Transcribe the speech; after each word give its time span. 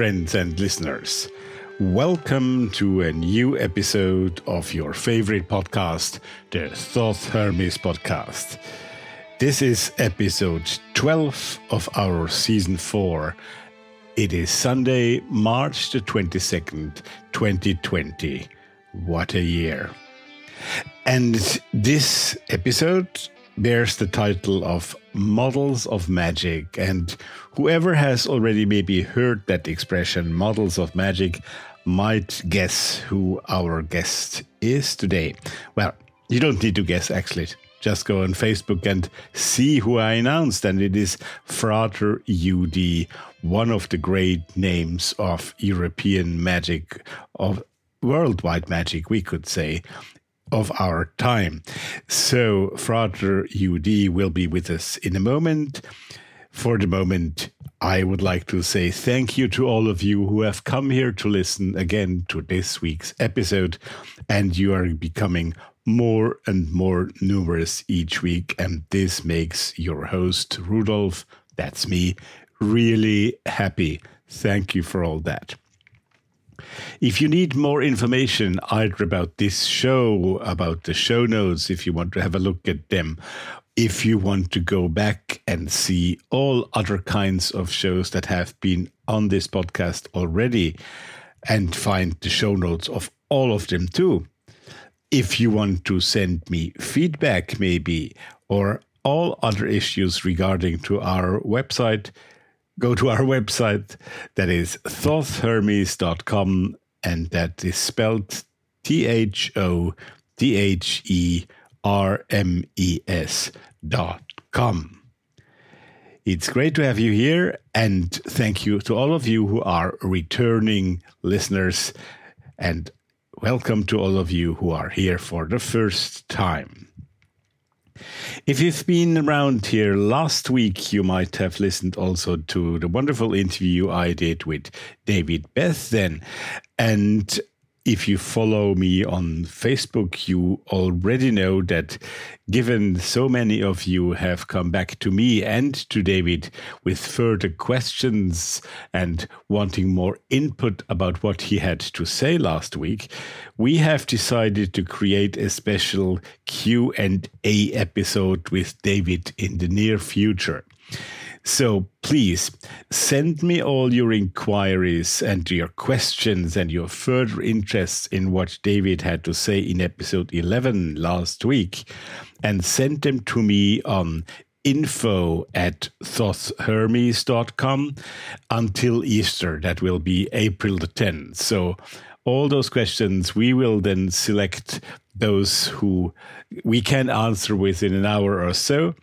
Friends 0.00 0.34
and 0.34 0.58
listeners. 0.58 1.28
Welcome 1.78 2.70
to 2.70 3.02
a 3.02 3.12
new 3.12 3.58
episode 3.58 4.40
of 4.46 4.72
your 4.72 4.94
favorite 4.94 5.46
podcast, 5.46 6.20
the 6.52 6.70
Thoth 6.70 7.28
Hermes 7.28 7.76
podcast. 7.76 8.56
This 9.40 9.60
is 9.60 9.92
episode 9.98 10.66
12 10.94 11.60
of 11.70 11.86
our 11.96 12.28
season 12.28 12.78
4. 12.78 13.36
It 14.16 14.32
is 14.32 14.48
Sunday, 14.48 15.20
March 15.28 15.90
the 15.90 16.00
22nd, 16.00 17.02
2020. 17.32 18.48
What 19.04 19.34
a 19.34 19.42
year. 19.42 19.90
And 21.04 21.60
this 21.74 22.38
episode 22.48 23.28
bears 23.58 23.96
the 23.96 24.06
title 24.06 24.64
of 24.64 24.96
Models 25.12 25.84
of 25.84 26.08
Magic. 26.08 26.78
And 26.78 27.14
whoever 27.56 27.94
has 27.94 28.26
already 28.26 28.64
maybe 28.64 29.02
heard 29.02 29.46
that 29.46 29.68
expression, 29.68 30.32
Models 30.32 30.78
of 30.78 30.94
Magic, 30.94 31.40
might 31.84 32.42
guess 32.48 32.98
who 32.98 33.40
our 33.48 33.82
guest 33.82 34.42
is 34.60 34.94
today. 34.94 35.34
Well, 35.74 35.92
you 36.28 36.40
don't 36.40 36.62
need 36.62 36.76
to 36.76 36.82
guess, 36.82 37.10
actually. 37.10 37.48
Just 37.80 38.04
go 38.04 38.22
on 38.22 38.34
Facebook 38.34 38.84
and 38.86 39.08
see 39.32 39.78
who 39.78 39.98
I 39.98 40.12
announced, 40.12 40.64
and 40.64 40.82
it 40.82 40.94
is 40.94 41.16
Frater 41.44 42.22
UD, 42.28 43.06
one 43.42 43.70
of 43.70 43.88
the 43.88 43.96
great 43.96 44.56
names 44.56 45.14
of 45.18 45.54
European 45.58 46.42
magic, 46.42 47.06
of 47.38 47.62
worldwide 48.02 48.68
magic, 48.68 49.08
we 49.08 49.22
could 49.22 49.46
say 49.46 49.82
of 50.52 50.70
our 50.78 51.12
time. 51.16 51.62
So, 52.08 52.70
Frater 52.76 53.46
UD 53.54 54.08
will 54.08 54.30
be 54.30 54.46
with 54.46 54.68
us 54.68 54.96
in 54.98 55.16
a 55.16 55.20
moment. 55.20 55.80
For 56.50 56.78
the 56.78 56.86
moment, 56.86 57.50
I 57.80 58.02
would 58.02 58.20
like 58.20 58.46
to 58.48 58.62
say 58.62 58.90
thank 58.90 59.38
you 59.38 59.48
to 59.48 59.66
all 59.66 59.88
of 59.88 60.02
you 60.02 60.26
who 60.26 60.42
have 60.42 60.64
come 60.64 60.90
here 60.90 61.12
to 61.12 61.28
listen 61.28 61.76
again 61.76 62.26
to 62.28 62.42
this 62.42 62.82
week's 62.82 63.14
episode. 63.18 63.78
And 64.28 64.56
you 64.56 64.74
are 64.74 64.86
becoming 64.88 65.54
more 65.86 66.38
and 66.46 66.70
more 66.70 67.10
numerous 67.20 67.84
each 67.88 68.22
week. 68.22 68.54
And 68.58 68.84
this 68.90 69.24
makes 69.24 69.78
your 69.78 70.06
host, 70.06 70.58
Rudolf, 70.58 71.24
that's 71.56 71.88
me, 71.88 72.16
really 72.60 73.36
happy. 73.46 74.00
Thank 74.28 74.74
you 74.74 74.82
for 74.82 75.02
all 75.02 75.20
that. 75.20 75.54
If 77.00 77.20
you 77.20 77.28
need 77.28 77.54
more 77.54 77.82
information 77.82 78.60
either 78.70 79.02
about 79.02 79.38
this 79.38 79.64
show, 79.64 80.36
about 80.42 80.84
the 80.84 80.94
show 80.94 81.24
notes, 81.24 81.70
if 81.70 81.86
you 81.86 81.92
want 81.92 82.12
to 82.12 82.22
have 82.22 82.34
a 82.34 82.38
look 82.38 82.68
at 82.68 82.90
them, 82.90 83.18
if 83.76 84.04
you 84.04 84.18
want 84.18 84.50
to 84.52 84.60
go 84.60 84.88
back 84.88 85.42
and 85.46 85.70
see 85.70 86.18
all 86.30 86.68
other 86.72 86.98
kinds 86.98 87.50
of 87.50 87.70
shows 87.70 88.10
that 88.10 88.26
have 88.26 88.58
been 88.60 88.90
on 89.08 89.28
this 89.28 89.46
podcast 89.46 90.06
already 90.14 90.76
and 91.48 91.74
find 91.74 92.16
the 92.20 92.28
show 92.28 92.54
notes 92.54 92.88
of 92.88 93.10
all 93.28 93.52
of 93.54 93.68
them 93.68 93.88
too. 93.88 94.26
If 95.10 95.40
you 95.40 95.50
want 95.50 95.84
to 95.86 96.00
send 96.00 96.48
me 96.50 96.70
feedback, 96.78 97.58
maybe, 97.58 98.14
or 98.48 98.82
all 99.02 99.38
other 99.42 99.66
issues 99.66 100.24
regarding 100.24 100.78
to 100.80 101.00
our 101.00 101.40
website, 101.40 102.10
go 102.78 102.94
to 102.94 103.08
our 103.10 103.20
website 103.20 103.96
that 104.34 104.48
is 104.48 104.78
thothhermes.com 104.84 106.76
and 107.02 107.30
that 107.30 107.64
is 107.64 107.76
spelled 107.76 108.44
T 108.84 109.06
H 109.06 109.52
O 109.56 109.94
T 110.36 110.56
H 110.56 111.02
E 111.06 111.46
R 111.84 112.24
M 112.30 112.64
E 112.76 113.00
S 113.06 113.52
dot 113.86 114.22
com. 114.50 115.02
It's 116.24 116.50
great 116.50 116.74
to 116.74 116.84
have 116.84 116.98
you 116.98 117.12
here, 117.12 117.58
and 117.74 118.12
thank 118.12 118.66
you 118.66 118.78
to 118.80 118.94
all 118.94 119.14
of 119.14 119.26
you 119.26 119.46
who 119.46 119.62
are 119.62 119.96
returning 120.02 121.02
listeners, 121.22 121.94
and 122.58 122.90
welcome 123.40 123.84
to 123.84 123.98
all 123.98 124.18
of 124.18 124.30
you 124.30 124.54
who 124.54 124.70
are 124.70 124.90
here 124.90 125.18
for 125.18 125.46
the 125.46 125.58
first 125.58 126.28
time. 126.28 126.88
If 128.46 128.60
you've 128.60 128.86
been 128.86 129.18
around 129.18 129.66
here 129.66 129.94
last 129.94 130.48
week, 130.48 130.92
you 130.92 131.02
might 131.02 131.36
have 131.36 131.60
listened 131.60 131.96
also 131.96 132.36
to 132.36 132.78
the 132.78 132.88
wonderful 132.88 133.34
interview 133.34 133.90
I 133.90 134.12
did 134.12 134.44
with 134.44 134.70
David 135.06 135.52
Beth 135.54 135.90
then. 135.90 136.22
And 136.78 137.38
if 137.90 138.06
you 138.06 138.16
follow 138.16 138.72
me 138.76 139.04
on 139.04 139.44
Facebook, 139.44 140.28
you 140.28 140.60
already 140.68 141.32
know 141.32 141.60
that 141.60 141.98
given 142.48 142.94
so 142.94 143.28
many 143.28 143.60
of 143.60 143.82
you 143.82 144.12
have 144.12 144.46
come 144.46 144.70
back 144.70 144.96
to 145.00 145.10
me 145.10 145.42
and 145.42 145.74
to 145.90 146.00
David 146.00 146.50
with 146.84 147.04
further 147.04 147.48
questions 147.48 148.62
and 148.94 149.26
wanting 149.48 149.88
more 149.88 150.20
input 150.30 150.84
about 150.88 151.24
what 151.24 151.42
he 151.42 151.58
had 151.58 151.80
to 151.80 152.04
say 152.04 152.38
last 152.38 152.76
week, 152.76 153.10
we 153.56 153.78
have 153.78 154.06
decided 154.06 154.72
to 154.74 154.84
create 154.84 155.36
a 155.36 155.50
special 155.50 156.20
Q&A 156.46 157.72
episode 157.72 158.48
with 158.50 158.80
David 158.82 159.32
in 159.36 159.58
the 159.58 159.66
near 159.66 159.98
future. 159.98 160.64
So 161.44 161.88
please 162.02 162.50
send 162.90 163.42
me 163.42 163.62
all 163.62 163.92
your 163.92 164.12
inquiries 164.12 165.22
and 165.22 165.50
your 165.50 165.68
questions 165.68 166.56
and 166.56 166.70
your 166.70 166.88
further 166.88 167.40
interests 167.40 168.06
in 168.08 168.30
what 168.30 168.58
David 168.62 169.02
had 169.02 169.24
to 169.24 169.34
say 169.34 169.58
in 169.58 169.80
episode 169.80 170.32
11 170.34 170.96
last 170.96 171.44
week 171.44 171.90
and 172.42 172.64
send 172.64 173.02
them 173.02 173.20
to 173.20 173.42
me 173.42 173.82
on 173.82 174.24
info 174.64 175.46
at 175.54 175.88
thothhermes.com 176.04 177.94
until 178.50 179.04
Easter. 179.04 179.60
That 179.60 179.80
will 179.80 179.98
be 179.98 180.28
April 180.32 180.76
the 180.76 180.88
10th. 180.88 181.36
So 181.36 181.76
all 182.24 182.48
those 182.48 182.68
questions, 182.68 183.34
we 183.34 183.54
will 183.54 183.80
then 183.80 184.10
select 184.10 184.80
those 185.14 185.68
who 185.68 186.12
we 186.64 186.80
can 186.80 187.10
answer 187.10 187.56
within 187.56 187.94
an 187.94 188.06
hour 188.06 188.44
or 188.44 188.54
so 188.54 188.94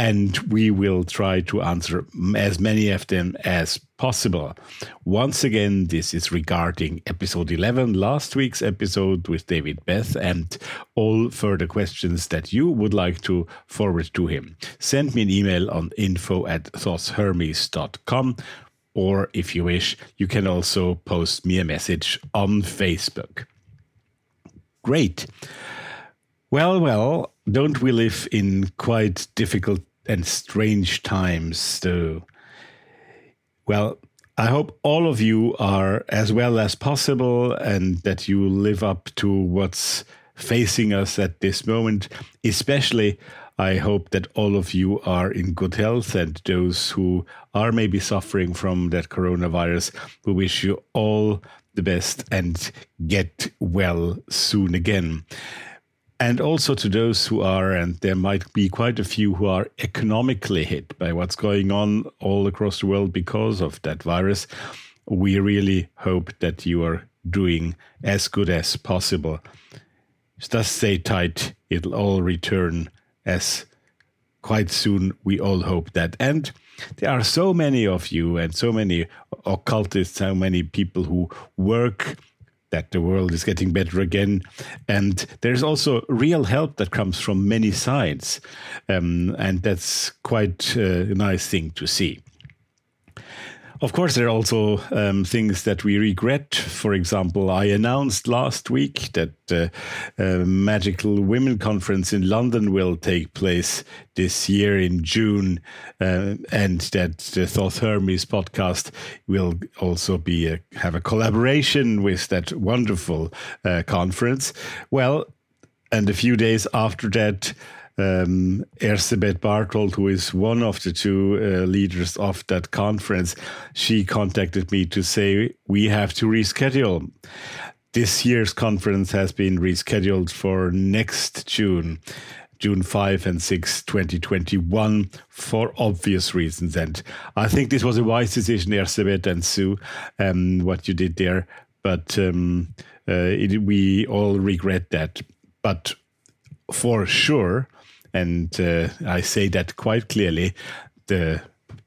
and 0.00 0.38
we 0.50 0.70
will 0.70 1.04
try 1.04 1.42
to 1.42 1.60
answer 1.60 2.06
as 2.34 2.58
many 2.58 2.88
of 2.88 3.06
them 3.08 3.36
as 3.44 3.76
possible. 3.98 4.54
Once 5.04 5.44
again, 5.44 5.88
this 5.88 6.14
is 6.14 6.32
regarding 6.32 7.02
episode 7.06 7.52
11, 7.52 7.92
last 7.92 8.34
week's 8.34 8.62
episode 8.62 9.28
with 9.28 9.46
David 9.46 9.78
Beth, 9.84 10.16
and 10.16 10.56
all 10.94 11.28
further 11.28 11.66
questions 11.66 12.28
that 12.28 12.50
you 12.50 12.66
would 12.66 12.94
like 12.94 13.20
to 13.20 13.46
forward 13.66 14.08
to 14.14 14.26
him. 14.26 14.56
Send 14.78 15.14
me 15.14 15.20
an 15.20 15.30
email 15.30 15.70
on 15.70 15.90
info 15.98 16.46
at 16.46 16.72
thothhermes.com, 16.72 18.36
or 18.94 19.28
if 19.34 19.54
you 19.54 19.64
wish, 19.64 19.98
you 20.16 20.26
can 20.26 20.46
also 20.46 20.94
post 20.94 21.44
me 21.44 21.58
a 21.58 21.64
message 21.64 22.18
on 22.32 22.62
Facebook. 22.62 23.44
Great. 24.82 25.26
Well, 26.50 26.80
well, 26.80 27.34
don't 27.52 27.82
we 27.82 27.92
live 27.92 28.26
in 28.32 28.70
quite 28.78 29.26
difficult 29.34 29.80
and 30.06 30.26
strange 30.26 31.02
times, 31.02 31.80
though. 31.80 32.22
Well, 33.66 33.98
I 34.36 34.46
hope 34.46 34.78
all 34.82 35.06
of 35.08 35.20
you 35.20 35.54
are 35.58 36.04
as 36.08 36.32
well 36.32 36.58
as 36.58 36.74
possible 36.74 37.52
and 37.52 37.98
that 37.98 38.26
you 38.26 38.48
live 38.48 38.82
up 38.82 39.10
to 39.16 39.30
what's 39.30 40.04
facing 40.34 40.92
us 40.92 41.18
at 41.18 41.40
this 41.40 41.66
moment. 41.66 42.08
Especially, 42.42 43.18
I 43.58 43.76
hope 43.76 44.10
that 44.10 44.26
all 44.34 44.56
of 44.56 44.72
you 44.72 45.00
are 45.00 45.30
in 45.30 45.52
good 45.52 45.74
health 45.74 46.14
and 46.14 46.40
those 46.46 46.90
who 46.92 47.26
are 47.52 47.72
maybe 47.72 48.00
suffering 48.00 48.54
from 48.54 48.88
that 48.90 49.10
coronavirus, 49.10 49.94
we 50.24 50.32
wish 50.32 50.64
you 50.64 50.82
all 50.94 51.42
the 51.74 51.82
best 51.82 52.24
and 52.32 52.72
get 53.06 53.50
well 53.60 54.16
soon 54.30 54.74
again 54.74 55.24
and 56.20 56.38
also 56.38 56.74
to 56.74 56.88
those 56.90 57.26
who 57.26 57.40
are, 57.40 57.72
and 57.72 57.96
there 58.00 58.14
might 58.14 58.52
be 58.52 58.68
quite 58.68 58.98
a 58.98 59.04
few 59.04 59.34
who 59.34 59.46
are 59.46 59.66
economically 59.78 60.64
hit 60.64 60.96
by 60.98 61.14
what's 61.14 61.34
going 61.34 61.72
on 61.72 62.04
all 62.20 62.46
across 62.46 62.80
the 62.80 62.86
world 62.86 63.10
because 63.10 63.62
of 63.62 63.80
that 63.82 64.02
virus. 64.02 64.46
We 65.06 65.40
really 65.40 65.88
hope 65.94 66.30
that 66.40 66.66
you 66.66 66.84
are 66.84 67.08
doing 67.28 67.74
as 68.04 68.28
good 68.28 68.50
as 68.50 68.76
possible. 68.76 69.40
Just 70.38 70.76
stay 70.76 70.98
tight, 70.98 71.54
it'll 71.70 71.94
all 71.94 72.20
return 72.22 72.90
as 73.24 73.64
quite 74.42 74.70
soon 74.70 75.12
we 75.24 75.40
all 75.40 75.62
hope 75.62 75.92
that. 75.94 76.16
And 76.20 76.50
there 76.96 77.10
are 77.10 77.24
so 77.24 77.54
many 77.54 77.86
of 77.86 78.08
you 78.08 78.36
and 78.36 78.54
so 78.54 78.72
many 78.72 79.06
occultists, 79.46 80.18
so 80.18 80.34
many 80.34 80.62
people 80.62 81.04
who 81.04 81.30
work 81.56 82.16
that 82.70 82.90
the 82.90 83.00
world 83.00 83.32
is 83.32 83.44
getting 83.44 83.72
better 83.72 84.00
again. 84.00 84.42
And 84.88 85.26
there's 85.40 85.62
also 85.62 86.04
real 86.08 86.44
help 86.44 86.76
that 86.76 86.90
comes 86.90 87.20
from 87.20 87.48
many 87.48 87.70
sides. 87.70 88.40
Um, 88.88 89.34
and 89.38 89.62
that's 89.62 90.10
quite 90.22 90.76
a 90.76 91.06
nice 91.14 91.46
thing 91.46 91.70
to 91.72 91.86
see. 91.86 92.20
Of 93.82 93.94
course, 93.94 94.14
there 94.14 94.26
are 94.26 94.28
also 94.28 94.78
um, 94.90 95.24
things 95.24 95.62
that 95.64 95.84
we 95.84 95.96
regret. 95.96 96.54
For 96.54 96.92
example, 96.92 97.50
I 97.50 97.64
announced 97.64 98.28
last 98.28 98.68
week 98.68 99.10
that 99.14 99.30
the 99.46 99.70
uh, 100.18 100.22
uh, 100.22 100.44
Magical 100.44 101.22
Women 101.22 101.56
Conference 101.56 102.12
in 102.12 102.28
London 102.28 102.74
will 102.74 102.94
take 102.94 103.32
place 103.32 103.82
this 104.16 104.50
year 104.50 104.78
in 104.78 105.02
June, 105.02 105.60
uh, 105.98 106.34
and 106.52 106.82
that 106.92 107.18
the 107.32 107.46
Thoth 107.46 107.78
Hermes 107.78 108.26
podcast 108.26 108.90
will 109.26 109.54
also 109.78 110.18
be 110.18 110.46
a, 110.46 110.60
have 110.74 110.94
a 110.94 111.00
collaboration 111.00 112.02
with 112.02 112.28
that 112.28 112.52
wonderful 112.52 113.32
uh, 113.64 113.82
conference. 113.86 114.52
Well, 114.90 115.24
and 115.90 116.10
a 116.10 116.14
few 116.14 116.36
days 116.36 116.66
after 116.74 117.08
that, 117.10 117.54
um, 117.98 118.64
Erzsébet 118.80 119.40
Barthold, 119.40 119.94
who 119.94 120.08
is 120.08 120.32
one 120.32 120.62
of 120.62 120.82
the 120.82 120.92
two 120.92 121.38
uh, 121.42 121.66
leaders 121.66 122.16
of 122.16 122.46
that 122.46 122.70
conference, 122.70 123.34
she 123.74 124.04
contacted 124.04 124.72
me 124.72 124.86
to 124.86 125.02
say 125.02 125.54
we 125.66 125.88
have 125.88 126.14
to 126.14 126.26
reschedule. 126.26 127.10
This 127.92 128.24
year's 128.24 128.52
conference 128.52 129.10
has 129.12 129.32
been 129.32 129.58
rescheduled 129.58 130.30
for 130.30 130.70
next 130.70 131.46
June. 131.46 132.00
June 132.60 132.82
5 132.82 133.26
and 133.26 133.42
6, 133.42 133.82
2021, 133.84 135.10
for 135.28 135.72
obvious 135.78 136.34
reasons. 136.34 136.76
And 136.76 137.02
I 137.34 137.48
think 137.48 137.70
this 137.70 137.82
was 137.82 137.96
a 137.96 138.04
wise 138.04 138.34
decision, 138.34 138.72
Erzsébet 138.72 139.26
and 139.26 139.42
Sue, 139.42 139.78
um, 140.18 140.60
what 140.60 140.86
you 140.86 140.92
did 140.92 141.16
there. 141.16 141.48
But 141.82 142.18
um, 142.18 142.74
uh, 143.08 143.14
it, 143.14 143.62
we 143.62 144.06
all 144.06 144.38
regret 144.38 144.90
that. 144.90 145.22
But 145.62 145.94
for 146.70 147.06
sure, 147.06 147.66
and 148.12 148.58
uh, 148.60 148.88
I 149.06 149.20
say 149.20 149.48
that 149.48 149.76
quite 149.76 150.08
clearly. 150.08 150.54
The 151.06 151.42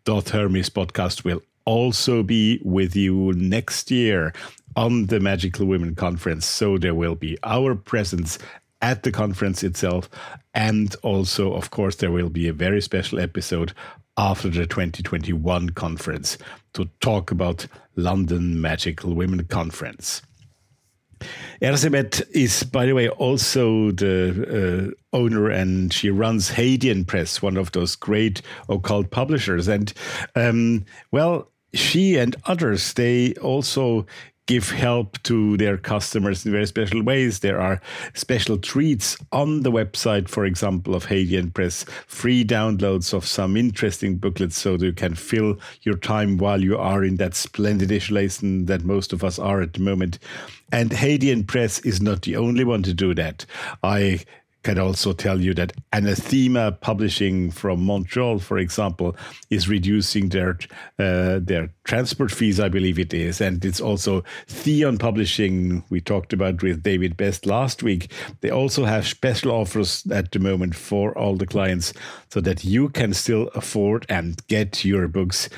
Thoth 0.05 0.29
Hermes 0.29 0.69
podcast 0.69 1.23
will 1.23 1.41
also 1.65 2.23
be 2.23 2.59
with 2.63 2.95
you 2.95 3.33
next 3.33 3.89
year 3.91 4.33
on 4.75 5.05
the 5.07 5.19
Magical 5.19 5.65
Women 5.65 5.95
Conference. 5.95 6.45
So 6.45 6.77
there 6.77 6.95
will 6.95 7.15
be 7.15 7.37
our 7.43 7.75
presence 7.75 8.37
at 8.81 9.03
the 9.03 9.11
conference 9.11 9.63
itself. 9.63 10.09
And 10.53 10.95
also, 11.03 11.53
of 11.53 11.71
course, 11.71 11.95
there 11.95 12.11
will 12.11 12.29
be 12.29 12.47
a 12.47 12.53
very 12.53 12.81
special 12.81 13.19
episode 13.19 13.73
after 14.17 14.49
the 14.49 14.67
2021 14.67 15.69
conference 15.71 16.37
to 16.73 16.85
talk 16.99 17.31
about 17.31 17.65
London 17.95 18.61
Magical 18.61 19.13
Women 19.13 19.45
Conference. 19.45 20.21
Erzsébet 21.61 22.21
is, 22.31 22.63
by 22.63 22.85
the 22.85 22.93
way, 22.93 23.09
also 23.09 23.91
the 23.91 24.93
uh, 24.93 25.17
owner 25.17 25.49
and 25.49 25.93
she 25.93 26.09
runs 26.09 26.51
Hadean 26.51 27.05
Press, 27.05 27.41
one 27.41 27.57
of 27.57 27.71
those 27.71 27.95
great 27.95 28.41
occult 28.69 29.11
publishers. 29.11 29.67
And 29.67 29.93
um, 30.35 30.85
well, 31.11 31.49
she 31.73 32.17
and 32.17 32.35
others, 32.45 32.93
they 32.93 33.33
also 33.35 34.05
give 34.45 34.71
help 34.71 35.21
to 35.23 35.55
their 35.57 35.77
customers 35.77 36.45
in 36.45 36.51
very 36.51 36.67
special 36.67 37.01
ways. 37.01 37.39
There 37.39 37.61
are 37.61 37.81
special 38.13 38.57
treats 38.57 39.17
on 39.31 39.61
the 39.61 39.71
website, 39.71 40.27
for 40.27 40.45
example, 40.45 40.95
of 40.95 41.05
Hadean 41.05 41.53
Press, 41.53 41.85
free 42.07 42.43
downloads 42.43 43.13
of 43.13 43.25
some 43.25 43.55
interesting 43.55 44.17
booklets 44.17 44.57
so 44.57 44.77
that 44.77 44.85
you 44.85 44.93
can 44.93 45.15
fill 45.15 45.57
your 45.83 45.97
time 45.97 46.37
while 46.37 46.61
you 46.61 46.77
are 46.77 47.03
in 47.03 47.15
that 47.17 47.35
splendid 47.35 47.91
isolation 47.91 48.65
that 48.65 48.83
most 48.83 49.13
of 49.13 49.23
us 49.23 49.39
are 49.39 49.61
at 49.61 49.73
the 49.73 49.81
moment. 49.81 50.19
And 50.71 50.91
Hadean 50.91 51.47
Press 51.47 51.79
is 51.79 52.01
not 52.01 52.23
the 52.23 52.35
only 52.35 52.63
one 52.63 52.83
to 52.83 52.93
do 52.93 53.13
that. 53.13 53.45
I 53.81 54.25
can 54.63 54.79
also 54.79 55.13
tell 55.13 55.41
you 55.41 55.53
that 55.53 55.73
Anathema 55.91 56.71
Publishing 56.71 57.51
from 57.51 57.85
Montreal, 57.85 58.39
for 58.39 58.57
example, 58.57 59.15
is 59.49 59.67
reducing 59.67 60.29
their 60.29 60.57
uh, 60.97 61.39
their 61.41 61.69
transport 61.83 62.31
fees, 62.31 62.59
I 62.59 62.69
believe 62.69 62.97
it 62.97 63.13
is, 63.13 63.41
and 63.41 63.63
it's 63.63 63.81
also 63.81 64.23
Theion 64.47 64.99
Publishing. 64.99 65.83
We 65.89 66.01
talked 66.01 66.33
about 66.33 66.63
with 66.63 66.83
David 66.83 67.17
Beth 67.17 67.45
last 67.45 67.83
week. 67.83 68.11
They 68.41 68.49
also 68.49 68.85
have 68.85 69.05
special 69.05 69.51
offers 69.51 70.05
at 70.11 70.31
the 70.31 70.39
moment 70.39 70.75
for 70.75 71.17
all 71.17 71.35
the 71.35 71.47
clients, 71.47 71.93
so 72.29 72.41
that 72.41 72.63
you 72.63 72.89
can 72.89 73.13
still 73.13 73.49
afford 73.53 74.05
and 74.09 74.45
get 74.47 74.85
your 74.85 75.07
books 75.07 75.49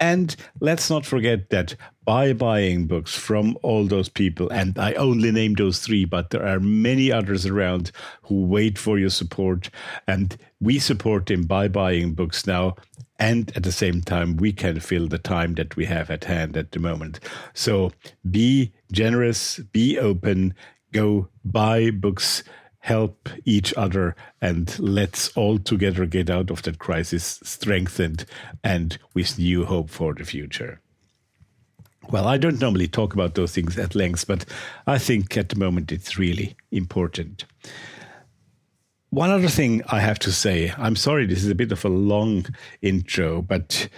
and 0.00 0.36
let's 0.60 0.90
not 0.90 1.06
forget 1.06 1.50
that 1.50 1.76
by 2.04 2.32
buying 2.32 2.86
books 2.86 3.16
from 3.16 3.56
all 3.62 3.84
those 3.86 4.08
people, 4.08 4.50
and 4.50 4.78
I 4.78 4.92
only 4.94 5.30
name 5.30 5.54
those 5.54 5.78
three, 5.78 6.04
but 6.04 6.30
there 6.30 6.46
are 6.46 6.60
many 6.60 7.10
others 7.10 7.46
around 7.46 7.90
who 8.22 8.44
wait 8.44 8.78
for 8.78 8.98
your 8.98 9.10
support. 9.10 9.70
And 10.06 10.36
we 10.60 10.78
support 10.78 11.26
them 11.26 11.44
by 11.44 11.68
buying 11.68 12.14
books 12.14 12.46
now. 12.46 12.76
And 13.18 13.56
at 13.56 13.62
the 13.62 13.72
same 13.72 14.02
time, 14.02 14.36
we 14.36 14.52
can 14.52 14.80
fill 14.80 15.06
the 15.06 15.18
time 15.18 15.54
that 15.54 15.76
we 15.76 15.86
have 15.86 16.10
at 16.10 16.24
hand 16.24 16.56
at 16.56 16.72
the 16.72 16.80
moment. 16.80 17.20
So 17.54 17.92
be 18.28 18.72
generous, 18.92 19.58
be 19.58 19.98
open, 19.98 20.54
go 20.92 21.28
buy 21.44 21.90
books 21.90 22.42
help 22.84 23.30
each 23.46 23.72
other 23.78 24.14
and 24.42 24.78
let's 24.78 25.30
all 25.38 25.58
together 25.58 26.04
get 26.04 26.28
out 26.28 26.50
of 26.50 26.60
that 26.60 26.78
crisis 26.78 27.40
strengthened 27.42 28.26
and 28.62 28.98
with 29.14 29.38
new 29.38 29.64
hope 29.64 29.88
for 29.88 30.12
the 30.12 30.22
future. 30.22 30.82
Well, 32.10 32.26
I 32.26 32.38
don't 32.38 32.60
normally 32.60 32.88
talk 32.88 33.14
about 33.14 33.34
those 33.34 33.52
things 33.52 33.78
at 33.78 33.94
length, 33.94 34.26
but 34.26 34.44
I 34.86 34.98
think 34.98 35.36
at 35.36 35.48
the 35.48 35.56
moment 35.56 35.90
it's 35.90 36.18
really 36.18 36.56
important. 36.70 37.44
One 39.10 39.30
other 39.30 39.48
thing 39.48 39.82
I 39.88 40.00
have 40.00 40.18
to 40.20 40.32
say, 40.32 40.72
I'm 40.76 40.96
sorry, 40.96 41.26
this 41.26 41.44
is 41.44 41.50
a 41.50 41.54
bit 41.54 41.72
of 41.72 41.84
a 41.84 41.88
long 41.88 42.46
intro, 42.82 43.42
but 43.42 43.88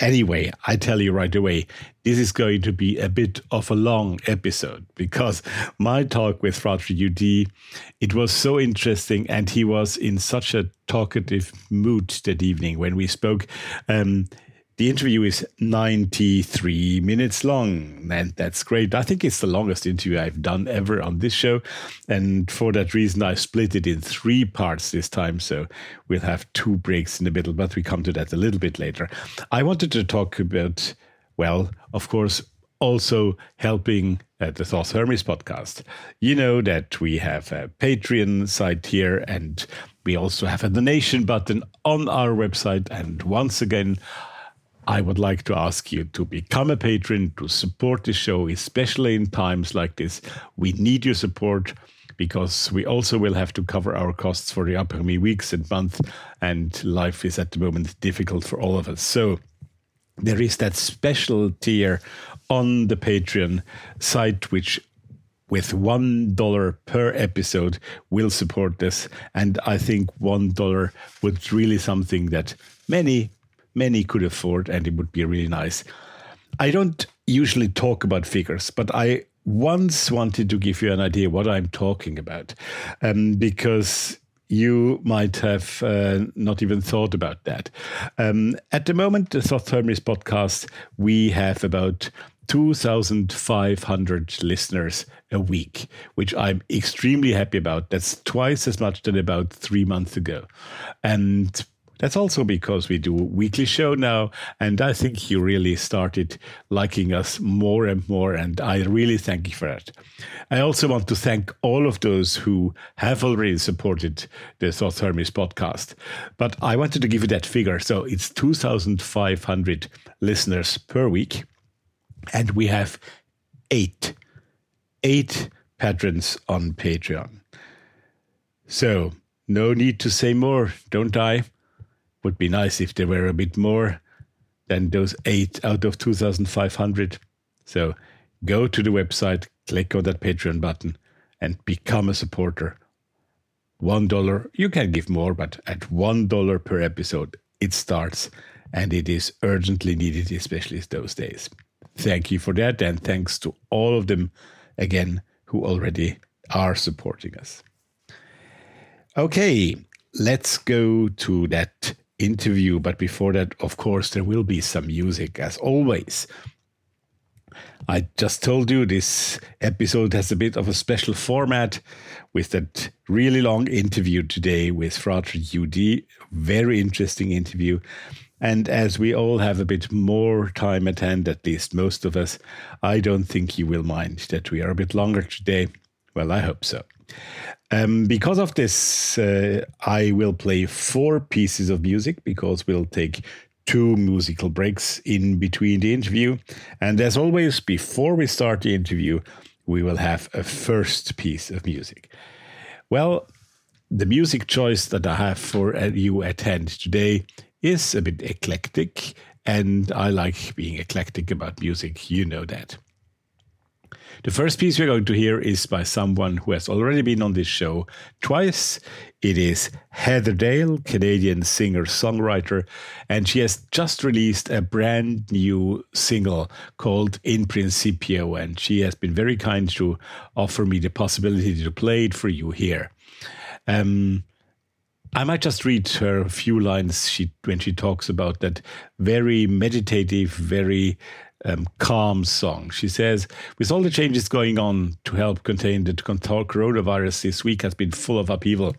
Anyway, 0.00 0.52
I 0.66 0.76
tell 0.76 1.00
you 1.00 1.12
right 1.12 1.34
away, 1.34 1.66
this 2.02 2.18
is 2.18 2.30
going 2.30 2.60
to 2.62 2.72
be 2.72 2.98
a 2.98 3.08
bit 3.08 3.40
of 3.50 3.70
a 3.70 3.74
long 3.74 4.18
episode 4.26 4.84
because 4.94 5.42
my 5.78 6.04
talk 6.04 6.42
with 6.42 6.54
Frater 6.54 6.92
UD, 6.92 7.50
it 8.00 8.14
was 8.14 8.30
so 8.30 8.60
interesting 8.60 9.28
and 9.30 9.48
he 9.48 9.64
was 9.64 9.96
in 9.96 10.18
such 10.18 10.54
a 10.54 10.68
talkative 10.86 11.50
mood 11.70 12.08
that 12.24 12.42
evening 12.42 12.78
when 12.78 12.94
we 12.94 13.06
spoke. 13.06 13.46
Um, 13.88 14.26
the 14.76 14.90
interview 14.90 15.22
is 15.22 15.46
93 15.58 17.00
minutes 17.00 17.44
long, 17.44 18.10
and 18.12 18.32
that's 18.36 18.62
great. 18.62 18.94
I 18.94 19.02
think 19.02 19.24
it's 19.24 19.40
the 19.40 19.46
longest 19.46 19.86
interview 19.86 20.18
I've 20.18 20.42
done 20.42 20.68
ever 20.68 21.00
on 21.00 21.18
this 21.18 21.32
show. 21.32 21.62
And 22.08 22.50
for 22.50 22.72
that 22.72 22.92
reason, 22.92 23.22
I 23.22 23.34
split 23.34 23.74
it 23.74 23.86
in 23.86 24.02
three 24.02 24.44
parts 24.44 24.90
this 24.90 25.08
time. 25.08 25.40
So 25.40 25.66
we'll 26.08 26.20
have 26.20 26.52
two 26.52 26.76
breaks 26.76 27.18
in 27.18 27.24
the 27.24 27.30
middle, 27.30 27.54
but 27.54 27.74
we 27.74 27.82
come 27.82 28.02
to 28.02 28.12
that 28.12 28.34
a 28.34 28.36
little 28.36 28.60
bit 28.60 28.78
later. 28.78 29.08
I 29.50 29.62
wanted 29.62 29.92
to 29.92 30.04
talk 30.04 30.38
about, 30.38 30.92
well, 31.38 31.70
of 31.94 32.10
course, 32.10 32.42
also 32.78 33.38
helping 33.56 34.20
at 34.40 34.56
the 34.56 34.64
Thoth 34.66 34.92
Hermes 34.92 35.22
podcast. 35.22 35.82
You 36.20 36.34
know 36.34 36.60
that 36.60 37.00
we 37.00 37.16
have 37.16 37.50
a 37.50 37.70
Patreon 37.80 38.46
site 38.46 38.84
here 38.84 39.24
and 39.26 39.64
we 40.04 40.16
also 40.16 40.44
have 40.44 40.62
a 40.62 40.68
donation 40.68 41.24
button 41.24 41.62
on 41.86 42.10
our 42.10 42.30
website. 42.30 42.88
And 42.90 43.22
once 43.22 43.62
again, 43.62 43.96
I 44.86 45.00
would 45.00 45.18
like 45.18 45.42
to 45.44 45.58
ask 45.58 45.90
you 45.90 46.04
to 46.04 46.24
become 46.24 46.70
a 46.70 46.76
patron 46.76 47.32
to 47.38 47.48
support 47.48 48.04
the 48.04 48.12
show, 48.12 48.48
especially 48.48 49.14
in 49.14 49.26
times 49.26 49.74
like 49.74 49.96
this. 49.96 50.20
We 50.56 50.72
need 50.72 51.04
your 51.04 51.14
support 51.14 51.74
because 52.16 52.72
we 52.72 52.86
also 52.86 53.18
will 53.18 53.34
have 53.34 53.52
to 53.54 53.62
cover 53.62 53.96
our 53.96 54.12
costs 54.12 54.50
for 54.50 54.64
the 54.64 54.76
upcoming 54.76 55.20
weeks 55.20 55.52
and 55.52 55.68
months, 55.70 56.00
and 56.40 56.82
life 56.84 57.24
is 57.24 57.38
at 57.38 57.50
the 57.50 57.58
moment 57.58 57.98
difficult 58.00 58.44
for 58.44 58.60
all 58.60 58.78
of 58.78 58.88
us. 58.88 59.02
So 59.02 59.38
there 60.16 60.40
is 60.40 60.56
that 60.58 60.76
special 60.76 61.50
tier 61.50 62.00
on 62.48 62.86
the 62.86 62.96
Patreon 62.96 63.62
site, 63.98 64.50
which 64.50 64.80
with 65.50 65.74
one 65.74 66.34
dollar 66.34 66.72
per 66.86 67.12
episode 67.12 67.78
will 68.10 68.30
support 68.30 68.78
this. 68.78 69.08
And 69.34 69.58
I 69.66 69.78
think 69.78 70.10
one 70.18 70.52
dollar 70.52 70.92
would 71.22 71.52
really 71.52 71.78
something 71.78 72.26
that 72.26 72.54
many 72.88 73.30
many 73.76 74.02
could 74.02 74.22
afford, 74.22 74.68
and 74.68 74.86
it 74.86 74.94
would 74.94 75.12
be 75.12 75.24
really 75.24 75.48
nice. 75.48 75.84
I 76.58 76.70
don't 76.70 77.06
usually 77.26 77.68
talk 77.68 78.02
about 78.02 78.26
figures, 78.26 78.70
but 78.70 78.92
I 78.94 79.26
once 79.44 80.10
wanted 80.10 80.50
to 80.50 80.58
give 80.58 80.82
you 80.82 80.92
an 80.92 81.00
idea 81.00 81.30
what 81.30 81.46
I'm 81.46 81.68
talking 81.68 82.18
about, 82.18 82.54
um, 83.02 83.34
because 83.34 84.18
you 84.48 85.00
might 85.02 85.36
have 85.38 85.82
uh, 85.82 86.20
not 86.34 86.62
even 86.62 86.80
thought 86.80 87.14
about 87.14 87.44
that. 87.44 87.70
Um, 88.18 88.56
at 88.72 88.86
the 88.86 88.94
moment, 88.94 89.30
the 89.30 89.42
Thoth 89.42 89.68
Hermes 89.68 90.00
podcast, 90.00 90.68
we 90.96 91.30
have 91.30 91.64
about 91.64 92.10
2,500 92.46 94.42
listeners 94.42 95.06
a 95.32 95.40
week, 95.40 95.88
which 96.14 96.34
I'm 96.34 96.62
extremely 96.70 97.32
happy 97.32 97.58
about. 97.58 97.90
That's 97.90 98.20
twice 98.22 98.68
as 98.68 98.80
much 98.80 99.02
than 99.02 99.18
about 99.18 99.50
three 99.50 99.84
months 99.84 100.16
ago. 100.16 100.46
And 101.02 101.64
that's 101.98 102.16
also 102.16 102.44
because 102.44 102.88
we 102.88 102.98
do 102.98 103.16
a 103.16 103.22
weekly 103.22 103.64
show 103.64 103.94
now, 103.94 104.30
and 104.60 104.80
I 104.80 104.92
think 104.92 105.30
you 105.30 105.40
really 105.40 105.76
started 105.76 106.38
liking 106.70 107.12
us 107.12 107.40
more 107.40 107.86
and 107.86 108.06
more, 108.08 108.34
and 108.34 108.60
I 108.60 108.82
really 108.84 109.18
thank 109.18 109.48
you 109.48 109.54
for 109.54 109.68
that. 109.68 109.90
I 110.50 110.60
also 110.60 110.88
want 110.88 111.08
to 111.08 111.16
thank 111.16 111.54
all 111.62 111.86
of 111.86 112.00
those 112.00 112.36
who 112.36 112.74
have 112.96 113.24
already 113.24 113.58
supported 113.58 114.26
the 114.58 114.72
Thoth 114.72 115.00
Hermes 115.00 115.30
podcast, 115.30 115.94
but 116.36 116.56
I 116.62 116.76
wanted 116.76 117.02
to 117.02 117.08
give 117.08 117.22
you 117.22 117.28
that 117.28 117.46
figure. 117.46 117.78
So 117.78 118.04
it's 118.04 118.30
2,500 118.30 119.88
listeners 120.20 120.78
per 120.78 121.08
week, 121.08 121.44
and 122.32 122.50
we 122.52 122.66
have 122.66 122.98
eight, 123.70 124.14
eight 125.02 125.48
patrons 125.78 126.38
on 126.48 126.72
Patreon. 126.72 127.40
So 128.66 129.12
no 129.48 129.72
need 129.72 130.00
to 130.00 130.10
say 130.10 130.34
more, 130.34 130.72
don't 130.90 131.16
I? 131.16 131.44
Would 132.26 132.36
be 132.36 132.48
nice 132.48 132.80
if 132.80 132.92
there 132.92 133.06
were 133.06 133.28
a 133.28 133.32
bit 133.32 133.56
more 133.56 134.00
than 134.66 134.90
those 134.90 135.14
eight 135.26 135.64
out 135.64 135.84
of 135.84 135.96
2,500. 135.96 137.18
So 137.64 137.94
go 138.44 138.66
to 138.66 138.82
the 138.82 138.90
website, 138.90 139.46
click 139.68 139.94
on 139.94 140.02
that 140.02 140.18
Patreon 140.18 140.60
button, 140.60 140.96
and 141.40 141.64
become 141.64 142.08
a 142.08 142.14
supporter. 142.14 142.78
One 143.78 144.08
dollar, 144.08 144.50
you 144.54 144.68
can 144.68 144.90
give 144.90 145.08
more, 145.08 145.34
but 145.34 145.60
at 145.68 145.88
one 145.92 146.26
dollar 146.26 146.58
per 146.58 146.80
episode, 146.80 147.36
it 147.60 147.72
starts, 147.72 148.28
and 148.72 148.92
it 148.92 149.08
is 149.08 149.32
urgently 149.44 149.94
needed, 149.94 150.32
especially 150.32 150.80
those 150.80 151.14
days. 151.14 151.48
Thank 151.96 152.32
you 152.32 152.40
for 152.40 152.54
that, 152.54 152.82
and 152.82 153.00
thanks 153.00 153.38
to 153.40 153.54
all 153.70 153.96
of 153.96 154.08
them 154.08 154.32
again 154.76 155.22
who 155.44 155.64
already 155.64 156.18
are 156.50 156.74
supporting 156.74 157.36
us. 157.38 157.62
Okay, 159.16 159.76
let's 160.12 160.58
go 160.58 161.08
to 161.08 161.46
that 161.48 161.94
interview. 162.18 162.78
But 162.80 162.98
before 162.98 163.32
that, 163.34 163.54
of 163.60 163.76
course, 163.76 164.10
there 164.10 164.24
will 164.24 164.44
be 164.44 164.60
some 164.60 164.86
music 164.86 165.38
as 165.38 165.56
always. 165.58 166.26
I 167.88 168.08
just 168.16 168.42
told 168.42 168.70
you 168.70 168.84
this 168.84 169.38
episode 169.60 170.12
has 170.12 170.32
a 170.32 170.36
bit 170.36 170.56
of 170.56 170.68
a 170.68 170.74
special 170.74 171.14
format 171.14 171.80
with 172.32 172.50
that 172.50 172.90
really 173.08 173.40
long 173.40 173.68
interview 173.68 174.22
today 174.24 174.70
with 174.70 174.96
Frater 174.96 175.38
UD. 175.38 176.02
Very 176.32 176.80
interesting 176.80 177.32
interview. 177.32 177.80
And 178.40 178.68
as 178.68 178.98
we 178.98 179.14
all 179.14 179.38
have 179.38 179.60
a 179.60 179.64
bit 179.64 179.90
more 179.90 180.50
time 180.50 180.88
at 180.88 181.00
hand, 181.00 181.28
at 181.28 181.46
least 181.46 181.74
most 181.74 182.04
of 182.04 182.16
us, 182.16 182.38
I 182.82 183.00
don't 183.00 183.24
think 183.24 183.58
you 183.58 183.66
will 183.66 183.84
mind 183.84 184.18
that 184.30 184.50
we 184.50 184.60
are 184.60 184.70
a 184.70 184.74
bit 184.74 184.94
longer 184.94 185.22
today. 185.22 185.68
Well, 186.14 186.32
I 186.32 186.40
hope 186.40 186.64
so. 186.64 186.82
Um, 187.70 188.04
because 188.04 188.38
of 188.38 188.54
this, 188.54 189.18
uh, 189.18 189.64
I 189.80 190.12
will 190.12 190.32
play 190.32 190.66
four 190.66 191.20
pieces 191.20 191.68
of 191.68 191.82
music 191.82 192.22
because 192.22 192.66
we'll 192.66 192.84
take 192.84 193.24
two 193.66 193.96
musical 193.96 194.48
breaks 194.48 195.00
in 195.00 195.38
between 195.38 195.80
the 195.80 195.92
interview. 195.92 196.38
And 196.80 197.00
as 197.00 197.16
always, 197.16 197.58
before 197.58 198.14
we 198.14 198.28
start 198.28 198.60
the 198.60 198.74
interview, 198.74 199.20
we 199.66 199.82
will 199.82 199.96
have 199.96 200.28
a 200.32 200.44
first 200.44 201.16
piece 201.16 201.50
of 201.50 201.66
music. 201.66 202.12
Well, 202.88 203.26
the 203.90 204.06
music 204.06 204.46
choice 204.46 204.86
that 204.86 205.06
I 205.06 205.16
have 205.16 205.38
for 205.38 205.76
uh, 205.76 205.86
you 205.86 206.22
at 206.22 206.40
hand 206.40 206.68
today 206.68 207.24
is 207.62 207.94
a 207.94 208.02
bit 208.02 208.22
eclectic, 208.22 209.14
and 209.44 209.90
I 209.92 210.10
like 210.10 210.54
being 210.54 210.78
eclectic 210.78 211.32
about 211.32 211.60
music. 211.60 212.10
You 212.10 212.24
know 212.24 212.44
that. 212.44 212.78
The 214.26 214.32
first 214.32 214.58
piece 214.58 214.76
we're 214.76 214.86
going 214.86 215.04
to 215.04 215.12
hear 215.12 215.38
is 215.38 215.66
by 215.66 215.84
someone 215.84 216.38
who 216.38 216.50
has 216.50 216.68
already 216.68 217.00
been 217.00 217.22
on 217.22 217.34
this 217.34 217.46
show 217.46 217.86
twice. 218.20 218.80
It 219.22 219.38
is 219.38 219.70
Heather 219.90 220.32
Dale, 220.32 220.78
Canadian 220.78 221.42
singer 221.42 221.84
songwriter, 221.84 222.66
and 223.08 223.28
she 223.28 223.38
has 223.38 223.58
just 223.70 224.02
released 224.02 224.50
a 224.50 224.60
brand 224.60 225.30
new 225.30 225.84
single 225.94 226.50
called 226.76 227.20
In 227.22 227.46
Principio, 227.46 228.34
and 228.34 228.58
she 228.58 228.80
has 228.80 228.96
been 228.96 229.14
very 229.14 229.36
kind 229.36 229.68
to 229.76 229.96
offer 230.36 230.66
me 230.66 230.80
the 230.80 230.90
possibility 230.90 231.62
to 231.62 231.70
play 231.70 232.06
it 232.06 232.14
for 232.14 232.28
you 232.28 232.50
here. 232.50 232.90
Um, 233.68 234.24
I 235.14 235.22
might 235.22 235.40
just 235.40 235.64
read 235.64 235.88
her 235.88 236.22
a 236.22 236.28
few 236.28 236.58
lines 236.58 237.08
she, 237.08 237.32
when 237.44 237.60
she 237.60 237.72
talks 237.72 238.08
about 238.08 238.40
that 238.40 238.60
very 238.98 239.46
meditative, 239.46 240.30
very 240.30 240.98
um, 241.46 241.66
calm 241.78 242.24
song. 242.24 242.70
She 242.70 242.88
says, 242.88 243.28
with 243.58 243.70
all 243.70 243.80
the 243.80 243.90
changes 243.90 244.28
going 244.28 244.58
on 244.58 244.96
to 245.04 245.16
help 245.16 245.44
contain 245.44 245.84
the 245.84 245.94
coronavirus, 245.94 247.22
this 247.22 247.44
week 247.44 247.62
has 247.62 247.72
been 247.72 247.92
full 247.92 248.18
of 248.18 248.28
upheaval. 248.28 248.74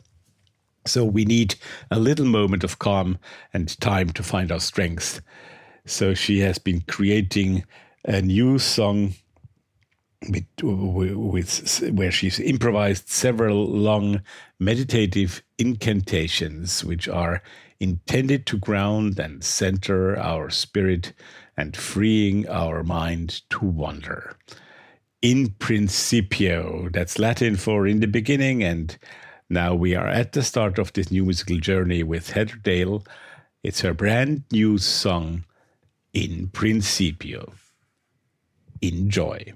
So 0.85 1.03
we 1.03 1.25
need 1.25 1.55
a 1.91 1.99
little 1.99 2.25
moment 2.25 2.63
of 2.63 2.79
calm 2.79 3.17
and 3.53 3.79
time 3.79 4.11
to 4.11 4.23
find 4.23 4.51
our 4.51 4.59
strength. 4.59 5.21
So 5.85 6.13
she 6.13 6.39
has 6.41 6.57
been 6.57 6.81
creating 6.81 7.65
a 8.05 8.21
new 8.21 8.59
song 8.59 9.13
with, 10.29 10.45
with, 10.61 11.91
where 11.93 12.11
she's 12.11 12.39
improvised 12.39 13.07
several 13.07 13.65
long 13.65 14.21
meditative 14.59 15.41
incantations, 15.57 16.83
which 16.83 17.07
are 17.07 17.41
intended 17.79 18.45
to 18.47 18.57
ground 18.57 19.19
and 19.19 19.43
center 19.43 20.17
our 20.17 20.49
spirit 20.49 21.13
and 21.57 21.75
freeing 21.75 22.47
our 22.47 22.83
mind 22.83 23.41
to 23.49 23.65
wander. 23.65 24.37
In 25.21 25.49
principio, 25.59 26.89
that's 26.93 27.17
Latin 27.17 27.55
for 27.55 27.87
in 27.87 27.99
the 27.99 28.07
beginning, 28.07 28.63
and 28.63 28.97
now 29.49 29.73
we 29.73 29.95
are 29.95 30.07
at 30.07 30.33
the 30.33 30.43
start 30.43 30.77
of 30.77 30.93
this 30.93 31.09
new 31.09 31.25
musical 31.25 31.57
journey 31.57 32.03
with 32.03 32.31
Heather 32.31 32.57
Dale. 32.57 33.03
It's 33.63 33.81
her 33.81 33.93
brand 33.93 34.43
new 34.51 34.77
song, 34.77 35.45
In 36.13 36.49
Principio. 36.49 37.53
Enjoy. 38.81 39.53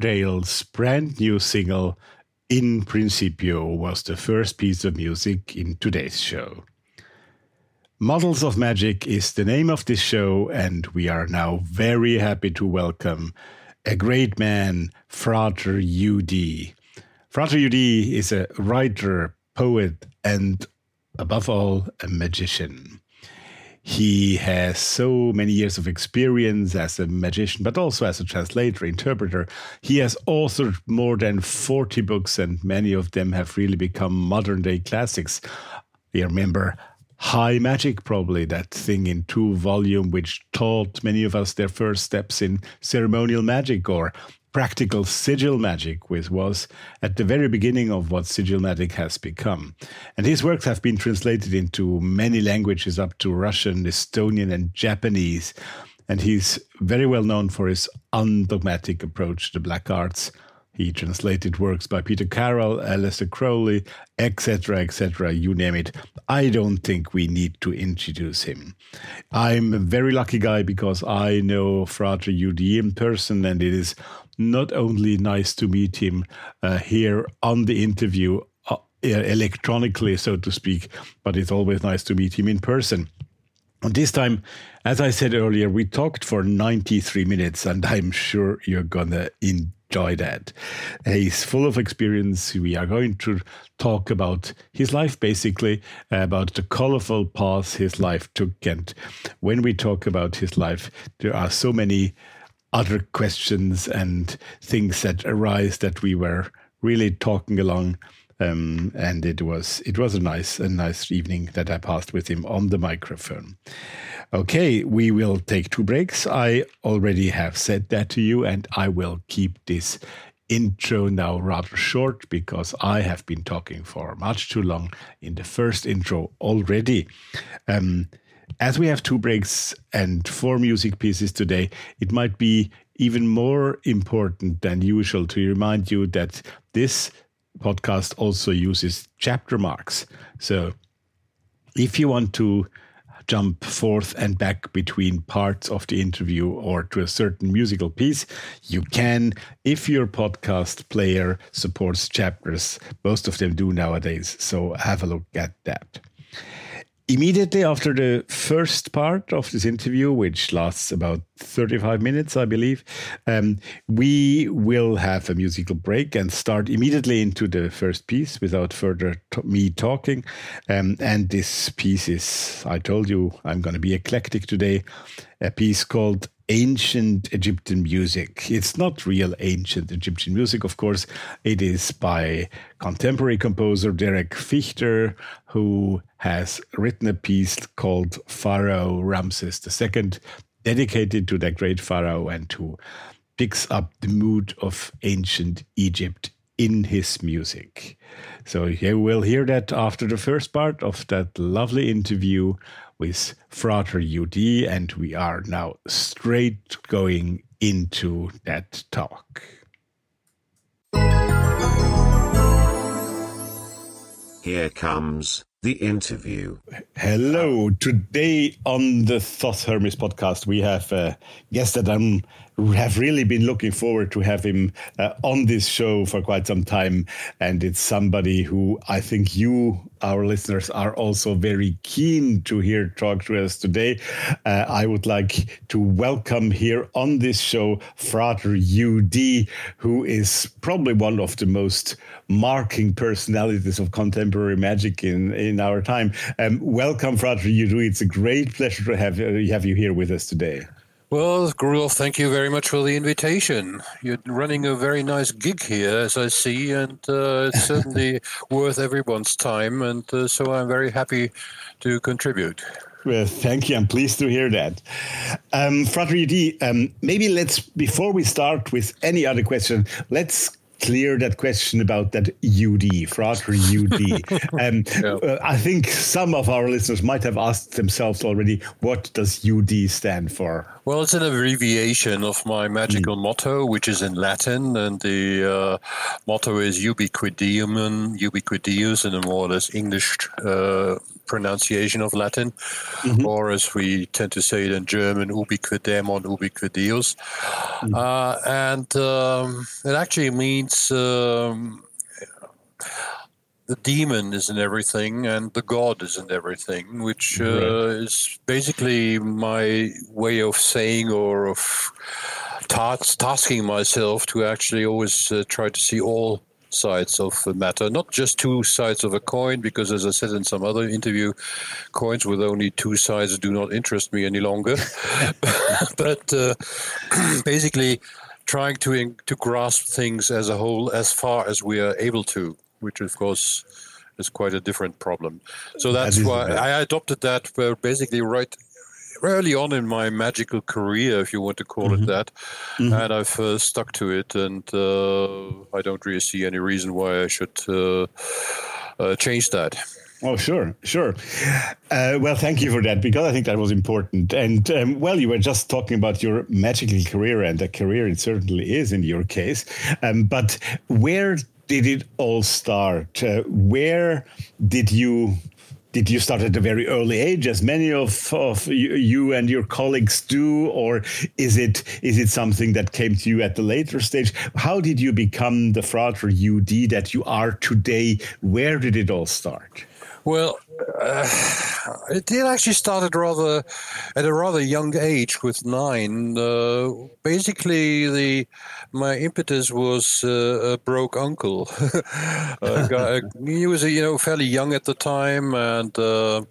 Heather 0.00 0.14
Dale's 0.14 0.62
brand 0.62 1.20
new 1.20 1.38
single, 1.38 1.98
In 2.48 2.86
Principio, 2.86 3.66
was 3.66 4.02
the 4.02 4.16
first 4.16 4.56
piece 4.56 4.82
of 4.82 4.96
music 4.96 5.54
in 5.54 5.76
today's 5.76 6.18
show. 6.18 6.64
Models 7.98 8.42
of 8.42 8.56
Magic 8.56 9.06
is 9.06 9.34
the 9.34 9.44
name 9.44 9.68
of 9.68 9.84
this 9.84 10.00
show, 10.00 10.48
and 10.48 10.86
we 10.94 11.10
are 11.10 11.26
now 11.26 11.60
very 11.64 12.18
happy 12.18 12.50
to 12.52 12.66
welcome 12.66 13.34
a 13.84 13.94
great 13.94 14.38
man, 14.38 14.88
Frater 15.06 15.76
UD. 15.76 16.32
Frater 17.28 17.58
UD 17.58 17.74
is 17.74 18.32
a 18.32 18.46
writer, 18.58 19.36
poet, 19.54 20.06
and 20.24 20.66
above 21.18 21.50
all, 21.50 21.88
a 22.02 22.08
magician. 22.08 22.99
He 23.82 24.36
has 24.36 24.78
so 24.78 25.32
many 25.32 25.52
years 25.52 25.78
of 25.78 25.88
experience 25.88 26.74
as 26.74 26.98
a 26.98 27.06
magician, 27.06 27.64
but 27.64 27.78
also 27.78 28.06
as 28.06 28.20
a 28.20 28.24
translator, 28.24 28.84
interpreter. 28.84 29.46
He 29.80 29.98
has 29.98 30.16
authored 30.26 30.76
more 30.86 31.16
than 31.16 31.40
40 31.40 32.02
books, 32.02 32.38
and 32.38 32.62
many 32.62 32.92
of 32.92 33.12
them 33.12 33.32
have 33.32 33.56
really 33.56 33.76
become 33.76 34.14
modern 34.14 34.62
day 34.62 34.80
classics. 34.80 35.40
You 36.12 36.24
remember 36.24 36.76
High 37.16 37.58
Magic, 37.58 38.04
probably 38.04 38.46
that 38.46 38.70
thing 38.70 39.06
in 39.06 39.24
two 39.24 39.54
volume 39.54 40.10
which 40.10 40.40
taught 40.52 41.04
many 41.04 41.22
of 41.24 41.34
us 41.34 41.52
their 41.52 41.68
first 41.68 42.04
steps 42.04 42.40
in 42.40 42.60
ceremonial 42.80 43.42
magic 43.42 43.88
or 43.88 44.12
practical 44.52 45.04
sigil 45.04 45.58
magic, 45.58 46.10
which 46.10 46.30
was 46.30 46.68
at 47.02 47.16
the 47.16 47.24
very 47.24 47.48
beginning 47.48 47.90
of 47.90 48.10
what 48.10 48.26
sigil 48.26 48.60
magic 48.60 48.92
has 48.92 49.18
become. 49.18 49.74
And 50.16 50.26
his 50.26 50.42
works 50.42 50.64
have 50.64 50.82
been 50.82 50.96
translated 50.96 51.54
into 51.54 52.00
many 52.00 52.40
languages 52.40 52.98
up 52.98 53.16
to 53.18 53.32
Russian, 53.32 53.84
Estonian, 53.84 54.52
and 54.52 54.74
Japanese. 54.74 55.54
And 56.08 56.20
he's 56.20 56.58
very 56.80 57.06
well 57.06 57.22
known 57.22 57.48
for 57.48 57.68
his 57.68 57.88
undogmatic 58.12 59.02
approach 59.02 59.52
to 59.52 59.58
the 59.58 59.62
black 59.62 59.90
arts. 59.90 60.32
He 60.72 60.92
translated 60.92 61.58
works 61.58 61.86
by 61.86 62.00
Peter 62.00 62.24
Carroll, 62.24 62.78
Aleister 62.78 63.28
Crowley, 63.28 63.84
etc., 64.18 64.78
etc., 64.78 65.32
you 65.32 65.52
name 65.54 65.74
it. 65.74 65.94
I 66.26 66.48
don't 66.48 66.78
think 66.78 67.12
we 67.12 67.26
need 67.26 67.60
to 67.60 67.74
introduce 67.74 68.44
him. 68.44 68.76
I'm 69.30 69.74
a 69.74 69.78
very 69.78 70.10
lucky 70.10 70.38
guy 70.38 70.62
because 70.62 71.04
I 71.04 71.40
know 71.40 71.84
Frater 71.84 72.30
UD 72.30 72.60
in 72.60 72.92
person, 72.92 73.44
and 73.44 73.62
it 73.62 73.74
is 73.74 73.94
not 74.40 74.72
only 74.72 75.18
nice 75.18 75.54
to 75.54 75.68
meet 75.68 75.96
him 75.96 76.24
uh, 76.62 76.78
here 76.78 77.26
on 77.42 77.66
the 77.66 77.84
interview 77.84 78.40
uh, 78.70 78.76
electronically, 79.02 80.16
so 80.16 80.36
to 80.36 80.50
speak, 80.50 80.88
but 81.22 81.36
it's 81.36 81.52
always 81.52 81.82
nice 81.82 82.02
to 82.02 82.14
meet 82.14 82.38
him 82.38 82.48
in 82.48 82.58
person. 82.58 83.08
And 83.82 83.94
this 83.94 84.10
time, 84.12 84.42
as 84.84 85.00
I 85.00 85.10
said 85.10 85.34
earlier, 85.34 85.68
we 85.68 85.84
talked 85.84 86.24
for 86.24 86.42
93 86.42 87.24
minutes, 87.26 87.66
and 87.66 87.84
I'm 87.84 88.10
sure 88.10 88.58
you're 88.66 88.82
gonna 88.82 89.28
enjoy 89.40 90.16
that. 90.16 90.52
He's 91.04 91.44
full 91.44 91.66
of 91.66 91.78
experience. 91.78 92.54
We 92.54 92.76
are 92.76 92.86
going 92.86 93.16
to 93.16 93.40
talk 93.78 94.10
about 94.10 94.52
his 94.72 94.92
life, 94.94 95.18
basically, 95.18 95.82
about 96.10 96.54
the 96.54 96.62
colorful 96.62 97.26
path 97.26 97.76
his 97.76 98.00
life 98.00 98.32
took. 98.34 98.66
And 98.66 98.92
when 99.40 99.62
we 99.62 99.74
talk 99.74 100.06
about 100.06 100.36
his 100.36 100.56
life, 100.56 100.90
there 101.18 101.34
are 101.34 101.50
so 101.50 101.72
many 101.72 102.14
other 102.72 103.00
questions 103.12 103.88
and 103.88 104.36
things 104.60 105.02
that 105.02 105.24
arise 105.24 105.78
that 105.78 106.02
we 106.02 106.14
were 106.14 106.50
really 106.82 107.10
talking 107.10 107.58
along. 107.58 107.98
Um, 108.38 108.92
and 108.94 109.26
it 109.26 109.42
was 109.42 109.82
it 109.84 109.98
was 109.98 110.14
a 110.14 110.20
nice 110.20 110.58
a 110.58 110.68
nice 110.68 111.12
evening 111.12 111.50
that 111.52 111.70
I 111.70 111.76
passed 111.76 112.14
with 112.14 112.28
him 112.28 112.46
on 112.46 112.68
the 112.68 112.78
microphone. 112.78 113.58
Okay, 114.32 114.82
we 114.84 115.10
will 115.10 115.38
take 115.38 115.68
two 115.68 115.82
breaks. 115.82 116.26
I 116.26 116.64
already 116.82 117.28
have 117.30 117.58
said 117.58 117.90
that 117.90 118.08
to 118.10 118.22
you, 118.22 118.46
and 118.46 118.66
I 118.76 118.88
will 118.88 119.20
keep 119.28 119.58
this 119.66 119.98
intro 120.48 121.08
now 121.08 121.38
rather 121.38 121.76
short 121.76 122.28
because 122.28 122.74
I 122.80 123.02
have 123.02 123.24
been 123.26 123.44
talking 123.44 123.84
for 123.84 124.14
much 124.16 124.48
too 124.48 124.62
long 124.62 124.92
in 125.20 125.34
the 125.36 125.44
first 125.44 125.86
intro 125.86 126.30
already. 126.40 127.06
Um, 127.68 128.08
as 128.58 128.78
we 128.78 128.86
have 128.88 129.02
two 129.02 129.18
breaks 129.18 129.74
and 129.92 130.26
four 130.26 130.58
music 130.58 130.98
pieces 130.98 131.32
today, 131.32 131.70
it 132.00 132.12
might 132.12 132.38
be 132.38 132.70
even 132.96 133.26
more 133.26 133.78
important 133.84 134.60
than 134.60 134.82
usual 134.82 135.26
to 135.26 135.48
remind 135.48 135.90
you 135.90 136.06
that 136.08 136.42
this 136.74 137.10
podcast 137.60 138.14
also 138.18 138.50
uses 138.50 139.08
chapter 139.18 139.58
marks. 139.58 140.06
So 140.38 140.72
if 141.76 141.98
you 141.98 142.08
want 142.08 142.32
to 142.34 142.66
jump 143.26 143.64
forth 143.64 144.14
and 144.18 144.36
back 144.36 144.72
between 144.72 145.20
parts 145.22 145.68
of 145.68 145.86
the 145.86 146.00
interview 146.00 146.50
or 146.50 146.82
to 146.82 147.00
a 147.00 147.06
certain 147.06 147.52
musical 147.52 147.88
piece, 147.88 148.26
you 148.64 148.82
can 148.82 149.32
if 149.64 149.88
your 149.88 150.06
podcast 150.06 150.88
player 150.88 151.38
supports 151.52 152.08
chapters. 152.08 152.78
Most 153.04 153.28
of 153.28 153.38
them 153.38 153.54
do 153.54 153.72
nowadays. 153.72 154.36
So 154.40 154.74
have 154.74 155.02
a 155.02 155.06
look 155.06 155.22
at 155.34 155.54
that. 155.64 156.00
Immediately 157.10 157.64
after 157.64 157.92
the 157.92 158.24
first 158.28 158.92
part 158.92 159.32
of 159.32 159.50
this 159.50 159.64
interview, 159.64 160.12
which 160.12 160.52
lasts 160.52 160.92
about 160.92 161.22
35 161.38 162.00
minutes, 162.00 162.36
I 162.36 162.44
believe, 162.44 162.84
um, 163.26 163.58
we 163.88 164.48
will 164.48 164.94
have 164.94 165.28
a 165.28 165.34
musical 165.34 165.74
break 165.74 166.14
and 166.14 166.32
start 166.32 166.70
immediately 166.70 167.20
into 167.20 167.48
the 167.48 167.68
first 167.68 168.06
piece 168.06 168.40
without 168.40 168.72
further 168.72 169.16
t- 169.32 169.42
me 169.42 169.70
talking. 169.70 170.24
Um, 170.68 170.98
and 171.00 171.30
this 171.30 171.70
piece 171.70 172.08
is, 172.08 172.62
I 172.64 172.78
told 172.78 173.10
you, 173.10 173.32
I'm 173.44 173.60
going 173.60 173.74
to 173.74 173.80
be 173.80 173.92
eclectic 173.92 174.46
today, 174.46 174.84
a 175.40 175.50
piece 175.50 175.82
called 175.82 176.28
ancient 176.50 177.32
Egyptian 177.32 177.84
music. 177.84 178.50
It's 178.50 178.76
not 178.76 179.06
real 179.06 179.34
ancient 179.38 179.92
Egyptian 179.92 180.34
music, 180.34 180.64
of 180.64 180.76
course. 180.76 181.06
It 181.44 181.62
is 181.62 181.92
by 181.92 182.48
contemporary 182.80 183.38
composer 183.38 183.92
Derek 183.92 184.30
Fiechter, 184.30 185.14
who 185.46 186.02
has 186.18 186.60
written 186.76 187.08
a 187.08 187.14
piece 187.14 187.56
called 187.76 188.18
Pharaoh 188.26 189.00
Ramses 189.00 189.60
II, 189.80 190.10
dedicated 190.64 191.28
to 191.28 191.38
that 191.38 191.54
great 191.54 191.80
pharaoh 191.80 192.28
and 192.28 192.52
who 192.52 192.76
picks 193.38 193.70
up 193.70 193.92
the 194.00 194.08
mood 194.08 194.52
of 194.60 194.92
ancient 195.02 195.62
Egypt 195.76 196.32
in 196.58 196.84
his 196.84 197.22
music. 197.22 197.96
So 198.44 198.66
you 198.66 198.98
will 198.98 199.22
hear 199.22 199.46
that 199.46 199.72
after 199.72 200.06
the 200.06 200.18
first 200.18 200.52
part 200.52 200.82
of 200.82 201.06
that 201.06 201.38
lovely 201.38 201.90
interview 201.90 202.54
with 203.00 203.34
Frater 203.48 203.98
UD, 203.98 204.36
and 204.68 204.92
we 204.92 205.14
are 205.14 205.42
now 205.46 205.74
straight 205.88 206.76
going 206.86 207.42
into 207.60 208.30
that 208.44 208.84
talk. 208.92 209.42
Here 214.42 214.70
comes 214.70 215.44
the 215.62 215.72
interview. 215.72 216.58
Hello. 216.96 217.70
Today 217.70 218.56
on 218.64 219.06
the 219.06 219.20
Thoth 219.20 219.64
Hermes 219.64 219.96
podcast, 219.96 220.46
we 220.46 220.60
have 220.60 220.92
a 220.92 221.18
guest 221.52 221.74
that 221.74 221.88
I'm 221.88 222.22
have 222.68 222.98
really 222.98 223.24
been 223.24 223.46
looking 223.46 223.70
forward 223.70 224.12
to 224.12 224.20
have 224.20 224.44
him 224.44 224.72
uh, 224.98 225.14
on 225.22 225.46
this 225.46 225.66
show 225.66 226.04
for 226.04 226.22
quite 226.22 226.46
some 226.46 226.64
time. 226.64 227.06
And 227.40 227.62
it's 227.64 227.80
somebody 227.80 228.42
who 228.42 228.78
I 228.88 229.00
think 229.00 229.36
you, 229.36 229.80
our 230.02 230.26
listeners, 230.26 230.70
are 230.70 230.94
also 230.94 231.34
very 231.34 231.76
keen 231.82 232.42
to 232.42 232.60
hear 232.60 232.88
talk 232.96 233.24
to 233.24 233.42
us 233.42 233.56
today. 233.56 234.00
Uh, 234.44 234.64
I 234.68 234.86
would 234.86 235.06
like 235.06 235.60
to 235.68 235.78
welcome 235.78 236.50
here 236.50 236.88
on 236.94 237.18
this 237.18 237.40
show 237.40 237.80
Frater 237.96 238.54
UD, 238.54 239.48
who 239.76 240.04
is 240.04 240.50
probably 240.60 240.92
one 240.92 241.20
of 241.20 241.36
the 241.36 241.46
most 241.46 241.96
marking 242.28 242.92
personalities 242.92 243.78
of 243.78 243.90
contemporary 243.90 244.56
magic 244.56 245.02
in, 245.02 245.32
in 245.34 245.60
our 245.60 245.82
time. 245.82 246.12
Um, 246.38 246.58
welcome, 246.60 247.16
Frater 247.16 247.48
UD. 247.48 247.72
It's 247.80 248.00
a 248.00 248.06
great 248.06 248.54
pleasure 248.54 248.84
to 248.84 248.96
have, 248.96 249.20
uh, 249.20 249.52
have 249.52 249.64
you 249.64 249.74
here 249.74 249.92
with 249.92 250.10
us 250.10 250.26
today. 250.26 250.66
Well, 251.10 251.50
Gurul, 251.50 251.92
thank 251.92 252.20
you 252.20 252.30
very 252.30 252.48
much 252.48 252.68
for 252.68 252.84
the 252.84 252.94
invitation. 252.94 253.82
You're 254.00 254.18
running 254.26 254.64
a 254.64 254.76
very 254.76 255.02
nice 255.02 255.32
gig 255.32 255.60
here, 255.60 255.98
as 255.98 256.16
I 256.16 256.28
see, 256.28 256.70
and 256.70 257.00
uh, 257.08 257.50
it's 257.52 257.64
certainly 257.66 258.20
worth 258.48 258.78
everyone's 258.78 259.34
time. 259.34 259.82
And 259.82 260.04
uh, 260.14 260.28
so 260.28 260.52
I'm 260.52 260.68
very 260.68 260.88
happy 260.88 261.32
to 261.80 261.98
contribute. 261.98 262.62
Well, 263.04 263.26
thank 263.26 263.68
you. 263.68 263.74
I'm 263.74 263.88
pleased 263.88 264.20
to 264.20 264.28
hear 264.28 264.48
that. 264.50 264.82
Um, 265.52 265.84
Frater 265.84 266.14
um, 266.62 266.94
maybe 267.02 267.28
let's, 267.28 267.58
before 267.58 268.12
we 268.12 268.22
start 268.22 268.70
with 268.70 268.94
any 269.02 269.26
other 269.26 269.42
question, 269.42 269.86
let's 270.10 270.56
clear 270.80 271.18
that 271.18 271.36
question 271.36 271.80
about 271.80 272.12
that 272.12 272.28
UD, 272.44 273.08
Frater 273.08 273.54
UD. 273.54 274.00
um, 274.60 274.84
yeah. 275.02 275.14
uh, 275.14 275.38
I 275.42 275.56
think 275.56 275.88
some 275.88 276.34
of 276.34 276.48
our 276.48 276.68
listeners 276.68 277.02
might 277.02 277.22
have 277.22 277.36
asked 277.36 277.72
themselves 277.76 278.24
already, 278.24 278.62
what 278.80 279.10
does 279.14 279.48
UD 279.48 279.90
stand 279.90 280.32
for? 280.32 280.66
Well, 280.84 281.02
it's 281.02 281.14
an 281.14 281.22
abbreviation 281.22 282.24
of 282.24 282.44
my 282.46 282.68
magical 282.68 283.16
mm. 283.16 283.22
motto, 283.22 283.66
which 283.66 283.86
is 283.86 284.02
in 284.02 284.14
Latin, 284.14 284.76
and 284.76 285.00
the 285.00 285.44
uh, 285.44 285.78
motto 286.26 286.58
is 286.58 286.78
ubiquidum, 286.78 288.18
ubiquidus, 288.18 289.04
in 289.04 289.14
a 289.14 289.20
more 289.26 289.46
or 289.46 289.48
less 289.48 289.74
English 289.74 290.16
uh, 290.44 290.96
pronunciation 291.30 292.00
of 292.02 292.12
Latin, 292.12 292.50
mm-hmm. 292.50 293.24
or 293.24 293.50
as 293.50 293.74
we 293.74 294.06
tend 294.06 294.32
to 294.32 294.42
say 294.42 294.66
it 294.66 294.72
in 294.72 294.84
German, 294.84 295.30
ubiquidemon, 295.30 296.22
ubiquideus. 296.34 297.08
Mm-hmm. 297.14 297.94
Uh, 297.94 298.34
and 298.66 298.88
um, 298.96 299.66
it 299.84 299.94
actually 299.94 300.30
means. 300.30 300.90
Um, 300.90 301.84
the 303.70 303.76
demon 303.84 304.32
is 304.34 304.50
in 304.50 304.58
everything 304.58 305.28
and 305.28 305.52
the 305.52 305.62
god 305.62 306.02
is 306.02 306.16
in 306.18 306.28
everything, 306.32 307.04
which 307.04 307.40
uh, 307.40 307.44
right. 307.44 308.02
is 308.04 308.40
basically 308.46 309.20
my 309.20 309.90
way 310.08 310.42
of 310.42 310.56
saying 310.56 311.08
or 311.08 311.46
of 311.46 311.92
tasking 312.66 313.64
myself 313.64 314.26
to 314.26 314.44
actually 314.44 314.84
always 314.84 315.30
uh, 315.30 315.44
try 315.48 315.68
to 315.68 315.80
see 315.80 316.00
all 316.00 316.42
sides 316.70 317.20
of 317.20 317.42
the 317.44 317.54
matter, 317.54 317.90
not 317.90 318.10
just 318.10 318.38
two 318.38 318.62
sides 318.62 319.04
of 319.04 319.14
a 319.14 319.20
coin, 319.20 319.60
because 319.60 319.92
as 319.92 320.06
I 320.06 320.10
said 320.10 320.30
in 320.30 320.44
some 320.44 320.64
other 320.64 320.88
interview, 320.88 321.32
coins 321.92 322.24
with 322.24 322.42
only 322.42 322.70
two 322.70 322.96
sides 322.96 323.38
do 323.38 323.50
not 323.50 323.72
interest 323.72 324.12
me 324.12 324.24
any 324.24 324.40
longer. 324.40 324.76
but 325.96 326.32
uh, 326.32 326.54
basically, 327.44 328.00
trying 328.46 328.76
to 328.76 329.14
to 329.26 329.36
grasp 329.36 329.86
things 329.86 330.30
as 330.30 330.48
a 330.48 330.56
whole 330.56 330.90
as 330.90 331.12
far 331.12 331.48
as 331.48 331.62
we 331.62 331.78
are 331.78 331.94
able 331.98 332.24
to 332.24 332.56
which 332.80 333.00
of 333.00 333.16
course 333.16 333.64
is 334.18 334.28
quite 334.28 334.54
a 334.54 334.60
different 334.60 334.98
problem. 334.98 335.40
So 335.78 335.92
that's 335.92 336.16
that 336.16 336.26
why 336.26 336.50
I 336.50 336.80
adopted 336.80 337.20
that 337.22 337.50
uh, 337.58 337.74
basically 337.80 338.20
right 338.20 338.54
early 339.22 339.54
on 339.54 339.72
in 339.72 339.86
my 339.86 340.10
magical 340.10 340.60
career, 340.60 341.20
if 341.20 341.32
you 341.32 341.40
want 341.40 341.56
to 341.58 341.64
call 341.64 341.90
mm-hmm. 341.90 342.04
it 342.04 342.06
that, 342.06 342.30
mm-hmm. 342.78 342.92
and 342.92 343.12
I've 343.12 343.38
uh, 343.38 343.58
stuck 343.58 343.92
to 343.92 344.10
it, 344.10 344.34
and 344.34 344.62
uh, 344.74 345.48
I 345.76 345.82
don't 345.82 346.04
really 346.04 346.20
see 346.20 346.44
any 346.44 346.58
reason 346.58 346.94
why 346.94 347.22
I 347.22 347.26
should 347.26 347.58
uh, 347.68 348.06
uh 348.98 349.16
change 349.16 349.50
that. 349.50 349.76
Oh, 350.22 350.36
sure, 350.36 350.74
sure. 350.82 351.14
Uh, 351.90 352.18
well, 352.20 352.34
thank 352.34 352.60
you 352.60 352.70
for 352.70 352.82
that 352.82 353.00
because 353.00 353.26
I 353.26 353.32
think 353.32 353.46
that 353.46 353.56
was 353.56 353.70
important. 353.70 354.34
And 354.34 354.70
um, 354.70 355.00
well, 355.00 355.18
you 355.18 355.30
were 355.30 355.38
just 355.38 355.70
talking 355.70 355.96
about 355.96 356.22
your 356.22 356.44
magical 356.48 357.02
career, 357.04 357.42
and 357.42 357.60
a 357.62 357.68
career 357.68 358.06
it 358.06 358.20
certainly 358.20 358.74
is 358.74 358.92
in 358.92 359.02
your 359.02 359.24
case. 359.24 359.64
Um, 360.02 360.24
but 360.24 360.58
where 360.88 361.38
did 361.68 361.86
it 361.86 362.04
all 362.18 362.42
start? 362.42 363.22
Uh, 363.22 363.42
where 363.46 364.26
did 364.68 364.92
you 364.92 365.36
did 365.92 366.08
you 366.08 366.20
start 366.20 366.40
at 366.40 366.56
a 366.56 366.60
very 366.60 366.86
early 366.86 367.18
age, 367.18 367.46
as 367.46 367.62
many 367.62 367.92
of, 367.92 368.32
of 368.32 368.66
you 368.68 369.32
and 369.32 369.50
your 369.50 369.64
colleagues 369.64 370.20
do, 370.20 370.68
or 370.68 371.02
is 371.36 371.56
it 371.56 371.82
is 372.02 372.18
it 372.18 372.28
something 372.28 372.72
that 372.74 372.92
came 372.92 373.16
to 373.16 373.28
you 373.28 373.42
at 373.42 373.56
the 373.56 373.62
later 373.62 374.00
stage? 374.00 374.32
How 374.54 374.80
did 374.80 375.00
you 375.00 375.12
become 375.12 375.72
the 375.72 375.82
frater 375.82 376.28
UD 376.28 376.90
that 376.90 377.12
you 377.12 377.24
are 377.24 377.52
today? 377.52 378.18
Where 378.40 378.78
did 378.78 378.96
it 378.96 379.10
all 379.10 379.26
start? 379.26 379.84
Well, 380.24 380.58
uh, 381.00 381.26
it 382.10 382.26
did 382.26 382.46
actually 382.46 382.74
started 382.74 383.14
rather 383.14 383.62
at 384.16 384.24
a 384.24 384.32
rather 384.32 384.60
young 384.60 384.96
age 384.96 385.42
with 385.42 385.64
nine. 385.64 386.36
Uh, 386.36 386.90
basically, 387.22 388.08
the 388.10 388.46
my 388.92 389.16
impetus 389.16 389.70
was 389.70 390.24
uh, 390.24 390.74
a 390.74 390.78
broke 390.78 391.16
uncle. 391.16 391.70
guy, 392.60 393.20
he 393.46 393.66
was 393.66 393.84
you 393.84 394.02
know 394.02 394.18
fairly 394.18 394.44
young 394.44 394.74
at 394.74 394.84
the 394.84 394.94
time, 394.94 395.54
and 395.54 395.98
uh, 395.98 396.42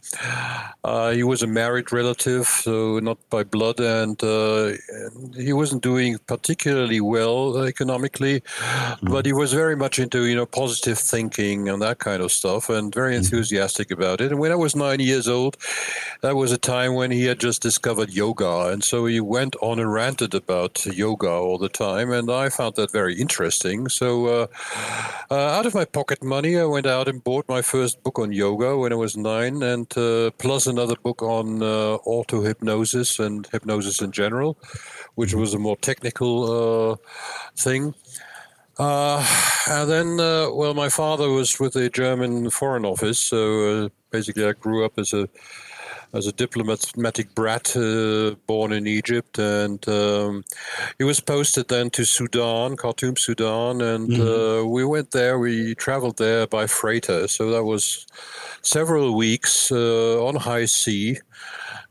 uh, 0.83 1.11
he 1.11 1.23
was 1.23 1.43
a 1.43 1.47
married 1.47 1.91
relative, 1.91 2.47
so 2.47 2.99
not 2.99 3.17
by 3.29 3.43
blood, 3.43 3.79
and 3.79 4.21
uh, 4.23 4.71
he 5.35 5.53
wasn't 5.53 5.83
doing 5.83 6.17
particularly 6.27 7.01
well 7.01 7.57
economically, 7.63 8.41
mm-hmm. 8.41 9.11
but 9.11 9.25
he 9.25 9.33
was 9.33 9.53
very 9.53 9.75
much 9.75 9.99
into 9.99 10.25
you 10.25 10.35
know 10.35 10.45
positive 10.45 10.97
thinking 10.97 11.69
and 11.69 11.81
that 11.81 11.99
kind 11.99 12.21
of 12.21 12.31
stuff, 12.31 12.69
and 12.69 12.93
very 12.93 13.11
mm-hmm. 13.11 13.23
enthusiastic 13.23 13.91
about 13.91 14.18
it. 14.21 14.31
And 14.31 14.39
when 14.39 14.51
I 14.51 14.55
was 14.55 14.75
nine 14.75 14.99
years 14.99 15.27
old, 15.27 15.57
that 16.21 16.35
was 16.35 16.51
a 16.51 16.57
time 16.57 16.95
when 16.95 17.11
he 17.11 17.25
had 17.25 17.39
just 17.39 17.61
discovered 17.61 18.09
yoga, 18.11 18.69
and 18.69 18.83
so 18.83 19.05
he 19.05 19.19
went 19.19 19.55
on 19.61 19.79
and 19.79 19.91
ranted 19.91 20.33
about 20.33 20.85
yoga 20.85 21.29
all 21.29 21.57
the 21.57 21.69
time, 21.69 22.11
and 22.11 22.29
I 22.31 22.49
found 22.49 22.75
that 22.75 22.91
very 22.91 23.15
interesting. 23.19 23.89
So, 23.89 24.25
uh, 24.27 24.47
uh, 25.31 25.35
out 25.35 25.65
of 25.65 25.73
my 25.73 25.85
pocket 25.85 26.23
money, 26.23 26.57
I 26.57 26.65
went 26.65 26.85
out 26.85 27.07
and 27.07 27.23
bought 27.23 27.47
my 27.47 27.61
first 27.61 28.03
book 28.03 28.19
on 28.19 28.31
yoga 28.31 28.77
when 28.77 28.91
I 28.91 28.95
was 28.95 29.15
nine, 29.15 29.63
and 29.63 29.87
uh, 29.97 30.31
plus 30.37 30.67
another 30.67 30.95
book 30.95 31.21
on 31.21 31.63
uh, 31.63 31.95
auto 32.05 32.41
hypnosis 32.41 33.19
and 33.19 33.47
hypnosis 33.51 34.01
in 34.01 34.11
general, 34.11 34.57
which 35.15 35.33
was 35.33 35.53
a 35.53 35.59
more 35.59 35.77
technical 35.77 36.91
uh, 36.91 36.95
thing. 37.55 37.93
Uh, 38.79 39.25
and 39.69 39.91
then, 39.91 40.19
uh, 40.19 40.49
well, 40.51 40.73
my 40.73 40.87
father 40.87 41.29
was 41.29 41.59
with 41.59 41.73
the 41.73 41.89
German 41.89 42.49
Foreign 42.49 42.85
Office, 42.85 43.19
so 43.19 43.85
uh, 43.85 43.89
basically 44.09 44.45
I 44.45 44.53
grew 44.53 44.85
up 44.85 44.97
as 44.97 45.13
a 45.13 45.27
as 46.11 46.25
a 46.25 46.31
diplomatic 46.31 47.35
brat 47.35 47.75
uh, 47.77 48.33
born 48.47 48.71
in 48.73 48.87
Egypt, 48.87 49.37
and 49.37 49.87
um, 49.87 50.43
he 50.97 51.03
was 51.03 51.19
posted 51.19 51.67
then 51.67 51.89
to 51.91 52.03
Sudan, 52.03 52.75
Khartoum, 52.77 53.15
Sudan, 53.15 53.81
and 53.81 54.09
mm-hmm. 54.09 54.21
Uh, 54.21 54.67
we 54.67 54.83
went 54.85 55.11
there. 55.11 55.37
We 55.37 55.75
traveled 55.75 56.17
there 56.17 56.47
by 56.47 56.65
freighter, 56.65 57.27
so 57.27 57.51
that 57.51 57.63
was 57.63 58.07
several 58.63 59.15
weeks 59.15 59.71
uh, 59.71 60.25
on 60.25 60.35
high 60.35 60.65
sea. 60.65 61.19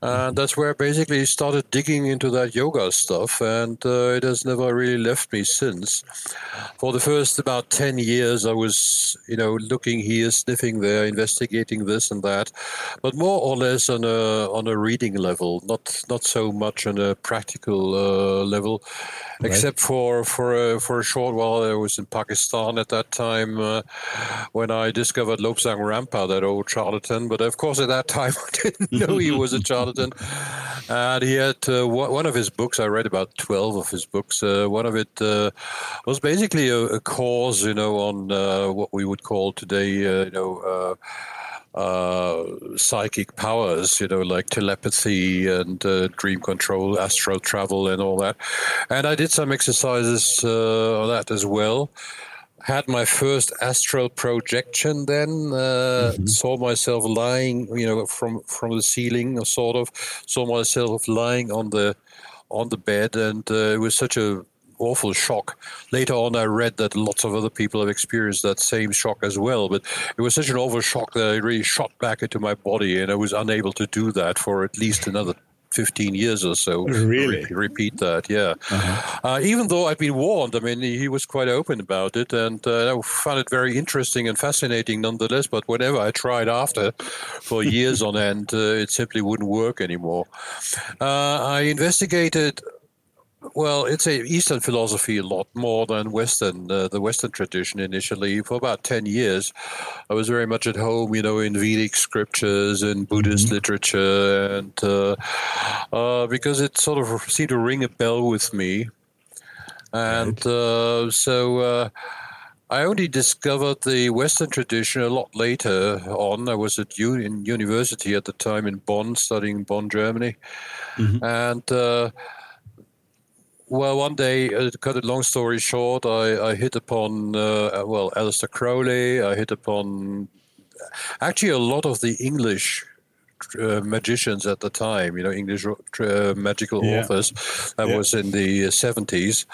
And 0.00 0.36
that's 0.36 0.56
where 0.56 0.70
I 0.70 0.74
basically 0.74 1.26
started 1.26 1.68
digging 1.72 2.06
into 2.06 2.30
that 2.30 2.54
yoga 2.54 2.92
stuff, 2.92 3.40
and 3.40 3.84
uh, 3.84 4.14
it 4.14 4.22
has 4.22 4.44
never 4.44 4.72
really 4.72 5.02
left 5.02 5.32
me 5.32 5.42
since. 5.42 6.04
For 6.78 6.92
the 6.92 7.00
first 7.00 7.40
about 7.40 7.70
10 7.70 7.98
years, 7.98 8.46
I 8.46 8.52
was, 8.52 9.16
you 9.26 9.36
know, 9.36 9.54
looking 9.54 9.98
here, 9.98 10.30
sniffing 10.30 10.80
there, 10.80 11.04
investigating 11.04 11.84
this 11.84 12.12
and 12.12 12.22
that, 12.22 12.52
but 13.02 13.16
more 13.16 13.40
or 13.40 13.56
less 13.56 13.88
on 13.88 14.04
a, 14.04 14.46
on 14.52 14.68
a 14.68 14.78
reading 14.78 15.14
level, 15.14 15.64
not, 15.66 16.04
not 16.08 16.22
so 16.22 16.52
much 16.52 16.86
on 16.86 16.98
a 16.98 17.16
practical 17.16 17.96
uh, 17.96 18.44
level, 18.44 18.84
right. 19.40 19.50
except 19.50 19.80
for, 19.80 20.22
for, 20.22 20.74
a, 20.74 20.80
for 20.80 21.00
a 21.00 21.04
short 21.04 21.34
while. 21.34 21.64
I 21.64 21.74
was 21.74 21.98
in 21.98 22.06
Pakistan 22.06 22.78
at 22.78 22.90
that 22.90 23.10
time 23.10 23.58
uh, 23.58 23.82
when 24.52 24.70
I 24.70 24.92
discovered 24.92 25.40
Lobsang 25.40 25.78
Rampa, 25.78 26.28
that 26.28 26.44
old 26.44 26.70
charlatan, 26.70 27.26
but 27.26 27.40
of 27.40 27.56
course 27.56 27.80
at 27.80 27.88
that 27.88 28.06
time 28.06 28.32
I 28.46 28.50
didn't 28.62 28.92
know 28.92 29.18
he 29.18 29.32
was 29.32 29.52
a 29.52 29.60
charlatan. 29.60 29.87
And 30.88 31.22
he 31.22 31.34
had 31.34 31.68
uh, 31.68 31.86
one 31.86 32.26
of 32.26 32.34
his 32.34 32.50
books. 32.50 32.80
I 32.80 32.86
read 32.86 33.06
about 33.06 33.36
twelve 33.36 33.76
of 33.76 33.90
his 33.90 34.06
books. 34.06 34.42
Uh, 34.42 34.66
one 34.68 34.86
of 34.86 34.96
it 34.96 35.20
uh, 35.20 35.50
was 36.06 36.18
basically 36.20 36.68
a, 36.68 36.78
a, 36.78 37.00
course, 37.00 37.62
you 37.62 37.74
know, 37.74 37.98
on 37.98 38.32
uh, 38.32 38.72
what 38.72 38.92
we 38.92 39.04
would 39.04 39.22
call 39.22 39.52
today, 39.52 40.06
uh, 40.06 40.24
you 40.24 40.30
know. 40.30 40.96
Uh, 41.74 42.76
psychic 42.76 43.36
powers, 43.36 44.00
you 44.00 44.08
know, 44.08 44.22
like 44.22 44.46
telepathy 44.46 45.46
and 45.46 45.78
dream 46.16 46.40
control, 46.40 46.98
astral 46.98 47.38
travel, 47.38 47.86
and 47.88 48.02
all 48.02 48.16
that. 48.16 48.36
And 48.90 49.06
I 49.06 49.14
did 49.14 49.30
some 49.30 49.52
exercises 49.52 50.42
on 50.42 51.08
that 51.08 51.30
as 51.30 51.46
well 51.46 51.90
had 52.68 52.86
my 52.86 53.04
first 53.06 53.50
astral 53.62 54.10
projection 54.10 55.06
then 55.06 55.30
uh, 55.52 56.12
mm-hmm. 56.12 56.26
saw 56.26 56.56
myself 56.58 57.02
lying 57.04 57.66
you 57.80 57.86
know 57.86 58.04
from 58.04 58.40
from 58.42 58.76
the 58.76 58.82
ceiling 58.82 59.42
sort 59.44 59.74
of 59.74 59.90
saw 60.26 60.44
myself 60.44 61.08
lying 61.08 61.50
on 61.50 61.70
the 61.70 61.96
on 62.50 62.68
the 62.68 62.76
bed 62.76 63.16
and 63.16 63.50
uh, 63.50 63.74
it 63.76 63.80
was 63.80 63.94
such 63.94 64.16
a 64.16 64.44
awful 64.78 65.12
shock. 65.12 65.58
Later 65.90 66.14
on, 66.14 66.36
I 66.36 66.44
read 66.44 66.76
that 66.76 66.94
lots 66.94 67.24
of 67.24 67.34
other 67.34 67.50
people 67.50 67.80
have 67.80 67.88
experienced 67.90 68.42
that 68.44 68.60
same 68.60 68.92
shock 68.92 69.18
as 69.22 69.36
well. 69.36 69.68
But 69.68 69.82
it 70.16 70.22
was 70.22 70.34
such 70.34 70.50
an 70.50 70.56
awful 70.56 70.80
shock 70.80 71.14
that 71.14 71.34
i 71.34 71.36
really 71.36 71.64
shot 71.64 71.90
back 71.98 72.22
into 72.22 72.38
my 72.38 72.54
body, 72.54 73.00
and 73.00 73.10
I 73.10 73.16
was 73.16 73.32
unable 73.32 73.72
to 73.72 73.86
do 73.88 74.12
that 74.12 74.38
for 74.38 74.64
at 74.64 74.78
least 74.78 75.08
another 75.08 75.34
15 75.72 76.14
years 76.14 76.44
or 76.44 76.56
so. 76.56 76.84
Really? 76.84 77.44
Re- 77.44 77.68
repeat 77.68 77.98
that, 77.98 78.28
yeah. 78.30 78.54
Uh-huh. 78.70 79.20
Uh, 79.24 79.40
even 79.42 79.68
though 79.68 79.86
I've 79.86 79.98
been 79.98 80.14
warned, 80.14 80.54
I 80.56 80.60
mean, 80.60 80.80
he, 80.80 81.08
was 81.08 81.24
quite 81.24 81.48
open 81.48 81.80
about 81.80 82.16
it, 82.16 82.32
and 82.32 82.64
uh, 82.66 82.96
I 82.96 83.00
found 83.02 83.40
it 83.40 83.50
very 83.50 83.76
interesting 83.78 84.28
and 84.28 84.38
fascinating 84.38 85.00
nonetheless. 85.00 85.46
But 85.46 85.66
whenever 85.66 85.98
I 85.98 86.10
tried 86.10 86.48
after 86.48 86.92
for 87.40 87.62
years 87.62 88.02
on 88.08 88.16
end, 88.16 88.52
uh, 88.52 88.82
it 88.82 88.90
simply 88.90 89.20
wouldn't 89.20 89.48
work 89.48 89.80
anymore. 89.80 90.26
Uh, 91.00 91.44
I 91.44 91.60
investigated 91.62 92.60
well, 93.54 93.84
it's 93.84 94.06
a 94.06 94.22
Eastern 94.22 94.60
philosophy 94.60 95.18
a 95.18 95.22
lot 95.22 95.48
more 95.54 95.86
than 95.86 96.10
Western, 96.10 96.70
uh, 96.70 96.88
the 96.88 97.00
Western 97.00 97.30
tradition 97.30 97.80
initially. 97.80 98.40
For 98.42 98.56
about 98.56 98.84
10 98.84 99.06
years, 99.06 99.52
I 100.10 100.14
was 100.14 100.28
very 100.28 100.46
much 100.46 100.66
at 100.66 100.76
home, 100.76 101.14
you 101.14 101.22
know, 101.22 101.38
in 101.38 101.54
Vedic 101.54 101.94
scriptures 101.96 102.82
and 102.82 103.08
Buddhist 103.08 103.46
mm-hmm. 103.46 103.54
literature, 103.54 104.56
and 104.56 104.84
uh, 104.84 105.16
uh, 105.92 106.26
because 106.26 106.60
it 106.60 106.78
sort 106.78 106.98
of 106.98 107.22
seemed 107.30 107.50
to 107.50 107.58
ring 107.58 107.84
a 107.84 107.88
bell 107.88 108.26
with 108.26 108.52
me. 108.52 108.88
And. 109.92 110.44
Uh, 110.46 111.10
so 111.10 111.58
uh, 111.58 111.88
I 112.70 112.84
only 112.84 113.08
discovered 113.08 113.80
the 113.82 114.10
Western 114.10 114.50
tradition 114.50 115.00
a 115.00 115.08
lot 115.08 115.34
later 115.34 116.00
on. 116.06 116.48
I 116.50 116.54
was 116.54 116.78
at 116.78 116.98
u- 116.98 117.14
in 117.14 117.46
university 117.46 118.14
at 118.14 118.26
the 118.26 118.34
time 118.34 118.66
in 118.66 118.76
Bonn, 118.76 119.16
studying 119.16 119.62
Bonn, 119.62 119.88
Germany. 119.88 120.36
Mm-hmm. 120.96 121.24
And 121.24 121.72
uh, 121.72 122.10
well, 123.68 123.98
one 123.98 124.14
day, 124.14 124.54
uh, 124.54 124.70
to 124.70 124.78
cut 124.78 124.96
a 124.96 125.06
long 125.06 125.22
story 125.22 125.58
short, 125.58 126.06
I, 126.06 126.50
I 126.50 126.54
hit 126.54 126.76
upon, 126.76 127.36
uh, 127.36 127.82
well, 127.86 128.10
Aleister 128.16 128.50
Crowley. 128.50 129.22
I 129.22 129.34
hit 129.34 129.50
upon 129.50 130.28
actually 131.20 131.50
a 131.50 131.58
lot 131.58 131.84
of 131.84 132.00
the 132.00 132.14
English 132.14 132.84
uh, 133.58 133.80
magicians 133.80 134.46
at 134.46 134.60
the 134.60 134.70
time, 134.70 135.16
you 135.16 135.22
know, 135.22 135.30
English 135.32 135.66
uh, 135.66 136.34
magical 136.36 136.84
yeah. 136.84 137.00
authors. 137.00 137.32
That 137.76 137.88
yeah. 137.88 137.96
was 137.96 138.14
in 138.14 138.30
the 138.30 138.70
seventies. 138.70 139.46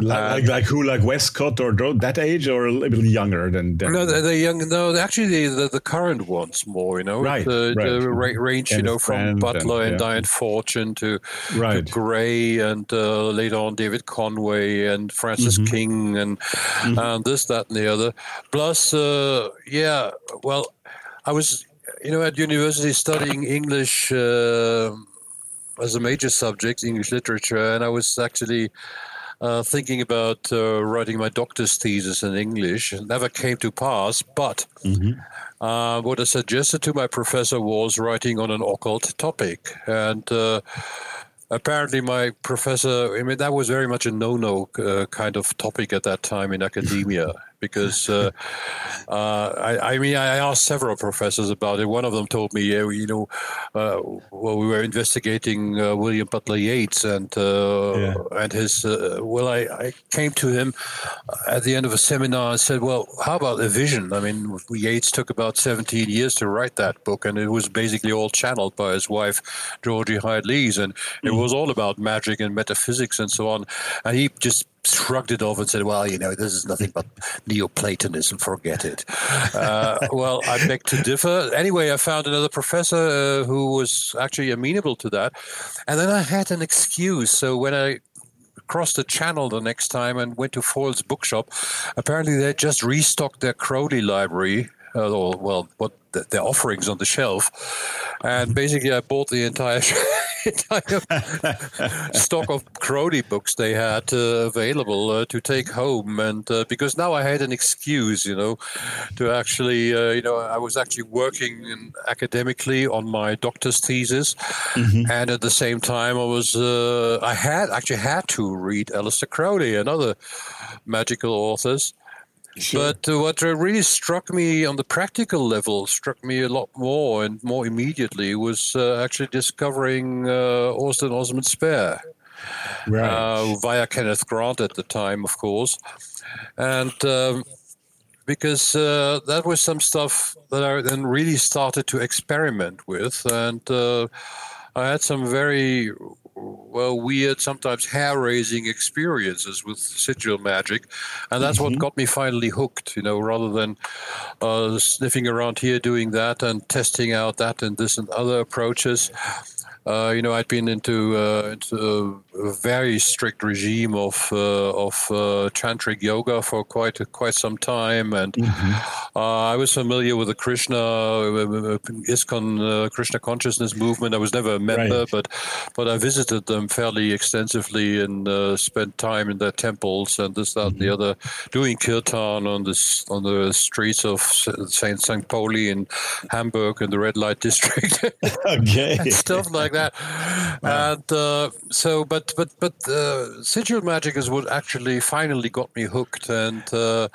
Like, 0.00 0.46
like, 0.46 0.64
who, 0.64 0.82
like 0.82 1.02
Westcott 1.02 1.60
or 1.60 1.72
that 1.72 2.18
age, 2.18 2.48
or 2.48 2.66
a 2.66 2.72
little 2.72 3.04
younger 3.04 3.50
than? 3.50 3.76
than 3.76 3.92
no, 3.92 4.06
the, 4.06 4.20
the 4.20 4.36
young. 4.36 4.68
No, 4.68 4.96
actually, 4.96 5.28
the, 5.28 5.54
the, 5.54 5.68
the 5.68 5.80
current 5.80 6.28
ones 6.28 6.66
more. 6.66 6.98
You 6.98 7.04
know, 7.04 7.20
right? 7.20 7.44
The, 7.44 7.74
right. 7.76 8.00
the 8.00 8.10
range, 8.10 8.70
you 8.70 8.82
know, 8.82 8.98
from 8.98 9.36
Butler 9.36 9.82
and, 9.82 9.90
and 9.92 9.98
Dion 9.98 10.24
Fortune 10.24 10.94
to, 10.96 11.18
right. 11.56 11.86
to 11.86 11.92
Gray, 11.92 12.58
and 12.58 12.90
uh, 12.92 13.28
later 13.30 13.56
on 13.56 13.74
David 13.74 14.06
Conway 14.06 14.86
and 14.86 15.12
Francis 15.12 15.58
mm-hmm. 15.58 15.74
King, 15.74 16.16
and 16.16 16.40
mm-hmm. 16.40 16.98
and 16.98 17.24
this, 17.24 17.46
that, 17.46 17.68
and 17.68 17.76
the 17.76 17.86
other. 17.92 18.12
Plus, 18.50 18.94
uh, 18.94 19.48
yeah, 19.66 20.10
well. 20.42 20.66
I 21.24 21.32
was 21.32 21.66
you 22.04 22.10
know, 22.10 22.22
at 22.22 22.38
university 22.38 22.92
studying 22.92 23.44
English 23.44 24.12
uh, 24.12 24.94
as 25.80 25.94
a 25.94 26.00
major 26.00 26.30
subject, 26.30 26.84
English 26.84 27.12
literature, 27.12 27.74
and 27.74 27.84
I 27.84 27.88
was 27.88 28.18
actually 28.18 28.70
uh, 29.40 29.62
thinking 29.62 30.00
about 30.00 30.52
uh, 30.52 30.82
writing 30.84 31.18
my 31.18 31.28
doctor's 31.28 31.76
thesis 31.76 32.22
in 32.22 32.34
English. 32.34 32.92
It 32.92 33.06
never 33.06 33.28
came 33.28 33.56
to 33.58 33.70
pass, 33.70 34.22
but 34.22 34.66
mm-hmm. 34.84 35.20
uh, 35.60 36.00
what 36.02 36.20
I 36.20 36.24
suggested 36.24 36.82
to 36.82 36.94
my 36.94 37.06
professor 37.06 37.60
was 37.60 37.98
writing 37.98 38.38
on 38.40 38.50
an 38.50 38.62
occult 38.62 39.16
topic. 39.18 39.72
And 39.86 40.30
uh, 40.32 40.60
apparently 41.50 42.00
my 42.00 42.30
professor 42.42 43.16
i 43.16 43.22
mean 43.22 43.38
that 43.38 43.52
was 43.52 43.68
very 43.68 43.88
much 43.88 44.04
a 44.04 44.10
no-no 44.10 44.68
uh, 44.78 45.06
kind 45.06 45.36
of 45.36 45.56
topic 45.56 45.92
at 45.92 46.02
that 46.02 46.22
time 46.22 46.52
in 46.52 46.62
academia 46.62 47.32
because 47.60 48.08
uh, 48.08 48.30
uh, 49.08 49.48
I, 49.56 49.94
I, 49.94 49.98
mean 49.98 50.16
I 50.16 50.36
asked 50.36 50.64
several 50.64 50.96
professors 50.96 51.50
about 51.50 51.80
it. 51.80 51.86
One 51.86 52.04
of 52.04 52.12
them 52.12 52.26
told 52.26 52.52
me, 52.52 52.62
yeah, 52.62 52.88
you 52.88 53.06
know, 53.06 53.28
uh, 53.74 54.00
well 54.30 54.58
we 54.58 54.66
were 54.66 54.82
investigating 54.82 55.80
uh, 55.80 55.94
William 55.96 56.28
Butler 56.30 56.56
Yeats 56.56 57.04
and 57.04 57.36
uh, 57.36 57.94
yeah. 57.96 58.14
and 58.32 58.52
his. 58.52 58.84
Uh, 58.84 59.18
well, 59.22 59.48
I, 59.48 59.60
I 59.86 59.92
came 60.10 60.32
to 60.32 60.48
him 60.48 60.74
at 61.48 61.64
the 61.64 61.74
end 61.74 61.86
of 61.86 61.92
a 61.92 61.98
seminar 61.98 62.52
and 62.52 62.60
said, 62.60 62.82
well, 62.82 63.08
how 63.24 63.36
about 63.36 63.60
a 63.60 63.68
vision? 63.68 64.12
I 64.12 64.20
mean, 64.20 64.58
Yeats 64.70 65.10
took 65.10 65.30
about 65.30 65.56
17 65.56 66.08
years 66.08 66.34
to 66.36 66.48
write 66.48 66.76
that 66.76 67.04
book, 67.04 67.24
and 67.24 67.38
it 67.38 67.48
was 67.48 67.68
basically 67.68 68.12
all 68.12 68.30
channeled 68.30 68.76
by 68.76 68.92
his 68.92 69.08
wife 69.08 69.40
Georgie 69.82 70.16
Hyde 70.16 70.46
Lees, 70.46 70.78
and 70.78 70.92
it 71.22 71.30
mm. 71.30 71.40
was 71.40 71.52
all 71.52 71.70
about 71.70 71.98
magic 71.98 72.40
and 72.40 72.54
metaphysics 72.54 73.18
and 73.18 73.30
so 73.30 73.48
on. 73.48 73.64
And 74.04 74.16
he 74.16 74.30
just 74.38 74.66
shrugged 74.84 75.30
it 75.30 75.42
off 75.42 75.58
and 75.58 75.68
said, 75.68 75.82
"Well, 75.82 76.06
you 76.06 76.18
know, 76.18 76.34
this 76.34 76.52
is 76.52 76.66
nothing 76.66 76.90
but 76.90 77.06
Neoplatonism. 77.46 78.38
Forget 78.38 78.84
it." 78.84 79.04
Uh, 79.54 79.98
well, 80.12 80.40
I 80.46 80.66
beg 80.66 80.84
to 80.84 81.02
differ. 81.02 81.50
Anyway, 81.54 81.92
I 81.92 81.96
found 81.96 82.26
another 82.26 82.48
professor 82.48 82.96
uh, 82.96 83.44
who 83.44 83.74
was 83.74 84.14
actually 84.20 84.50
amenable 84.50 84.96
to 84.96 85.10
that, 85.10 85.32
and 85.86 85.98
then 85.98 86.10
I 86.10 86.22
had 86.22 86.50
an 86.50 86.62
excuse. 86.62 87.30
So 87.30 87.56
when 87.56 87.74
I 87.74 88.00
crossed 88.66 88.96
the 88.96 89.04
channel 89.04 89.48
the 89.48 89.60
next 89.60 89.88
time 89.88 90.18
and 90.18 90.36
went 90.36 90.52
to 90.52 90.62
Foyle's 90.62 91.02
bookshop, 91.02 91.50
apparently 91.96 92.36
they 92.36 92.54
just 92.54 92.82
restocked 92.82 93.40
their 93.40 93.54
Crowley 93.54 94.02
library. 94.02 94.68
Uh, 94.94 95.10
or, 95.10 95.36
well, 95.36 95.68
what 95.76 95.92
their 96.30 96.42
offerings 96.42 96.88
on 96.88 96.98
the 96.98 97.04
shelf, 97.04 97.50
and 98.24 98.54
basically 98.54 98.92
I 98.92 99.00
bought 99.00 99.28
the 99.28 99.44
entire 99.44 99.80
stock 102.12 102.48
of 102.48 102.72
Crowley 102.74 103.22
books 103.22 103.54
they 103.54 103.74
had 103.74 104.12
uh, 104.12 104.46
available 104.46 105.10
uh, 105.10 105.24
to 105.26 105.40
take 105.40 105.68
home, 105.70 106.20
and 106.20 106.50
uh, 106.50 106.64
because 106.68 106.96
now 106.96 107.12
I 107.12 107.22
had 107.22 107.42
an 107.42 107.52
excuse, 107.52 108.24
you 108.24 108.36
know, 108.36 108.58
to 109.16 109.30
actually, 109.30 109.94
uh, 109.94 110.10
you 110.10 110.22
know, 110.22 110.36
I 110.36 110.58
was 110.58 110.76
actually 110.76 111.04
working 111.04 111.64
in, 111.64 111.92
academically 112.06 112.86
on 112.86 113.08
my 113.08 113.34
doctor's 113.34 113.80
thesis, 113.80 114.34
mm-hmm. 114.74 115.10
and 115.10 115.30
at 115.30 115.40
the 115.40 115.50
same 115.50 115.80
time 115.80 116.16
I 116.16 116.24
was, 116.24 116.56
uh, 116.56 117.18
I 117.22 117.34
had 117.34 117.70
actually 117.70 117.96
had 117.96 118.26
to 118.28 118.56
read 118.56 118.88
Aleister 118.88 119.28
Crowley 119.28 119.76
and 119.76 119.88
other 119.88 120.14
magical 120.86 121.32
authors. 121.32 121.94
Sure. 122.60 122.92
But 122.92 123.08
uh, 123.08 123.18
what 123.18 123.42
really 123.42 123.82
struck 123.82 124.32
me 124.32 124.64
on 124.64 124.76
the 124.76 124.84
practical 124.84 125.46
level, 125.46 125.86
struck 125.86 126.22
me 126.24 126.42
a 126.42 126.48
lot 126.48 126.70
more 126.76 127.24
and 127.24 127.42
more 127.42 127.66
immediately, 127.66 128.34
was 128.34 128.74
uh, 128.74 129.02
actually 129.02 129.28
discovering 129.28 130.28
uh, 130.28 130.72
Austin 130.72 131.12
Osman 131.12 131.44
Spare 131.44 132.00
right. 132.86 133.10
Uh, 133.10 133.54
via 133.56 133.86
Kenneth 133.86 134.26
Grant 134.26 134.60
at 134.60 134.74
the 134.74 134.82
time, 134.82 135.24
of 135.24 135.36
course. 135.38 135.78
And 136.56 136.92
um, 137.04 137.44
because 138.26 138.74
uh, 138.76 139.20
that 139.26 139.46
was 139.46 139.60
some 139.60 139.80
stuff 139.80 140.36
that 140.50 140.62
I 140.62 140.82
then 140.82 141.06
really 141.06 141.36
started 141.36 141.86
to 141.88 141.98
experiment 141.98 142.86
with. 142.86 143.24
And 143.30 143.68
uh, 143.70 144.08
I 144.76 144.88
had 144.88 145.00
some 145.00 145.26
very 145.26 145.92
well, 146.40 147.00
weird, 147.00 147.40
sometimes 147.40 147.86
hair 147.86 148.18
raising 148.18 148.66
experiences 148.66 149.64
with 149.64 149.78
sigil 149.78 150.38
magic. 150.38 150.86
And 151.30 151.42
that's 151.42 151.58
mm-hmm. 151.58 151.72
what 151.72 151.78
got 151.78 151.96
me 151.96 152.06
finally 152.06 152.48
hooked, 152.48 152.96
you 152.96 153.02
know, 153.02 153.18
rather 153.18 153.50
than 153.50 153.76
uh, 154.40 154.78
sniffing 154.78 155.26
around 155.26 155.58
here 155.58 155.78
doing 155.78 156.10
that 156.12 156.42
and 156.42 156.66
testing 156.68 157.12
out 157.12 157.36
that 157.38 157.62
and 157.62 157.76
this 157.76 157.98
and 157.98 158.08
other 158.10 158.40
approaches. 158.40 159.10
Uh, 159.86 160.12
you 160.14 160.20
know, 160.20 160.34
I'd 160.34 160.48
been 160.48 160.68
into, 160.68 161.16
uh, 161.16 161.50
into 161.52 162.22
very 162.38 162.98
strict 162.98 163.42
regime 163.42 163.94
of 163.94 164.28
uh, 164.30 164.70
of 164.70 164.94
uh, 165.10 165.48
tantric 165.54 166.02
yoga 166.02 166.42
for 166.42 166.64
quite 166.64 167.00
quite 167.12 167.34
some 167.34 167.56
time, 167.56 168.12
and 168.12 168.32
mm-hmm. 168.34 168.72
Uh, 169.16 169.52
I 169.52 169.56
was 169.56 169.72
familiar 169.72 170.14
with 170.14 170.28
the 170.28 170.34
Krishna 170.34 170.76
ISKCON 170.76 172.92
Krishna 172.92 173.18
consciousness 173.18 173.74
movement. 173.74 174.14
I 174.14 174.18
was 174.18 174.32
never 174.32 174.54
a 174.54 174.60
member, 174.60 175.00
right. 175.00 175.08
but 175.10 175.28
but 175.74 175.88
I 175.88 175.98
visited 175.98 176.46
them 176.46 176.68
fairly 176.68 177.12
extensively 177.12 178.00
and 178.00 178.28
spent 178.58 178.96
time 178.98 179.30
in 179.30 179.38
their 179.38 179.52
temples 179.52 180.18
and 180.18 180.34
this, 180.34 180.54
that, 180.54 180.60
mm-hmm. 180.60 180.68
and 180.68 180.78
the 180.78 180.88
other, 180.90 181.16
doing 181.50 181.76
kirtan 181.76 182.46
on 182.46 182.64
this 182.64 183.08
on 183.10 183.24
the 183.24 183.52
streets 183.52 184.04
of 184.04 184.20
Saint 184.20 185.02
St. 185.02 185.26
Pauli 185.26 185.70
in 185.70 185.88
Hamburg 186.30 186.82
in 186.82 186.90
the 186.90 186.98
red 186.98 187.16
light 187.16 187.40
district. 187.48 188.04
okay, 188.46 188.98
stuff 189.10 189.50
like 189.50 189.72
that 189.72 189.78
that. 189.78 189.94
And 190.62 191.12
uh, 191.12 191.50
so, 191.70 192.04
but 192.04 192.27
but 192.36 192.50
but 192.60 192.88
uh, 192.88 193.42
sigil 193.42 193.80
magic 193.82 194.16
is 194.16 194.30
what 194.30 194.50
actually 194.50 195.00
finally 195.00 195.48
got 195.48 195.74
me 195.76 195.82
hooked, 195.82 196.28
and 196.28 196.62
uh, 196.72 197.08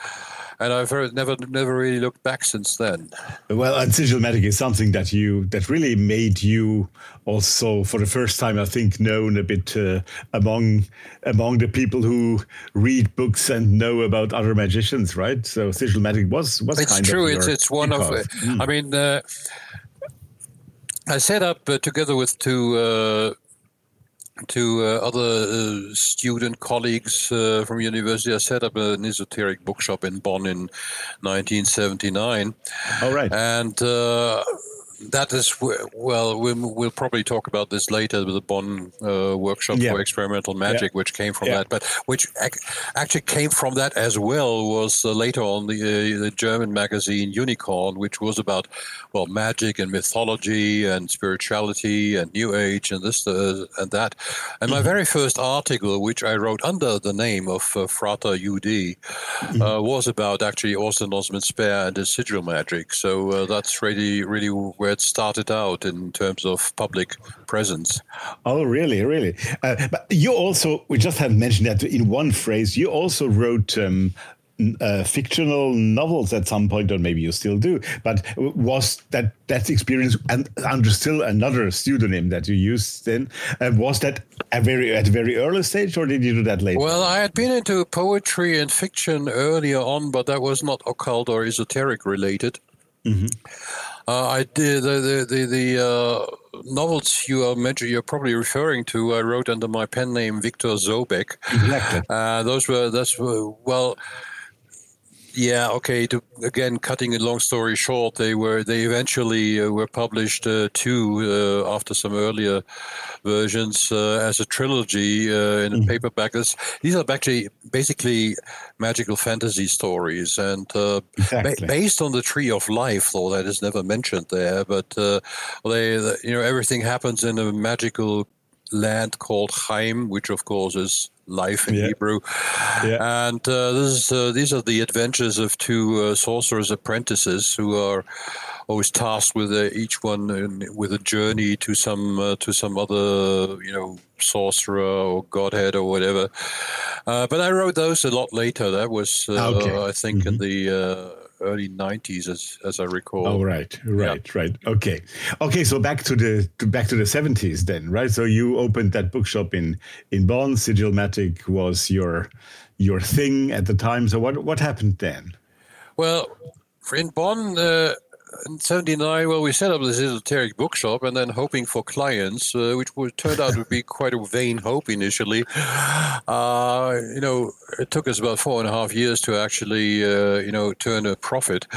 and 0.59 0.73
I've 0.73 0.89
heard, 0.89 1.13
never 1.13 1.35
never 1.49 1.75
really 1.75 1.99
looked 1.99 2.23
back 2.23 2.43
since 2.43 2.77
then. 2.77 3.09
Well, 3.49 3.77
and 3.79 3.93
sigil 3.93 4.19
magic 4.19 4.43
is 4.43 4.57
something 4.57 4.91
that 4.91 5.11
you 5.11 5.45
that 5.45 5.69
really 5.69 5.95
made 5.95 6.41
you 6.41 6.87
also 7.25 7.83
for 7.83 7.99
the 7.99 8.05
first 8.05 8.39
time, 8.39 8.59
I 8.59 8.65
think, 8.65 8.99
known 8.99 9.37
a 9.37 9.43
bit 9.43 9.75
uh, 9.75 10.01
among 10.33 10.85
among 11.23 11.59
the 11.59 11.67
people 11.67 12.01
who 12.01 12.41
read 12.73 13.15
books 13.15 13.49
and 13.49 13.77
know 13.77 14.01
about 14.01 14.33
other 14.33 14.55
magicians, 14.55 15.15
right? 15.15 15.45
So 15.45 15.71
sigil 15.71 16.01
magic 16.01 16.31
was 16.31 16.61
was 16.61 16.79
it's 16.79 16.93
kind 16.93 17.05
true. 17.05 17.27
of 17.27 17.37
it's 17.37 17.47
it's 17.47 17.71
one 17.71 17.91
of. 17.91 18.01
Mm. 18.01 18.61
I 18.61 18.65
mean 18.65 18.93
uh, 18.93 19.21
I 21.07 21.17
set 21.17 21.43
up 21.43 21.67
uh, 21.67 21.79
together 21.79 22.15
with 22.15 22.37
two 22.39 22.77
uh, 22.77 23.33
two 24.47 24.83
uh, 24.83 24.99
other 25.05 25.19
uh, 25.19 25.93
student 25.93 26.59
colleagues 26.59 27.31
uh, 27.31 27.63
from 27.65 27.81
university. 27.81 28.33
I 28.33 28.37
set 28.37 28.63
up 28.63 28.75
an 28.75 29.05
esoteric 29.05 29.63
bookshop 29.63 30.03
in 30.03 30.19
Bonn 30.19 30.45
in 30.45 30.69
1979. 31.21 32.53
All 33.01 33.13
right, 33.13 33.31
and 33.31 33.79
uh, 33.81 34.43
that 35.11 35.33
is 35.33 35.55
well 35.93 36.39
we'll, 36.39 36.91
probably 36.91 37.23
talk 37.23 37.47
about 37.47 37.69
this 37.69 37.89
later 37.89 38.23
with 38.25 38.35
the 38.35 38.41
bonn 38.41 38.91
uh, 39.01 39.37
workshop 39.37 39.77
yeah. 39.79 39.91
for 39.91 39.99
experimental 39.99 40.53
magic 40.53 40.91
yeah. 40.91 40.97
which 40.97 41.13
came 41.13 41.33
from 41.33 41.47
yeah. 41.47 41.57
that 41.57 41.69
but 41.69 41.83
which 42.05 42.27
ac- 42.41 42.59
actually 42.95 43.21
came 43.21 43.49
from 43.49 43.73
that 43.73 43.95
as 43.97 44.17
well 44.17 44.69
was 44.69 45.03
uh, 45.03 45.11
later 45.11 45.41
on 45.41 45.67
the, 45.67 45.75
uh, 45.81 46.19
the 46.23 46.31
german 46.31 46.71
magazine 46.71 47.31
unicorn 47.31 47.97
which 47.97 48.21
was 48.21 48.37
about 48.37 48.67
well 49.13 49.25
magic 49.25 49.79
and 49.79 49.91
mythology 49.91 50.85
and 50.85 51.09
spirituality 51.09 52.15
and 52.15 52.31
new 52.33 52.55
age 52.55 52.91
and 52.91 53.03
this 53.03 53.27
uh, 53.27 53.65
and 53.79 53.91
that 53.91 54.15
and 54.61 54.69
my 54.69 54.77
mm-hmm. 54.77 54.85
very 54.85 55.05
first 55.05 55.39
article 55.39 56.01
which 56.01 56.23
i 56.23 56.35
wrote 56.35 56.63
under 56.63 56.99
the 56.99 57.13
name 57.13 57.47
of 57.47 57.71
uh, 57.75 57.87
frater 57.87 58.29
ud 58.29 58.63
mm-hmm. 58.63 59.61
Uh, 59.61 59.79
was 59.81 60.07
about 60.07 60.41
actually 60.41 60.75
austin 60.75 61.13
osman 61.13 61.41
spare 61.41 61.87
and 61.87 61.97
his 61.97 62.09
sigil 62.09 62.41
magic 62.41 62.93
so 62.93 63.45
that's 63.45 63.81
really 63.81 64.23
really 64.23 64.47
where 64.47 64.92
it 64.93 65.01
started 65.01 65.51
out 65.51 65.83
in 65.85 66.11
terms 66.13 66.45
of 66.45 66.73
public 66.77 67.17
presence. 67.47 67.99
Oh, 68.45 68.63
really, 68.63 69.03
really. 69.03 69.35
Uh, 69.61 69.75
but 69.91 70.05
you 70.09 70.33
also, 70.33 70.85
we 70.87 70.97
just 70.97 71.17
haven't 71.17 71.39
mentioned 71.39 71.67
that 71.67 71.83
in 71.83 72.07
one 72.07 72.31
phrase. 72.31 72.77
You 72.77 72.87
also 72.87 73.27
wrote 73.27 73.77
um, 73.77 74.13
uh, 74.79 75.03
fictional 75.03 75.73
novels 75.73 76.31
at 76.31 76.47
some 76.47 76.69
point, 76.69 76.91
or 76.91 76.99
maybe 76.99 77.21
you 77.21 77.31
still 77.31 77.57
do. 77.57 77.79
But 78.03 78.23
was 78.37 79.01
that 79.11 79.33
that 79.47 79.69
experience 79.69 80.15
and 80.29 80.49
under 80.63 80.89
still 80.89 81.21
another 81.21 81.71
pseudonym 81.71 82.29
that 82.29 82.47
you 82.47 82.55
used 82.55 83.05
then? 83.05 83.29
Uh, 83.59 83.71
was 83.73 83.99
that 83.99 84.21
a 84.51 84.61
very 84.61 84.95
at 84.95 85.07
a 85.07 85.11
very 85.11 85.35
early 85.37 85.63
stage, 85.63 85.97
or 85.97 86.05
did 86.05 86.23
you 86.23 86.33
do 86.35 86.43
that 86.43 86.61
later? 86.61 86.79
Well, 86.79 87.03
I 87.03 87.19
had 87.19 87.33
been 87.33 87.51
into 87.51 87.83
poetry 87.85 88.59
and 88.59 88.71
fiction 88.71 89.27
earlier 89.27 89.79
on, 89.79 90.11
but 90.11 90.27
that 90.27 90.41
was 90.41 90.63
not 90.63 90.81
occult 90.85 91.29
or 91.29 91.45
esoteric 91.45 92.05
related. 92.05 92.59
Mm-hmm. 93.05 93.27
Uh, 94.07 94.27
I 94.27 94.43
did 94.43 94.83
the 94.83 94.99
the 94.99 95.25
the, 95.29 95.45
the 95.45 95.85
uh, 95.85 96.61
novels 96.65 97.25
you 97.27 97.43
are 97.45 97.55
mentioning. 97.55 97.93
You're 97.93 98.01
probably 98.01 98.35
referring 98.35 98.83
to. 98.85 99.15
I 99.15 99.21
wrote 99.21 99.49
under 99.49 99.67
my 99.67 99.85
pen 99.85 100.13
name 100.13 100.41
Victor 100.41 100.69
Zobeck. 100.69 101.37
Exactly. 101.51 102.01
Uh, 102.09 102.43
those 102.43 102.67
were 102.67 102.89
that's 102.89 103.17
well. 103.17 103.97
Yeah. 105.35 105.69
Okay. 105.69 106.05
To, 106.07 106.21
again, 106.43 106.77
cutting 106.77 107.15
a 107.15 107.19
long 107.19 107.39
story 107.39 107.75
short, 107.75 108.15
they 108.15 108.35
were 108.35 108.63
they 108.63 108.83
eventually 108.83 109.59
uh, 109.59 109.69
were 109.69 109.87
published 109.87 110.45
uh, 110.45 110.69
too 110.73 111.63
uh, 111.65 111.75
after 111.75 111.93
some 111.93 112.13
earlier 112.13 112.61
versions 113.23 113.91
uh, 113.91 114.19
as 114.21 114.39
a 114.39 114.45
trilogy 114.45 115.31
uh, 115.31 115.65
in 115.65 115.73
a 115.73 115.77
mm. 115.77 115.87
paperback. 115.87 116.33
This, 116.33 116.55
these 116.81 116.95
are 116.95 117.03
actually 117.09 117.49
basically 117.71 118.35
magical 118.77 119.15
fantasy 119.15 119.67
stories, 119.67 120.37
and 120.37 120.69
uh, 120.75 121.01
exactly. 121.17 121.55
ba- 121.59 121.67
based 121.67 122.01
on 122.01 122.11
the 122.11 122.21
Tree 122.21 122.51
of 122.51 122.69
Life, 122.69 123.11
though 123.11 123.31
that 123.31 123.45
is 123.45 123.61
never 123.61 123.81
mentioned 123.81 124.27
there. 124.29 124.63
But 124.65 124.89
they, 124.91 125.93
you 126.23 126.31
know, 126.31 126.41
everything 126.41 126.81
happens 126.81 127.23
in 127.23 127.39
a 127.39 127.51
magical 127.51 128.27
land 128.73 129.19
called 129.19 129.51
Chaim, 129.53 130.09
which 130.09 130.29
of 130.29 130.45
course 130.45 130.75
is 130.75 131.09
life 131.27 131.67
in 131.67 131.75
Yeah. 131.75 131.87
Hebrew. 131.87 132.19
Yeah. 132.83 133.27
And 133.27 133.47
uh, 133.47 133.71
this 133.71 133.91
is, 133.93 134.11
uh, 134.11 134.31
these 134.33 134.51
are 134.51 134.61
the 134.61 134.81
adventures 134.81 135.37
of 135.37 135.57
two 135.57 136.01
uh, 136.03 136.15
sorcerers' 136.15 136.71
apprentices 136.71 137.55
who 137.55 137.77
are 137.77 138.03
always 138.67 138.91
tasked 138.91 139.35
with 139.35 139.51
uh, 139.51 139.69
each 139.73 140.03
one 140.03 140.29
in, 140.29 140.65
with 140.75 140.91
a 140.93 140.97
journey 140.99 141.55
to 141.57 141.75
some 141.75 142.19
uh, 142.19 142.35
to 142.39 142.51
some 142.53 142.77
other 142.77 143.57
you 143.63 143.71
know 143.71 143.97
sorcerer 144.19 144.81
or 144.83 145.23
godhead 145.29 145.75
or 145.75 145.89
whatever. 145.89 146.29
Uh, 147.07 147.27
but 147.27 147.41
I 147.41 147.51
wrote 147.51 147.75
those 147.75 148.05
a 148.05 148.11
lot 148.11 148.31
later. 148.33 148.71
That 148.71 148.89
was 148.89 149.27
uh, 149.29 149.51
Okay. 149.55 149.77
I 149.89 149.91
think 149.91 150.25
in 150.25 150.37
the 150.37 150.69
uh, 150.69 151.22
early 151.43 151.69
'90s, 151.69 152.27
as 152.27 152.57
as 152.65 152.79
I 152.79 152.85
recall. 152.85 153.27
Oh 153.27 153.43
right, 153.43 153.79
right, 153.85 154.33
right. 154.33 154.55
Okay, 154.65 155.01
okay. 155.41 155.63
So 155.63 155.79
back 155.79 156.03
to 156.03 156.15
the 156.15 156.49
to 156.59 156.67
back 156.67 156.87
to 156.87 156.95
the 156.95 157.05
seventies 157.05 157.65
then, 157.65 157.89
right? 157.89 158.09
So 158.09 158.23
you 158.23 158.57
opened 158.57 158.93
that 158.93 159.11
bookshop 159.11 159.53
in 159.53 159.77
in 160.11 160.25
Bonn. 160.25 160.57
Sigil 160.57 160.91
magic 160.91 161.47
was 161.47 161.89
your 161.89 162.29
your 162.77 162.99
thing 162.99 163.51
at 163.51 163.65
the 163.65 163.73
time. 163.73 164.07
So 164.09 164.19
what 164.19 164.43
what 164.43 164.59
happened 164.59 164.97
then? 164.97 165.31
Well, 165.97 166.27
in 166.95 167.09
Bonn 167.09 167.57
uh, 167.57 167.93
in 168.45 168.59
'79, 168.59 169.29
well, 169.29 169.41
we 169.41 169.51
set 169.51 169.71
up 169.71 169.81
this 169.81 169.99
esoteric 169.99 170.57
bookshop, 170.57 171.03
and 171.03 171.15
then 171.15 171.29
hoping 171.29 171.65
for 171.65 171.83
clients, 171.83 172.55
uh, 172.55 172.73
which 172.75 173.15
turned 173.17 173.39
out 173.39 173.53
to 173.53 173.65
be 173.65 173.81
quite 173.81 174.13
a 174.13 174.23
vain 174.25 174.57
hope 174.57 174.89
initially. 174.89 175.43
Uh, 176.25 177.01
you 177.13 177.19
know, 177.19 177.51
it 177.79 177.91
took 177.91 178.07
us 178.07 178.19
about 178.19 178.39
four 178.39 178.59
and 178.61 178.69
a 178.69 178.71
half 178.71 178.93
years 178.93 179.19
to 179.19 179.35
actually, 179.35 180.03
uh, 180.03 180.37
you 180.37 180.51
know, 180.51 180.71
turn 180.73 181.05
a 181.05 181.15
profit. 181.15 181.67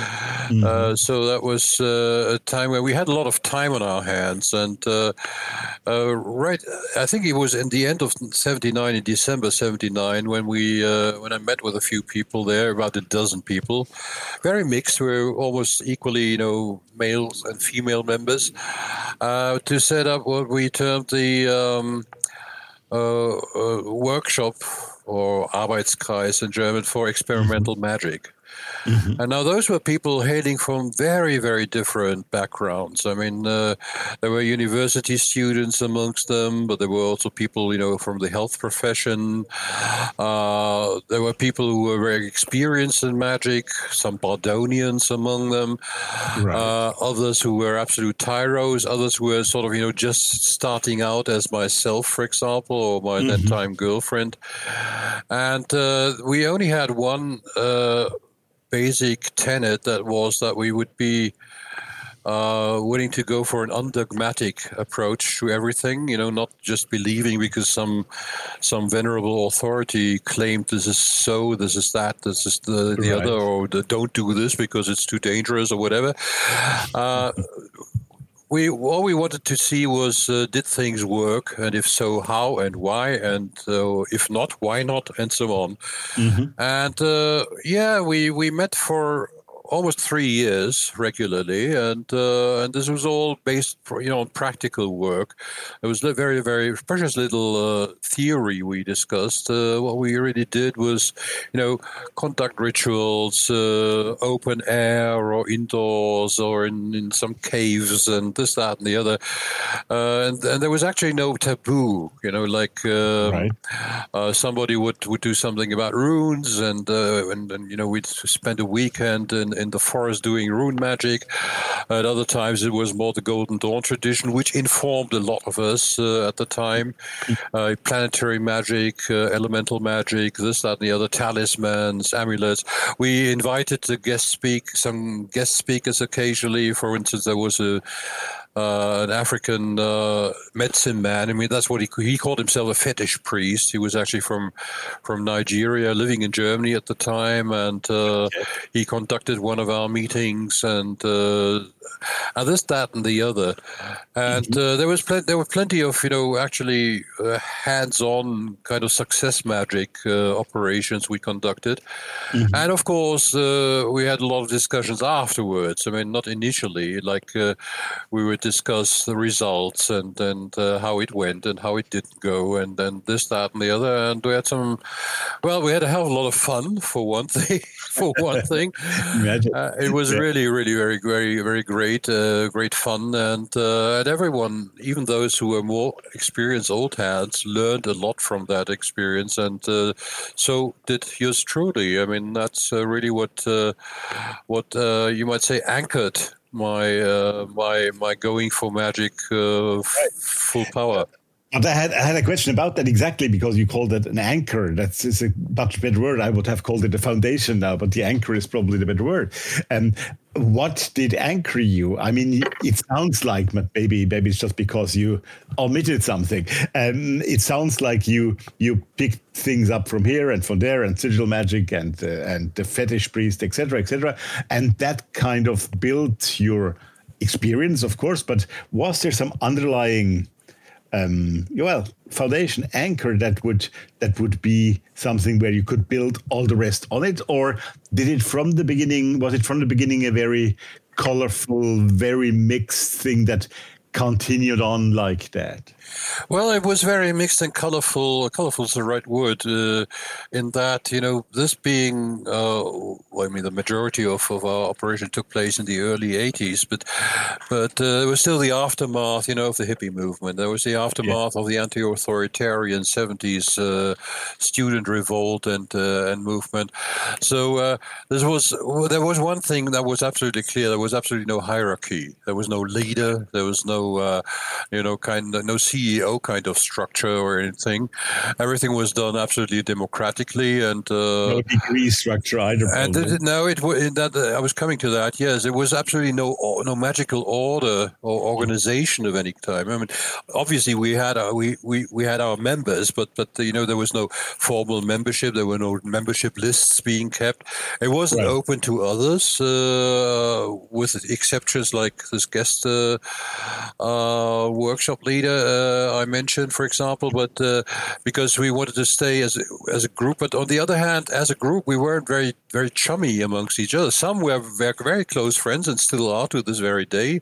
Uh, 0.64 0.94
so 0.94 1.26
that 1.26 1.42
was 1.42 1.80
uh, 1.80 2.34
a 2.34 2.38
time 2.40 2.70
where 2.70 2.82
we 2.82 2.92
had 2.92 3.08
a 3.08 3.12
lot 3.12 3.26
of 3.26 3.42
time 3.42 3.72
on 3.72 3.82
our 3.82 4.02
hands, 4.02 4.52
and 4.52 4.86
uh, 4.86 5.12
uh, 5.86 6.14
right, 6.14 6.62
I 6.96 7.06
think 7.06 7.26
it 7.26 7.32
was 7.32 7.54
in 7.54 7.70
the 7.70 7.86
end 7.86 8.02
of 8.02 8.12
'79, 8.12 8.94
in 8.94 9.02
December 9.02 9.50
'79, 9.50 10.28
when 10.28 10.46
we 10.46 10.84
uh, 10.84 11.18
when 11.18 11.32
I 11.32 11.38
met 11.38 11.62
with 11.62 11.74
a 11.74 11.80
few 11.80 12.02
people 12.02 12.44
there, 12.44 12.70
about 12.70 12.96
a 12.96 13.00
dozen 13.00 13.42
people, 13.42 13.88
very 14.42 14.64
mixed. 14.64 15.00
We 15.00 15.06
were 15.06 15.34
almost 15.34 15.82
equally, 15.84 16.26
you 16.28 16.38
know, 16.38 16.45
males 16.96 17.44
and 17.44 17.62
female 17.62 18.02
members, 18.02 18.52
uh, 19.20 19.58
to 19.60 19.78
set 19.78 20.06
up 20.06 20.26
what 20.26 20.48
we 20.48 20.68
termed 20.68 21.08
the 21.08 21.48
um, 21.48 22.04
uh, 22.92 23.36
uh, 23.36 23.82
workshop 23.84 24.54
or 25.06 25.48
Arbeitskreis 25.48 26.42
in 26.42 26.50
German 26.50 26.82
for 26.82 27.08
experimental 27.08 27.76
magic. 27.76 28.32
And 29.18 29.28
now 29.30 29.42
those 29.42 29.68
were 29.68 29.80
people 29.80 30.22
hailing 30.22 30.58
from 30.58 30.92
very, 30.92 31.38
very 31.38 31.66
different 31.66 32.30
backgrounds. 32.30 33.04
I 33.06 33.14
mean, 33.14 33.46
uh, 33.46 33.74
there 34.20 34.30
were 34.30 34.40
university 34.42 35.16
students 35.16 35.80
amongst 35.82 36.28
them, 36.28 36.66
but 36.66 36.78
there 36.78 36.88
were 36.88 37.02
also 37.02 37.30
people, 37.30 37.72
you 37.72 37.78
know, 37.78 37.98
from 37.98 38.18
the 38.18 38.28
health 38.28 38.58
profession. 38.58 39.44
Uh, 40.18 41.00
there 41.08 41.22
were 41.22 41.34
people 41.34 41.68
who 41.68 41.82
were 41.82 42.00
very 42.00 42.26
experienced 42.26 43.02
in 43.02 43.18
magic, 43.18 43.68
some 43.90 44.16
Bardonians 44.16 45.10
among 45.10 45.50
them, 45.50 45.78
Right. 46.38 46.54
uh, 46.54 46.92
others 47.00 47.40
who 47.40 47.54
were 47.56 47.76
absolute 47.76 48.18
tyros, 48.18 48.86
others 48.86 49.16
who 49.16 49.26
were 49.26 49.44
sort 49.44 49.64
of, 49.64 49.74
you 49.74 49.80
know, 49.80 49.92
just 49.92 50.44
starting 50.44 51.02
out 51.02 51.28
as 51.28 51.50
myself, 51.50 52.06
for 52.06 52.24
example, 52.24 52.76
or 52.76 53.00
my 53.02 53.26
then 53.26 53.42
time 53.42 53.74
girlfriend. 53.74 54.36
And 55.30 55.72
uh, 55.74 56.14
we 56.24 56.46
only 56.46 56.66
had 56.66 56.90
one 56.90 57.40
uh, 57.56 58.10
basic 58.70 59.34
tenet 59.36 59.82
that 59.82 60.04
was 60.04 60.40
that 60.40 60.56
we 60.56 60.72
would 60.72 60.96
be 60.96 61.32
uh, 62.24 62.80
willing 62.82 63.08
to 63.12 63.22
go 63.22 63.44
for 63.44 63.62
an 63.62 63.70
undogmatic 63.70 64.68
approach 64.76 65.38
to 65.38 65.48
everything. 65.48 66.08
You 66.08 66.18
know, 66.18 66.28
not 66.30 66.50
just 66.60 66.90
believing 66.90 67.38
because 67.38 67.68
some 67.68 68.04
some 68.60 68.90
venerable 68.90 69.46
authority 69.46 70.18
claimed 70.18 70.66
this 70.66 70.88
is 70.88 70.98
so, 70.98 71.54
this 71.54 71.76
is 71.76 71.92
that, 71.92 72.22
this 72.22 72.44
is 72.44 72.58
the, 72.60 72.96
the 72.98 73.10
Right. 73.10 73.22
other, 73.22 73.30
or 73.32 73.68
the, 73.68 73.84
don't 73.84 74.12
do 74.12 74.34
this 74.34 74.56
because 74.56 74.88
it's 74.88 75.06
too 75.06 75.20
dangerous 75.20 75.70
or 75.70 75.78
whatever. 75.78 76.14
Uh, 76.94 77.30
we 78.48 78.68
all 78.68 79.02
we 79.02 79.14
wanted 79.14 79.44
to 79.44 79.56
see 79.56 79.86
was 79.86 80.28
uh, 80.28 80.46
did 80.50 80.64
things 80.66 81.04
work, 81.04 81.54
and 81.58 81.74
if 81.74 81.86
so, 81.86 82.20
how 82.20 82.58
and 82.58 82.76
why, 82.76 83.10
and 83.10 83.50
uh, 83.66 84.02
if 84.12 84.30
not, 84.30 84.52
why 84.60 84.82
not, 84.82 85.10
and 85.18 85.32
so 85.32 85.52
on. 85.52 85.78
And 86.58 87.00
uh, 87.02 87.46
yeah, 87.64 88.00
we 88.00 88.30
we 88.30 88.50
met 88.50 88.74
for 88.74 89.30
almost 89.68 90.00
three 90.00 90.28
years 90.28 90.92
regularly, 90.98 91.74
and 91.74 92.06
uh, 92.12 92.64
and 92.64 92.74
this 92.74 92.88
was 92.88 93.04
all 93.06 93.38
based, 93.44 93.78
for, 93.82 94.02
you 94.02 94.08
know, 94.10 94.20
on 94.20 94.28
practical 94.28 94.96
work. 94.96 95.34
It 95.82 95.86
was 95.86 96.00
very 96.00 96.40
very 96.40 96.74
precious 96.86 97.16
little 97.16 97.56
uh, 97.56 97.86
theory 98.02 98.62
we 98.62 98.84
discussed. 98.84 99.50
Uh, 99.50 99.80
what 99.80 99.98
we 99.98 100.16
really 100.16 100.44
did 100.44 100.76
was, 100.76 101.12
you 101.52 101.58
know, 101.60 101.78
conduct 102.16 102.60
rituals, 102.60 103.50
uh, 103.50 104.16
open 104.20 104.62
air 104.66 105.32
or 105.32 105.48
indoors 105.48 106.38
or 106.38 106.66
in, 106.66 106.94
in 106.94 107.10
some 107.10 107.34
caves 107.34 108.08
and 108.08 108.34
this 108.34 108.54
that 108.54 108.78
and 108.78 108.86
the 108.86 108.96
other, 108.96 109.18
uh, 109.90 110.28
and, 110.28 110.44
and 110.44 110.62
there 110.62 110.70
was 110.70 110.84
actually 110.84 111.12
no 111.12 111.36
taboo. 111.36 112.10
You 112.22 112.32
know, 112.32 112.44
like. 112.44 112.84
Um, 112.84 113.26
Right. 113.36 113.52
uh, 114.14 114.32
somebody 114.32 114.76
would, 114.76 115.04
would 115.06 115.20
do 115.20 115.34
something 115.34 115.72
about 115.72 115.94
runes, 115.94 116.58
and, 116.58 116.88
uh, 116.88 117.28
and 117.30 117.50
and 117.52 117.70
you 117.70 117.76
know 117.76 117.88
we'd 117.88 118.06
spend 118.06 118.60
a 118.60 118.64
weekend 118.64 119.32
in, 119.32 119.52
in 119.56 119.70
the 119.70 119.78
forest 119.78 120.22
doing 120.22 120.50
rune 120.50 120.76
magic. 120.76 121.26
At 121.88 122.04
other 122.04 122.24
times, 122.24 122.62
it 122.62 122.72
was 122.72 122.94
more 122.94 123.12
the 123.12 123.20
Golden 123.20 123.58
Dawn 123.58 123.82
tradition, 123.82 124.32
which 124.32 124.54
informed 124.54 125.12
a 125.12 125.20
lot 125.20 125.42
of 125.46 125.58
us 125.58 125.98
uh, 125.98 126.28
at 126.28 126.36
the 126.36 126.46
time. 126.46 126.94
Uh, 127.54 127.76
planetary 127.84 128.38
magic, 128.38 129.10
uh, 129.10 129.26
elemental 129.26 129.80
magic, 129.80 130.36
this, 130.36 130.62
that, 130.62 130.78
and 130.78 130.80
the 130.80 130.92
other, 130.92 131.08
talismans, 131.08 132.12
amulets. 132.12 132.64
We 132.98 133.30
invited 133.32 133.82
to 133.82 133.96
guest 133.96 134.28
speak 134.28 134.70
some 134.70 135.26
guest 135.26 135.56
speakers 135.56 136.00
occasionally. 136.00 136.72
For 136.72 136.96
instance, 136.96 137.24
there 137.24 137.36
was 137.36 137.60
a 137.60 137.82
uh, 138.56 139.02
an 139.04 139.10
African 139.10 139.78
uh, 139.78 140.32
medicine 140.54 141.02
man. 141.02 141.28
I 141.28 141.34
mean, 141.34 141.48
that's 141.48 141.68
what 141.68 141.80
he 141.80 141.88
he 141.98 142.16
called 142.16 142.38
himself 142.38 142.70
a 142.70 142.74
fetish 142.74 143.22
priest. 143.22 143.70
He 143.70 143.78
was 143.78 143.94
actually 143.94 144.20
from 144.20 144.52
from 145.02 145.24
Nigeria, 145.24 145.94
living 145.94 146.22
in 146.22 146.32
Germany 146.32 146.74
at 146.74 146.86
the 146.86 146.94
time, 146.94 147.52
and 147.52 147.88
uh, 147.90 148.28
he 148.72 148.84
conducted 148.84 149.38
one 149.38 149.58
of 149.58 149.68
our 149.68 149.88
meetings 149.88 150.64
and. 150.64 151.02
Uh, 151.04 151.64
and 152.34 152.48
this, 152.48 152.62
that, 152.62 152.94
and 152.94 153.04
the 153.04 153.22
other, 153.22 153.54
and 154.14 154.56
uh, 154.56 154.76
there 154.76 154.88
was 154.88 155.02
plen- 155.02 155.24
there 155.26 155.38
were 155.38 155.46
plenty 155.46 155.80
of 155.80 156.02
you 156.02 156.10
know 156.10 156.36
actually 156.36 157.04
uh, 157.18 157.38
hands-on 157.38 158.56
kind 158.64 158.84
of 158.84 158.92
success 158.92 159.44
magic 159.44 159.96
uh, 160.04 160.38
operations 160.38 161.08
we 161.08 161.18
conducted, 161.18 161.80
and 162.32 162.72
of 162.72 162.84
course 162.84 163.34
uh, 163.34 163.88
we 163.90 164.04
had 164.04 164.20
a 164.20 164.26
lot 164.26 164.42
of 164.42 164.48
discussions 164.48 165.02
afterwards. 165.02 165.86
I 165.86 165.90
mean, 165.90 166.12
not 166.12 166.26
initially, 166.26 167.00
like 167.00 167.34
uh, 167.34 167.54
we 168.10 168.24
would 168.24 168.40
discuss 168.46 169.04
the 169.08 169.16
results 169.28 169.90
and 169.90 170.20
and 170.30 170.50
uh, 170.58 170.78
how 170.86 170.94
it 171.04 171.12
went 171.22 171.46
and 171.46 171.58
how 171.60 171.76
it 171.80 171.88
didn't 171.90 172.20
go, 172.20 172.56
and 172.60 172.76
then 172.76 173.02
this, 173.06 173.26
that, 173.28 173.52
and 173.52 173.62
the 173.62 173.70
other, 173.76 173.94
and 174.10 174.24
we 174.24 174.32
had 174.38 174.46
some. 174.46 174.78
Well, 175.44 175.60
we 175.62 175.72
had 175.72 175.82
a 175.82 175.88
hell 175.88 176.04
of 176.06 176.10
a 176.10 176.14
lot 176.18 176.28
of 176.28 176.34
fun 176.34 176.80
for 176.80 177.02
one 177.18 177.28
thing. 177.38 177.60
for 177.96 178.12
one 178.30 178.42
thing, 178.42 178.72
uh, 179.54 179.72
it 179.80 179.90
was 179.92 180.12
Yeah. 180.12 180.18
really, 180.24 180.46
really, 180.48 180.74
very, 180.74 180.98
very, 181.02 181.40
very 181.42 181.62
great, 181.62 182.08
uh, 182.08 182.48
great 182.48 182.74
fun, 182.74 183.14
and 183.14 183.50
uh, 183.56 183.98
and 184.00 184.08
everyone, 184.08 184.70
even 184.80 185.04
those 185.06 185.38
who 185.38 185.48
were 185.48 185.62
more 185.62 185.94
experienced 186.14 186.70
old 186.70 186.94
hands, 186.96 187.44
learned 187.46 187.86
a 187.86 187.94
lot 187.94 188.20
from 188.20 188.46
that 188.46 188.68
experience, 188.68 189.38
and 189.38 189.60
uh, 189.68 189.92
so 190.34 190.74
did 190.86 191.04
yours 191.20 191.42
truly. 191.42 192.00
I 192.00 192.06
mean, 192.06 192.32
that's 192.32 192.72
uh, 192.72 192.86
really 192.86 193.10
what 193.10 193.46
uh, 193.46 193.72
what 194.46 194.74
uh, 194.76 195.06
you 195.18 195.26
might 195.26 195.42
say 195.42 195.60
anchored 195.66 196.18
my 196.56 197.00
uh, 197.00 197.46
my 197.54 197.90
my 198.00 198.14
going 198.14 198.50
for 198.50 198.70
magic 198.72 199.12
uh, 199.30 199.78
f- 199.78 200.12
full 200.14 200.64
power. 200.72 201.06
But 201.52 201.64
I 201.64 201.70
had 201.70 201.92
I 201.92 202.02
had 202.02 202.16
a 202.16 202.22
question 202.22 202.52
about 202.52 202.76
that 202.76 202.88
exactly 202.88 203.28
because 203.28 203.56
you 203.56 203.66
called 203.66 203.92
it 203.92 204.06
an 204.06 204.18
anchor. 204.18 204.74
That's 204.74 205.04
is 205.04 205.22
a 205.22 205.32
much 205.56 205.80
better 205.80 206.00
word. 206.00 206.20
I 206.20 206.30
would 206.30 206.46
have 206.46 206.62
called 206.64 206.84
it 206.84 206.94
a 206.94 206.98
foundation 206.98 207.60
now, 207.60 207.76
but 207.76 207.92
the 207.92 208.02
anchor 208.02 208.34
is 208.34 208.46
probably 208.46 208.78
the 208.78 208.86
better 208.86 209.04
word. 209.04 209.32
And 209.70 209.96
what 210.38 210.90
did 210.94 211.14
anchor 211.14 211.60
you? 211.60 211.98
I 211.98 212.10
mean, 212.10 212.42
it 212.62 212.82
sounds 212.88 213.24
like 213.24 213.52
maybe 213.74 214.06
maybe 214.06 214.30
it's 214.30 214.38
just 214.38 214.56
because 214.56 214.94
you 214.94 215.22
omitted 215.58 216.02
something. 216.02 216.46
Um, 216.74 217.22
it 217.22 217.40
sounds 217.40 217.80
like 217.80 218.06
you 218.06 218.36
you 218.58 218.76
picked 218.96 219.20
things 219.36 219.70
up 219.70 219.88
from 219.88 220.04
here 220.04 220.30
and 220.30 220.44
from 220.44 220.58
there 220.58 220.82
and 220.82 220.98
sigil 220.98 221.26
magic 221.26 221.72
and 221.72 222.02
uh, 222.02 222.06
and 222.06 222.54
the 222.54 222.64
fetish 222.64 223.12
priest, 223.12 223.42
etc., 223.42 223.80
etc., 223.80 224.16
and 224.50 224.76
that 224.78 225.12
kind 225.12 225.48
of 225.48 225.70
built 225.80 226.40
your 226.40 226.76
experience, 227.20 227.82
of 227.82 227.96
course. 227.96 228.22
But 228.22 228.46
was 228.72 229.02
there 229.02 229.12
some 229.12 229.32
underlying 229.40 230.28
um, 230.96 231.46
well 231.50 231.86
foundation 232.10 232.66
anchor 232.72 233.16
that 233.16 233.42
would 233.44 233.68
that 233.98 234.18
would 234.20 234.40
be 234.42 234.80
something 234.94 235.38
where 235.38 235.52
you 235.52 235.62
could 235.62 235.88
build 235.88 236.22
all 236.30 236.46
the 236.46 236.56
rest 236.56 236.86
on 236.90 237.04
it 237.04 237.20
or 237.28 237.58
did 237.94 238.08
it 238.08 238.22
from 238.22 238.52
the 238.52 238.64
beginning 238.64 239.18
was 239.18 239.34
it 239.34 239.44
from 239.44 239.60
the 239.60 239.66
beginning 239.66 240.06
a 240.06 240.10
very 240.10 240.56
colorful 240.96 241.80
very 241.82 242.30
mixed 242.30 242.92
thing 243.00 243.24
that 243.24 243.48
continued 243.92 244.60
on 244.60 244.92
like 244.92 245.30
that 245.32 245.72
Well, 246.28 246.50
it 246.50 246.64
was 246.64 246.82
very 246.82 247.12
mixed 247.12 247.42
and 247.42 247.54
colorful. 247.54 248.28
Colorful 248.30 248.64
is 248.64 248.74
the 248.74 248.82
right 248.82 249.06
word. 249.06 249.46
Uh, 249.46 249.86
in 250.32 250.50
that, 250.52 250.90
you 250.90 251.00
know, 251.00 251.24
this 251.32 251.54
being, 251.54 252.24
uh, 252.26 252.64
I 253.20 253.28
mean, 253.28 253.44
the 253.44 253.50
majority 253.50 254.04
of, 254.04 254.28
of 254.30 254.44
our 254.44 254.70
operation 254.70 255.10
took 255.10 255.28
place 255.28 255.58
in 255.58 255.66
the 255.66 255.80
early 255.80 256.12
'80s, 256.12 256.66
but 256.68 256.84
but 257.48 257.80
uh, 257.80 258.02
it 258.02 258.06
was 258.06 258.20
still 258.20 258.38
the 258.38 258.50
aftermath, 258.50 259.28
you 259.28 259.34
know, 259.34 259.48
of 259.48 259.56
the 259.56 259.64
hippie 259.64 259.92
movement. 259.92 260.36
There 260.36 260.50
was 260.50 260.64
the 260.64 260.74
aftermath 260.74 261.34
yeah. 261.34 261.40
of 261.40 261.48
the 261.48 261.58
anti-authoritarian 261.58 262.82
'70s 262.82 263.58
uh, 263.58 263.94
student 264.38 264.88
revolt 264.88 265.46
and 265.46 265.72
uh, 265.74 266.06
and 266.12 266.24
movement. 266.24 266.72
So 267.20 267.58
uh, 267.58 267.76
this 268.08 268.24
was 268.24 268.50
there 268.88 269.04
was 269.04 269.20
one 269.20 269.40
thing 269.40 269.66
that 269.66 269.84
was 269.84 270.02
absolutely 270.02 270.42
clear. 270.42 270.68
There 270.68 270.78
was 270.78 270.94
absolutely 270.94 271.32
no 271.32 271.40
hierarchy. 271.40 272.14
There 272.24 272.34
was 272.34 272.48
no 272.48 272.60
leader. 272.60 273.28
There 273.32 273.44
was 273.44 273.64
no, 273.64 274.22
you 274.70 274.82
know, 274.82 274.96
kind 274.96 275.34
of 275.34 275.44
no 275.44 275.56
CEO 275.76 276.20
kind 276.22 276.46
of 276.46 276.58
structure 276.58 277.16
or 277.16 277.38
anything. 277.38 277.88
Everything 278.38 278.72
was 278.72 278.92
done 278.92 279.16
absolutely 279.16 279.62
democratically 279.62 280.62
and 280.62 280.90
uh, 280.90 281.28
no 281.28 281.42
degree 281.42 281.90
structure 281.90 282.40
either. 282.40 282.68
And 282.74 282.96
it, 282.96 283.20
no, 283.22 283.46
it 283.46 283.60
that 283.94 284.12
uh, 284.14 284.36
I 284.36 284.40
was 284.40 284.52
coming 284.52 284.78
to 284.78 284.90
that. 284.90 285.20
Yes, 285.20 285.44
it 285.44 285.54
was 285.54 285.72
absolutely 285.72 286.12
no 286.12 286.36
no 286.64 286.74
magical 286.74 287.22
order 287.22 287.92
or 288.02 288.20
organization 288.20 289.06
of 289.06 289.14
any 289.14 289.32
time. 289.32 289.68
I 289.68 289.76
mean, 289.78 289.88
obviously 290.34 290.74
we 290.74 290.92
had 290.92 291.16
our, 291.16 291.34
we, 291.34 291.56
we 291.62 291.86
we 291.90 292.04
had 292.04 292.20
our 292.20 292.36
members, 292.36 292.90
but 292.90 293.08
but 293.16 293.28
you 293.38 293.52
know 293.52 293.66
there 293.66 293.76
was 293.76 293.92
no 293.94 294.08
formal 294.48 294.82
membership. 294.82 295.34
There 295.34 295.46
were 295.46 295.58
no 295.58 295.78
membership 295.84 296.36
lists 296.36 296.80
being 296.80 297.10
kept. 297.10 297.46
It 297.80 297.88
wasn't 297.88 298.22
right. 298.22 298.36
open 298.38 298.60
to 298.60 298.82
others, 298.82 299.40
uh, 299.40 300.46
with 300.70 300.92
exceptions 301.10 301.74
like 301.74 301.96
this 302.10 302.26
guest 302.26 302.66
uh, 302.66 302.98
uh 303.80 304.48
workshop 304.50 305.02
leader 305.04 305.36
uh, 305.36 305.65
I 306.02 306.04
mentioned, 306.04 306.52
for 306.52 306.64
example, 306.64 307.10
but 307.10 307.40
uh, 307.40 307.62
because 308.04 308.38
we 308.38 308.50
wanted 308.50 308.74
to 308.76 308.84
stay 308.84 309.22
as 309.22 309.36
a, 309.36 309.44
as 309.72 309.84
a 309.84 309.88
group. 309.88 310.18
But 310.18 310.34
on 310.34 310.46
the 310.46 310.58
other 310.58 310.76
hand, 310.76 311.10
as 311.10 311.30
a 311.30 311.34
group, 311.34 311.64
we 311.66 311.76
weren't 311.76 312.08
very 312.08 312.34
very 312.52 312.70
chummy 312.70 313.20
amongst 313.22 313.58
each 313.58 313.74
other. 313.74 313.90
Some 313.90 314.20
were 314.20 314.38
very, 314.38 315.04
close 315.04 315.36
friends 315.36 315.68
and 315.68 315.78
still 315.78 316.10
are 316.12 316.28
to 316.28 316.42
this 316.42 316.58
very 316.58 316.86
day. 316.86 317.20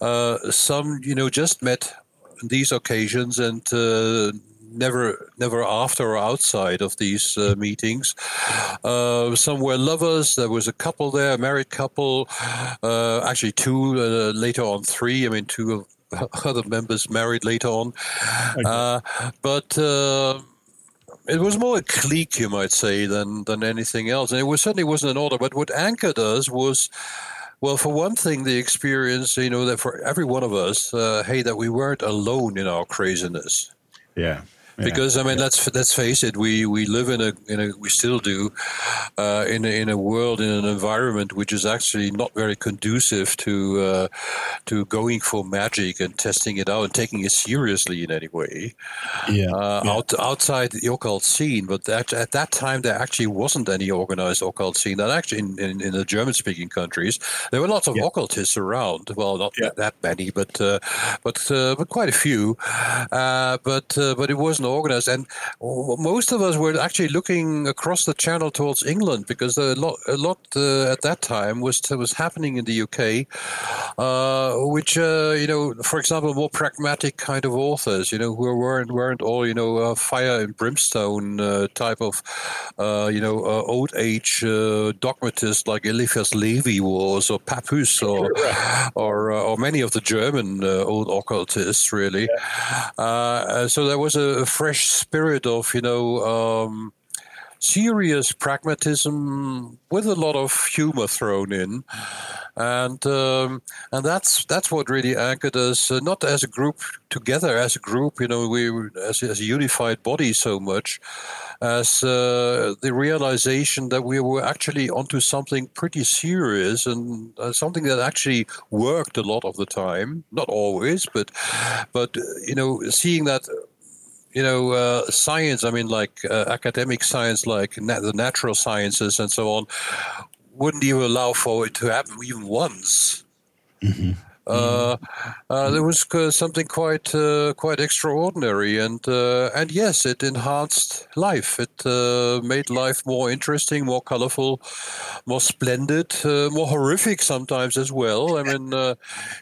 Uh, 0.00 0.38
some, 0.50 1.00
you 1.02 1.14
know, 1.14 1.28
just 1.30 1.62
met 1.62 1.94
on 2.42 2.48
these 2.48 2.72
occasions 2.72 3.38
and 3.38 3.62
uh, 3.72 4.32
never 4.70 5.30
never 5.38 5.64
after 5.64 6.04
or 6.10 6.18
outside 6.18 6.82
of 6.82 6.96
these 6.96 7.36
uh, 7.38 7.54
meetings. 7.56 8.14
Uh, 8.84 9.34
some 9.34 9.60
were 9.60 9.76
lovers. 9.76 10.36
There 10.36 10.48
was 10.48 10.68
a 10.68 10.72
couple 10.72 11.10
there, 11.10 11.34
a 11.34 11.38
married 11.38 11.70
couple, 11.70 12.28
uh, 12.82 13.20
actually 13.24 13.52
two 13.52 14.00
uh, 14.00 14.32
later 14.34 14.62
on 14.62 14.82
three. 14.82 15.26
I 15.26 15.28
mean, 15.30 15.46
two 15.46 15.72
of 15.72 15.86
other 16.44 16.62
members 16.66 17.10
married 17.10 17.44
later 17.44 17.68
on. 17.68 17.92
Okay. 18.52 18.62
Uh, 18.64 19.00
but 19.42 19.76
uh, 19.78 20.40
it 21.28 21.40
was 21.40 21.58
more 21.58 21.78
a 21.78 21.82
clique, 21.82 22.38
you 22.38 22.48
might 22.48 22.72
say, 22.72 23.06
than 23.06 23.44
than 23.44 23.62
anything 23.62 24.10
else. 24.10 24.30
And 24.30 24.40
it 24.40 24.44
was 24.44 24.60
certainly 24.60 24.84
wasn't 24.84 25.12
an 25.12 25.16
order. 25.16 25.38
But 25.38 25.54
what 25.54 25.70
Anchor 25.70 26.12
does 26.12 26.50
was. 26.50 26.90
Well, 27.60 27.76
for 27.76 27.92
one 27.92 28.14
thing, 28.14 28.44
the 28.44 28.56
experience, 28.56 29.36
you 29.36 29.50
know, 29.50 29.64
that 29.64 29.80
for 29.80 30.00
every 30.02 30.24
one 30.24 30.44
of 30.44 30.54
us, 30.54 30.94
uh, 30.94 31.24
hey, 31.26 31.42
that 31.42 31.56
we 31.56 31.68
weren't 31.68 32.02
alone 32.02 32.56
in 32.56 32.68
our 32.68 32.84
craziness. 32.84 33.72
Yeah 34.14 34.42
because 34.84 35.16
I 35.16 35.22
mean, 35.22 35.38
let's 35.38 35.72
let's 35.74 35.92
face 35.92 36.22
it, 36.22 36.36
we, 36.36 36.66
we 36.66 36.86
live 36.86 37.08
in 37.08 37.20
a 37.20 37.32
in 37.48 37.60
a 37.60 37.76
we 37.78 37.88
still 37.88 38.18
do 38.18 38.52
uh, 39.16 39.44
in 39.48 39.64
a, 39.64 39.80
in 39.80 39.88
a 39.88 39.96
world 39.96 40.40
in 40.40 40.48
an 40.48 40.64
environment 40.64 41.32
which 41.32 41.52
is 41.52 41.66
actually 41.66 42.10
not 42.10 42.32
very 42.34 42.56
conducive 42.56 43.36
to 43.38 43.80
uh, 43.80 44.08
to 44.66 44.84
going 44.86 45.20
for 45.20 45.44
magic 45.44 46.00
and 46.00 46.16
testing 46.18 46.56
it 46.58 46.68
out 46.68 46.84
and 46.84 46.94
taking 46.94 47.24
it 47.24 47.32
seriously 47.32 48.04
in 48.04 48.10
any 48.10 48.28
way. 48.28 48.74
Yeah, 49.28 49.50
uh, 49.50 49.82
yeah. 49.84 49.90
Out, 49.90 50.18
outside 50.18 50.72
the 50.72 50.92
occult 50.92 51.24
scene, 51.24 51.66
but 51.66 51.84
that, 51.84 52.12
at 52.12 52.32
that 52.32 52.50
time 52.52 52.82
there 52.82 52.94
actually 52.94 53.26
wasn't 53.26 53.68
any 53.68 53.90
organized 53.90 54.42
occult 54.42 54.76
scene. 54.76 54.98
That 54.98 55.10
actually 55.10 55.40
in, 55.40 55.58
in, 55.58 55.80
in 55.80 55.92
the 55.92 56.04
German 56.04 56.34
speaking 56.34 56.68
countries 56.68 57.18
there 57.50 57.60
were 57.60 57.68
lots 57.68 57.88
of 57.88 57.96
yeah. 57.96 58.06
occultists 58.06 58.56
around. 58.56 59.10
Well, 59.16 59.38
not 59.38 59.54
yeah. 59.58 59.70
that 59.76 59.94
many, 60.02 60.30
but 60.30 60.60
uh, 60.60 60.78
but 61.22 61.50
uh, 61.50 61.74
but 61.76 61.88
quite 61.88 62.08
a 62.08 62.12
few. 62.12 62.56
Uh, 63.10 63.58
but 63.64 63.94
but 63.96 64.30
it 64.30 64.38
wasn't 64.38 64.67
organized. 64.68 65.08
And 65.08 65.26
most 65.60 66.32
of 66.32 66.42
us 66.42 66.56
were 66.56 66.78
actually 66.78 67.08
looking 67.08 67.66
across 67.66 68.04
the 68.04 68.14
channel 68.14 68.50
towards 68.50 68.84
England 68.84 69.26
because 69.26 69.58
a 69.58 69.74
lot, 69.74 69.98
a 70.06 70.16
lot 70.16 70.38
uh, 70.56 70.92
at 70.92 71.02
that 71.02 71.22
time 71.22 71.60
was 71.60 71.80
was 71.90 72.12
happening 72.12 72.56
in 72.56 72.64
the 72.64 72.82
UK, 72.82 73.26
uh, 73.98 74.54
which 74.66 74.98
uh, 74.98 75.34
you 75.36 75.46
know, 75.46 75.74
for 75.82 75.98
example, 75.98 76.34
more 76.34 76.50
pragmatic 76.50 77.16
kind 77.16 77.44
of 77.44 77.54
authors, 77.54 78.12
you 78.12 78.18
know, 78.18 78.34
who 78.34 78.54
weren't 78.56 78.90
weren't 78.90 79.22
all 79.22 79.46
you 79.46 79.54
know 79.54 79.78
uh, 79.78 79.94
fire 79.94 80.40
and 80.40 80.56
brimstone 80.56 81.40
uh, 81.40 81.68
type 81.74 82.00
of 82.00 82.22
uh, 82.78 83.10
you 83.12 83.20
know 83.20 83.44
old 83.44 83.92
age 83.96 84.44
dogmatists 85.00 85.66
like 85.66 85.86
Eliphas 85.86 86.34
Levi 86.34 86.80
was 86.80 87.30
or 87.30 87.38
Papus 87.38 88.02
or 88.12 88.30
or 88.94 89.32
or 89.32 89.56
many 89.56 89.80
of 89.80 89.90
the 89.92 90.00
German 90.00 90.64
old 90.64 91.08
occultists 91.10 91.92
really. 91.92 92.28
Yeah. 92.98 93.66
so 93.66 93.86
there 93.86 93.98
was 93.98 94.16
a 94.16 94.46
fresh 94.58 94.88
spirit 94.88 95.46
of, 95.46 95.72
you 95.72 95.80
know, 95.80 96.18
um, 96.34 96.92
serious 97.60 98.32
pragmatism 98.32 99.78
with 99.90 100.06
a 100.06 100.14
lot 100.14 100.34
of 100.34 100.52
humor 100.66 101.06
thrown 101.06 101.52
in, 101.52 101.84
and 102.56 103.06
um, 103.06 103.62
and 103.92 104.04
that's 104.04 104.44
that's 104.46 104.72
what 104.72 104.90
really 104.90 105.16
anchored 105.16 105.56
us, 105.56 105.92
uh, 105.92 106.00
not 106.02 106.24
as 106.24 106.42
a 106.42 106.48
group 106.48 106.80
together, 107.08 107.56
as 107.56 107.76
a 107.76 107.78
group, 107.78 108.20
you 108.20 108.26
know, 108.26 108.48
we 108.48 108.68
as, 109.08 109.22
as 109.22 109.38
a 109.40 109.44
unified 109.44 110.02
body 110.02 110.32
so 110.32 110.58
much, 110.58 111.00
as 111.62 112.02
uh, 112.02 112.74
the 112.82 112.92
realization 112.92 113.90
that 113.90 114.02
we 114.02 114.18
were 114.18 114.44
actually 114.44 114.90
onto 114.90 115.20
something 115.20 115.68
pretty 115.68 116.02
serious 116.02 116.84
and 116.84 117.32
uh, 117.38 117.52
something 117.52 117.84
that 117.84 118.00
actually 118.00 118.44
worked 118.70 119.16
a 119.18 119.22
lot 119.32 119.44
of 119.44 119.54
the 119.56 119.66
time, 119.66 120.24
not 120.32 120.48
always, 120.48 121.06
but 121.14 121.30
but 121.92 122.16
you 122.44 122.56
know, 122.56 122.82
seeing 122.90 123.24
that 123.24 123.46
you 124.32 124.42
know, 124.42 124.72
uh, 124.72 125.10
science, 125.10 125.64
I 125.64 125.70
mean, 125.70 125.88
like 125.88 126.20
uh, 126.28 126.44
academic 126.48 127.02
science, 127.02 127.46
like 127.46 127.74
the 127.74 128.12
natural 128.14 128.54
sciences 128.54 129.18
and 129.20 129.30
so 129.30 129.50
on, 129.52 129.66
wouldn't 130.54 130.84
even 130.84 131.02
allow 131.02 131.32
for 131.32 131.66
it 131.66 131.74
to 131.74 131.86
happen 131.86 132.16
even 132.24 132.46
once. 132.46 133.24
Mm-hmm. 133.82 134.12
Uh, 134.48 134.96
uh, 135.50 135.70
there 135.70 135.82
was 135.82 136.06
something 136.34 136.66
quite 136.66 137.14
uh, 137.14 137.52
quite 137.54 137.80
extraordinary, 137.80 138.78
and 138.78 139.06
uh, 139.08 139.50
and 139.54 139.70
yes, 139.70 140.06
it 140.06 140.22
enhanced 140.22 141.08
life. 141.16 141.60
It 141.60 141.84
uh, 141.84 142.40
made 142.42 142.70
life 142.70 143.04
more 143.04 143.30
interesting, 143.30 143.84
more 143.84 144.02
colorful, 144.02 144.60
more 145.26 145.40
splendid, 145.40 146.14
more 146.24 146.66
horrific 146.66 147.22
sometimes 147.22 147.76
as 147.76 147.92
well. 147.92 148.38
I 148.38 148.42
mean, 148.42 148.96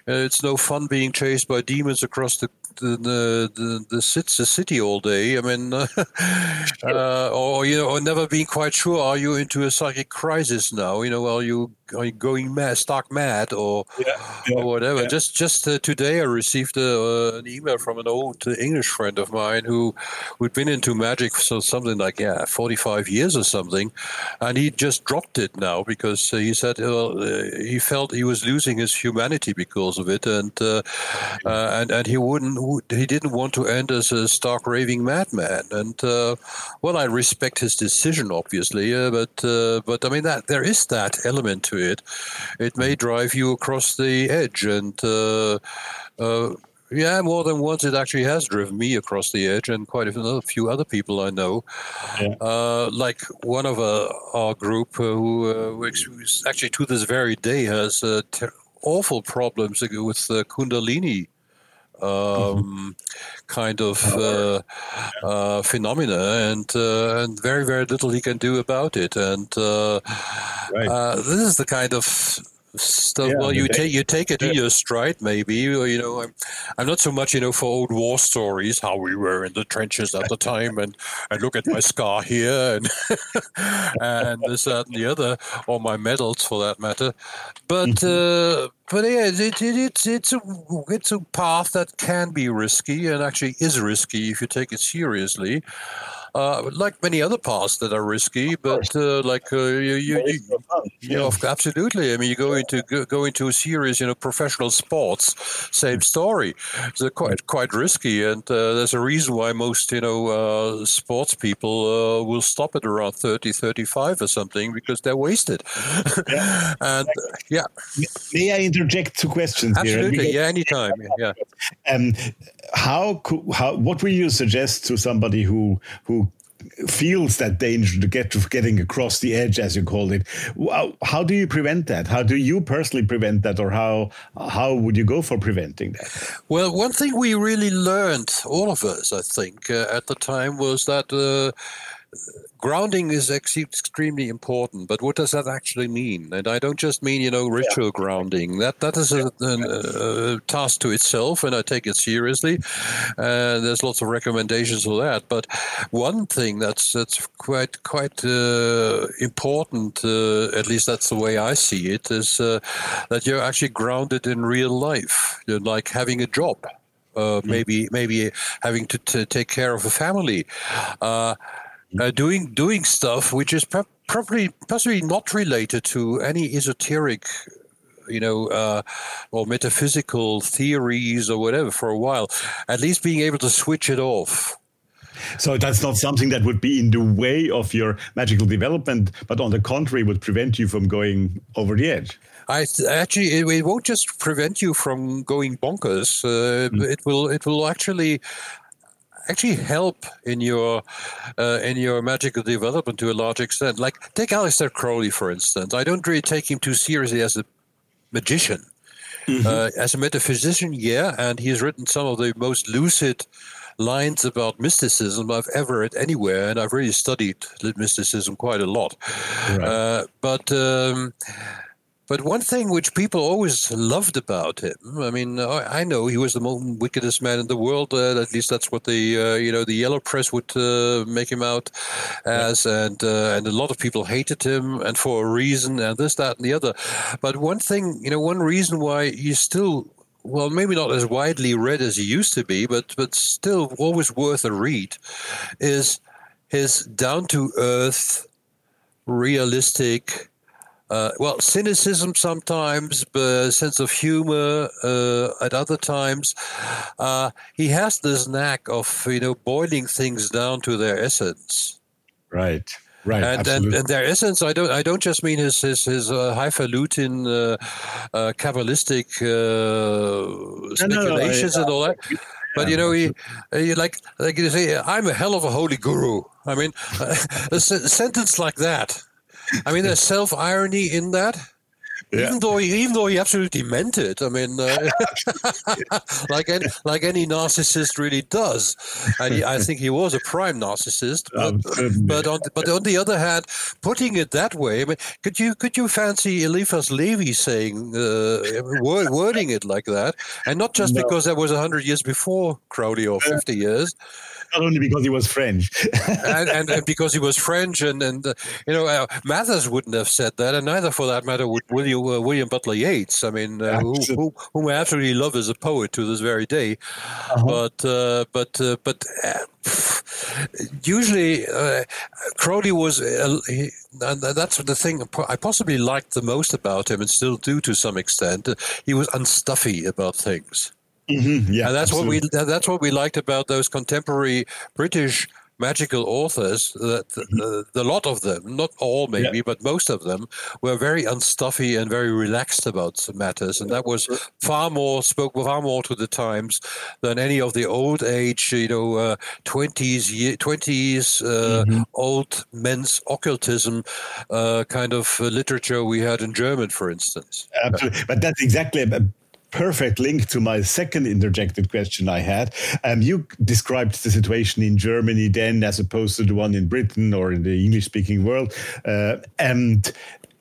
it's 0.07 0.43
no 0.43 0.57
fun 0.57 0.87
being 0.87 1.13
chased 1.13 1.49
by 1.49 1.61
demons 1.63 2.03
across 2.03 2.39
the 2.39 2.49
the 2.77 2.97
the 2.97 3.53
the, 3.55 3.85
the, 3.91 3.97
the 3.97 4.47
city 4.47 4.81
all 4.81 5.01
day. 5.01 5.39
I 5.39 5.41
mean, 5.41 5.73
uh, 6.83 7.31
or 7.33 7.65
you 7.65 7.77
know, 7.77 7.91
or 7.91 8.01
never 8.01 8.27
being 8.27 8.47
quite 8.47 8.75
sure. 8.75 9.01
Are 9.01 9.17
you 9.17 9.35
into 9.37 9.63
a 9.63 9.71
psychic 9.71 10.09
crisis 10.09 10.73
now? 10.73 11.03
You 11.03 11.11
know, 11.11 11.27
are 11.27 11.43
you 11.43 11.73
are 11.97 12.05
you 12.05 12.13
going 12.13 12.55
mad, 12.55 12.79
stark 12.79 13.13
mad, 13.13 13.53
or 13.53 13.85
yeah, 13.99 14.15
yeah, 14.49 14.57
or 14.57 14.65
whatever? 14.65 14.96
Yeah. 15.03 15.09
Just 15.09 15.35
just 15.37 15.67
uh, 15.69 15.79
today, 15.79 16.21
I 16.21 16.25
received 16.25 16.77
uh, 16.79 17.35
an 17.35 17.47
email 17.47 17.79
from 17.79 17.99
an 17.99 18.09
old 18.09 18.47
English 18.47 18.89
friend 18.89 19.19
of 19.19 19.33
mine 19.33 19.65
who 19.65 19.95
who'd 20.39 20.53
been 20.53 20.69
into 20.69 20.95
magic 20.95 21.35
for 21.35 21.61
something 21.61 21.99
like 21.99 22.21
yeah, 22.21 22.45
forty 22.47 22.77
five 22.77 23.09
years 23.09 23.37
or 23.37 23.45
something, 23.45 23.93
and 24.41 24.57
he 24.59 24.71
just 24.71 25.05
dropped 25.05 25.39
it 25.39 25.57
now 25.57 25.83
because 25.83 26.33
uh, 26.33 26.37
he 26.39 26.55
said 26.55 26.81
uh, 26.81 27.15
he 27.59 27.79
felt 27.79 28.13
he 28.13 28.25
was 28.25 28.45
losing 28.47 28.79
his 28.79 28.95
humanity 28.95 29.53
because 29.53 29.99
of 29.99 30.09
it, 30.09 30.27
and 30.27 30.53
uh, 30.61 30.83
and 31.45 31.91
and 31.91 32.07
he 32.07 32.17
wouldn't 32.17 32.59
he 32.91 33.07
didn't 33.07 33.33
want 33.33 33.53
to 33.55 33.67
end 33.67 33.91
as 33.91 34.13
a 34.13 34.29
stark 34.29 34.67
raving 34.67 35.05
madman. 35.05 35.65
And 35.71 36.03
uh, 36.05 36.37
well, 36.83 36.97
I 36.97 37.05
respect 37.05 37.59
his 37.59 37.77
decision, 37.77 38.31
obviously, 38.31 38.95
uh, 38.95 39.11
but 39.11 39.45
uh, 39.45 39.81
but 39.85 40.05
I 40.05 40.09
mean 40.09 40.23
that 40.25 40.47
there 40.47 40.63
is 40.63 40.87
that 40.87 41.19
element 41.25 41.63
to 41.65 41.77
it. 41.77 42.03
It 42.59 42.77
may 42.77 42.95
drive 42.95 43.35
you 43.35 43.53
across 43.53 43.97
the 43.97 44.29
edge, 44.31 44.65
and 44.65 44.86
uh, 45.03 45.59
uh, 46.19 46.55
yeah, 46.91 47.21
more 47.21 47.43
than 47.43 47.59
once 47.59 47.83
it 47.85 47.95
actually 47.95 48.25
has 48.25 48.47
driven 48.47 48.79
me 48.79 48.95
across 48.97 49.33
the 49.33 49.47
edge, 49.47 49.69
and 49.69 49.89
quite 49.89 50.09
a 50.09 50.43
few 50.43 50.71
other 50.71 50.85
people 50.85 51.21
I 51.21 51.31
know. 51.31 51.65
Yeah. 52.21 52.35
Uh, 52.41 52.91
like 52.93 53.21
one 53.43 53.67
of 53.67 53.79
uh, 53.79 54.09
our 54.35 54.55
group 54.55 55.01
uh, 55.01 55.03
who, 55.03 55.81
uh, 55.83 55.91
actually 56.49 56.71
to 56.71 56.87
this 56.87 57.03
very 57.03 57.37
day 57.37 57.65
has 57.65 58.01
ter- 58.31 58.53
awful 58.83 59.23
problems 59.23 59.81
with 59.81 60.27
the 60.29 60.45
Kundalini 60.45 61.29
um, 62.03 62.97
kind 63.47 63.81
of 63.81 64.05
uh, 64.15 64.63
uh, 65.23 65.63
phenomena, 65.63 66.51
and 66.51 66.71
uh, 66.75 67.23
and 67.23 67.41
very 67.43 67.65
very 67.65 67.85
little 67.85 68.11
he 68.11 68.21
can 68.21 68.39
do 68.39 68.59
about 68.59 68.97
it. 68.97 69.17
And 69.17 69.53
uh, 69.57 70.01
right. 70.73 70.89
Uh, 70.89 71.17
this 71.17 71.41
is 71.41 71.57
the 71.57 71.65
kind 71.65 71.95
of 71.95 72.39
stuff. 72.77 73.29
Yeah, 73.29 73.39
well, 73.39 73.53
you 73.53 73.69
take 73.69 73.93
you 73.93 74.05
take 74.05 74.31
it 74.31 74.43
in 74.43 74.55
your 74.55 74.71
stride, 74.71 75.21
maybe. 75.21 75.69
Or, 75.69 75.87
you 75.87 75.99
know, 75.99 76.23
I'm 76.23 76.35
I'm 76.79 76.87
not 76.87 77.01
so 77.01 77.13
much, 77.13 77.35
you 77.35 77.41
know, 77.41 77.53
for 77.53 77.67
old 77.67 77.93
war 77.93 78.19
stories, 78.19 78.79
how 78.79 78.97
we 78.97 79.15
were 79.15 79.45
in 79.45 79.53
the 79.53 79.65
trenches 79.65 80.15
at 80.15 80.29
the 80.29 80.37
time, 80.37 80.79
and 80.79 80.97
and 81.31 81.43
look 81.43 81.57
at 81.57 81.67
my 81.67 81.81
scar 81.91 82.23
here, 82.23 82.77
and 82.77 82.89
and 84.01 84.43
this 84.43 84.65
that 84.65 84.87
and 84.87 84.95
the 84.95 85.07
other, 85.07 85.37
or 85.67 85.81
my 85.81 85.97
medals 85.97 86.45
for 86.45 86.65
that 86.65 86.81
matter. 86.81 87.13
But 87.69 87.91
mm-hmm. 87.91 88.67
uh, 88.67 88.69
but 88.91 89.05
yeah, 89.05 89.27
it, 89.27 89.41
it, 89.41 89.63
it's 89.63 90.07
it's 90.07 90.33
a 90.33 90.41
it's 90.89 91.13
a 91.13 91.21
path 91.21 91.73
that 91.73 91.97
can 91.97 92.31
be 92.31 92.49
risky, 92.49 93.07
and 93.09 93.23
actually 93.23 93.57
is 93.59 93.81
risky 93.81 94.31
if 94.31 94.41
you 94.41 94.47
take 94.47 94.73
it 94.73 94.81
seriously 94.81 95.63
uh, 96.37 96.71
like 96.75 97.03
many 97.03 97.23
other 97.23 97.39
paths 97.39 97.79
that 97.79 97.95
are 97.95 98.05
risky, 98.05 98.57
but 98.57 98.95
uh, 98.95 99.23
like 99.23 99.51
uh, 99.55 99.57
you, 99.57 99.95
you, 99.95 100.23
you, 100.27 100.41
you 101.01 101.17
know, 101.17 101.31
absolutely. 101.43 102.13
I 102.13 102.19
mean, 102.19 102.29
you 102.29 102.37
go 102.37 102.53
into 102.53 102.83
go, 102.83 103.07
go 103.07 103.25
into 103.25 103.49
a 103.49 103.53
serious, 103.55 104.01
you 104.01 104.07
know, 104.07 104.15
professional 104.15 104.71
sports, 104.71 105.35
same 105.75 106.03
story. 106.03 106.55
It's 106.89 107.03
quite 107.15 107.47
quite 107.47 107.73
risky, 107.73 108.23
and 108.23 108.43
uh, 108.51 108.75
there's 108.75 108.93
a 108.93 109.01
reason 109.01 109.35
why 109.35 109.55
most 109.55 109.91
you 109.93 110.03
know 110.03 110.27
uh, 110.29 110.85
sports 110.85 111.35
people 111.35 111.75
uh, 111.87 112.23
will 112.23 112.43
stop 112.43 112.77
at 112.77 112.85
around 112.85 113.13
30, 113.13 113.53
35 113.53 114.21
or 114.21 114.29
something 114.29 114.75
because 114.75 115.01
they're 115.01 115.17
wasted. 115.17 115.63
Yeah. 116.29 116.75
and 116.83 117.09
yeah, 117.49 117.65
may 118.35 118.53
I 118.53 118.59
interject 118.59 119.19
two 119.19 119.31
questions? 119.31 119.79
Absolutely, 119.79 120.27
here? 120.27 120.43
yeah, 120.43 120.49
anytime. 120.49 120.93
Yeah. 121.19 121.33
Um, 121.91 122.13
how 122.75 123.23
how 123.55 123.77
what 123.77 124.03
will 124.03 124.13
you 124.13 124.29
suggest 124.29 124.85
to 124.87 124.99
somebody 124.99 125.43
who 125.43 125.81
who 126.05 126.26
feels 126.89 127.37
that 127.39 127.59
danger 127.59 128.01
to 128.01 128.07
get 128.07 128.31
to 128.33 128.39
getting 128.49 128.81
across 128.81 129.21
the 129.21 129.35
edge, 129.35 129.59
as 129.59 129.77
you 129.77 129.83
called 129.83 130.13
it. 130.13 130.27
How 131.03 131.23
do 131.23 131.35
you 131.35 131.47
prevent 131.47 131.87
that? 131.87 132.07
How 132.07 132.23
do 132.23 132.37
you 132.37 132.61
personally 132.61 133.07
prevent 133.07 133.43
that, 133.43 133.61
or 133.61 133.71
how 133.71 134.11
how 134.39 134.75
would 134.75 134.97
you 134.97 135.05
go 135.05 135.23
for 135.23 135.39
preventing 135.39 135.93
that? 135.93 136.41
Well, 136.49 136.75
one 136.75 136.93
thing 136.93 137.17
we 137.19 137.35
really 137.35 137.71
learned, 137.71 138.33
all 138.45 138.71
of 138.71 138.85
us, 138.85 139.13
I 139.13 139.23
think, 139.23 139.71
uh, 139.71 139.87
at 139.93 140.07
the 140.07 140.15
time 140.15 140.59
was 140.59 140.85
that. 140.87 141.13
Uh, 141.13 141.53
grounding 142.67 143.13
is 143.13 143.31
extremely 143.31 144.29
important, 144.29 144.89
but 144.89 145.01
what 145.01 145.15
does 145.15 145.31
that 145.31 145.47
actually 145.47 145.87
mean? 145.87 146.33
And 146.33 146.49
I 146.49 146.59
don't 146.59 146.81
just 146.89 147.01
mean 147.01 147.21
you 147.21 147.31
know 147.31 147.47
ritual 147.47 147.91
yeah. 147.91 148.01
grounding. 148.01 148.59
That 148.59 148.81
that 148.81 148.97
is 148.97 149.13
a, 149.13 149.31
a, 149.41 149.55
a, 150.35 150.41
task 150.49 150.81
to 150.81 150.91
itself, 150.91 151.45
and 151.45 151.55
I 151.55 151.63
take 151.63 151.87
it 151.87 151.97
seriously. 151.97 152.55
And 153.19 153.65
there's 153.65 153.85
lots 153.85 154.03
of 154.03 154.09
recommendations 154.09 154.83
for 154.83 154.97
that. 155.05 155.29
But 155.29 155.47
one 155.93 156.27
thing 156.27 156.59
that's 156.59 156.93
that's 156.93 157.25
quite 157.39 157.75
quite 157.85 158.25
uh, 158.25 159.07
important, 159.21 160.05
uh, 160.05 160.59
at 160.61 160.67
least 160.67 160.87
that's 160.87 161.09
the 161.09 161.21
way 161.25 161.39
I 161.39 161.55
see 161.55 161.83
it, 161.97 162.11
is 162.11 162.41
uh, 162.41 162.59
that 163.11 163.27
you're 163.27 163.47
actually 163.49 163.75
grounded 163.83 164.27
in 164.27 164.45
real 164.45 164.75
life. 164.91 165.41
You're 165.47 165.67
like 165.75 165.89
having 166.01 166.21
a 166.21 166.27
job. 166.27 166.59
Uh, 167.15 167.41
mm. 167.41 167.47
maybe 167.47 167.89
maybe 167.93 168.31
having 168.61 168.87
to, 168.87 168.99
to, 168.99 169.25
take 169.25 169.49
care 169.49 169.73
of 169.73 169.87
a 169.87 169.91
family. 169.91 170.45
Uh, 171.01 171.35
uh, 172.01 172.11
doing 172.11 172.53
doing 172.53 172.85
stuff 172.85 173.33
which 173.33 173.53
is 173.53 173.65
probably 174.07 174.51
possibly 174.69 175.01
not 175.03 175.33
related 175.35 175.85
to 175.85 176.21
any 176.21 176.55
esoteric 176.57 177.27
you 178.09 178.21
know, 178.21 178.47
uh, 178.49 178.83
or 179.31 179.47
metaphysical 179.47 180.41
theories 180.41 181.31
or 181.31 181.39
whatever 181.39 181.71
for 181.71 181.89
a 181.89 181.99
while, 181.99 182.29
at 182.69 182.81
least 182.81 183.03
being 183.03 183.21
able 183.21 183.39
to 183.39 183.51
switch 183.51 183.91
it 183.91 183.99
off. 183.99 184.57
So 185.39 185.57
that's 185.57 185.83
not 185.83 185.97
something 185.97 186.29
that 186.29 186.45
would 186.45 186.61
be 186.61 186.79
in 186.79 186.91
the 186.91 187.01
way 187.01 187.49
of 187.49 187.73
your 187.73 187.97
magical 188.17 188.47
development, 188.47 189.13
but 189.27 189.41
on 189.41 189.51
the 189.51 189.61
contrary, 189.61 190.03
would 190.03 190.21
prevent 190.21 190.59
you 190.59 190.69
from 190.69 190.89
going 190.89 191.41
over 191.57 191.75
the 191.75 191.91
edge. 191.91 192.21
I 192.49 192.67
actually, 192.89 193.33
it, 193.33 193.47
it 193.49 193.65
won't 193.65 193.85
just 193.85 194.19
prevent 194.19 194.61
you 194.61 194.75
from 194.75 195.23
going 195.23 195.57
bonkers. 195.57 196.23
Uh, 196.23 196.69
mm. 196.69 196.83
It 196.83 197.05
will, 197.07 197.29
it 197.29 197.47
will 197.47 197.67
actually 197.67 198.21
actually 199.29 199.55
help 199.55 200.05
in 200.25 200.41
your 200.41 200.83
uh, 201.39 201.59
in 201.63 201.77
your 201.77 202.03
magical 202.03 202.43
development 202.43 202.99
to 202.99 203.11
a 203.11 203.15
large 203.15 203.41
extent. 203.41 203.79
Like 203.79 203.97
take 204.15 204.31
Aleister 204.31 204.73
Crowley 204.73 205.11
for 205.11 205.31
instance. 205.31 205.75
I 205.75 205.85
don't 205.85 206.07
really 206.07 206.23
take 206.23 206.51
him 206.51 206.59
too 206.59 206.75
seriously 206.75 207.23
as 207.23 207.37
a 207.37 207.45
magician. 208.13 208.65
Mm-hmm. 209.27 209.47
Uh, 209.47 209.71
as 209.77 209.93
a 209.93 209.99
metaphysician, 209.99 210.73
yeah, 210.73 211.13
and 211.19 211.41
he's 211.41 211.61
written 211.61 211.85
some 211.85 212.07
of 212.07 212.19
the 212.19 212.33
most 212.37 212.69
lucid 212.69 213.27
lines 213.79 214.25
about 214.25 214.61
mysticism 214.61 215.31
I've 215.31 215.49
ever 215.55 215.81
read 215.81 215.97
anywhere, 215.97 216.49
and 216.49 216.61
I've 216.61 216.73
really 216.73 216.93
studied 216.93 217.45
mysticism 217.77 218.37
quite 218.37 218.61
a 218.61 218.67
lot. 218.67 218.95
Right. 219.51 219.61
Uh, 219.63 220.07
but 220.21 220.53
um, 220.53 221.13
but 222.09 222.21
one 222.21 222.41
thing 222.41 222.71
which 222.71 222.95
people 222.95 223.21
always 223.21 223.71
loved 223.73 224.17
about 224.17 224.61
him, 224.61 224.77
I 224.99 225.11
mean, 225.11 225.41
I 225.41 225.83
know 225.83 226.07
he 226.07 226.17
was 226.17 226.35
the 226.35 226.41
most 226.41 226.79
wickedest 226.79 227.21
man 227.21 227.41
in 227.41 227.49
the 227.49 227.57
world. 227.57 227.93
Uh, 227.93 228.21
at 228.21 228.33
least 228.33 228.49
that's 228.49 228.71
what 228.71 228.85
the 228.85 229.19
uh, 229.19 229.35
you 229.35 229.51
know 229.51 229.65
the 229.65 229.75
yellow 229.75 229.99
press 229.99 230.33
would 230.33 230.57
uh, 230.57 231.05
make 231.07 231.31
him 231.31 231.43
out 231.43 231.71
as, 232.25 232.65
and 232.65 233.03
uh, 233.03 233.35
and 233.37 233.47
a 233.47 233.53
lot 233.53 233.71
of 233.73 233.79
people 233.79 234.05
hated 234.05 234.43
him, 234.43 234.81
and 234.83 234.97
for 234.97 235.27
a 235.27 235.31
reason, 235.31 235.81
and 235.81 235.99
this, 235.99 236.15
that, 236.15 236.37
and 236.37 236.45
the 236.45 236.53
other. 236.53 236.75
But 237.21 237.39
one 237.39 237.59
thing, 237.59 237.99
you 238.03 238.11
know, 238.11 238.21
one 238.21 238.39
reason 238.39 238.79
why 238.79 239.11
he's 239.11 239.41
still 239.41 239.89
well, 240.23 240.51
maybe 240.51 240.75
not 240.75 240.93
as 240.93 241.07
widely 241.07 241.55
read 241.55 241.81
as 241.81 241.97
he 241.97 242.05
used 242.05 242.35
to 242.35 242.45
be, 242.45 242.67
but 242.67 242.95
but 242.97 243.15
still 243.17 243.75
always 243.79 244.15
worth 244.15 244.45
a 244.45 244.53
read, 244.53 244.97
is 245.59 246.01
his 246.49 246.85
down 246.85 247.27
to 247.27 247.53
earth, 247.59 248.29
realistic 249.07 250.31
uh, 250.91 251.11
well, 251.19 251.41
cynicism 251.41 252.15
sometimes, 252.15 253.05
but 253.05 253.51
sense 253.51 253.81
of 253.81 253.91
humor 253.91 254.69
uh, 254.85 255.29
at 255.41 255.53
other 255.53 255.77
times. 255.77 256.35
Uh, 256.99 257.31
he 257.55 257.69
has 257.69 258.01
this 258.01 258.29
knack 258.29 258.69
of 258.69 259.07
you 259.09 259.21
know 259.21 259.35
boiling 259.35 259.87
things 259.87 260.31
down 260.31 260.61
to 260.63 260.77
their 260.77 261.03
essence. 261.03 261.81
Right. 262.31 262.71
Right, 263.05 263.23
and, 263.23 263.47
and, 263.47 263.73
and 263.73 263.87
their 263.87 264.05
essence, 264.05 264.43
I 264.43 264.53
don't, 264.53 264.69
I 264.69 264.83
don't 264.83 265.01
just 265.01 265.23
mean 265.23 265.39
his 265.39 265.61
his, 265.61 265.85
his 265.85 266.11
uh, 266.11 266.35
highfalutin, 266.35 267.25
uh, 267.25 267.57
uh, 268.13 268.33
kabbalistic 268.37 269.23
uh, 269.23 270.75
speculations 270.75 271.55
no, 271.55 271.63
no, 271.63 271.67
and 271.67 271.73
all 271.73 271.83
that. 271.83 271.99
But 272.57 272.69
you 272.69 272.77
know, 272.77 272.91
he, 272.91 273.13
he 273.53 273.77
like 273.77 273.99
like 274.19 274.37
you 274.37 274.51
say, 274.51 274.77
I'm 274.77 275.07
a 275.07 275.13
hell 275.13 275.35
of 275.35 275.45
a 275.45 275.51
holy 275.51 275.77
guru. 275.77 276.23
I 276.47 276.57
mean, 276.57 276.73
a 277.53 277.61
sentence 277.61 278.41
like 278.41 278.57
that 278.57 279.01
I 279.65 279.73
mean, 279.73 279.85
there's 279.85 280.01
self 280.01 280.33
irony 280.33 280.87
in 280.87 281.13
that. 281.13 281.39
Yeah. 282.13 282.29
Even 282.29 282.39
though 282.39 282.57
he, 282.59 282.83
even 282.83 282.93
though 282.93 283.07
he 283.07 283.19
absolutely 283.19 283.65
meant 283.65 283.99
it, 283.99 284.23
I 284.23 284.29
mean, 284.29 284.61
uh, 284.61 284.91
like 286.31 286.49
any 286.49 286.67
like 286.85 287.03
any 287.03 287.27
narcissist 287.27 287.99
really 287.99 288.23
does, 288.23 288.77
and 289.19 289.35
he, 289.35 289.43
I 289.43 289.59
think 289.59 289.81
he 289.81 289.91
was 289.91 290.15
a 290.15 290.21
prime 290.21 290.61
narcissist. 290.61 291.31
But, 291.35 292.07
but 292.07 292.27
on 292.29 292.39
but 292.55 292.69
on 292.69 292.85
the 292.85 292.97
other 292.97 293.19
hand, 293.19 293.47
putting 293.83 294.17
it 294.17 294.31
that 294.31 294.55
way, 294.55 294.83
I 294.83 294.85
mean, 294.85 294.99
could 295.25 295.41
you 295.41 295.57
could 295.57 295.77
you 295.77 295.89
fancy 295.89 296.45
Eliphas 296.45 296.93
Levi 296.93 297.33
saying 297.33 297.97
uh, 297.97 298.63
word, 298.81 299.11
wording 299.11 299.51
it 299.51 299.65
like 299.65 299.87
that, 299.87 300.15
and 300.47 300.61
not 300.61 300.75
just 300.75 300.95
no. 300.95 301.03
because 301.03 301.25
that 301.25 301.37
was 301.37 301.51
hundred 301.51 301.85
years 301.85 302.03
before 302.03 302.61
Crowley 302.69 303.09
or 303.09 303.21
fifty 303.21 303.57
years 303.57 303.97
not 304.53 304.63
only 304.63 304.79
because 304.79 305.03
he 305.03 305.09
was 305.09 305.27
French, 305.27 305.71
and, 306.09 306.49
and, 306.49 306.71
and, 306.71 306.87
because 306.87 307.13
he 307.13 307.19
was 307.19 307.37
French, 307.37 307.81
and 307.81 308.03
and 308.03 308.27
uh, 308.27 308.35
you 308.67 308.73
know 308.73 308.87
uh, 308.87 309.07
Mathers 309.25 309.69
wouldn't 309.69 309.95
have 309.95 310.09
said 310.09 310.37
that, 310.37 310.55
and 310.55 310.67
neither, 310.67 310.91
for 310.91 311.07
that 311.07 311.25
matter, 311.25 311.47
would 311.47 311.63
William 311.71 312.07
uh, 312.07 312.21
William 312.21 312.49
Butler 312.49 312.75
Yeats. 312.75 313.25
I 313.25 313.31
mean, 313.31 313.63
uh, 313.63 313.81
who, 313.81 313.95
who, 314.15 314.35
whom 314.53 314.69
I 314.69 314.73
absolutely 314.73 315.15
love 315.15 315.37
as 315.37 315.49
a 315.49 315.55
poet 315.55 315.93
to 315.93 316.05
this 316.05 316.21
very 316.21 316.47
day. 316.47 316.79
Uh-huh. 317.31 317.45
But 317.47 317.85
uh, 317.85 318.25
but 318.33 318.61
uh, 318.61 318.77
but 318.85 319.05
usually 320.85 321.45
Crowley 322.37 322.73
was, 322.73 322.99
he, 323.49 323.71
and 324.01 324.21
that's 324.21 324.59
the 324.59 324.77
thing 324.77 325.03
I 325.29 325.37
possibly 325.37 325.79
liked 325.79 326.15
the 326.15 326.23
most 326.23 326.55
about 326.55 326.91
him, 326.91 327.01
and 327.01 327.11
still 327.11 327.37
do 327.37 327.61
to 327.61 327.75
some 327.75 327.97
extent. 327.97 328.49
He 328.85 328.95
was 328.95 329.09
unstuffy 329.09 329.87
about 329.87 330.17
things. 330.17 330.73
Mm-hmm. 331.11 331.53
Yeah, 331.53 331.69
and 331.69 331.77
that's 331.77 331.93
absolutely. 331.93 332.21
what 332.21 332.33
we 332.33 332.45
that's 332.45 332.69
what 332.69 332.81
we 332.81 332.91
liked 332.91 333.17
about 333.17 333.47
those 333.47 333.69
contemporary 333.69 334.45
British 334.75 335.29
magical 335.59 336.05
authors. 336.05 336.73
That 336.73 337.09
mm-hmm. 337.11 337.37
the, 337.37 337.65
the, 337.73 337.85
lot 337.85 338.07
of 338.07 338.21
them, 338.23 338.57
not 338.57 338.71
all 338.79 339.07
maybe, 339.07 339.39
yeah. 339.39 339.43
but 339.45 339.63
most 339.63 339.89
of 339.89 340.03
them, 340.03 340.27
were 340.63 340.77
very 340.77 341.05
unstuffy 341.05 341.81
and 341.81 341.89
very 341.91 342.11
relaxed 342.11 342.67
about 342.67 343.09
matters, 343.15 343.61
and 343.61 343.71
that 343.71 343.87
was 343.87 344.09
far 344.41 344.69
more 344.69 345.03
spoke 345.03 345.35
far 345.35 345.63
more 345.63 345.83
to 345.85 345.95
the 345.95 346.07
times 346.07 346.61
than 347.03 347.19
any 347.19 347.41
of 347.41 347.53
the 347.53 347.67
old 347.67 348.03
age, 348.03 348.53
you 348.53 348.69
know, 348.69 349.17
twenties 349.45 350.37
twenties 350.39 351.23
uh, 351.23 351.65
mm-hmm. 351.67 351.83
old 351.95 352.45
men's 352.53 353.01
occultism 353.09 353.85
uh, 354.31 354.65
kind 354.69 354.93
of 354.93 355.21
literature 355.21 355.85
we 355.85 356.01
had 356.01 356.21
in 356.21 356.33
German, 356.33 356.71
for 356.71 356.91
instance. 356.91 357.49
Absolutely, 357.65 358.03
but 358.07 358.21
that's 358.21 358.43
exactly 358.43 358.83
perfect 359.57 359.99
link 359.99 360.27
to 360.29 360.39
my 360.39 360.61
second 360.61 361.07
interjected 361.07 361.71
question 361.71 362.11
I 362.11 362.19
had. 362.19 362.55
Um, 362.85 363.01
you 363.01 363.27
described 363.43 364.05
the 364.05 364.11
situation 364.11 364.63
in 364.63 364.77
Germany 364.77 365.29
then 365.29 365.65
as 365.65 365.81
opposed 365.81 366.17
to 366.19 366.25
the 366.25 366.35
one 366.35 366.55
in 366.55 366.69
Britain 366.69 367.15
or 367.15 367.33
in 367.33 367.43
the 367.43 367.65
English 367.65 367.87
speaking 367.87 368.23
world. 368.23 368.53
Uh, 368.85 369.17
and 369.39 369.91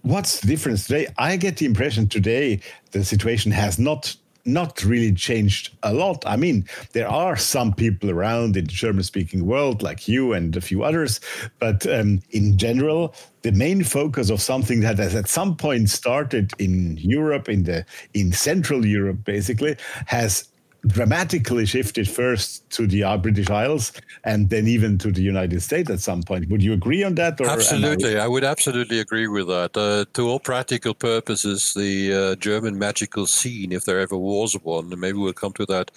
what's 0.02 0.42
the 0.42 0.48
difference 0.48 0.88
today? 0.88 1.08
I 1.18 1.38
get 1.38 1.56
the 1.58 1.66
impression 1.66 2.10
today 2.10 2.60
the 2.92 3.06
situation 3.06 3.54
has 3.54 3.80
not 3.80 4.18
not 4.46 4.84
really 4.84 5.12
changed 5.12 5.76
a 5.84 5.94
lot. 5.94 6.24
I 6.26 6.36
mean, 6.36 6.68
there 6.94 7.08
are 7.08 7.36
some 7.36 7.74
people 7.74 8.12
around 8.12 8.56
in 8.56 8.66
the 8.66 8.72
German 8.72 9.04
speaking 9.04 9.46
world, 9.46 9.82
like 9.82 10.08
you 10.08 10.34
and 10.34 10.56
a 10.56 10.62
few 10.62 10.84
others, 10.84 11.20
but 11.60 11.86
um, 11.88 12.22
in 12.32 12.58
general, 12.58 13.16
the 13.42 13.52
main 13.52 13.84
focus 13.84 14.30
of 14.30 14.42
something 14.42 14.80
that 14.82 14.98
has 14.98 15.16
at 15.16 15.28
some 15.28 15.56
point 15.56 15.90
started 15.90 16.52
in 16.60 16.98
Europe, 16.98 17.50
in 17.50 17.64
the 17.64 17.86
in 18.14 18.32
Central 18.32 18.86
Europe, 18.86 19.24
basically, 19.24 19.76
has 20.06 20.48
dramatically 20.88 21.66
shifted 21.66 22.08
first 22.08 22.70
to 22.70 22.88
the 22.88 23.04
uh, 23.04 23.18
British 23.18 23.50
Isles 23.50 23.92
and 24.24 24.50
then 24.50 24.68
even 24.68 24.98
to 25.00 25.12
the 25.12 25.22
United 25.22 25.62
States 25.62 25.90
at 25.90 26.00
some 26.00 26.24
point. 26.24 26.50
Would 26.50 26.62
you 26.62 26.74
agree 26.74 27.04
on 27.04 27.16
that? 27.16 27.40
absolutely, 27.42 28.18
I... 28.18 28.26
I... 28.26 28.28
would 28.28 28.44
absolutely 28.44 29.00
agree 29.00 29.28
with 29.28 29.48
that. 29.48 29.76
Uh, 29.76 30.06
to 30.14 30.28
all 30.30 30.40
practical 30.40 30.94
purposes, 30.94 31.74
the 31.74 32.14
uh, 32.14 32.36
German 32.36 32.78
magical 32.78 33.26
scene, 33.26 33.72
if 33.72 33.86
there 33.86 34.00
ever 34.00 34.18
was 34.18 34.54
one, 34.64 34.92
and 34.92 35.02
maybe 35.02 35.18
we'll 35.18 35.34
come 35.34 35.54
to 35.54 35.66
that 35.68 35.92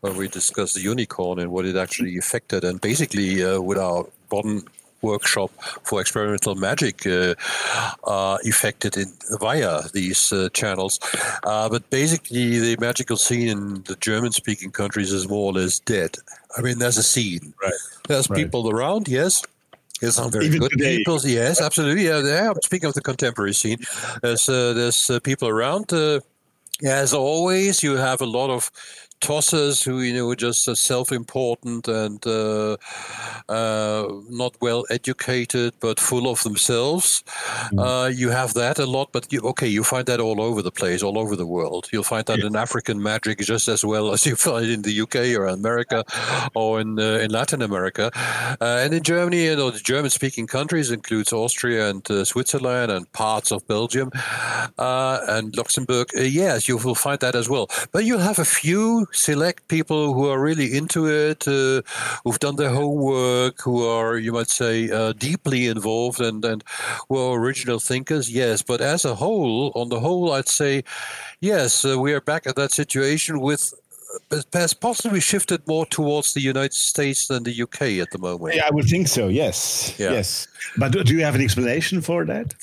when 0.00 0.16
we 0.16 0.28
discuss 0.28 0.74
the 0.74 0.80
unicorn 0.80 1.38
and 1.38 1.50
what 1.50 1.66
it 1.66 1.76
actually 1.76 2.16
affected, 2.16 2.64
and 2.64 2.80
basically 2.80 3.44
uh, 3.44 3.60
with 3.60 3.78
our 3.78 4.06
modern 4.32 4.62
workshop 5.02 5.50
for 5.84 6.00
experimental 6.00 6.54
magic 6.54 7.06
uh, 7.06 7.34
uh, 8.04 8.38
effected 8.44 8.96
in, 8.96 9.12
via 9.38 9.82
these 9.92 10.32
uh, 10.32 10.48
channels. 10.52 10.98
Uh, 11.44 11.68
but 11.68 11.88
basically, 11.90 12.58
the 12.58 12.76
magical 12.80 13.16
scene 13.16 13.48
in 13.48 13.82
the 13.84 13.96
German 14.00 14.32
speaking 14.32 14.70
countries 14.70 15.12
is 15.12 15.28
more 15.28 15.46
or 15.50 15.52
less 15.54 15.78
dead. 15.78 16.16
I 16.56 16.62
mean, 16.62 16.78
there's 16.78 16.98
a 16.98 17.02
scene. 17.02 17.54
Right. 17.62 17.72
There's 18.08 18.28
right. 18.28 18.36
people 18.36 18.70
around, 18.70 19.08
yes. 19.08 19.42
There's 20.00 20.14
some 20.14 20.30
very 20.30 20.46
Even 20.46 20.60
good 20.60 20.70
today. 20.70 20.98
people. 20.98 21.20
Yes, 21.24 21.60
absolutely. 21.60 22.06
Yeah, 22.06 22.20
there. 22.20 22.52
Speaking 22.62 22.88
of 22.88 22.94
the 22.94 23.02
contemporary 23.02 23.52
scene, 23.52 23.78
there's 24.22 24.48
uh, 24.48 24.72
there's 24.72 25.10
uh, 25.10 25.20
people 25.20 25.46
around. 25.48 25.92
as 26.82 27.12
always, 27.12 27.82
you 27.82 27.96
have 27.96 28.22
a 28.22 28.26
lot 28.26 28.48
of 28.48 28.70
tossers 29.20 29.82
who 29.82 30.00
you 30.00 30.14
know 30.14 30.28
are 30.30 30.36
just 30.36 30.68
uh, 30.68 30.74
self-important 30.74 31.86
and 31.88 32.26
uh, 32.26 32.76
uh, 33.48 34.08
not 34.28 34.56
well 34.60 34.84
educated 34.90 35.74
but 35.80 36.00
full 36.00 36.28
of 36.28 36.42
themselves. 36.42 37.22
Mm. 37.72 38.16
you 38.16 38.30
have 38.30 38.54
that 38.54 38.78
a 38.78 38.86
lot 38.86 39.12
but 39.12 39.32
you, 39.32 39.40
okay 39.40 39.66
you 39.68 39.84
find 39.84 40.06
that 40.06 40.20
all 40.20 40.40
over 40.40 40.62
the 40.62 40.72
place 40.72 41.02
all 41.02 41.18
over 41.18 41.36
the 41.36 41.46
world. 41.46 41.88
You'll 41.92 42.02
find 42.02 42.24
that 42.26 42.40
in 42.40 42.56
african 42.56 43.02
magic 43.02 43.38
just 43.38 43.68
as 43.68 43.84
well 43.84 44.12
as 44.12 44.26
you 44.30 44.36
find 44.36 44.66
in 44.66 44.82
the 44.82 45.00
uk 45.02 45.16
or 45.16 45.46
america 45.46 46.04
or 46.54 46.80
in 46.80 46.98
uh, 46.98 47.24
in 47.24 47.30
latin 47.30 47.62
america. 47.62 48.10
Uh, 48.60 48.80
and 48.82 48.94
in 48.94 49.02
germany 49.02 49.44
you 49.44 49.56
know 49.56 49.70
the 49.70 49.78
german 49.78 50.10
speaking 50.10 50.46
countries 50.46 50.90
includes 50.90 51.32
austria 51.32 51.90
and 51.90 52.06
switzerland 52.26 52.90
and 52.90 53.10
parts 53.12 53.52
of 53.52 53.66
belgium 53.66 54.10
and 54.78 55.56
luxembourg. 55.56 56.08
Yes 56.14 56.68
you 56.68 56.76
will 56.78 56.94
find 56.94 57.20
that 57.20 57.34
as 57.34 57.48
well. 57.48 57.68
But 57.92 58.04
you'll 58.04 58.20
have 58.20 58.38
a 58.38 58.44
few 58.44 59.06
select 59.12 59.68
people 59.68 60.14
who 60.14 60.28
are 60.28 60.40
really 60.40 60.76
into 60.76 61.06
it, 61.06 61.46
uh, 61.46 61.82
who've 62.24 62.38
done 62.38 62.56
their 62.56 62.70
homework, 62.70 63.60
who 63.60 63.86
are, 63.86 64.18
you 64.18 64.32
might 64.32 64.48
say, 64.48 64.90
uh, 64.90 65.12
deeply 65.12 65.66
involved 65.66 66.20
and, 66.20 66.44
and 66.44 66.64
who 67.08 67.16
are 67.16 67.38
original 67.38 67.78
thinkers, 67.78 68.30
yes. 68.30 68.62
But 68.62 68.80
as 68.80 69.04
a 69.04 69.14
whole, 69.14 69.72
on 69.74 69.88
the 69.88 70.00
whole, 70.00 70.32
I'd 70.32 70.48
say, 70.48 70.84
yes, 71.40 71.84
uh, 71.84 71.98
we 71.98 72.12
are 72.12 72.20
back 72.20 72.46
at 72.46 72.56
that 72.56 72.72
situation 72.72 73.40
with 73.40 73.74
uh, 74.32 74.42
has 74.52 74.74
possibly 74.74 75.20
shifted 75.20 75.66
more 75.68 75.86
towards 75.86 76.34
the 76.34 76.40
United 76.40 76.72
States 76.72 77.28
than 77.28 77.44
the 77.44 77.62
UK 77.62 77.82
at 78.02 78.10
the 78.10 78.18
moment. 78.18 78.56
Yeah, 78.56 78.66
I 78.66 78.70
would 78.70 78.86
think 78.86 79.08
so. 79.08 79.28
Yes, 79.28 79.94
yeah. 79.98 80.10
yes. 80.10 80.48
But 80.76 80.92
do 80.92 81.14
you 81.14 81.22
have 81.24 81.34
an 81.34 81.40
explanation 81.40 82.00
for 82.00 82.24
that? 82.24 82.54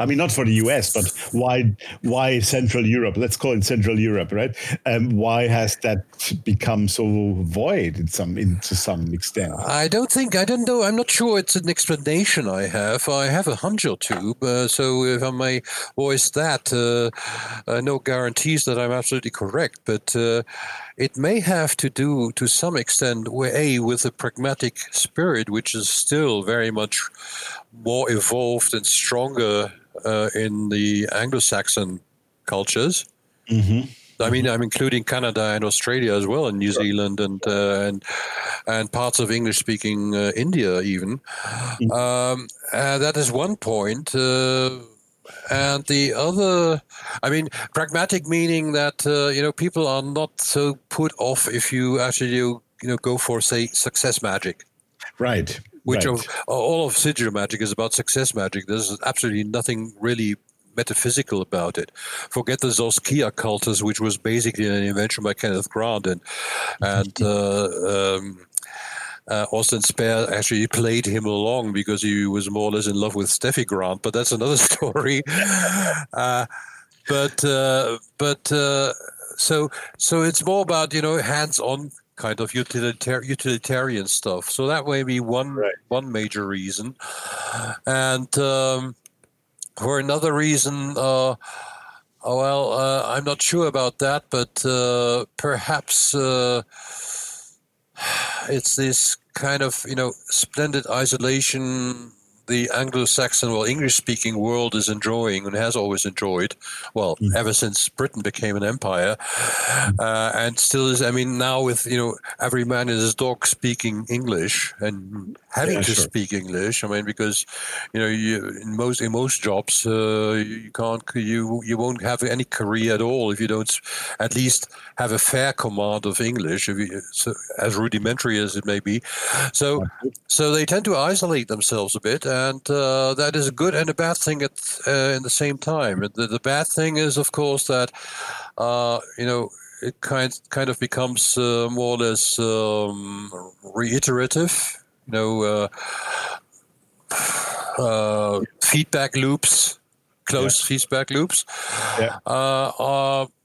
I 0.00 0.06
mean, 0.06 0.16
not 0.16 0.32
for 0.32 0.46
the 0.46 0.54
US, 0.64 0.94
but 0.94 1.06
why 1.32 1.76
why 2.00 2.40
Central 2.40 2.86
Europe? 2.86 3.18
Let's 3.18 3.36
call 3.36 3.52
it 3.52 3.64
Central 3.64 4.00
Europe, 4.00 4.32
right? 4.32 4.56
Um, 4.86 5.10
why 5.10 5.46
has 5.46 5.76
that 5.82 6.04
become 6.42 6.88
so 6.88 7.34
void 7.42 7.98
in 7.98 8.08
some 8.08 8.38
in, 8.38 8.58
to 8.60 8.74
some 8.74 9.12
extent? 9.12 9.52
I 9.58 9.88
don't 9.88 10.10
think 10.10 10.34
I 10.34 10.46
don't 10.46 10.66
know. 10.66 10.82
I'm 10.84 10.96
not 10.96 11.10
sure 11.10 11.38
it's 11.38 11.54
an 11.54 11.68
explanation. 11.68 12.48
I 12.48 12.62
have 12.62 13.10
I 13.10 13.26
have 13.26 13.46
a 13.46 13.56
hunch 13.56 13.84
or 13.84 13.98
two. 13.98 14.34
Uh, 14.40 14.66
so 14.68 15.04
if 15.04 15.22
I 15.22 15.30
may 15.30 15.60
voice 15.96 16.30
that, 16.30 16.72
uh, 16.72 17.10
uh, 17.70 17.82
no 17.82 17.98
guarantees 17.98 18.64
that 18.64 18.78
I'm 18.78 18.92
absolutely 18.92 19.32
correct, 19.32 19.80
but 19.84 20.16
uh, 20.16 20.42
it 20.96 21.18
may 21.18 21.40
have 21.40 21.76
to 21.76 21.90
do 21.90 22.32
to 22.32 22.46
some 22.46 22.76
extent 22.76 23.28
a 23.28 23.78
with 23.80 24.06
a 24.06 24.12
pragmatic 24.12 24.78
spirit, 24.92 25.50
which 25.50 25.74
is 25.74 25.90
still 25.90 26.42
very 26.42 26.70
much 26.70 27.00
more 27.72 28.10
evolved 28.10 28.74
and 28.74 28.86
stronger 28.86 29.72
uh, 30.04 30.30
in 30.34 30.68
the 30.68 31.08
Anglo-Saxon 31.12 32.00
cultures. 32.46 33.06
Mm-hmm. 33.48 33.88
I 34.22 34.28
mean, 34.28 34.46
I'm 34.46 34.62
including 34.62 35.04
Canada 35.04 35.52
and 35.54 35.64
Australia 35.64 36.14
as 36.14 36.26
well, 36.26 36.46
and 36.46 36.58
New 36.58 36.72
Zealand 36.72 37.20
and 37.20 37.40
uh, 37.46 37.80
and 37.86 38.04
and 38.66 38.92
parts 38.92 39.18
of 39.18 39.30
English-speaking 39.30 40.14
uh, 40.14 40.32
India 40.36 40.82
even. 40.82 41.18
Mm-hmm. 41.18 41.90
Um, 41.90 42.48
that 42.72 43.16
is 43.16 43.32
one 43.32 43.56
point. 43.56 44.14
Uh, 44.14 44.80
and 45.50 45.84
the 45.86 46.12
other, 46.12 46.82
I 47.22 47.30
mean, 47.30 47.48
pragmatic 47.72 48.26
meaning 48.26 48.72
that 48.72 49.06
uh, 49.06 49.28
you 49.28 49.40
know 49.40 49.52
people 49.52 49.86
are 49.86 50.02
not 50.02 50.38
so 50.38 50.74
put 50.90 51.12
off 51.18 51.48
if 51.48 51.72
you 51.72 51.98
actually 51.98 52.36
you 52.36 52.62
know 52.82 52.98
go 52.98 53.16
for 53.16 53.40
say 53.40 53.68
success 53.68 54.20
magic. 54.20 54.64
Right 55.18 55.60
which 55.84 56.04
right. 56.04 56.14
of 56.14 56.26
all 56.46 56.86
of 56.86 56.96
sigil 56.96 57.30
magic 57.30 57.60
is 57.62 57.72
about 57.72 57.92
success 57.92 58.34
magic. 58.34 58.66
There's 58.66 58.98
absolutely 59.04 59.44
nothing 59.44 59.92
really 60.00 60.36
metaphysical 60.76 61.42
about 61.42 61.78
it. 61.78 61.90
Forget 62.30 62.60
the 62.60 62.68
Zos 62.68 63.02
Kia 63.02 63.30
Cultus, 63.30 63.82
which 63.82 64.00
was 64.00 64.16
basically 64.16 64.66
an 64.66 64.82
invention 64.82 65.24
by 65.24 65.34
Kenneth 65.34 65.68
Grant, 65.70 66.06
and 66.06 66.20
and 66.80 67.22
uh, 67.22 68.16
um, 68.16 68.46
uh, 69.28 69.46
Austin 69.52 69.82
Spare 69.82 70.32
actually 70.32 70.66
played 70.66 71.06
him 71.06 71.24
along 71.24 71.72
because 71.72 72.02
he 72.02 72.26
was 72.26 72.50
more 72.50 72.70
or 72.70 72.72
less 72.72 72.86
in 72.86 72.96
love 72.96 73.14
with 73.14 73.28
Steffi 73.28 73.66
Grant, 73.66 74.02
but 74.02 74.12
that's 74.12 74.32
another 74.32 74.56
story. 74.70 75.22
uh, 76.12 76.46
but 77.08 77.44
uh, 77.44 77.98
but 78.18 78.50
uh, 78.52 78.92
so 79.36 79.70
so 79.98 80.22
it's 80.22 80.44
more 80.44 80.62
about 80.62 80.94
you 80.94 81.02
know 81.02 81.16
hands-on 81.18 81.90
kind 82.20 82.38
of 82.40 82.52
utilitar- 82.52 83.26
utilitarian 83.26 84.06
stuff. 84.06 84.50
So 84.50 84.66
that 84.66 84.86
may 84.86 85.02
be 85.02 85.20
one 85.20 85.54
right. 85.54 85.74
one 85.88 86.12
major 86.12 86.46
reason, 86.46 86.94
and 87.86 88.30
um, 88.38 88.94
for 89.76 89.98
another 89.98 90.32
reason, 90.34 90.94
uh, 90.96 91.34
oh, 92.22 92.36
well, 92.36 92.72
uh, 92.72 93.16
I'm 93.16 93.24
not 93.24 93.40
sure 93.40 93.66
about 93.66 93.98
that, 93.98 94.24
but 94.28 94.64
uh, 94.66 95.24
perhaps 95.38 96.14
uh, 96.14 96.62
it's 98.48 98.76
this 98.76 99.16
kind 99.32 99.62
of 99.62 99.84
you 99.88 99.94
know 99.94 100.12
splendid 100.28 100.86
isolation 100.88 102.12
the 102.50 102.68
Anglo-Saxon, 102.74 103.52
well, 103.52 103.64
English-speaking 103.64 104.36
world 104.36 104.74
is 104.74 104.88
enjoying 104.88 105.46
and 105.46 105.54
has 105.54 105.76
always 105.76 106.04
enjoyed, 106.04 106.54
well, 106.92 107.16
mm. 107.16 107.34
ever 107.34 107.54
since 107.54 107.88
Britain 107.88 108.22
became 108.22 108.56
an 108.56 108.64
empire, 108.64 109.16
uh, 109.98 110.32
and 110.34 110.58
still 110.58 110.88
is. 110.88 111.00
I 111.00 111.12
mean, 111.12 111.38
now 111.38 111.62
with 111.62 111.86
you 111.86 111.96
know 111.96 112.16
every 112.40 112.64
man 112.64 112.88
and 112.88 112.98
his 112.98 113.14
dog 113.14 113.46
speaking 113.46 114.04
English 114.10 114.74
and 114.80 115.36
having 115.50 115.76
yeah, 115.76 115.82
to 115.82 115.94
sure. 115.94 116.04
speak 116.04 116.32
English. 116.32 116.84
I 116.84 116.88
mean, 116.88 117.04
because 117.04 117.46
you 117.94 118.00
know, 118.00 118.06
you 118.06 118.48
in 118.62 118.76
most 118.76 119.00
in 119.00 119.12
most 119.12 119.42
jobs, 119.42 119.86
uh, 119.86 120.44
you 120.46 120.70
can't 120.72 121.02
you 121.14 121.62
you 121.64 121.78
won't 121.78 122.02
have 122.02 122.22
any 122.22 122.44
career 122.44 122.94
at 122.94 123.00
all 123.00 123.30
if 123.30 123.40
you 123.40 123.46
don't 123.46 123.80
at 124.18 124.34
least 124.34 124.68
have 124.96 125.12
a 125.12 125.18
fair 125.18 125.52
command 125.52 126.04
of 126.06 126.20
English, 126.20 126.68
you, 126.68 127.00
so, 127.12 127.32
as 127.58 127.76
rudimentary 127.76 128.38
as 128.38 128.56
it 128.56 128.66
may 128.66 128.80
be. 128.80 129.00
So, 129.52 129.86
so 130.26 130.52
they 130.52 130.66
tend 130.66 130.84
to 130.86 130.96
isolate 130.96 131.48
themselves 131.48 131.94
a 131.96 132.00
bit 132.00 132.26
and 132.48 132.70
uh, 132.70 133.14
that 133.14 133.36
is 133.36 133.48
a 133.48 133.52
good 133.52 133.74
and 133.74 133.90
a 133.90 133.94
bad 133.94 134.16
thing 134.16 134.42
at 134.42 134.52
uh, 134.86 135.14
in 135.16 135.22
the 135.22 135.30
same 135.30 135.58
time. 135.58 136.00
The, 136.14 136.26
the, 136.26 136.40
bad 136.40 136.66
thing 136.66 136.96
is, 136.96 137.16
of 137.16 137.32
course, 137.32 137.66
that 137.66 137.90
uh, 138.58 139.00
you 139.18 139.26
know 139.26 139.50
it 139.82 140.00
kind 140.00 140.32
kind 140.50 140.70
of 140.70 140.78
becomes 140.78 141.36
uh, 141.38 141.68
more 141.70 141.96
or 141.96 141.98
less 141.98 142.38
um, 142.38 143.30
reiterative. 143.74 144.76
You 145.06 145.12
know, 145.12 145.42
uh, 145.42 145.68
uh, 147.78 148.40
feedback 148.62 149.16
loops, 149.16 149.78
closed 150.24 150.60
yeah. 150.60 150.66
feedback 150.66 151.10
loops. 151.10 151.44
Yeah. 151.98 152.18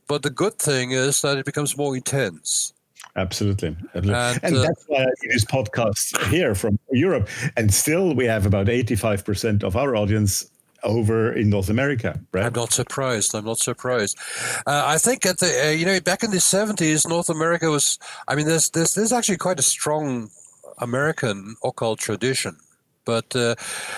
but 0.08 0.22
the 0.22 0.30
good 0.30 0.60
thing 0.60 0.92
is 0.92 1.22
that 1.22 1.38
it 1.38 1.46
becomes 1.46 1.76
more 1.76 1.96
intense. 1.96 2.75
Absolutely. 3.16 3.78
And, 3.94 4.06
and 4.06 4.12
uh, 4.12 4.62
that's 4.62 4.84
why 4.88 5.04
I 5.04 5.06
do 5.22 5.30
this 5.30 5.46
podcast 5.46 6.22
here 6.28 6.54
from 6.54 6.78
Europe. 6.92 7.30
And 7.56 7.74
still, 7.74 8.14
we 8.14 8.26
have 8.26 8.46
about 8.46 8.68
85% 8.68 9.64
of 9.64 9.78
our 9.78 9.96
audience 9.96 10.50
over 10.84 11.34
in 11.34 11.50
North 11.50 11.70
America, 11.70 12.20
right? 12.32 12.46
I'm 12.46 12.54
not 12.54 12.74
surprised. 12.74 13.34
I'm 13.34 13.46
not 13.46 13.58
surprised. 13.58 14.18
Uh, 14.68 14.84
I 14.86 14.98
think 14.98 15.26
at 15.26 15.40
the, 15.40 15.68
uh, 15.68 15.72
you 15.72 15.86
know, 15.86 16.00
back 16.00 16.24
in 16.24 16.32
the 16.32 16.38
70s, 16.38 17.08
North 17.08 17.30
America 17.30 17.70
was, 17.72 17.98
I 18.28 18.36
mean, 18.36 18.46
there's, 18.46 18.70
there's, 18.70 18.94
there's 18.94 19.12
actually 19.14 19.38
quite 19.38 19.60
a 19.60 19.64
strong 19.64 20.30
American 20.78 21.56
occult 21.64 22.00
tradition. 22.00 22.58
But 23.06 23.36
uh, 23.36 23.56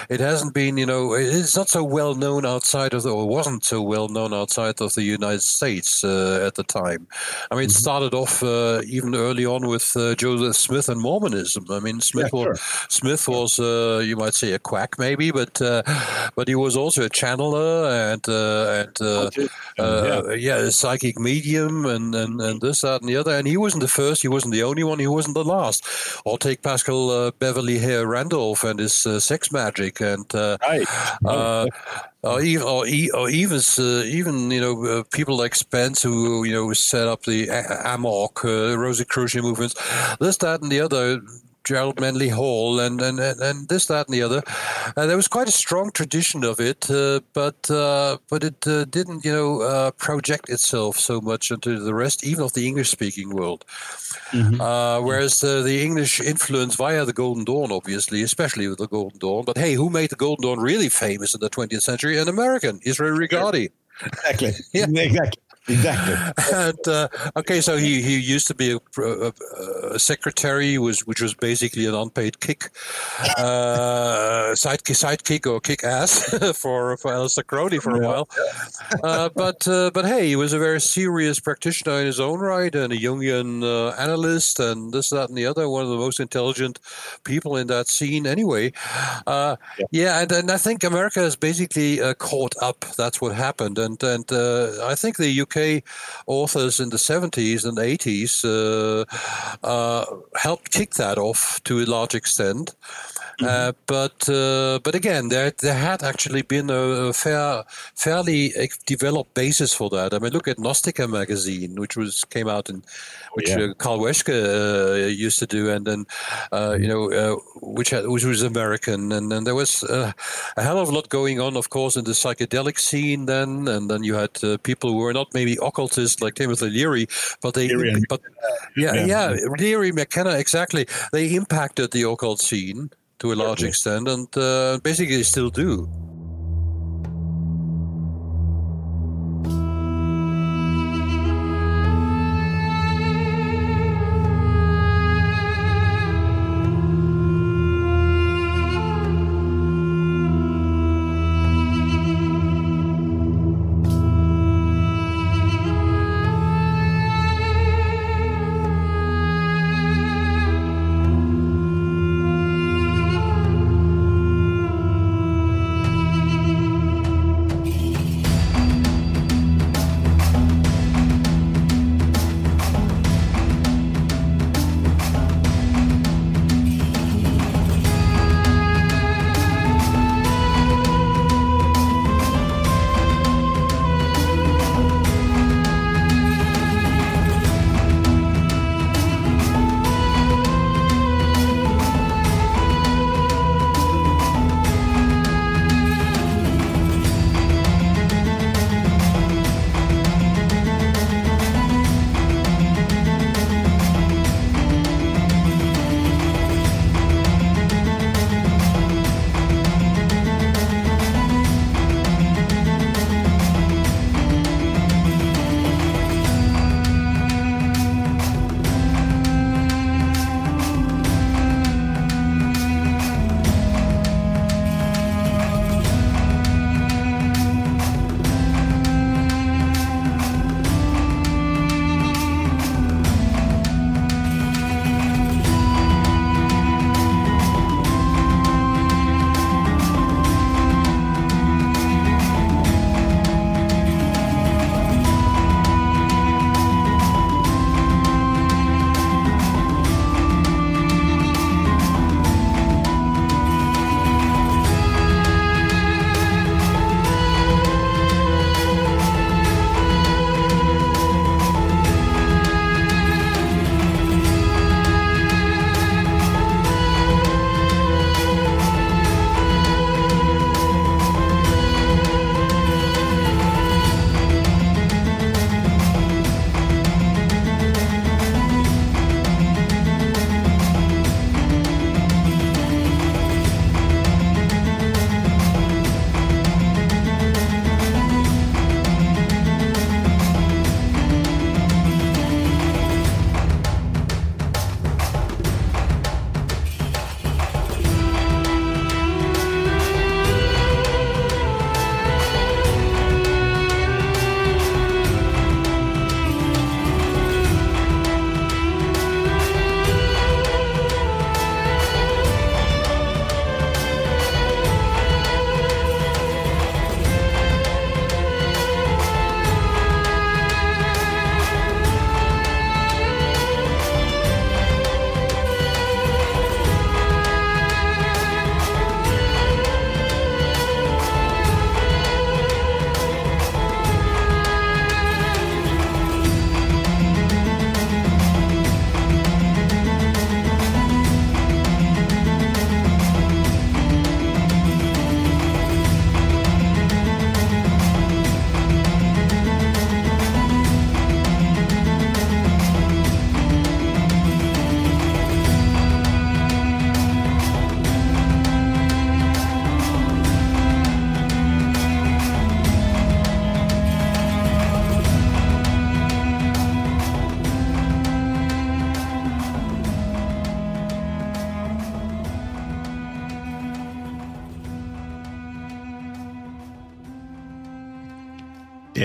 it 0.10 0.20
hasn't 0.20 0.54
been, 0.54 0.78
you 0.78 0.86
know, 0.86 1.14
it's 1.14 1.56
not 1.56 1.70
so 1.70 1.84
well 1.84 2.16
known 2.16 2.46
outside 2.46 2.94
of 2.94 3.04
the, 3.04 3.10
or 3.10 3.28
wasn't 3.28 3.64
so 3.64 3.82
well 3.82 4.08
known 4.10 4.34
outside 4.34 4.82
of 4.82 4.94
the 4.94 5.04
United 5.04 5.42
States 5.42 6.04
uh, 6.04 6.44
at 6.46 6.56
the 6.56 6.64
time. 6.64 7.08
I 7.50 7.56
mean, 7.56 7.66
it 7.66 7.68
mm-hmm. 7.68 7.80
started 7.80 8.14
off 8.14 8.44
uh, 8.44 8.82
even 8.86 9.16
early 9.16 9.46
on 9.46 9.68
with 9.68 9.96
uh, 9.96 10.16
Joseph 10.16 10.56
Smith 10.56 10.90
and 10.90 11.02
Mormonism. 11.02 11.66
I 11.70 11.80
mean, 11.80 12.02
Smith 12.02 12.32
yeah, 12.34 12.40
was. 12.40 12.62
Smith 12.90 13.28
was, 13.28 13.60
uh, 13.60 14.02
you 14.04 14.16
might 14.16 14.34
say, 14.34 14.54
a 14.54 14.60
quack 14.60 15.00
maybe, 15.00 15.32
but 15.32 15.60
but 16.36 16.48
he 16.48 16.56
was 16.56 16.76
also 16.76 17.06
a 17.06 17.10
channeler 17.10 18.14
and 18.14 18.28
and 18.28 18.96
yeah. 19.78 20.34
yeah, 20.34 20.58
a 20.58 20.72
psychic 20.72 21.20
medium 21.20 21.86
and, 21.86 22.16
and 22.16 22.42
and 22.42 22.62
this 22.62 22.82
that 22.82 23.02
and 23.02 23.10
the 23.10 23.16
other. 23.16 23.32
And 23.32 23.48
he 23.48 23.58
wasn't 23.58 23.82
the 23.82 23.88
first, 23.88 24.22
he 24.22 24.28
wasn't 24.28 24.54
the 24.54 24.64
only 24.64 24.84
one, 24.84 25.00
he 25.00 25.08
wasn't 25.08 25.36
the 25.36 25.44
last. 25.44 25.86
Or 26.26 26.38
take 26.38 26.62
Paschal 26.62 27.32
Beverly 27.40 27.78
Hare 27.80 28.08
Randolph 28.08 28.64
and 28.64 28.80
his 28.80 28.97
uh, 28.97 28.97
sex 29.20 29.52
magic 29.52 30.02
and 30.02 30.34
uh, 30.36 30.58
right. 30.62 30.88
uh, 31.26 31.66
or 32.24 32.42
even 32.42 32.68
or, 32.68 32.86
or 33.14 33.30
even 33.30 33.62
uh, 33.78 34.04
even 34.06 34.52
you 34.52 34.62
know 34.62 34.86
uh, 34.86 35.04
people 35.14 35.38
like 35.38 35.56
Spence 35.56 36.02
who 36.02 36.44
you 36.44 36.54
know 36.54 36.74
set 36.74 37.08
up 37.08 37.24
the 37.24 37.50
AMORC, 37.86 38.44
uh, 38.46 38.78
Rosicrucian 38.78 39.42
movements, 39.42 39.76
this 40.20 40.38
that 40.38 40.62
and 40.62 40.72
the 40.72 40.82
other. 40.82 41.22
Gerald 41.68 42.00
Manley 42.00 42.30
Hall 42.30 42.80
and, 42.80 43.02
and, 43.02 43.20
and 43.20 43.68
this, 43.68 43.88
that, 43.88 44.08
and 44.08 44.14
the 44.14 44.24
other. 44.24 44.42
Uh, 44.96 45.06
there 45.06 45.18
was 45.18 45.28
quite 45.28 45.50
a 45.50 45.52
strong 45.52 45.92
tradition 45.92 46.46
of 46.46 46.62
it, 46.62 46.90
uh, 46.90 47.20
but 47.34 47.70
uh, 47.70 48.18
but 48.30 48.44
it 48.44 48.62
didn't, 48.62 49.26
you 49.26 49.34
know, 49.34 49.92
project 49.98 50.50
itself 50.50 50.98
so 50.98 51.20
much 51.20 51.52
into 51.52 51.78
the 51.80 51.94
rest, 51.94 52.24
even 52.24 52.46
of 52.46 52.54
the 52.54 52.66
English-speaking 52.68 53.30
world. 53.36 53.66
Mm-hmm. 54.32 54.62
Uh, 54.62 55.02
whereas 55.02 55.44
uh, 55.44 55.62
the 55.62 55.84
English 55.84 56.22
influence 56.22 56.76
via 56.76 57.04
the 57.04 57.14
Golden 57.14 57.44
Dawn, 57.44 57.72
obviously, 57.72 58.22
especially 58.22 58.68
with 58.68 58.78
the 58.78 58.88
Golden 58.88 59.20
Dawn. 59.20 59.44
But 59.46 59.58
hey, 59.58 59.74
who 59.74 59.90
made 59.90 60.10
the 60.10 60.16
Golden 60.16 60.44
Dawn 60.44 60.60
really 60.60 60.90
famous 60.90 61.34
in 61.34 61.42
the 61.42 61.50
20th 61.50 61.82
century? 61.82 62.18
An 62.18 62.30
American, 62.30 62.80
Israel 62.84 63.18
Regardie. 63.18 63.72
Exactly. 64.06 64.54
yeah. 64.74 64.86
Exactly. 64.88 65.44
Exactly. 65.68 66.16
and 66.54 66.88
uh, 66.88 67.08
okay, 67.36 67.60
so 67.60 67.78
he, 67.78 68.02
he 68.02 68.18
used 68.18 68.48
to 68.48 68.56
be 68.56 68.72
a, 68.72 69.02
a, 69.02 69.34
a, 69.92 70.00
secretary, 70.00 70.78
was 70.78 71.06
which 71.06 71.22
was 71.22 71.34
basically 71.34 71.86
an 71.86 71.94
unpaid 71.94 72.40
kick, 72.40 72.70
uh, 73.38 74.52
sidekick, 74.54 74.96
sidekick 74.96 75.46
or 75.46 75.60
kick 75.60 75.84
ass 75.84 76.30
for 76.58 76.96
for 76.98 77.12
Aleister 77.12 77.46
Crowley 77.46 77.80
for 77.80 78.02
a 78.02 78.06
while. 78.06 78.30
Uh, 79.04 79.30
but 79.36 79.68
uh, 79.68 79.92
but 79.94 80.06
hey, 80.06 80.28
he 80.28 80.36
was 80.36 80.54
a 80.54 80.60
very 80.60 80.80
serious 80.80 81.40
practitioner 81.40 82.00
in 82.00 82.06
his 82.06 82.20
own 82.20 82.40
right 82.40 82.74
and 82.74 82.94
a 82.94 82.98
Jungian 82.98 83.64
uh, 83.64 83.90
analyst 84.02 84.60
and 84.60 84.94
this 84.94 85.10
that 85.10 85.30
and 85.30 85.38
the 85.38 85.46
other. 85.46 85.68
One 85.70 85.84
of 85.84 85.90
the 85.90 85.98
most 85.98 86.20
intelligent 86.20 86.80
people 87.26 87.58
in 87.58 87.68
that 87.68 87.88
scene, 87.88 88.26
anyway. 88.26 88.72
Uh, 89.26 89.58
yeah. 89.78 89.86
yeah, 89.92 90.22
and, 90.22 90.32
and 90.32 90.52
I 90.52 90.58
think 90.58 90.84
America 90.84 91.20
has 91.20 91.36
basically 91.36 92.00
caught 92.16 92.56
up. 92.62 92.86
That's 92.96 93.20
what 93.20 93.36
happened, 93.36 93.78
and 93.78 94.02
and 94.02 94.26
I 94.32 94.96
think 94.96 95.18
the 95.18 95.42
UK 95.42 95.57
UK 95.58 95.84
authors 96.26 96.80
in 96.80 96.90
the 96.90 96.98
70s 96.98 97.66
and 97.66 97.78
80s 97.78 98.44
uh, 98.46 99.06
uh, 99.64 100.06
helped 100.36 100.72
kick 100.72 100.92
that 100.96 101.18
off 101.18 101.62
to 101.64 101.80
a 101.80 101.86
large 101.86 102.16
extent. 102.16 102.76
Mm-hmm. 103.40 103.46
Uh, 103.46 103.72
but 103.86 104.28
uh, 104.30 104.80
but 104.84 104.96
again, 104.96 105.30
there 105.30 105.52
there 105.52 105.76
had 105.76 106.02
actually 106.02 106.42
been 106.42 106.72
a, 106.72 107.14
fair, 107.14 107.64
fairly 107.94 108.52
developed 108.88 109.36
basis 109.36 109.76
for 109.76 109.92
that. 109.92 110.14
I 110.14 110.20
mean, 110.20 110.34
look 110.34 110.48
at 110.48 110.58
Gnostica 110.58 111.08
magazine, 111.08 111.76
which 111.76 111.96
was 111.96 112.24
came 112.24 112.48
out 112.48 112.68
in 112.68 112.84
which 113.38 113.50
yeah. 113.50 113.66
uh, 113.66 113.74
Carl 113.76 114.00
Weschcke 114.00 114.34
uh, 114.34 115.06
used 115.06 115.38
to 115.38 115.46
do, 115.46 115.70
and 115.70 115.86
then 115.86 116.06
uh, 116.52 116.76
you 116.82 116.88
know 116.88 117.12
uh, 117.12 117.36
which 117.62 117.92
had, 117.92 118.08
which 118.08 118.26
was 118.26 118.42
American, 118.42 119.12
and 119.12 119.32
then 119.32 119.44
there 119.44 119.54
was 119.54 119.84
a 119.84 120.16
hell 120.58 120.80
of 120.80 120.90
a 120.90 120.92
lot 120.92 121.10
going 121.10 121.40
on, 121.40 121.56
of 121.56 121.70
course, 121.70 121.96
in 121.96 122.04
the 122.04 122.14
psychedelic 122.14 122.80
scene 122.80 123.28
then, 123.28 123.68
and 123.68 123.92
then 123.92 124.04
you 124.04 124.16
had 124.16 124.34
people 124.64 124.90
who 124.90 124.98
were 124.98 125.14
not 125.14 125.32
maybe 125.36 125.56
occultists 125.62 126.20
like 126.20 126.34
Timothy 126.34 126.72
Leary, 126.72 127.06
but 127.44 127.54
they 127.54 127.68
Leary 127.68 128.04
but 128.10 128.22
yeah. 128.76 128.96
yeah, 128.96 129.06
yeah. 129.06 129.48
Leary 129.60 129.92
McKenna 129.92 130.32
exactly. 130.32 130.88
They 131.12 131.36
impacted 131.36 131.92
the 131.92 132.10
occult 132.10 132.42
scene 132.42 132.90
to 133.20 133.34
a 133.34 133.36
large 133.36 133.64
extent, 133.64 134.08
and 134.08 134.36
uh, 134.36 134.80
basically 134.82 135.22
still 135.22 135.52
do. 135.52 135.88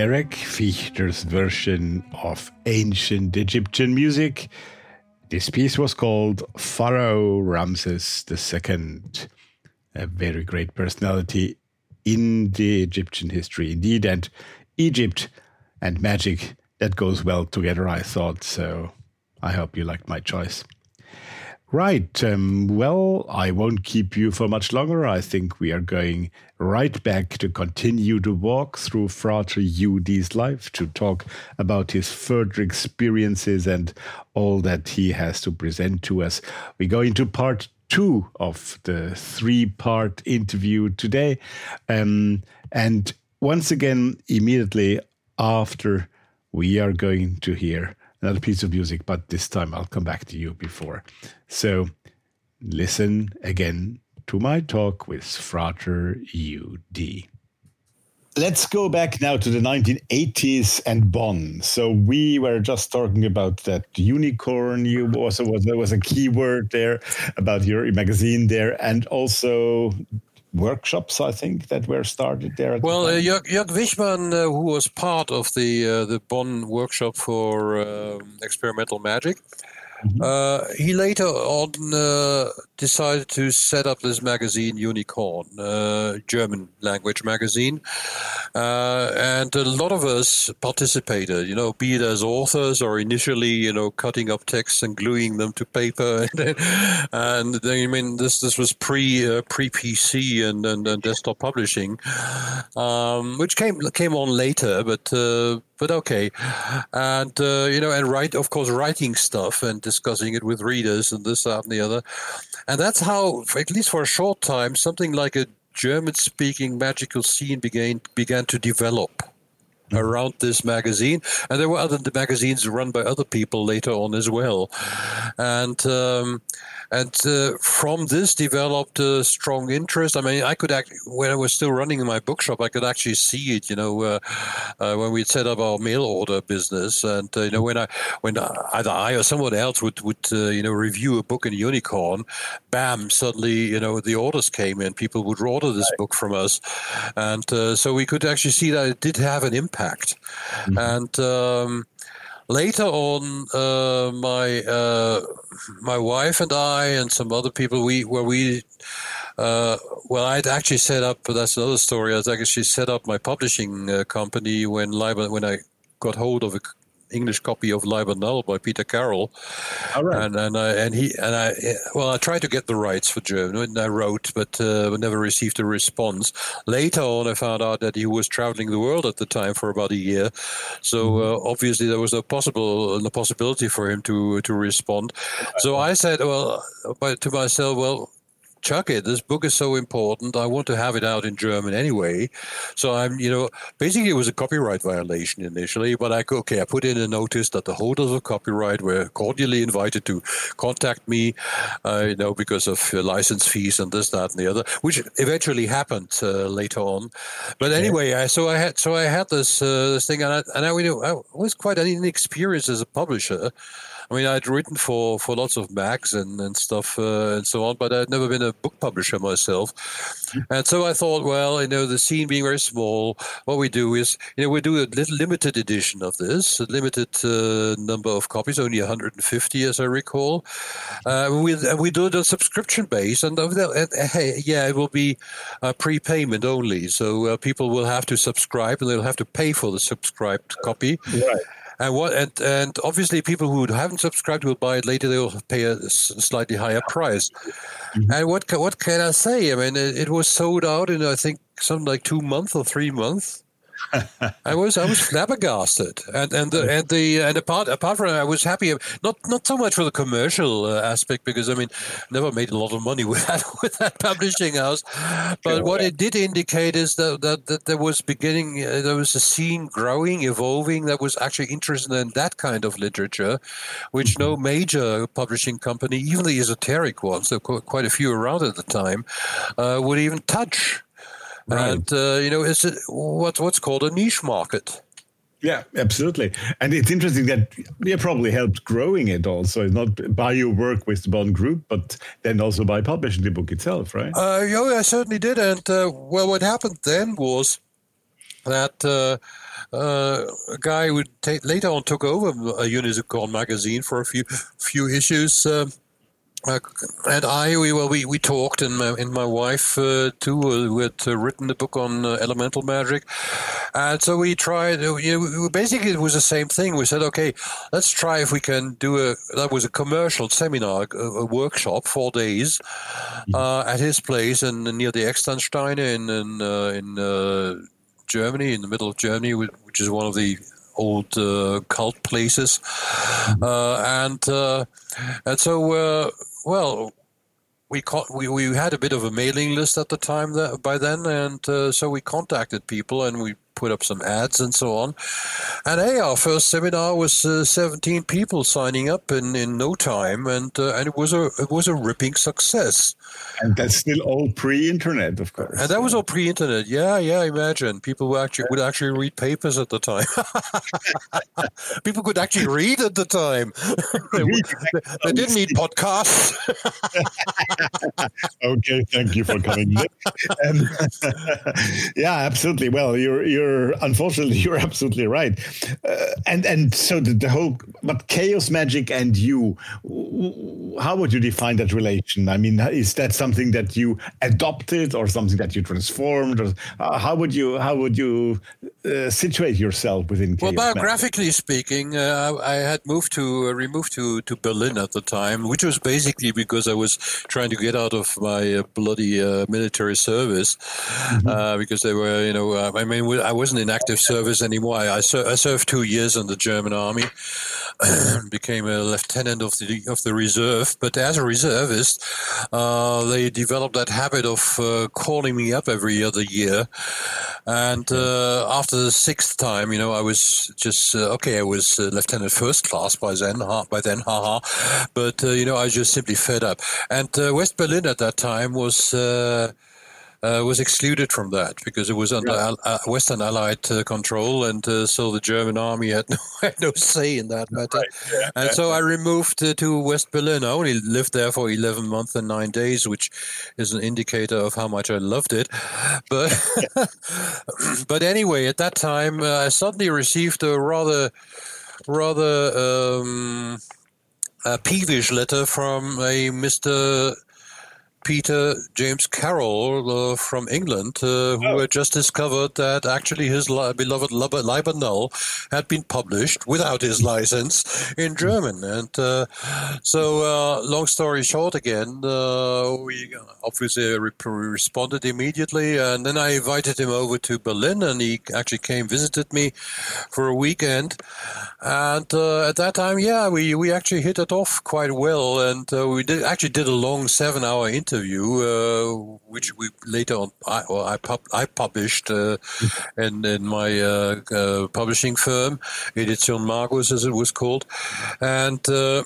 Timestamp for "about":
31.59-31.93, 63.27-63.59, 67.37-67.65, 179.71-179.93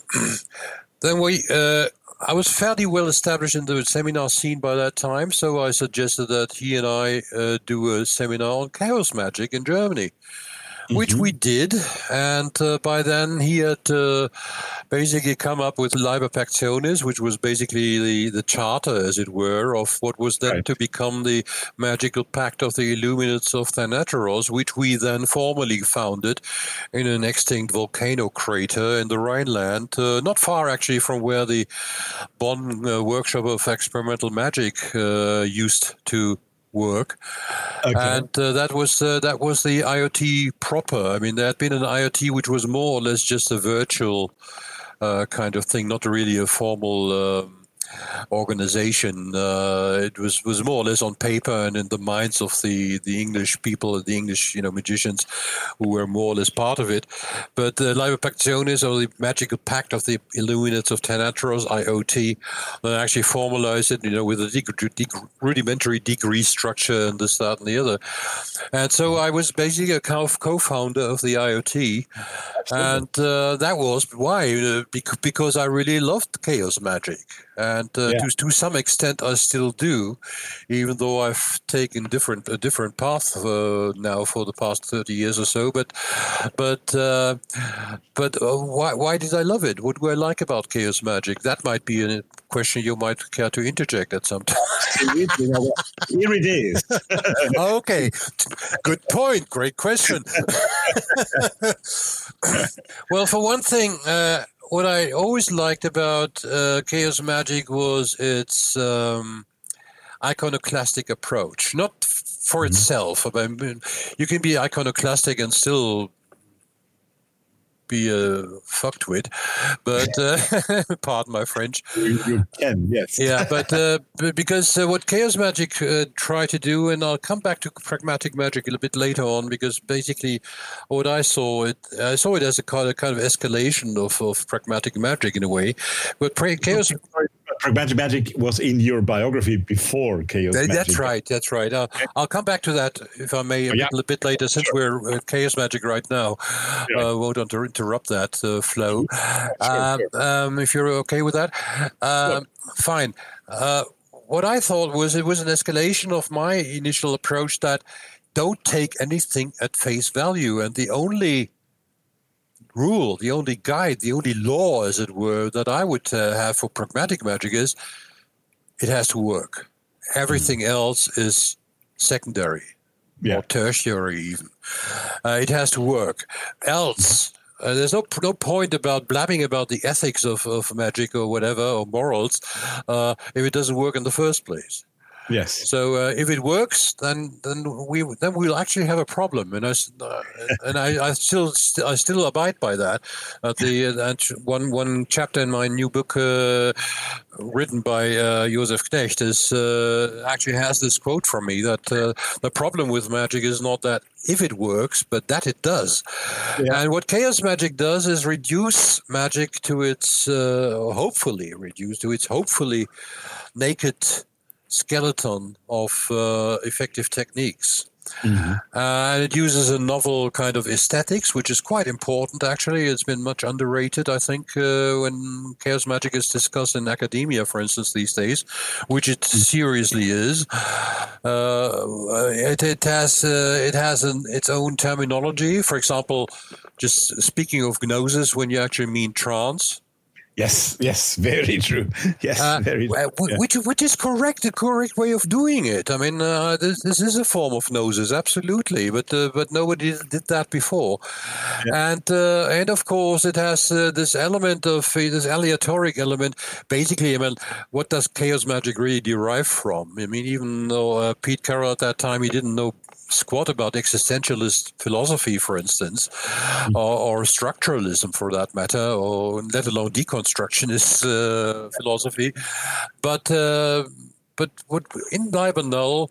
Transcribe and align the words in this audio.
then 1.00 1.20
we. 1.20 1.42
Uh, 1.50 1.86
I 2.18 2.32
was 2.32 2.48
fairly 2.48 2.86
well 2.86 3.08
established 3.08 3.54
in 3.54 3.66
the 3.66 3.84
seminar 3.84 4.30
scene 4.30 4.58
by 4.58 4.74
that 4.74 4.96
time, 4.96 5.32
so 5.32 5.60
I 5.62 5.70
suggested 5.70 6.28
that 6.28 6.54
he 6.54 6.74
and 6.74 6.86
I 6.86 7.20
do 7.66 7.94
a 7.94 8.06
seminar 8.06 8.62
on 8.62 8.70
chaos 8.70 9.12
magic 9.12 9.52
in 9.52 9.64
Germany 9.64 10.12
which 10.90 11.10
mm-hmm. 11.10 11.20
we 11.20 11.32
did. 11.32 11.74
And 12.10 12.60
uh, 12.60 12.78
by 12.78 13.02
then, 13.02 13.40
he 13.40 13.58
had 13.58 13.90
uh, 13.90 14.28
basically 14.90 15.34
come 15.34 15.60
up 15.60 15.78
with 15.78 15.94
Liber 15.94 16.28
Pactionis, 16.28 17.02
which 17.02 17.20
was 17.20 17.36
basically 17.36 17.98
the, 17.98 18.30
the 18.30 18.42
charter, 18.42 18.96
as 18.96 19.18
it 19.18 19.28
were, 19.28 19.76
of 19.76 19.96
what 20.00 20.18
was 20.18 20.38
then 20.38 20.56
right. 20.56 20.64
to 20.64 20.76
become 20.76 21.22
the 21.22 21.44
magical 21.76 22.24
pact 22.24 22.62
of 22.62 22.74
the 22.74 22.92
Illuminates 22.92 23.54
of 23.54 23.68
Thanateros, 23.68 24.50
which 24.50 24.76
we 24.76 24.96
then 24.96 25.26
formally 25.26 25.78
founded 25.78 26.40
in 26.92 27.06
an 27.06 27.24
extinct 27.24 27.72
volcano 27.72 28.28
crater 28.28 28.98
in 28.98 29.08
the 29.08 29.18
Rhineland, 29.18 29.98
uh, 29.98 30.20
not 30.20 30.38
far 30.38 30.68
actually 30.68 30.98
from 30.98 31.20
where 31.20 31.44
the 31.44 31.66
Bonn 32.38 32.86
uh, 32.86 33.02
Workshop 33.02 33.44
of 33.44 33.66
Experimental 33.66 34.30
Magic 34.30 34.94
uh, 34.94 35.44
used 35.46 35.94
to 36.06 36.38
work, 36.76 37.18
okay. 37.84 37.94
and 37.96 38.38
uh, 38.38 38.52
that 38.52 38.72
was 38.72 39.02
uh, 39.02 39.18
that 39.20 39.40
was 39.40 39.62
the 39.62 39.80
IoT 39.80 40.52
proper. 40.60 41.02
I 41.16 41.18
mean, 41.18 41.34
there 41.34 41.46
had 41.46 41.58
been 41.58 41.72
an 41.72 41.82
IoT 41.82 42.30
which 42.30 42.48
was 42.48 42.68
more 42.68 42.92
or 42.92 43.00
less 43.00 43.22
just 43.22 43.50
a 43.50 43.58
virtual 43.58 44.30
uh, 45.00 45.26
kind 45.26 45.56
of 45.56 45.64
thing, 45.64 45.88
not 45.88 46.04
really 46.04 46.36
a 46.36 46.46
formal. 46.46 47.12
Um, 47.12 47.65
organization. 48.32 49.34
Uh, 49.34 49.98
it 50.02 50.18
was 50.18 50.44
was 50.44 50.64
more 50.64 50.82
or 50.82 50.84
less 50.84 51.02
on 51.02 51.14
paper 51.14 51.66
and 51.66 51.76
in 51.76 51.88
the 51.88 51.98
minds 51.98 52.40
of 52.40 52.52
the, 52.62 52.98
the 52.98 53.20
English 53.20 53.60
people, 53.62 54.02
the 54.02 54.16
English 54.16 54.54
you 54.54 54.62
know 54.62 54.70
magicians, 54.70 55.26
who 55.78 55.88
were 55.88 56.06
more 56.06 56.32
or 56.32 56.34
less 56.34 56.50
part 56.50 56.78
of 56.78 56.90
it. 56.90 57.06
But 57.54 57.76
the 57.76 57.94
Liber 57.94 58.16
Pactionis, 58.16 58.86
or 58.88 59.00
the 59.00 59.12
magical 59.18 59.58
pact 59.58 59.92
of 59.92 60.04
the 60.04 60.18
Illuminates 60.34 60.90
of 60.90 61.02
Thanateros, 61.02 61.66
IoT, 61.66 62.36
then 62.82 63.00
actually 63.00 63.22
formalized 63.22 63.92
it, 63.92 64.04
you 64.04 64.10
know, 64.10 64.24
with 64.24 64.40
a 64.40 64.48
de- 64.48 64.88
de- 64.88 65.28
rudimentary 65.40 66.00
degree 66.00 66.42
structure 66.42 67.06
and 67.08 67.18
this, 67.18 67.38
that, 67.38 67.58
and 67.58 67.66
the 67.66 67.78
other. 67.78 67.98
And 68.72 68.90
so 68.92 69.16
I 69.16 69.30
was 69.30 69.52
basically 69.52 69.94
a 69.94 70.00
co-founder 70.00 71.00
of 71.00 71.20
the 71.20 71.34
IoT, 71.34 72.06
Absolutely. 72.58 72.96
and 72.96 73.18
uh, 73.18 73.56
that 73.56 73.76
was 73.78 74.04
why 74.14 74.54
uh, 74.54 74.84
because 75.22 75.56
I 75.56 75.64
really 75.64 76.00
loved 76.00 76.42
chaos 76.42 76.80
magic. 76.80 77.18
And 77.56 77.90
uh, 77.98 78.08
yeah. 78.08 78.18
to 78.18 78.36
to 78.36 78.50
some 78.50 78.76
extent 78.76 79.22
I 79.22 79.34
still 79.34 79.72
do, 79.72 80.18
even 80.68 80.96
though 80.96 81.20
I've 81.20 81.60
taken 81.66 82.04
different 82.04 82.48
a 82.48 82.56
different 82.56 82.96
path 82.96 83.36
uh, 83.36 83.92
now 83.96 84.24
for 84.24 84.44
the 84.44 84.52
past 84.52 84.84
thirty 84.84 85.14
years 85.14 85.38
or 85.38 85.46
so. 85.46 85.72
But 85.72 85.92
but 86.56 86.94
uh, 86.94 87.36
but 88.14 88.40
uh, 88.42 88.56
why 88.56 88.94
why 88.94 89.18
did 89.18 89.34
I 89.34 89.42
love 89.42 89.64
it? 89.64 89.80
What 89.80 90.00
do 90.00 90.10
I 90.10 90.14
like 90.14 90.40
about 90.40 90.70
chaos 90.70 91.02
magic? 91.02 91.40
That 91.40 91.64
might 91.64 91.84
be 91.84 92.04
a 92.04 92.22
question 92.48 92.82
you 92.82 92.96
might 92.96 93.30
care 93.30 93.50
to 93.50 93.60
interject 93.60 94.12
at 94.12 94.26
some 94.26 94.42
time. 94.42 94.58
Here 96.08 96.32
it 96.32 96.46
is. 96.46 96.82
okay, 97.58 98.10
good 98.82 99.00
point. 99.10 99.48
Great 99.50 99.76
question. 99.76 100.22
well, 103.10 103.26
for 103.26 103.42
one 103.42 103.62
thing, 103.62 103.98
uh, 104.06 104.44
what 104.68 104.86
I 104.86 105.12
always 105.12 105.50
liked 105.50 105.84
about 105.84 106.44
uh, 106.44 106.82
Chaos 106.86 107.20
Magic 107.20 107.70
was 107.70 108.14
its 108.18 108.76
um, 108.76 109.46
iconoclastic 110.24 111.10
approach. 111.10 111.74
Not 111.74 112.04
for 112.04 112.62
mm-hmm. 112.62 112.70
itself. 112.70 113.26
Mean, 113.34 113.80
you 114.18 114.26
can 114.26 114.40
be 114.40 114.58
iconoclastic 114.58 115.40
and 115.40 115.52
still 115.52 116.12
be 117.88 118.10
uh, 118.12 118.44
fucked 118.64 119.08
with, 119.08 119.28
but 119.84 120.08
uh, 120.18 120.38
pardon 121.02 121.32
my 121.32 121.44
French. 121.44 121.82
You, 121.96 122.18
you 122.26 122.46
can, 122.58 122.88
yes. 122.90 123.18
yeah, 123.18 123.46
but, 123.48 123.72
uh, 123.72 123.98
because 124.34 124.76
uh, 124.76 124.86
what 124.86 125.06
Chaos 125.06 125.36
Magic 125.36 125.80
uh, 125.82 126.06
tried 126.16 126.50
to 126.50 126.58
do, 126.58 126.90
and 126.90 127.02
I'll 127.02 127.18
come 127.18 127.40
back 127.40 127.60
to 127.60 127.70
pragmatic 127.70 128.34
magic 128.34 128.66
a 128.66 128.70
little 128.70 128.80
bit 128.80 128.96
later 128.96 129.22
on, 129.22 129.48
because 129.48 129.78
basically, 129.80 130.40
what 130.88 131.06
I 131.06 131.22
saw 131.22 131.64
it, 131.64 131.78
I 132.00 132.16
saw 132.16 132.34
it 132.36 132.42
as 132.42 132.58
a 132.58 132.62
kind 132.62 132.88
of, 132.88 132.96
kind 132.96 133.16
of 133.16 133.22
escalation 133.22 133.96
of, 133.96 134.20
of 134.20 134.46
pragmatic 134.46 134.96
magic 134.96 135.36
in 135.36 135.42
a 135.42 135.48
way. 135.48 135.74
But 136.18 136.34
Chaos. 136.36 136.92
Pragmatic 137.66 137.96
Magic 137.96 138.32
was 138.38 138.60
in 138.60 138.78
your 138.78 139.02
biography 139.02 139.56
before 139.56 140.22
Chaos 140.22 140.54
Magic. 140.54 140.70
That's 140.70 140.98
right. 141.00 141.26
That's 141.26 141.50
right. 141.50 141.72
Uh, 141.72 141.88
I'll 142.14 142.28
come 142.28 142.44
back 142.44 142.62
to 142.62 142.72
that 142.72 143.00
if 143.18 143.34
I 143.34 143.42
may 143.42 143.66
a 143.66 143.72
oh, 143.72 143.74
yeah. 143.74 143.88
little 143.90 144.06
bit 144.06 144.24
later, 144.24 144.46
since 144.46 144.66
sure. 144.66 145.00
we're 145.00 145.16
at 145.16 145.26
Chaos 145.26 145.56
Magic 145.56 145.82
right 145.84 146.08
now. 146.08 146.36
Yeah. 146.88 147.08
Uh, 147.08 147.16
won't 147.16 147.36
interrupt 147.38 148.08
that 148.08 148.42
uh, 148.44 148.60
flow. 148.60 149.06
Sure, 149.10 149.82
um, 149.82 150.00
sure. 150.00 150.22
Um, 150.22 150.58
if 150.60 150.74
you're 150.74 150.88
okay 150.88 151.22
with 151.22 151.34
that, 151.34 151.52
um, 152.02 152.46
fine. 152.76 153.14
Uh, 153.48 153.82
what 154.28 154.44
I 154.44 154.60
thought 154.60 154.94
was 154.94 155.16
it 155.16 155.24
was 155.24 155.40
an 155.40 155.48
escalation 155.48 156.12
of 156.12 156.30
my 156.30 156.54
initial 156.54 157.14
approach 157.14 157.58
that 157.60 157.82
don't 158.34 158.62
take 158.64 158.94
anything 159.00 159.54
at 159.60 159.74
face 159.74 160.10
value, 160.10 160.60
and 160.60 160.76
the 160.76 160.90
only 160.90 161.50
rule, 162.76 163.16
the 163.16 163.30
only 163.30 163.56
guide, 163.56 164.00
the 164.00 164.12
only 164.12 164.34
law, 164.34 164.84
as 164.84 165.00
it 165.00 165.10
were, 165.10 165.50
that 165.50 165.68
I 165.68 165.82
would 165.84 166.12
uh, 166.12 166.34
have 166.34 166.56
for 166.56 166.68
pragmatic 166.68 167.24
magic 167.24 167.52
is 167.52 167.74
it 168.80 168.88
has 168.88 169.08
to 169.08 169.18
work. 169.18 169.68
Everything 170.14 170.60
mm. 170.60 170.68
else 170.68 171.18
is 171.18 171.56
secondary 171.96 172.62
yeah. 173.22 173.38
or 173.38 173.42
tertiary, 173.42 174.20
even. 174.20 174.48
Uh, 175.24 175.38
it 175.40 175.48
has 175.48 175.70
to 175.72 175.80
work. 175.80 176.28
Else, 176.66 177.32
uh, 177.60 177.74
there's 177.74 177.92
no 177.92 178.04
no 178.22 178.32
point 178.32 178.74
about 178.74 179.08
blabbing 179.08 179.42
about 179.42 179.68
the 179.68 179.80
ethics 179.84 180.24
of, 180.24 180.46
of 180.46 180.74
magic 180.74 181.14
or 181.14 181.26
whatever 181.26 181.62
or 181.62 181.86
morals 181.86 182.40
uh, 182.88 183.14
if 183.34 183.44
it 183.44 183.52
doesn't 183.52 183.76
work 183.76 183.96
in 183.96 184.04
the 184.04 184.10
first 184.10 184.44
place. 184.44 184.84
Yes. 185.28 185.68
So 185.68 185.94
uh, 185.94 186.14
if 186.16 186.30
it 186.30 186.40
works, 186.40 186.94
then 186.94 187.38
then 187.42 187.64
we 187.88 188.04
then 188.20 188.34
we'll 188.34 188.56
actually 188.56 188.86
have 188.86 188.98
a 188.98 189.04
problem, 189.04 189.54
and 189.54 189.66
I 189.66 189.72
uh, 190.00 190.22
and 190.64 190.78
I, 190.78 191.08
I 191.08 191.12
still 191.14 191.50
st- 191.52 191.86
I 191.86 191.96
still 191.96 192.26
abide 192.26 192.60
by 192.60 192.76
that. 192.76 193.02
Uh, 193.42 193.52
the 193.58 193.86
uh, 193.88 194.36
one 194.44 194.70
one 194.70 195.06
chapter 195.06 195.40
in 195.40 195.50
my 195.50 195.66
new 195.66 195.90
book, 195.90 196.16
uh, 196.16 196.72
written 197.38 197.80
by 197.80 198.16
uh, 198.16 198.48
Josef 198.48 198.88
Knecht, 198.88 199.20
is 199.20 199.52
actually 200.24 200.54
has 200.54 200.80
this 200.80 200.98
quote 200.98 201.26
from 201.26 201.46
me 201.46 201.60
that 201.62 201.82
the 201.86 202.50
problem 202.54 202.88
with 202.88 203.10
magic 203.10 203.42
is 203.42 203.60
not 203.60 203.82
that 203.82 204.02
if 204.28 204.40
it 204.40 204.52
works, 204.54 205.02
but 205.02 205.26
that 205.28 205.46
it 205.46 205.60
does. 205.62 206.04
Yeah. 206.62 206.82
And 206.82 206.90
what 206.90 207.08
chaos 207.08 207.42
magic 207.42 207.76
does 207.76 208.06
is 208.06 208.26
reduce 208.26 209.00
magic 209.08 209.60
to 209.62 209.82
its 209.82 210.26
hopefully 210.26 211.52
reduce 211.54 211.98
to 211.98 212.12
its 212.12 212.26
hopefully 212.26 212.86
naked 213.54 213.96
skeleton 214.68 215.56
of 215.68 216.08
uh, 216.10 216.58
effective 216.64 217.10
techniques. 217.10 217.86
Mm-hmm. 218.22 218.52
Uh, 218.72 219.14
and 219.14 219.22
it 219.22 219.34
uses 219.34 219.70
a 219.70 219.78
novel 219.78 220.30
kind 220.30 220.56
of 220.56 220.66
aesthetics, 220.66 221.34
which 221.34 221.50
is 221.50 221.60
quite 221.60 221.86
important. 221.86 222.44
Actually, 222.44 222.86
it's 222.86 223.02
been 223.02 223.22
much 223.22 223.42
underrated. 223.42 224.08
I 224.08 224.18
think 224.18 224.56
uh, 224.56 224.96
when 225.00 225.54
chaos 225.60 225.86
magic 225.86 226.14
is 226.14 226.28
discussed 226.28 226.76
in 226.76 226.88
academia, 226.88 227.44
for 227.44 227.60
instance, 227.60 227.92
these 227.92 228.12
days, 228.12 228.44
which 228.88 229.08
it 229.08 229.20
mm-hmm. 229.20 229.38
seriously 229.38 230.10
is. 230.10 230.46
Uh, 231.24 231.86
it, 232.30 232.62
it, 232.62 232.84
has 232.84 233.24
uh, 233.24 233.58
it 233.60 233.74
has 233.74 234.04
an, 234.04 234.22
its 234.28 234.48
own 234.48 234.76
terminology. 234.76 235.62
For 235.62 235.76
example, 235.76 236.28
just 236.78 237.20
speaking 237.22 237.64
of 237.64 237.78
gnosis, 237.82 238.36
when 238.36 238.50
you 238.50 238.60
actually 238.60 238.86
mean 238.86 239.12
trance. 239.12 239.80
Yes, 240.36 240.76
yes, 240.80 241.16
very 241.16 241.56
true. 241.58 241.88
Yes, 242.20 242.40
uh, 242.40 242.60
very. 242.62 242.88
True. 242.88 243.38
Which, 243.38 243.54
which 243.54 243.82
is 243.82 243.96
correct, 243.96 244.42
the 244.42 244.52
correct 244.52 244.96
way 244.96 245.12
of 245.12 245.22
doing 245.28 245.64
it. 245.64 245.90
I 245.90 245.96
mean, 245.96 246.20
uh, 246.20 246.56
this, 246.58 246.82
this 246.82 247.00
is 247.00 247.16
a 247.16 247.24
form 247.24 247.54
of 247.54 247.70
gnosis, 247.70 248.12
absolutely, 248.12 248.90
but 248.90 249.12
uh, 249.14 249.30
but 249.32 249.50
nobody 249.50 249.94
did 250.10 250.26
that 250.26 250.50
before, 250.50 250.98
yeah. 251.64 251.92
and 251.92 252.10
uh, 252.10 252.48
and 252.50 252.68
of 252.68 252.84
course 252.84 253.24
it 253.24 253.36
has 253.36 253.72
uh, 253.72 253.90
this 253.90 254.14
element 254.14 254.66
of 254.66 254.86
uh, 254.96 255.00
this 255.00 255.26
aleatoric 255.26 255.96
element. 255.96 256.36
Basically, 256.68 257.14
I 257.14 257.18
mean, 257.18 257.34
what 257.70 257.88
does 257.88 258.06
chaos 258.06 258.44
magic 258.44 258.78
really 258.78 259.00
derive 259.00 259.46
from? 259.46 259.94
I 259.98 260.06
mean, 260.06 260.26
even 260.26 260.68
though 260.68 261.14
Pete 261.14 261.42
Carroll 261.42 261.72
at 261.72 261.78
that 261.78 261.98
time 261.98 262.22
he 262.22 262.28
didn't 262.28 262.54
know 262.54 262.74
squat 263.08 263.48
about 263.48 263.74
existentialist 263.74 264.72
philosophy, 264.78 265.38
for 265.38 265.56
instance, 265.56 266.08
mm-hmm. 266.08 266.76
or, 266.76 266.98
or, 266.98 267.22
structuralism 267.22 268.14
for 268.14 268.30
that 268.32 268.54
matter, 268.54 268.90
or 268.90 269.42
let 269.54 269.66
alone 269.66 269.90
deconstructionist 269.90 271.04
uh, 271.04 271.70
philosophy. 271.76 272.32
But 273.02 273.30
uh, 273.30 273.84
but 274.36 274.50
what 274.68 274.84
in 275.12 275.30
Null, 275.30 276.10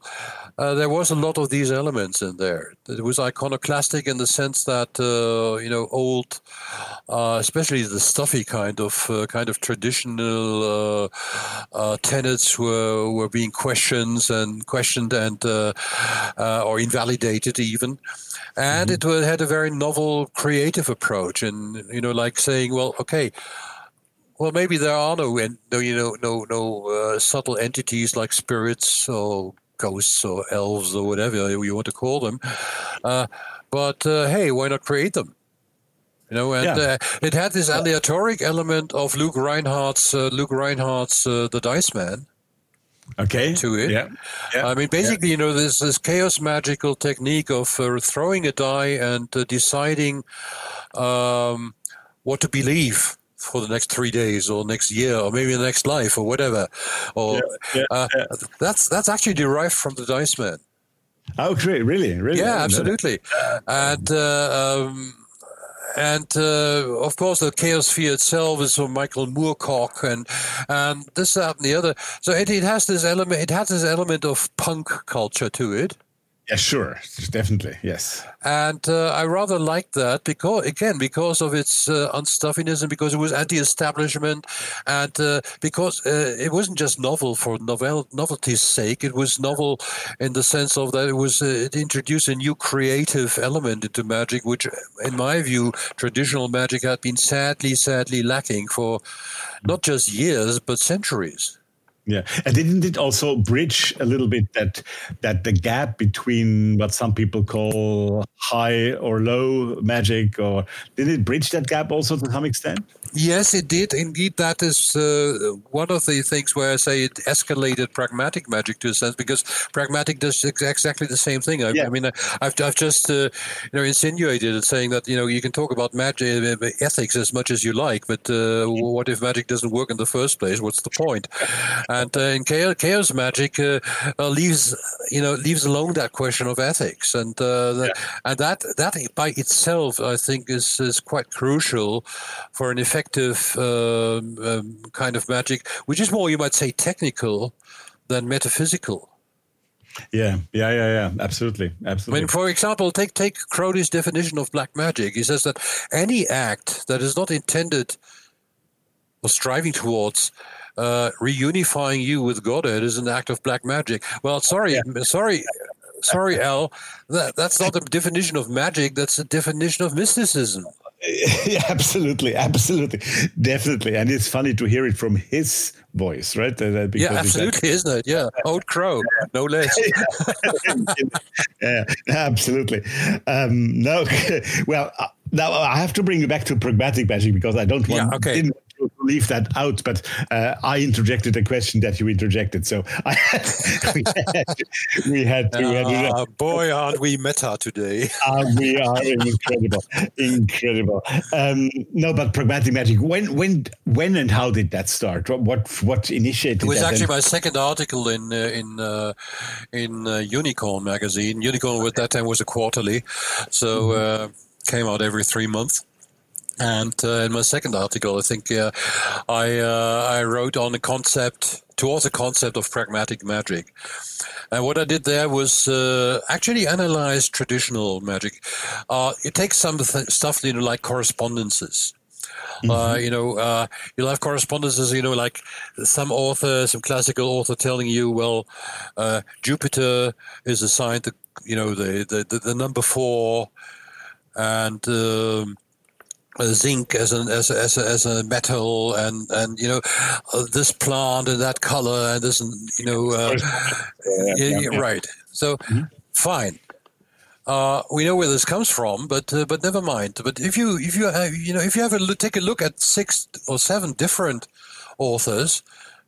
uh, 0.57 0.73
there 0.73 0.89
was 0.89 1.11
a 1.11 1.15
lot 1.15 1.37
of 1.37 1.49
these 1.49 1.71
elements 1.71 2.21
in 2.21 2.37
there. 2.37 2.73
It 2.87 3.03
was 3.03 3.19
iconoclastic 3.19 4.07
in 4.07 4.17
the 4.17 4.27
sense 4.27 4.63
that 4.63 4.99
uh, 4.99 5.61
you 5.61 5.69
know 5.69 5.87
old, 5.91 6.39
uh, 7.09 7.37
especially 7.39 7.83
the 7.83 7.99
stuffy 7.99 8.43
kind 8.43 8.79
of 8.79 9.09
uh, 9.09 9.25
kind 9.27 9.49
of 9.49 9.59
traditional 9.59 11.03
uh, 11.03 11.09
uh, 11.73 11.97
tenets 12.01 12.57
were 12.57 13.11
were 13.11 13.29
being 13.29 13.51
questioned 13.51 14.29
and 14.29 14.65
questioned 14.65 15.11
and 15.13 15.43
or 15.45 16.79
invalidated 16.79 17.59
even, 17.59 17.99
and 18.55 18.89
mm-hmm. 18.89 19.23
it 19.23 19.25
had 19.25 19.41
a 19.41 19.45
very 19.45 19.71
novel 19.71 20.27
creative 20.27 20.89
approach 20.89 21.43
and 21.43 21.83
you 21.91 22.01
know 22.01 22.11
like 22.11 22.39
saying 22.39 22.73
well 22.73 22.95
okay 22.99 23.31
well, 24.37 24.51
maybe 24.51 24.77
there 24.77 24.95
are 24.95 25.15
no, 25.15 25.33
no 25.71 25.79
you 25.79 25.95
know, 25.95 26.17
no, 26.21 26.45
no 26.49 26.89
uh, 26.89 27.19
subtle 27.19 27.57
entities 27.57 28.17
like 28.17 28.33
spirits 28.33 29.07
or 29.07 29.53
ghosts 29.77 30.23
or 30.25 30.45
elves 30.51 30.95
or 30.95 31.05
whatever 31.07 31.49
you 31.49 31.75
want 31.75 31.85
to 31.85 31.91
call 31.91 32.19
them. 32.19 32.39
Uh, 33.03 33.27
but 33.71 34.05
uh, 34.05 34.27
hey, 34.27 34.51
why 34.51 34.67
not 34.67 34.81
create 34.81 35.13
them? 35.13 35.35
You 36.29 36.37
know, 36.37 36.53
and 36.53 36.65
yeah. 36.65 36.83
Uh, 36.83 36.97
it 37.21 37.33
had 37.33 37.51
this 37.51 37.69
aleatoric 37.69 38.41
element 38.41 38.93
of 38.93 39.15
Luke 39.15 39.35
Rhinehart's 39.35 40.13
uh, 40.13 40.29
Luke 40.31 40.51
Rhinehart's 40.51 41.27
uh, 41.27 41.47
The 41.51 41.59
Dice 41.59 41.93
Man. 41.93 42.25
Okay. 43.19 43.53
To 43.53 43.75
it. 43.75 43.91
Yeah. 43.91 44.07
yeah. 44.53 44.65
I 44.65 44.73
mean, 44.73 44.87
basically, 44.89 45.27
yeah. 45.27 45.33
you 45.33 45.37
know, 45.37 45.53
this 45.53 45.79
this 45.79 45.99
chaos 45.99 46.41
magical 46.41 46.95
technique 46.95 47.51
of 47.51 47.67
throwing 47.67 48.47
a 48.47 48.51
die 48.51 48.97
and 48.97 49.29
deciding 49.29 50.23
um, 50.95 51.75
what 52.23 52.41
to 52.41 52.49
believe 52.49 53.15
for 53.45 53.61
the 53.61 53.67
next 53.67 53.91
three 53.91 54.11
days 54.11 54.49
or 54.49 54.65
next 54.65 54.91
year 54.91 55.17
or 55.17 55.31
maybe 55.31 55.55
the 55.55 55.63
next 55.63 55.85
life 55.87 56.17
or 56.17 56.25
whatever. 56.25 56.67
Or 57.15 57.35
yeah, 57.35 57.41
yeah, 57.75 57.83
uh, 57.91 58.07
yeah. 58.15 58.25
that's 58.59 58.89
that's 58.89 59.09
actually 59.09 59.35
derived 59.35 59.73
from 59.73 59.95
the 59.95 60.05
Dice 60.05 60.37
Man. 60.37 60.57
Oh, 61.37 61.55
great! 61.55 61.83
Really, 61.83 62.19
really? 62.21 62.39
Yeah, 62.39 62.63
absolutely. 62.63 63.19
And 63.67 64.11
uh, 64.11 64.85
um, 64.87 65.13
and 65.97 66.27
uh, 66.35 66.99
of 66.99 67.15
course 67.15 67.39
the 67.39 67.51
chaos 67.51 67.87
sphere 67.87 68.13
itself 68.13 68.61
is 68.61 68.75
from 68.75 68.91
Michael 68.91 69.27
Moorcock 69.27 70.03
and 70.03 70.27
and 70.69 71.05
this 71.15 71.33
that 71.33 71.57
and 71.57 71.65
the 71.65 71.75
other. 71.75 71.95
So 72.21 72.31
it, 72.31 72.49
it 72.49 72.63
has 72.63 72.85
this 72.85 73.03
element. 73.03 73.41
It 73.41 73.49
has 73.49 73.69
this 73.69 73.83
element 73.83 74.25
of 74.25 74.49
punk 74.57 74.87
culture 75.05 75.49
to 75.49 75.73
it. 75.73 75.97
Yeah, 76.47 76.57
sure, 76.57 76.99
definitely, 77.31 77.75
yes. 77.81 78.23
And 78.43 78.87
uh, 78.87 79.07
I 79.07 79.25
rather 79.25 79.57
liked 79.57 79.93
that 79.93 80.23
because, 80.25 80.67
again, 80.67 80.99
because 80.99 81.41
of 81.41 81.55
its 81.55 81.89
uh, 81.89 82.11
unstuffiness 82.13 82.81
and 82.83 82.89
because 82.89 83.15
it 83.15 83.17
was 83.17 83.33
anti-establishment, 83.33 84.45
and 84.85 85.19
uh, 85.19 85.41
because 85.59 86.05
uh, 86.05 86.35
it 86.39 86.51
wasn't 86.51 86.77
just 86.77 86.99
novel 86.99 87.33
for 87.33 87.57
novel 87.57 88.07
novelty's 88.13 88.61
sake. 88.61 89.03
It 89.03 89.15
was 89.15 89.39
novel 89.39 89.79
in 90.19 90.33
the 90.33 90.43
sense 90.43 90.77
of 90.77 90.91
that 90.91 91.09
it 91.09 91.13
was 91.13 91.41
uh, 91.41 91.45
it 91.47 91.75
introduced 91.75 92.27
a 92.27 92.35
new 92.35 92.53
creative 92.53 93.39
element 93.41 93.83
into 93.83 94.03
magic, 94.03 94.45
which, 94.45 94.67
in 95.03 95.15
my 95.15 95.41
view, 95.41 95.71
traditional 95.95 96.47
magic 96.47 96.83
had 96.83 97.01
been 97.01 97.17
sadly, 97.17 97.73
sadly 97.73 98.21
lacking 98.21 98.67
for 98.67 98.99
not 99.63 99.81
just 99.81 100.13
years 100.13 100.59
but 100.59 100.77
centuries. 100.77 101.57
Yeah, 102.07 102.21
and 102.45 102.53
didn't 102.53 102.85
it 102.85 102.97
also 102.97 103.35
bridge 103.35 103.95
a 103.99 104.05
little 104.05 104.27
bit 104.27 104.53
that 104.53 104.83
that 105.21 105.43
the 105.43 105.51
gap 105.51 105.97
between 105.97 106.77
what 106.77 106.93
some 106.93 107.13
people 107.15 107.43
call 107.43 108.23
high 108.35 108.93
or 108.93 109.21
low 109.21 109.81
magic, 109.81 110.37
or 110.37 110.65
did 110.95 111.07
it 111.07 111.25
bridge 111.25 111.49
that 111.49 111.67
gap 111.67 111.91
also 111.91 112.15
to 112.17 112.31
some 112.31 112.45
extent? 112.45 112.79
Yes, 113.15 113.53
it 113.53 113.67
did. 113.67 113.93
Indeed, 113.93 114.35
that 114.37 114.61
is 114.61 114.95
uh, 114.95 115.55
one 115.71 115.89
of 115.89 116.05
the 116.05 116.21
things 116.21 116.53
where 116.53 116.73
I 116.73 116.75
say 116.75 117.05
it 117.05 117.15
escalated 117.25 117.93
pragmatic 117.93 118.49
magic 118.49 118.79
to 118.79 118.89
a 118.89 118.93
sense 118.93 119.15
because 119.15 119.43
pragmatic 119.71 120.19
does 120.19 120.43
exactly 120.43 121.07
the 121.07 121.17
same 121.17 121.39
thing. 121.39 121.63
I, 121.63 121.69
yeah. 121.69 121.85
I 121.85 121.89
mean, 121.89 122.05
I've, 122.05 122.53
I've 122.61 122.75
just 122.75 123.09
uh, 123.09 123.29
you 123.71 123.79
know 123.79 123.83
insinuated 123.83 124.55
it, 124.55 124.65
saying 124.65 124.89
that 124.89 125.07
you 125.07 125.15
know 125.15 125.27
you 125.27 125.41
can 125.41 125.53
talk 125.53 125.71
about 125.71 125.93
magic 125.93 126.43
uh, 126.43 126.67
ethics 126.81 127.15
as 127.15 127.33
much 127.33 127.51
as 127.51 127.63
you 127.63 127.71
like, 127.71 128.05
but 128.05 128.29
uh, 128.29 128.65
what 128.67 129.07
if 129.07 129.21
magic 129.21 129.47
doesn't 129.47 129.71
work 129.71 129.89
in 129.89 129.97
the 129.97 130.05
first 130.05 130.37
place? 130.39 130.59
What's 130.59 130.81
the 130.81 130.89
point? 130.89 131.27
And 132.01 132.15
uh, 132.17 132.35
in 132.35 132.43
chaos, 132.43 132.75
chaos 132.77 133.13
magic 133.13 133.59
uh, 133.59 133.79
leaves 134.19 134.75
you 135.11 135.21
know 135.21 135.33
leaves 135.33 135.65
alone 135.65 135.93
that 135.93 136.11
question 136.11 136.47
of 136.47 136.59
ethics, 136.59 137.15
and 137.15 137.35
yeah. 137.39 137.89
and 138.23 138.37
that 138.37 138.59
that 138.77 138.95
by 139.15 139.29
itself 139.29 139.99
I 139.99 140.17
think 140.17 140.49
is 140.49 140.79
is 140.79 140.99
quite 140.99 141.29
crucial 141.29 142.05
for 142.51 142.71
an 142.71 142.77
effective 142.77 143.05
effective 143.15 143.57
um, 143.57 144.37
um, 144.45 144.77
kind 144.91 145.15
of 145.15 145.27
magic, 145.29 145.67
which 145.85 145.99
is 145.99 146.11
more, 146.11 146.29
you 146.29 146.37
might 146.37 146.53
say, 146.53 146.71
technical 146.71 147.53
than 148.07 148.27
metaphysical. 148.27 149.09
Yeah, 150.11 150.39
yeah, 150.51 150.71
yeah, 150.71 150.87
yeah. 150.87 151.11
Absolutely, 151.19 151.71
absolutely. 151.85 152.21
When, 152.21 152.27
for 152.27 152.49
example, 152.49 152.91
take 152.91 153.13
take 153.13 153.37
Crowley's 153.49 153.89
definition 153.89 154.37
of 154.37 154.51
black 154.51 154.75
magic. 154.75 155.13
He 155.13 155.23
says 155.23 155.43
that 155.43 155.57
any 155.91 156.27
act 156.27 156.87
that 156.87 157.01
is 157.01 157.15
not 157.15 157.31
intended 157.31 157.95
or 159.23 159.29
striving 159.29 159.71
towards 159.71 160.31
uh, 160.77 161.11
reunifying 161.21 162.03
you 162.03 162.21
with 162.21 162.43
Godhead 162.43 162.83
is 162.83 162.97
an 162.97 163.07
act 163.07 163.29
of 163.29 163.41
black 163.43 163.65
magic. 163.65 164.03
Well, 164.23 164.39
sorry, 164.39 164.73
yeah. 164.73 164.81
sorry, 165.03 165.43
sorry, 166.01 166.39
Al. 166.39 166.71
That, 167.09 167.35
that's 167.35 167.59
not 167.59 167.73
the 167.73 167.81
definition 167.81 168.37
of 168.37 168.49
magic. 168.49 168.95
That's 168.95 169.19
a 169.19 169.23
definition 169.23 169.85
of 169.85 169.95
mysticism. 169.95 170.65
yeah, 171.45 171.61
absolutely, 171.69 172.35
absolutely, 172.35 172.99
definitely, 173.39 173.95
and 173.95 174.09
it's 174.09 174.27
funny 174.27 174.53
to 174.53 174.65
hear 174.65 174.85
it 174.85 174.97
from 174.97 175.15
his 175.15 175.73
voice, 175.93 176.35
right? 176.35 176.59
Uh, 176.59 176.87
yeah, 176.93 177.13
absolutely, 177.13 177.69
isn't 177.69 177.99
it? 177.99 178.07
Yeah, 178.07 178.29
old 178.43 178.65
crow, 178.65 179.01
no 179.33 179.43
less. 179.43 179.77
yeah, 181.61 181.83
absolutely. 182.09 182.81
Um, 183.27 183.79
no, 183.79 184.05
well, 184.67 184.91
uh, 184.97 185.07
now 185.31 185.51
I 185.51 185.77
have 185.77 185.93
to 185.93 186.03
bring 186.03 186.21
you 186.21 186.27
back 186.27 186.45
to 186.45 186.55
pragmatic 186.55 187.07
magic 187.07 187.33
because 187.33 187.55
I 187.55 187.65
don't 187.65 187.87
want. 187.87 188.11
Yeah, 188.11 188.15
okay. 188.15 188.35
Didn't, 188.35 188.57
leave 188.99 189.27
that 189.27 189.55
out, 189.55 189.83
but 189.83 190.01
uh, 190.31 190.55
I 190.63 190.79
interjected 190.79 191.37
a 191.37 191.43
question 191.43 191.81
that 191.81 191.99
you 191.99 192.07
interjected, 192.07 192.65
so 192.65 192.83
I, 193.05 193.15
we, 193.95 194.03
had, 194.05 194.45
we 195.09 195.23
had 195.23 195.51
to. 195.53 195.59
We 195.59 195.93
had 195.93 196.11
uh, 196.11 196.25
boy, 196.37 196.71
aren't 196.71 196.99
we 196.99 197.17
meta 197.17 197.57
today? 197.59 198.09
uh, 198.25 198.45
we 198.57 198.77
are 198.77 199.03
incredible, 199.03 199.83
incredible. 200.17 201.01
Um, 201.33 201.69
no, 201.93 202.13
but 202.13 202.33
pragmatic 202.33 202.73
magic. 202.73 202.99
When, 202.99 203.35
when, 203.35 203.65
when, 203.85 204.15
and 204.15 204.31
how 204.31 204.51
did 204.51 204.71
that 204.71 204.89
start? 204.89 205.29
What, 205.29 205.69
what 205.81 206.09
initiated? 206.11 206.63
It 206.63 206.67
was 206.67 206.81
actually 206.81 207.07
my 207.07 207.19
second 207.19 207.57
article 207.57 208.09
in 208.09 208.33
uh, 208.33 208.35
in 208.35 208.79
uh, 208.79 209.13
in 209.71 210.07
uh, 210.07 210.17
Unicorn 210.17 210.83
magazine. 210.83 211.41
Unicorn 211.41 211.85
at 211.85 211.95
that 211.95 212.11
time 212.11 212.25
was 212.25 212.41
a 212.41 212.45
quarterly, 212.45 213.03
so. 213.49 213.89
Mm-hmm. 213.89 214.31
Came 214.67 214.87
out 214.87 215.03
every 215.03 215.23
three 215.23 215.45
months, 215.45 215.85
and 216.59 216.93
uh, 217.03 217.25
in 217.25 217.31
my 217.31 217.41
second 217.41 217.75
article, 217.75 218.17
I 218.17 218.21
think 218.21 218.51
uh, 218.51 218.71
I 219.27 219.59
uh, 219.59 220.07
I 220.09 220.23
wrote 220.23 220.57
on 220.57 220.73
a 220.75 220.79
concept 220.79 221.63
towards 221.75 222.05
a 222.05 222.09
concept 222.09 222.55
of 222.57 222.71
pragmatic 222.71 223.23
magic. 223.23 223.73
And 224.51 224.63
what 224.63 224.77
I 224.77 224.85
did 224.85 225.03
there 225.03 225.27
was 225.27 225.67
uh, 225.67 226.21
actually 226.29 226.67
analyze 226.67 227.27
traditional 227.27 227.99
magic. 227.99 228.43
Uh, 228.89 229.13
it 229.25 229.33
takes 229.33 229.57
some 229.57 229.77
th- 229.77 230.09
stuff, 230.09 230.43
you 230.43 230.53
know, 230.53 230.61
like 230.61 230.81
correspondences. 230.81 231.93
Uh, 232.63 232.67
mm-hmm. 232.67 233.03
you 233.03 233.11
know, 233.11 233.67
you'll 233.97 234.07
have 234.07 234.21
correspondences, 234.21 234.93
you 234.93 235.01
know, 235.01 235.11
like 235.11 235.41
some 235.83 236.11
author, 236.11 236.65
some 236.67 236.79
classical 236.79 237.27
author 237.27 237.55
telling 237.55 237.87
you, 237.87 238.09
well, 238.09 238.47
Jupiter 239.41 240.13
is 240.45 240.61
assigned 240.61 241.03
the, 241.03 241.13
you 241.43 241.55
know, 241.55 241.75
the, 241.75 242.05
the, 242.07 242.39
the, 242.39 242.55
number 242.55 242.81
four 242.81 243.49
and 244.35 244.87
um, 244.87 245.57
zinc 246.43 246.95
as 246.95 247.13
an 247.13 247.29
as 247.29 247.49
a, 247.49 247.57
as 247.57 247.77
a, 247.77 247.87
as 247.87 248.05
a 248.05 248.23
metal 248.25 248.93
and 248.95 249.29
and 249.31 249.59
you 249.59 249.67
know 249.67 249.81
uh, 250.33 250.45
this 250.51 250.71
plant 250.71 251.29
and 251.29 251.41
that 251.41 251.61
color 251.61 252.15
and 252.15 252.21
this 252.21 252.41
you 252.79 252.85
know 252.85 253.11
uh, 253.11 253.35
yeah, 254.05 254.35
yeah, 254.37 254.59
yeah, 254.59 254.77
right 254.77 255.07
so 255.31 255.57
mm-hmm. 255.57 255.83
fine 256.13 256.59
uh, 257.47 257.83
we 257.93 258.05
know 258.05 258.15
where 258.15 258.27
this 258.27 258.45
comes 258.45 258.69
from, 258.69 259.07
but 259.07 259.31
uh, 259.31 259.45
but 259.45 259.61
never 259.61 259.81
mind. 259.81 260.19
But 260.23 260.39
if 260.39 260.57
you 260.57 260.77
if 260.77 260.95
you 260.95 261.05
have, 261.05 261.35
you 261.35 261.53
know 261.53 261.59
if 261.59 261.75
you 261.75 261.83
have 261.83 261.93
a 261.93 261.99
look, 261.99 262.17
take 262.17 262.35
a 262.35 262.39
look 262.39 262.61
at 262.61 262.81
six 262.81 263.27
or 263.47 263.59
seven 263.59 263.93
different 263.93 264.47
authors, 264.97 265.61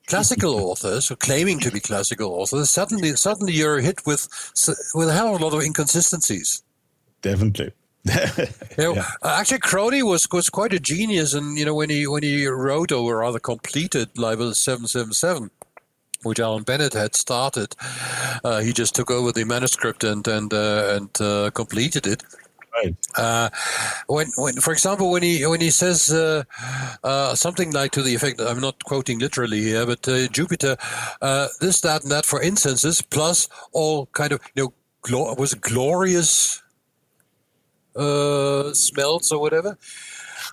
classical 0.08 0.56
authors, 0.70 1.12
or 1.12 1.16
claiming 1.16 1.60
to 1.60 1.72
be 1.72 1.80
classical 1.80 2.34
authors, 2.34 2.72
suddenly 2.72 3.16
suddenly 3.16 3.54
you're 3.54 3.82
hit 3.82 4.04
with 4.06 4.28
with 4.95 5.10
a 5.10 5.14
hell 5.14 5.36
of 5.36 5.40
a 5.40 5.44
lot 5.44 5.54
of 5.54 5.62
inconsistencies. 5.62 6.64
Definitely, 7.22 7.72
you 8.77 8.84
know, 8.84 8.95
yeah. 8.95 9.07
actually, 9.23 9.59
Crowley 9.59 10.03
was 10.03 10.27
was 10.31 10.49
quite 10.49 10.73
a 10.73 10.79
genius, 10.79 11.34
and 11.34 11.57
you 11.57 11.65
know 11.65 11.75
when 11.75 11.89
he 11.89 12.07
when 12.07 12.23
he 12.23 12.47
wrote 12.47 12.91
or 12.91 13.17
rather 13.17 13.39
completed 13.39 14.17
Liber 14.17 14.53
seven 14.53 14.88
seven 14.88 15.13
seven, 15.13 15.51
which 16.23 16.39
Allan 16.39 16.63
Bennett 16.63 16.93
had 16.93 17.15
started, 17.15 17.75
uh, 18.43 18.59
he 18.61 18.73
just 18.73 18.95
took 18.95 19.11
over 19.11 19.31
the 19.31 19.43
manuscript 19.43 20.03
and 20.03 20.27
and 20.27 20.53
uh, 20.53 20.97
and 20.97 21.21
uh, 21.21 21.51
completed 21.51 22.07
it. 22.07 22.23
Right. 22.84 22.95
Uh, 23.15 23.49
when, 24.05 24.27
when, 24.38 24.53
for 24.55 24.71
example, 24.71 25.09
when 25.09 25.23
he 25.23 25.45
when 25.47 25.61
he 25.61 25.71
says 25.71 26.11
uh, 26.11 26.43
uh, 27.03 27.34
something 27.34 27.71
like 27.71 27.91
to 27.93 28.03
the 28.03 28.13
effect, 28.13 28.39
I'm 28.39 28.61
not 28.61 28.84
quoting 28.84 29.17
literally 29.17 29.61
here, 29.61 29.85
but 29.85 30.07
uh, 30.07 30.27
Jupiter, 30.27 30.77
uh, 31.21 31.47
this, 31.59 31.81
that, 31.81 32.03
and 32.03 32.11
that 32.11 32.25
for 32.25 32.39
incenses, 32.39 33.01
plus 33.01 33.49
all 33.73 34.05
kind 34.07 34.31
of 34.31 34.41
you 34.53 34.71
know, 35.09 35.34
was 35.38 35.55
glorious 35.55 36.61
uh, 37.98 38.74
smells 38.74 39.32
or 39.32 39.40
whatever. 39.40 39.78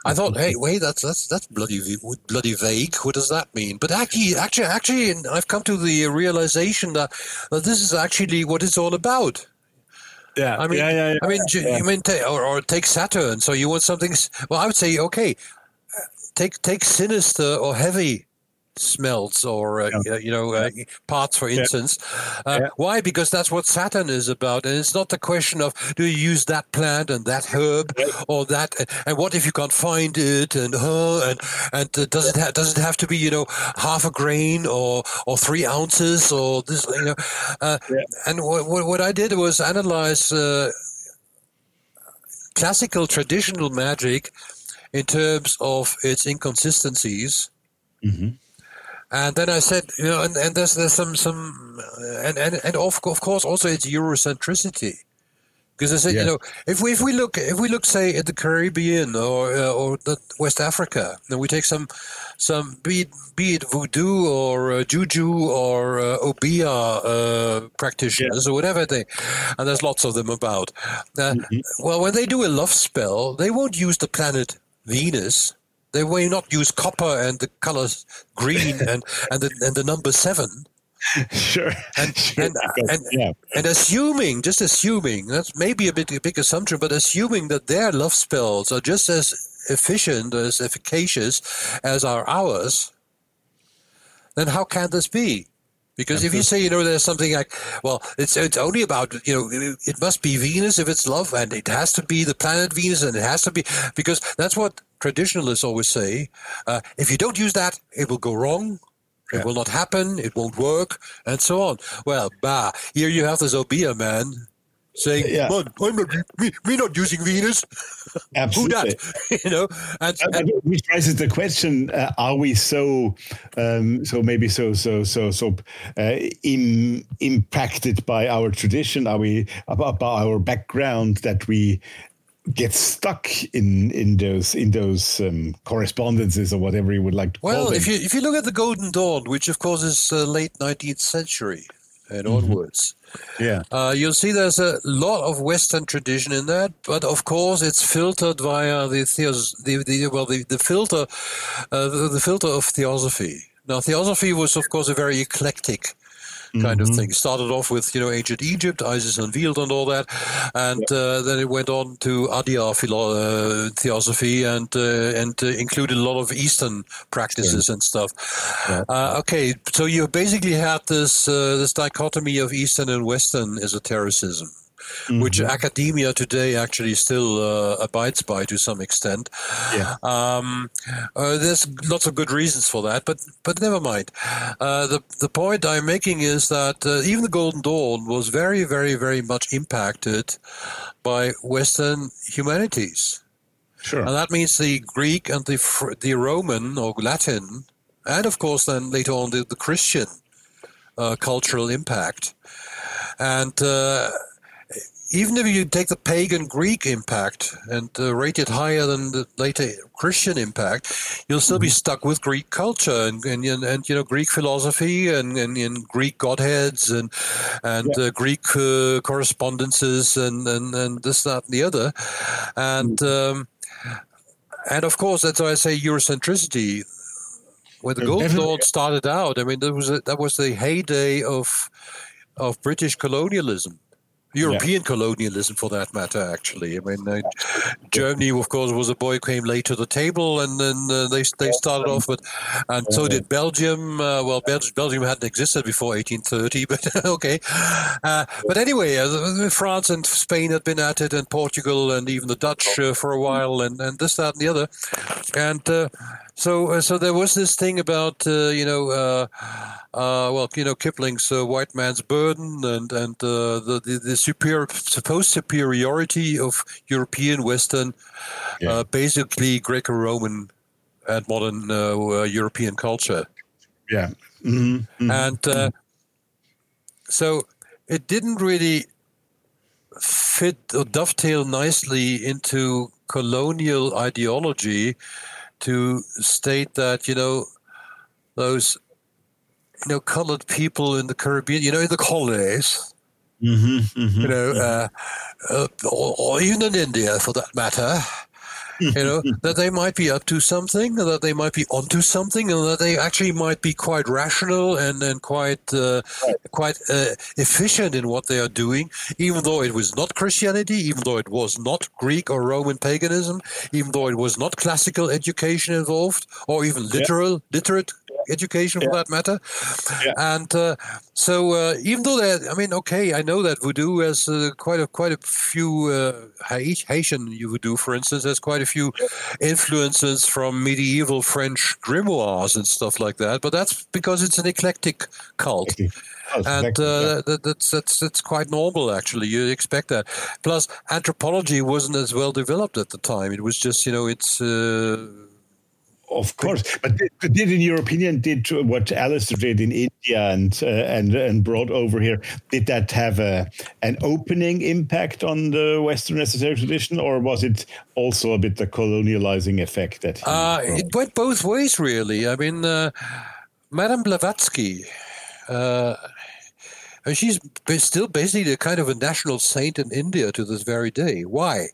I 0.06 0.12
thought, 0.12 0.36
hey, 0.36 0.54
wait, 0.56 0.80
that's 0.80 1.02
that's 1.02 1.26
that's 1.28 1.46
bloody 1.46 1.80
bloody 2.26 2.54
vague. 2.54 2.96
What 2.96 3.14
does 3.14 3.28
that 3.30 3.54
mean? 3.54 3.78
But 3.78 3.90
actually, 3.90 4.36
actually, 4.36 4.66
actually, 4.66 5.14
I've 5.30 5.48
come 5.48 5.62
to 5.62 5.76
the 5.76 6.06
realization 6.08 6.92
that 6.92 7.12
that 7.50 7.64
this 7.64 7.80
is 7.80 7.94
actually 7.94 8.44
what 8.44 8.62
it's 8.62 8.76
all 8.76 8.94
about. 8.94 9.46
Yeah, 10.36 10.56
I 10.58 10.66
mean, 10.66 10.78
yeah, 10.78 10.90
yeah, 10.90 11.12
yeah, 11.12 11.18
I 11.22 11.28
mean, 11.28 11.40
yeah. 11.54 11.78
you 11.78 11.84
mean, 11.84 12.02
or, 12.28 12.44
or 12.44 12.60
take 12.60 12.86
Saturn. 12.86 13.40
So 13.40 13.52
you 13.52 13.68
want 13.68 13.82
something? 13.82 14.12
Well, 14.50 14.60
I 14.60 14.66
would 14.66 14.76
say, 14.76 14.98
okay, 14.98 15.36
take 16.34 16.60
take 16.62 16.84
sinister 16.84 17.54
or 17.54 17.74
heavy 17.74 18.26
smelts 18.76 19.44
or 19.44 19.82
uh, 19.82 19.90
yeah. 20.04 20.16
you 20.16 20.30
know 20.30 20.54
uh, 20.54 20.70
parts 21.06 21.36
for 21.36 21.48
instance. 21.48 21.98
Yeah. 22.46 22.52
Uh, 22.52 22.58
yeah. 22.62 22.68
why? 22.76 23.00
Because 23.00 23.30
that's 23.30 23.50
what 23.50 23.66
saturn 23.66 24.08
is 24.08 24.28
about 24.28 24.66
and 24.66 24.76
it's 24.76 24.94
not 24.94 25.08
the 25.08 25.18
question 25.18 25.60
of 25.60 25.74
do 25.96 26.04
you 26.04 26.16
use 26.30 26.44
that 26.46 26.70
plant 26.72 27.10
and 27.10 27.24
that 27.24 27.46
herb 27.46 27.92
or 28.28 28.44
that 28.46 28.74
and 29.06 29.16
what 29.16 29.34
if 29.34 29.46
you 29.46 29.52
can't 29.52 29.72
find 29.72 30.16
it 30.18 30.54
and 30.56 30.74
uh, 30.74 31.28
and 31.28 31.40
and 31.72 31.98
uh, 31.98 32.06
does 32.06 32.28
it 32.28 32.36
ha- 32.36 32.50
does 32.52 32.76
it 32.76 32.80
have 32.80 32.96
to 32.96 33.06
be 33.06 33.16
you 33.16 33.30
know 33.30 33.46
half 33.76 34.04
a 34.04 34.10
grain 34.10 34.66
or 34.66 35.02
or 35.26 35.36
three 35.36 35.66
ounces 35.66 36.32
or 36.32 36.62
this 36.62 36.86
you 36.94 37.04
know? 37.04 37.14
Uh, 37.60 37.78
and 38.26 38.40
what, 38.40 38.86
what 38.86 39.00
i 39.00 39.12
did 39.12 39.32
was 39.32 39.60
analyze 39.60 40.32
uh, 40.32 40.70
classical 42.54 43.06
traditional 43.06 43.70
magic 43.70 44.30
in 44.92 45.04
terms 45.04 45.56
of 45.60 45.94
its 46.02 46.26
inconsistencies 46.26 47.50
mm-hmm 48.04 48.30
and 49.10 49.34
then 49.36 49.48
I 49.48 49.60
said, 49.60 49.84
you 49.98 50.04
know, 50.04 50.22
and, 50.22 50.36
and 50.36 50.54
there's 50.54 50.74
there's 50.74 50.92
some 50.92 51.16
some, 51.16 51.80
and 52.24 52.38
and, 52.38 52.60
and 52.64 52.76
of 52.76 53.00
of 53.04 53.20
course 53.20 53.44
also 53.44 53.68
it's 53.68 53.86
Eurocentricity. 53.86 54.94
Because 55.76 55.92
I 55.92 55.96
said, 55.96 56.14
Yeah. 56.14 56.20
you 56.20 56.26
know, 56.26 56.38
if 56.68 56.80
we 56.80 56.92
if 56.92 57.00
we 57.00 57.12
look 57.12 57.36
if 57.36 57.58
we 57.58 57.68
look 57.68 57.84
say 57.84 58.14
at 58.16 58.26
the 58.26 58.32
Caribbean 58.32 59.16
or 59.16 59.52
uh, 59.52 59.72
or 59.72 59.98
the 60.04 60.16
West 60.38 60.60
Africa, 60.60 61.18
then 61.28 61.40
we 61.40 61.48
take 61.48 61.64
some 61.64 61.88
some 62.38 62.76
be 62.84 63.00
it, 63.02 63.08
be 63.34 63.54
it 63.56 63.64
voodoo 63.72 64.24
or 64.28 64.70
uh, 64.72 64.84
juju 64.84 65.32
or 65.50 65.98
uh, 65.98 66.18
obeah 66.22 66.70
uh, 66.70 67.68
practitioners 67.76 68.46
or 68.46 68.54
whatever 68.54 68.86
they, 68.86 69.04
and 69.58 69.66
there's 69.66 69.82
lots 69.82 70.04
of 70.04 70.14
them 70.14 70.30
about. 70.30 70.70
Uh, 71.18 71.34
Well, 71.80 72.00
when 72.00 72.14
they 72.14 72.26
do 72.26 72.44
a 72.44 72.48
love 72.48 72.70
spell, 72.72 73.34
they 73.34 73.50
won't 73.50 73.76
use 73.80 73.98
the 73.98 74.08
planet 74.08 74.56
Venus. 74.86 75.54
They 75.94 76.04
will 76.04 76.28
not 76.28 76.52
use 76.52 76.70
copper 76.70 77.12
and 77.26 77.38
the 77.38 77.48
colors 77.60 78.04
green 78.34 78.76
and 78.90 79.02
and 79.30 79.40
the, 79.42 79.50
and 79.62 79.74
the 79.74 79.84
number 79.84 80.12
seven. 80.12 80.50
sure. 81.32 81.72
And, 81.96 82.16
Sure, 82.26 82.44
and, 82.44 82.54
because- 82.54 82.90
and, 82.90 83.02
yeah. 83.12 83.32
and 83.56 83.66
assuming, 83.66 84.42
just 84.42 84.60
assuming, 84.60 85.26
that's 85.28 85.52
maybe 85.56 85.88
a 85.88 85.92
bit 85.92 86.10
a 86.12 86.20
big 86.20 86.38
assumption, 86.38 86.78
but 86.78 86.92
assuming 86.92 87.48
that 87.48 87.66
their 87.68 87.92
love 87.92 88.14
spells 88.14 88.72
are 88.72 88.80
just 88.92 89.08
as 89.08 89.34
efficient, 89.70 90.34
as 90.34 90.60
efficacious 90.60 91.42
as 91.84 92.04
are 92.04 92.24
ours, 92.28 92.92
then 94.36 94.48
how 94.48 94.64
can 94.64 94.90
this 94.90 95.08
be? 95.08 95.46
Because 95.96 96.24
if 96.24 96.34
you 96.34 96.42
say, 96.42 96.60
you 96.60 96.70
know, 96.70 96.82
there's 96.82 97.04
something 97.04 97.32
like, 97.32 97.52
well, 97.84 98.02
it's 98.18 98.36
it's 98.36 98.56
only 98.56 98.82
about, 98.82 99.14
you 99.28 99.34
know, 99.34 99.48
it- 99.52 99.78
it 99.86 100.00
must 100.00 100.22
be 100.22 100.36
Venus 100.36 100.78
if 100.80 100.88
it's 100.88 101.06
love, 101.06 101.32
and 101.34 101.52
it 101.52 101.68
has 101.68 101.92
to 101.92 102.02
be 102.02 102.24
the 102.24 102.34
planet 102.34 102.72
Venus, 102.72 103.02
and 103.02 103.14
it 103.16 103.22
has 103.22 103.42
to 103.42 103.52
be 103.52 103.62
because 103.94 104.20
that's 104.36 104.56
what 104.56 104.80
traditionalists 105.04 105.64
always 105.64 105.86
say. 105.88 106.28
Uh, 106.66 106.80
if 106.96 107.10
you 107.10 107.18
don't 107.18 107.38
use 107.38 107.52
that, 107.52 107.78
it 107.92 108.08
will 108.08 108.22
go 108.28 108.32
wrong. 108.42 108.64
It 109.32 109.38
Yeah. 109.38 109.44
will 109.44 109.54
not 109.62 109.68
happen. 109.68 110.06
It 110.18 110.32
won't 110.38 110.56
work, 110.56 110.90
and 111.26 111.38
so 111.48 111.54
on. 111.68 111.76
Well, 112.06 112.28
bah, 112.42 112.72
here 112.94 113.10
you 113.16 113.24
have 113.28 113.38
this 113.38 113.54
Obeah 113.54 113.94
man 113.94 114.24
saying, 114.94 115.24
Yeah. 115.28 115.48
"Man, 115.50 115.64
I'm 115.84 115.96
not, 115.96 116.08
me 116.68 116.76
not 116.82 116.96
using 116.96 117.20
Venus. 117.24 117.58
Who 118.14 118.20
Absolutely. 118.44 118.94
that? 118.94 119.40
you 119.44 119.50
know, 119.54 119.66
and, 120.00 120.16
and 120.36 120.50
Which 120.62 120.84
raises 120.92 121.16
the 121.16 121.28
question: 121.28 121.90
uh, 121.90 122.12
Are 122.16 122.36
we 122.36 122.54
so, 122.54 123.14
um, 123.64 124.04
so 124.04 124.22
maybe 124.22 124.48
so, 124.48 124.72
so, 124.72 125.04
so, 125.04 125.30
so 125.30 125.46
uh, 125.98 126.16
Im, 126.42 127.04
impacted 127.20 128.06
by 128.06 128.28
our 128.36 128.50
tradition? 128.50 129.06
Are 129.06 129.18
we 129.18 129.46
about 129.68 129.98
by 129.98 130.22
our 130.24 130.38
background 130.38 131.18
that 131.28 131.46
we 131.48 131.80
get 132.52 132.74
stuck 132.74 133.26
in 133.54 133.90
in 133.92 134.16
those 134.18 134.54
in 134.54 134.70
those 134.70 135.20
um, 135.20 135.54
correspondences 135.64 136.52
or 136.52 136.58
whatever 136.58 136.92
you 136.92 137.02
would 137.02 137.14
like 137.14 137.32
to 137.34 137.40
call 137.40 137.50
Well, 137.50 137.64
them? 137.66 137.74
if 137.74 137.86
you 137.86 137.94
if 137.94 138.12
you 138.12 138.20
look 138.20 138.34
at 138.36 138.44
the 138.44 138.52
Golden 138.52 138.90
Dawn, 138.90 139.24
which 139.24 139.48
of 139.48 139.58
course 139.58 139.82
is 139.82 140.12
uh, 140.12 140.24
late 140.24 140.52
nineteenth 140.60 141.00
century 141.00 141.66
and 142.10 142.26
onwards, 142.26 142.94
yeah, 143.40 143.62
uh, 143.72 143.94
you'll 143.96 144.12
see 144.12 144.30
there's 144.30 144.58
a 144.58 144.78
lot 144.84 145.24
of 145.24 145.40
Western 145.40 145.86
tradition 145.86 146.32
in 146.32 146.44
that, 146.46 146.72
but 146.86 147.02
of 147.02 147.24
course 147.24 147.62
it's 147.62 147.82
filtered 147.82 148.40
via 148.40 148.88
the 148.88 149.06
theos- 149.06 149.54
the, 149.64 149.82
the 149.84 150.08
well 150.08 150.26
the 150.26 150.44
the 150.44 150.58
filter 150.58 151.06
uh, 151.72 151.88
the, 151.88 152.08
the 152.12 152.20
filter 152.20 152.48
of 152.48 152.64
theosophy. 152.66 153.44
Now, 153.66 153.80
theosophy 153.80 154.34
was 154.34 154.54
of 154.56 154.68
course 154.68 154.88
a 154.90 154.94
very 154.94 155.20
eclectic 155.20 155.94
kind 156.60 156.80
of 156.80 156.88
thing. 156.90 157.12
Started 157.12 157.50
off 157.50 157.70
with 157.70 157.94
you 157.94 158.00
know 158.00 158.10
ancient 158.10 158.42
Egypt, 158.42 158.82
Isis 158.82 159.18
unveiled, 159.18 159.58
and 159.58 159.70
all 159.72 159.86
that, 159.86 160.06
and 160.54 160.84
uh, 160.92 161.22
then 161.22 161.38
it 161.38 161.48
went 161.48 161.68
on 161.68 161.96
to 161.98 162.28
Adyar 162.28 162.76
philo- 162.76 163.14
uh, 163.14 163.70
theosophy 163.76 164.44
and 164.44 164.74
uh, 164.76 165.20
and 165.20 165.42
uh, 165.42 165.46
included 165.46 165.96
a 165.96 166.00
lot 166.00 166.20
of 166.20 166.32
Eastern 166.32 166.84
practices 167.10 167.68
and 167.68 167.82
stuff. 167.82 168.10
Uh, 168.88 169.16
okay, 169.18 169.54
so 169.72 169.84
you 169.84 170.08
basically 170.08 170.52
had 170.52 170.80
this 170.86 171.28
uh, 171.28 171.56
this 171.56 171.72
dichotomy 171.72 172.38
of 172.38 172.52
Eastern 172.52 172.88
and 172.88 173.04
Western 173.04 173.58
esotericism. 173.58 174.48
Which 175.10 175.40
academia 175.40 176.12
today 176.12 176.56
actually 176.56 176.94
still 176.94 177.38
uh, 177.38 177.76
abides 177.76 178.22
by 178.22 178.44
to 178.46 178.56
some 178.56 178.80
extent. 178.80 179.28
Yeah. 179.74 179.96
Um, 180.02 180.70
uh, 181.14 181.36
there's 181.38 181.66
lots 181.88 182.06
of 182.06 182.14
good 182.14 182.30
reasons 182.30 182.68
for 182.68 182.82
that, 182.82 183.04
but 183.04 183.20
but 183.42 183.60
never 183.60 183.80
mind. 183.80 184.10
Uh, 184.60 184.86
the 184.86 185.02
the 185.20 185.28
point 185.28 185.66
I'm 185.66 185.86
making 185.86 186.20
is 186.20 186.48
that 186.48 186.86
uh, 186.86 187.02
even 187.02 187.22
the 187.22 187.28
Golden 187.28 187.60
Dawn 187.60 188.06
was 188.06 188.28
very, 188.28 188.64
very, 188.64 188.94
very 188.94 189.22
much 189.22 189.52
impacted 189.52 190.36
by 191.02 191.32
Western 191.42 192.10
humanities, 192.26 193.22
sure. 193.82 194.00
and 194.00 194.10
that 194.10 194.30
means 194.30 194.56
the 194.56 194.80
Greek 194.80 195.28
and 195.28 195.44
the 195.44 195.58
the 196.00 196.14
Roman 196.14 196.78
or 196.78 196.94
Latin, 196.96 197.64
and 198.06 198.26
of 198.26 198.38
course 198.38 198.64
then 198.64 198.90
later 198.90 199.12
on 199.12 199.30
the, 199.30 199.44
the 199.44 199.56
Christian 199.56 200.06
uh, 200.96 201.16
cultural 201.16 201.68
impact, 201.68 202.34
and. 203.18 203.60
Uh, 203.60 204.10
even 205.10 205.36
if 205.36 205.46
you 205.46 205.64
take 205.64 205.88
the 205.88 205.96
pagan 205.96 206.46
Greek 206.46 206.86
impact 206.86 207.54
and 207.68 207.90
uh, 207.98 208.14
rate 208.14 208.38
it 208.38 208.48
higher 208.48 208.86
than 208.86 209.12
the 209.12 209.26
later 209.36 209.68
Christian 209.94 210.38
impact, 210.38 211.24
you'll 211.28 211.40
still 211.40 211.58
be 211.58 211.68
stuck 211.68 212.04
with 212.04 212.20
Greek 212.20 212.50
culture 212.50 213.08
and 213.08 213.24
and, 213.24 213.44
and, 213.44 213.64
and 213.64 213.88
you 213.88 213.94
know 213.94 214.02
Greek 214.02 214.30
philosophy 214.30 215.08
and, 215.08 215.36
and, 215.36 215.56
and 215.56 215.86
Greek 215.88 216.18
godheads 216.18 216.90
and 216.90 217.12
and 217.62 217.96
uh, 217.98 218.10
Greek 218.10 218.44
uh, 218.56 219.00
correspondences 219.02 220.16
and, 220.16 220.46
and, 220.48 220.74
and 220.74 221.02
this 221.02 221.22
that 221.24 221.44
and 221.44 221.52
the 221.52 221.62
other, 221.62 221.92
and 222.56 223.02
um, 223.02 223.46
and 224.70 224.84
of 224.84 224.96
course 224.96 225.22
that's 225.22 225.40
why 225.40 225.50
I 225.50 225.54
say 225.54 225.76
Eurocentricity. 225.76 226.84
When 227.82 227.96
the 227.96 228.00
Yeah, 228.00 228.06
Golden 228.06 228.28
definitely. 228.28 228.46
Dawn 228.46 228.62
started 228.62 229.06
out, 229.06 229.38
I 229.38 229.44
mean, 229.44 229.60
that 229.60 229.74
was 229.74 229.90
a, 229.90 230.00
that 230.06 230.18
was 230.18 230.38
the 230.38 230.54
heyday 230.54 231.22
of 231.22 231.68
of 232.38 232.60
British 232.62 232.96
colonialism. 232.96 233.78
European 234.34 234.82
colonialism, 234.82 235.56
for 235.56 235.68
that 235.70 235.92
matter, 235.94 236.20
actually. 236.20 236.76
I 236.76 236.80
mean, 236.80 237.06
uh, 237.06 237.22
Germany, 237.90 238.30
of 238.30 238.48
course, 238.48 238.72
was 238.72 238.88
a 238.88 238.94
boy 238.94 239.14
who 239.14 239.20
came 239.20 239.44
late 239.44 239.64
to 239.66 239.76
the 239.76 239.86
table, 239.86 240.40
and 240.40 240.58
then 240.58 240.76
uh, 240.90 241.08
they 241.08 241.22
they 241.38 241.52
started 241.52 241.90
off 241.90 242.08
with, 242.08 242.20
and 242.68 242.86
so 242.90 243.08
did 243.08 243.28
Belgium. 243.28 244.00
Uh, 244.00 244.22
well, 244.24 244.40
Belgium, 244.40 244.72
Belgium 244.74 245.02
hadn't 245.02 245.24
existed 245.24 245.64
before 245.64 245.94
1830, 245.94 246.64
but 246.68 247.06
okay. 247.06 247.38
Uh, 248.02 248.26
but 248.46 248.56
anyway, 248.56 248.96
uh, 248.96 249.48
France 249.50 249.90
and 249.90 250.04
Spain 250.04 250.50
had 250.50 250.64
been 250.64 250.80
at 250.80 251.00
it, 251.00 251.12
and 251.12 251.28
Portugal, 251.30 251.92
and 251.92 252.08
even 252.08 252.28
the 252.28 252.36
Dutch 252.36 252.78
uh, 252.78 252.94
for 252.94 253.12
a 253.12 253.20
while, 253.20 253.60
and, 253.60 253.80
and 253.80 253.98
this, 253.98 254.16
that, 254.16 254.34
and 254.34 254.40
the 254.40 254.48
other. 254.48 254.68
And 255.36 255.68
uh, 255.68 255.88
so, 256.34 256.72
uh, 256.72 256.80
so 256.80 256.98
there 256.98 257.14
was 257.14 257.34
this 257.34 257.54
thing 257.54 257.78
about 257.78 258.26
uh, 258.26 258.48
you 258.48 258.64
know, 258.64 258.90
uh, 258.90 259.26
uh, 259.94 260.30
well, 260.32 260.48
you 260.56 260.64
know, 260.64 260.74
Kipling's 260.74 261.30
uh, 261.30 261.46
"White 261.46 261.74
Man's 261.74 262.02
Burden" 262.02 262.64
and 262.64 262.92
and 262.92 263.14
uh, 263.22 263.60
the, 263.60 263.80
the 263.84 264.00
the 264.02 264.16
superior 264.16 264.66
supposed 264.70 265.30
superiority 265.30 266.38
of 266.38 266.64
European 266.88 267.44
Western, 267.44 267.94
Yeah. 268.60 268.70
uh, 268.72 268.84
basically 268.84 269.60
Greco-Roman 269.60 270.50
and 271.08 271.28
modern 271.28 271.68
European 272.32 272.74
culture, 272.76 273.26
yeah. 273.90 274.10
Mhm, 274.44 274.86
mhm. 274.98 275.10
and 275.10 275.48
uh, 275.48 275.70
so 277.08 277.46
it 277.86 278.06
didn't 278.08 278.40
really 278.42 278.86
fit 280.00 280.56
or 280.74 280.84
dovetail 280.84 281.44
nicely 281.44 282.26
into 282.26 282.90
colonial 283.06 283.96
ideology 283.96 284.96
to 285.64 286.00
state 286.20 286.74
that 286.74 287.08
you 287.08 287.14
know 287.14 287.44
those 288.36 288.76
you 289.86 289.92
know 289.94 290.00
colored 290.00 290.46
people 290.46 290.96
in 290.96 291.06
the 291.06 291.14
Caribbean, 291.14 291.62
you 291.62 291.72
know, 291.72 291.80
in 291.80 291.88
the 291.88 291.96
colonies, 291.96 292.94
Mhm, 293.42 293.80
mhm. 293.94 294.22
you 294.22 294.28
know, 294.28 294.52
uh, 294.52 294.88
uh, 295.50 295.68
or, 295.90 296.14
or 296.18 296.40
even 296.40 296.62
in 296.62 296.74
India 296.74 297.18
for 297.18 297.32
that 297.34 297.54
matter, 297.54 297.98
you 298.80 298.92
know, 298.92 299.22
that 299.42 299.56
they 299.56 299.70
might 299.70 299.94
be 299.94 300.10
up 300.10 300.24
to 300.26 300.40
something, 300.40 300.94
that 300.96 301.22
they 301.22 301.32
might 301.32 301.52
be 301.52 301.66
onto 301.70 302.00
something, 302.00 302.50
and 302.50 302.66
that 302.68 302.78
they 302.78 302.98
actually 302.98 303.32
might 303.32 303.60
be 303.62 303.74
quite 303.74 304.08
rational 304.08 304.76
and, 304.76 305.02
and 305.02 305.22
quite 305.22 305.72
uh, 305.72 306.02
quite 306.50 306.78
uh, 306.88 307.14
efficient 307.36 307.94
in 307.94 308.08
what 308.08 308.26
they 308.26 308.38
are 308.38 308.48
doing, 308.48 308.90
even 309.18 309.42
though 309.44 309.62
it 309.62 309.74
was 309.74 309.94
not 309.96 310.14
Christianity, 310.14 310.76
even 310.76 311.02
though 311.04 311.18
it 311.18 311.28
was 311.28 311.58
not 311.58 311.88
Greek 311.98 312.30
or 312.30 312.42
Roman 312.42 312.78
paganism, 312.78 313.40
even 313.72 313.92
though 313.92 314.08
it 314.08 314.16
was 314.16 314.38
not 314.38 314.56
classical 314.56 315.10
education 315.10 315.74
involved, 315.74 316.26
or 316.48 316.64
even 316.64 316.88
literal 316.88 317.42
literate 317.52 317.92
education 318.28 318.80
for 318.80 318.90
that 318.92 319.08
matter. 319.08 319.40
Yeah. 320.04 320.12
And 320.16 320.54
uh, 320.54 320.76
so, 321.14 321.52
uh, 321.52 321.74
even 321.82 322.02
though 322.02 322.18
that, 322.20 322.50
I 322.50 322.54
mean, 322.54 322.72
okay, 322.72 323.14
I 323.14 323.22
know 323.22 323.42
that 323.42 323.62
voodoo 323.62 323.98
has 323.98 324.28
uh, 324.28 324.50
quite 324.56 324.80
a 324.80 324.86
quite 324.86 325.12
a 325.12 325.18
few 325.18 325.86
uh, 325.86 326.12
Hai- 326.40 326.76
Haitian 326.88 327.36
voodoo, 327.38 327.76
for 327.76 327.94
instance, 327.94 328.24
has 328.24 328.38
quite 328.38 328.62
a 328.62 328.66
few 328.66 328.92
influences 329.40 330.26
from 330.26 330.62
medieval 330.62 331.22
French 331.22 331.76
grimoires 331.80 332.56
and 332.56 332.66
stuff 332.66 333.00
like 333.00 333.16
that. 333.18 333.40
But 333.40 333.52
that's 333.52 333.84
because 333.92 334.22
it's 334.22 334.38
an 334.38 334.46
eclectic 334.46 335.06
cult. 335.36 335.74
Oh, 336.34 336.42
And 336.46 336.66
exactly, 336.66 336.84
yeah. 336.84 336.90
uh, 336.90 337.22
that, 337.26 337.42
that's 337.42 337.70
that's 337.70 338.00
that's 338.00 338.20
quite 338.20 338.50
normal, 338.50 338.90
actually. 338.90 339.26
You 339.26 339.46
expect 339.48 339.88
that. 339.88 340.06
Plus, 340.42 340.68
anthropology 340.90 341.60
wasn't 341.60 341.96
as 341.96 342.14
well 342.14 342.32
developed 342.32 342.78
at 342.78 342.88
the 342.88 342.98
time. 342.98 343.32
It 343.32 343.42
was 343.42 343.58
just, 343.58 343.86
you 343.86 343.92
know, 343.92 344.06
it's 344.06 344.40
uh, 344.40 345.06
Of 346.10 346.36
course, 346.36 346.78
but 346.82 346.96
did, 346.96 347.10
did, 347.32 347.50
in 347.50 347.60
your 347.60 347.80
opinion, 347.80 348.20
did 348.20 348.50
what 348.50 348.92
Alistair 348.92 349.36
did 349.36 349.60
in 349.60 349.72
India 349.72 350.30
and 350.30 350.58
uh, 350.62 350.66
and 350.66 351.14
and 351.14 351.42
brought 351.42 351.70
over 351.70 352.00
here, 352.00 352.20
did 352.50 352.66
that 352.66 352.90
have 352.92 353.18
a 353.18 353.50
an 353.82 353.96
opening 354.02 354.62
impact 354.62 355.24
on 355.24 355.50
the 355.50 355.80
Western 355.82 356.20
esoteric 356.20 356.58
tradition, 356.58 357.00
or 357.00 357.18
was 357.18 357.42
it 357.42 357.66
also 357.94 358.32
a 358.32 358.38
bit 358.38 358.56
the 358.56 358.66
colonializing 358.66 359.60
effect 359.60 360.02
that? 360.02 360.20
Uh, 360.26 360.60
it 360.62 360.94
went 360.94 361.14
both 361.14 361.42
ways, 361.42 361.78
really. 361.78 362.28
I 362.28 362.36
mean, 362.36 362.64
uh, 362.64 362.90
Madame 363.70 364.02
Blavatsky. 364.02 364.84
Uh, 365.48 365.96
she's 367.12 367.38
still 367.78 368.08
basically 368.08 368.52
a 368.52 368.56
kind 368.56 368.78
of 368.78 368.88
a 368.88 368.94
national 368.94 369.38
saint 369.38 369.78
in 369.78 369.90
India 369.92 370.32
to 370.32 370.44
this 370.44 370.62
very 370.62 370.90
day. 370.90 371.22
Why? 371.22 371.68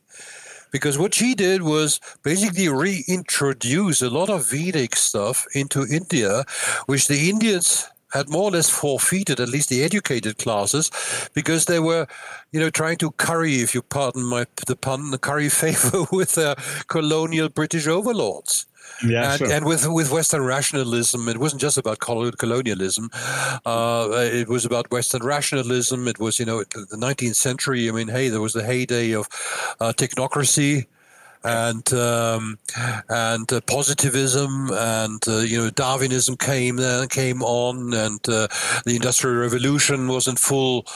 Because 0.71 0.99
what 0.99 1.15
she 1.15 1.35
did 1.35 1.63
was 1.63 2.01
basically 2.23 2.69
reintroduce 2.69 4.03
a 4.03 4.11
lot 4.11 4.31
of 4.31 4.51
Vedic 4.51 4.97
stuff 4.97 5.47
into 5.55 5.87
India, 5.87 6.45
which 6.87 7.09
the 7.09 7.29
Indians 7.29 7.89
had 8.13 8.29
more 8.29 8.45
or 8.45 8.51
less 8.51 8.69
forfeited, 8.69 9.41
at 9.41 9.49
least 9.49 9.69
the 9.69 9.83
educated 9.85 10.39
classes, 10.39 10.91
because 11.35 11.67
they 11.67 11.79
were, 11.79 12.07
you 12.53 12.59
know, 12.59 12.71
trying 12.71 12.97
to 12.99 13.13
curry, 13.13 13.61
if 13.61 13.75
you 13.75 13.83
pardon 13.83 14.25
my 14.25 14.47
the 14.67 14.77
pun, 14.77 15.17
curry 15.19 15.49
favor 15.63 16.05
with 16.11 16.35
their 16.35 16.57
colonial 16.89 17.49
British 17.49 17.87
overlords. 17.87 18.67
Yeah, 19.05 19.33
and, 19.33 19.39
sure. 19.39 19.53
and 19.53 19.65
with 19.65 19.87
with 19.89 20.11
Western 20.11 20.43
rationalism, 20.43 21.29
it 21.29 21.39
wasn't 21.39 21.63
just 21.63 21.79
about 21.79 21.99
colonialism. 22.01 23.11
Uh, 23.65 24.09
it 24.13 24.49
was 24.49 24.65
about 24.65 24.91
Western 24.91 25.23
rationalism. 25.23 26.09
It 26.09 26.19
was, 26.19 26.39
you 26.39 26.47
know, 26.47 26.65
the 26.65 26.97
19th 26.97 27.37
century. 27.37 27.89
I 27.89 27.93
mean, 27.93 28.09
hey, 28.09 28.29
there 28.29 28.41
was 28.41 28.53
the 28.53 28.65
heyday 28.65 29.13
of 29.13 29.27
uh, 29.81 29.93
technocracy 29.97 30.87
and 31.43 31.93
um, 31.95 32.59
and 33.09 33.51
uh, 33.53 33.61
positivism 33.63 34.71
and 34.73 35.27
uh, 35.27 35.39
you 35.39 35.59
know 35.59 35.71
Darwinism 35.71 36.37
came 36.37 36.79
uh, 36.79 37.07
came 37.09 37.43
on 37.43 37.95
and 37.95 38.21
uh, 38.29 38.47
the 38.85 38.97
Industrial 38.97 39.37
Revolution 39.37 40.09
was 40.09 40.29
in 40.29 40.37
full 40.37 40.87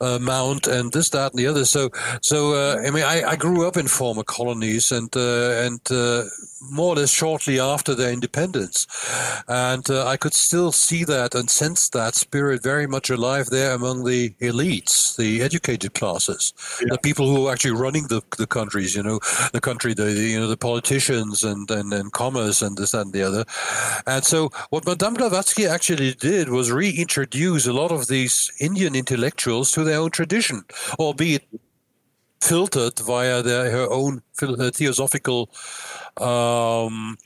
uh, 0.00 0.18
mount 0.20 0.66
and 0.66 0.92
this 0.92 1.10
that 1.10 1.32
and 1.32 1.38
the 1.38 1.46
other. 1.46 1.64
So 1.64 1.90
so 2.22 2.54
uh, 2.54 2.82
I 2.84 2.90
mean 2.90 3.04
I, 3.04 3.22
I, 3.22 3.36
grew 3.36 3.66
up 3.66 3.76
in 3.76 3.86
former 3.86 4.24
colonies 4.24 4.90
and 4.90 5.14
and 5.14 5.80
more 6.70 6.94
or 6.94 6.96
less 6.96 7.10
shortly 7.10 7.60
after 7.60 7.94
their 7.94 8.12
independence, 8.12 8.86
and 9.48 9.84
I 9.90 10.16
could 10.16 10.34
still 10.34 10.72
see 10.72 11.04
that 11.04 11.34
and 11.34 11.50
sense 11.50 11.88
that 11.90 12.14
spirit 12.14 12.62
very 12.62 12.86
much 12.86 13.10
alive 13.10 13.46
there 13.46 13.74
among 13.74 14.04
the 14.04 14.30
elites, 14.40 15.16
the 15.16 15.42
educated 15.42 15.94
classes, 15.94 16.52
yeah. 16.80 16.88
the 16.90 16.98
people 16.98 17.28
who 17.28 17.46
are 17.46 17.52
actually 17.52 17.72
running 17.72 18.08
the 18.08 18.22
the 18.38 18.46
countries. 18.46 18.94
You 18.94 19.02
know 19.02 19.20
the 19.52 19.60
country 19.60 19.74
country, 19.74 19.94
the 19.94 20.12
you 20.12 20.40
know 20.40 20.46
the 20.46 20.56
politicians 20.56 21.44
and, 21.44 21.70
and, 21.70 21.92
and 21.92 22.12
commerce 22.12 22.62
and 22.62 22.76
this 22.76 22.94
and 22.94 23.12
the 23.12 23.22
other. 23.22 23.44
And 24.06 24.24
so 24.24 24.50
what 24.70 24.86
Madame 24.86 25.14
Blavatsky 25.14 25.66
actually 25.66 26.14
did 26.14 26.48
was 26.48 26.70
reintroduce 26.70 27.66
a 27.66 27.72
lot 27.72 27.92
of 27.92 28.06
these 28.06 28.52
Indian 28.60 28.94
intellectuals 28.94 29.70
to 29.72 29.84
their 29.84 29.98
own 29.98 30.10
tradition, 30.10 30.62
albeit 30.98 31.44
filtered 32.40 32.98
via 33.00 33.42
their, 33.42 33.70
her 33.70 33.88
own 33.90 34.22
uh, 34.42 34.70
theosophical 34.70 35.50
um, 36.20 37.16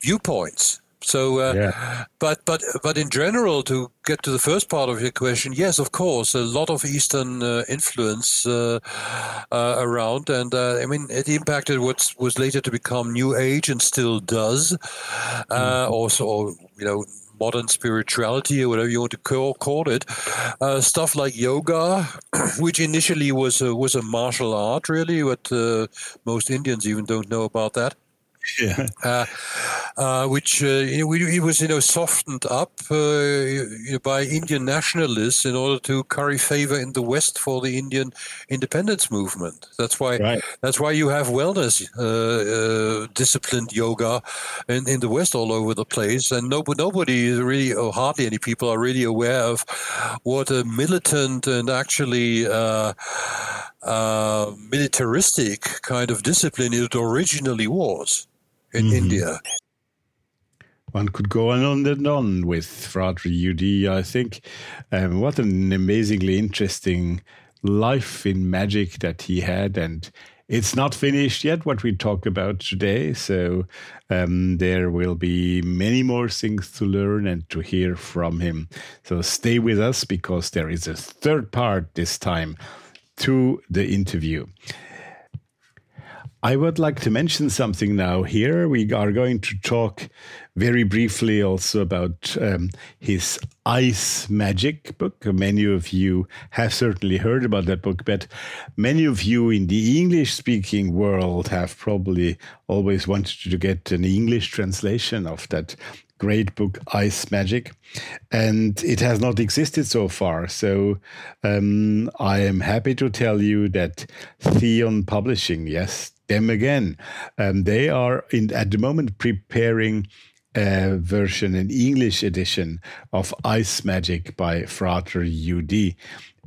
viewpoints. 0.00 0.82
So, 1.04 1.40
uh, 1.40 1.52
yeah. 1.54 2.04
but 2.18 2.44
but 2.44 2.62
but 2.82 2.96
in 2.96 3.10
general, 3.10 3.62
to 3.64 3.90
get 4.04 4.22
to 4.22 4.30
the 4.30 4.38
first 4.38 4.68
part 4.68 4.88
of 4.88 5.00
your 5.00 5.10
question, 5.10 5.52
yes, 5.52 5.78
of 5.78 5.92
course, 5.92 6.34
a 6.34 6.42
lot 6.44 6.70
of 6.70 6.84
Eastern 6.84 7.42
uh, 7.42 7.64
influence 7.68 8.46
uh, 8.46 8.78
uh 9.50 9.76
around, 9.78 10.30
and 10.30 10.54
uh, 10.54 10.78
I 10.80 10.86
mean, 10.86 11.08
it 11.10 11.28
impacted 11.28 11.80
what 11.80 12.08
was 12.18 12.38
later 12.38 12.60
to 12.60 12.70
become 12.70 13.12
New 13.12 13.36
Age 13.36 13.68
and 13.68 13.82
still 13.82 14.20
does. 14.20 14.76
Mm. 15.50 15.90
Also, 15.90 16.54
you 16.78 16.84
know, 16.84 17.04
modern 17.40 17.66
spirituality 17.66 18.62
or 18.62 18.68
whatever 18.68 18.88
you 18.88 19.00
want 19.00 19.10
to 19.10 19.18
call, 19.18 19.54
call 19.54 19.88
it. 19.88 20.04
Uh, 20.60 20.80
stuff 20.80 21.16
like 21.16 21.36
yoga, 21.36 22.04
which 22.58 22.78
initially 22.78 23.32
was 23.32 23.60
a, 23.60 23.74
was 23.74 23.96
a 23.96 24.02
martial 24.02 24.54
art, 24.54 24.88
really, 24.88 25.22
but 25.22 25.50
uh, 25.50 25.86
most 26.24 26.50
Indians 26.50 26.86
even 26.86 27.04
don't 27.04 27.28
know 27.28 27.42
about 27.42 27.72
that 27.74 27.96
yeah. 28.60 28.86
Uh, 29.04 29.26
uh, 29.96 30.26
which 30.26 30.62
uh, 30.62 30.66
it 30.66 31.04
was 31.42 31.60
you 31.60 31.68
know 31.68 31.80
softened 31.80 32.44
up 32.46 32.72
uh, 32.90 33.98
by 34.02 34.22
Indian 34.22 34.64
nationalists 34.64 35.44
in 35.44 35.54
order 35.54 35.78
to 35.80 36.04
curry 36.04 36.38
favor 36.38 36.78
in 36.78 36.92
the 36.92 37.02
West 37.02 37.38
for 37.38 37.60
the 37.60 37.78
Indian 37.78 38.12
independence 38.48 39.10
movement. 39.10 39.68
That's 39.78 40.00
why 40.00 40.18
right. 40.18 40.42
that's 40.60 40.80
why 40.80 40.92
you 40.92 41.08
have 41.08 41.28
wellness 41.28 41.86
uh, 41.98 43.04
uh, 43.04 43.06
disciplined 43.14 43.72
yoga 43.72 44.22
in, 44.68 44.88
in 44.88 45.00
the 45.00 45.08
West 45.08 45.34
all 45.34 45.52
over 45.52 45.74
the 45.74 45.84
place, 45.84 46.32
and 46.32 46.48
nobody 46.48 46.82
nobody 46.82 47.26
is 47.26 47.40
really 47.40 47.72
or 47.74 47.92
hardly 47.92 48.26
any 48.26 48.38
people 48.38 48.68
are 48.68 48.78
really 48.78 49.04
aware 49.04 49.42
of 49.42 49.64
what 50.22 50.50
a 50.50 50.64
militant 50.64 51.46
and 51.46 51.70
actually 51.70 52.44
militaristic 54.70 55.60
kind 55.82 56.10
of 56.10 56.22
discipline 56.22 56.72
it 56.72 56.94
originally 56.94 57.66
was 57.66 58.26
in 58.72 58.86
mm-hmm. 58.86 58.96
India. 58.96 59.40
One 60.92 61.08
could 61.08 61.30
go 61.30 61.50
on 61.50 61.86
and 61.86 62.06
on 62.06 62.46
with 62.46 62.66
Frater 62.66 63.28
UD. 63.28 63.90
I 63.90 64.02
think 64.02 64.40
um, 64.90 65.20
what 65.20 65.38
an 65.38 65.72
amazingly 65.72 66.38
interesting 66.38 67.22
life 67.62 68.26
in 68.26 68.50
magic 68.50 68.98
that 68.98 69.22
he 69.22 69.40
had, 69.40 69.78
and 69.78 70.10
it's 70.48 70.76
not 70.76 70.94
finished 70.94 71.44
yet 71.44 71.64
what 71.64 71.82
we 71.82 71.96
talk 71.96 72.26
about 72.26 72.60
today. 72.60 73.14
So 73.14 73.64
um, 74.10 74.58
there 74.58 74.90
will 74.90 75.14
be 75.14 75.62
many 75.62 76.02
more 76.02 76.28
things 76.28 76.70
to 76.72 76.84
learn 76.84 77.26
and 77.26 77.48
to 77.48 77.60
hear 77.60 77.96
from 77.96 78.40
him. 78.40 78.68
So 79.02 79.22
stay 79.22 79.58
with 79.58 79.80
us 79.80 80.04
because 80.04 80.50
there 80.50 80.68
is 80.68 80.86
a 80.86 80.94
third 80.94 81.52
part 81.52 81.94
this 81.94 82.18
time 82.18 82.58
to 83.18 83.62
the 83.70 83.88
interview. 83.88 84.44
I 86.44 86.56
would 86.56 86.80
like 86.80 86.98
to 87.02 87.10
mention 87.10 87.50
something 87.50 87.94
now 87.94 88.24
here. 88.24 88.68
We 88.68 88.92
are 88.92 89.12
going 89.12 89.38
to 89.42 89.56
talk 89.60 90.08
very 90.56 90.82
briefly 90.82 91.40
also 91.40 91.82
about 91.82 92.36
um, 92.40 92.70
his 92.98 93.38
Ice 93.64 94.28
Magic 94.28 94.98
book. 94.98 95.24
Many 95.24 95.64
of 95.66 95.92
you 95.92 96.26
have 96.50 96.74
certainly 96.74 97.18
heard 97.18 97.44
about 97.44 97.66
that 97.66 97.80
book, 97.80 98.04
but 98.04 98.26
many 98.76 99.04
of 99.04 99.22
you 99.22 99.50
in 99.50 99.68
the 99.68 100.00
English 100.00 100.34
speaking 100.34 100.94
world 100.94 101.46
have 101.48 101.78
probably 101.78 102.38
always 102.66 103.06
wanted 103.06 103.48
to 103.48 103.56
get 103.56 103.92
an 103.92 104.04
English 104.04 104.48
translation 104.48 105.28
of 105.28 105.48
that 105.50 105.76
great 106.18 106.54
book 106.54 106.78
ice 106.92 107.32
magic 107.32 107.72
and 108.30 108.84
it 108.84 109.00
has 109.00 109.18
not 109.18 109.40
existed 109.40 109.84
so 109.84 110.06
far 110.06 110.46
so 110.46 110.96
um, 111.42 112.08
i 112.20 112.38
am 112.38 112.60
happy 112.60 112.94
to 112.94 113.10
tell 113.10 113.42
you 113.42 113.68
that 113.68 114.06
Theion 114.40 115.04
Publishing 115.04 115.66
yes 115.66 116.12
them 116.32 116.50
again. 116.50 116.96
Um, 117.38 117.64
they 117.64 117.88
are 117.88 118.24
in 118.30 118.52
at 118.52 118.70
the 118.70 118.78
moment 118.78 119.18
preparing 119.18 120.06
a 120.54 120.96
version, 120.98 121.54
an 121.54 121.70
English 121.70 122.22
edition 122.22 122.80
of 123.12 123.34
Ice 123.44 123.84
Magic 123.84 124.36
by 124.36 124.64
Frater 124.64 125.22
UD. 125.22 125.94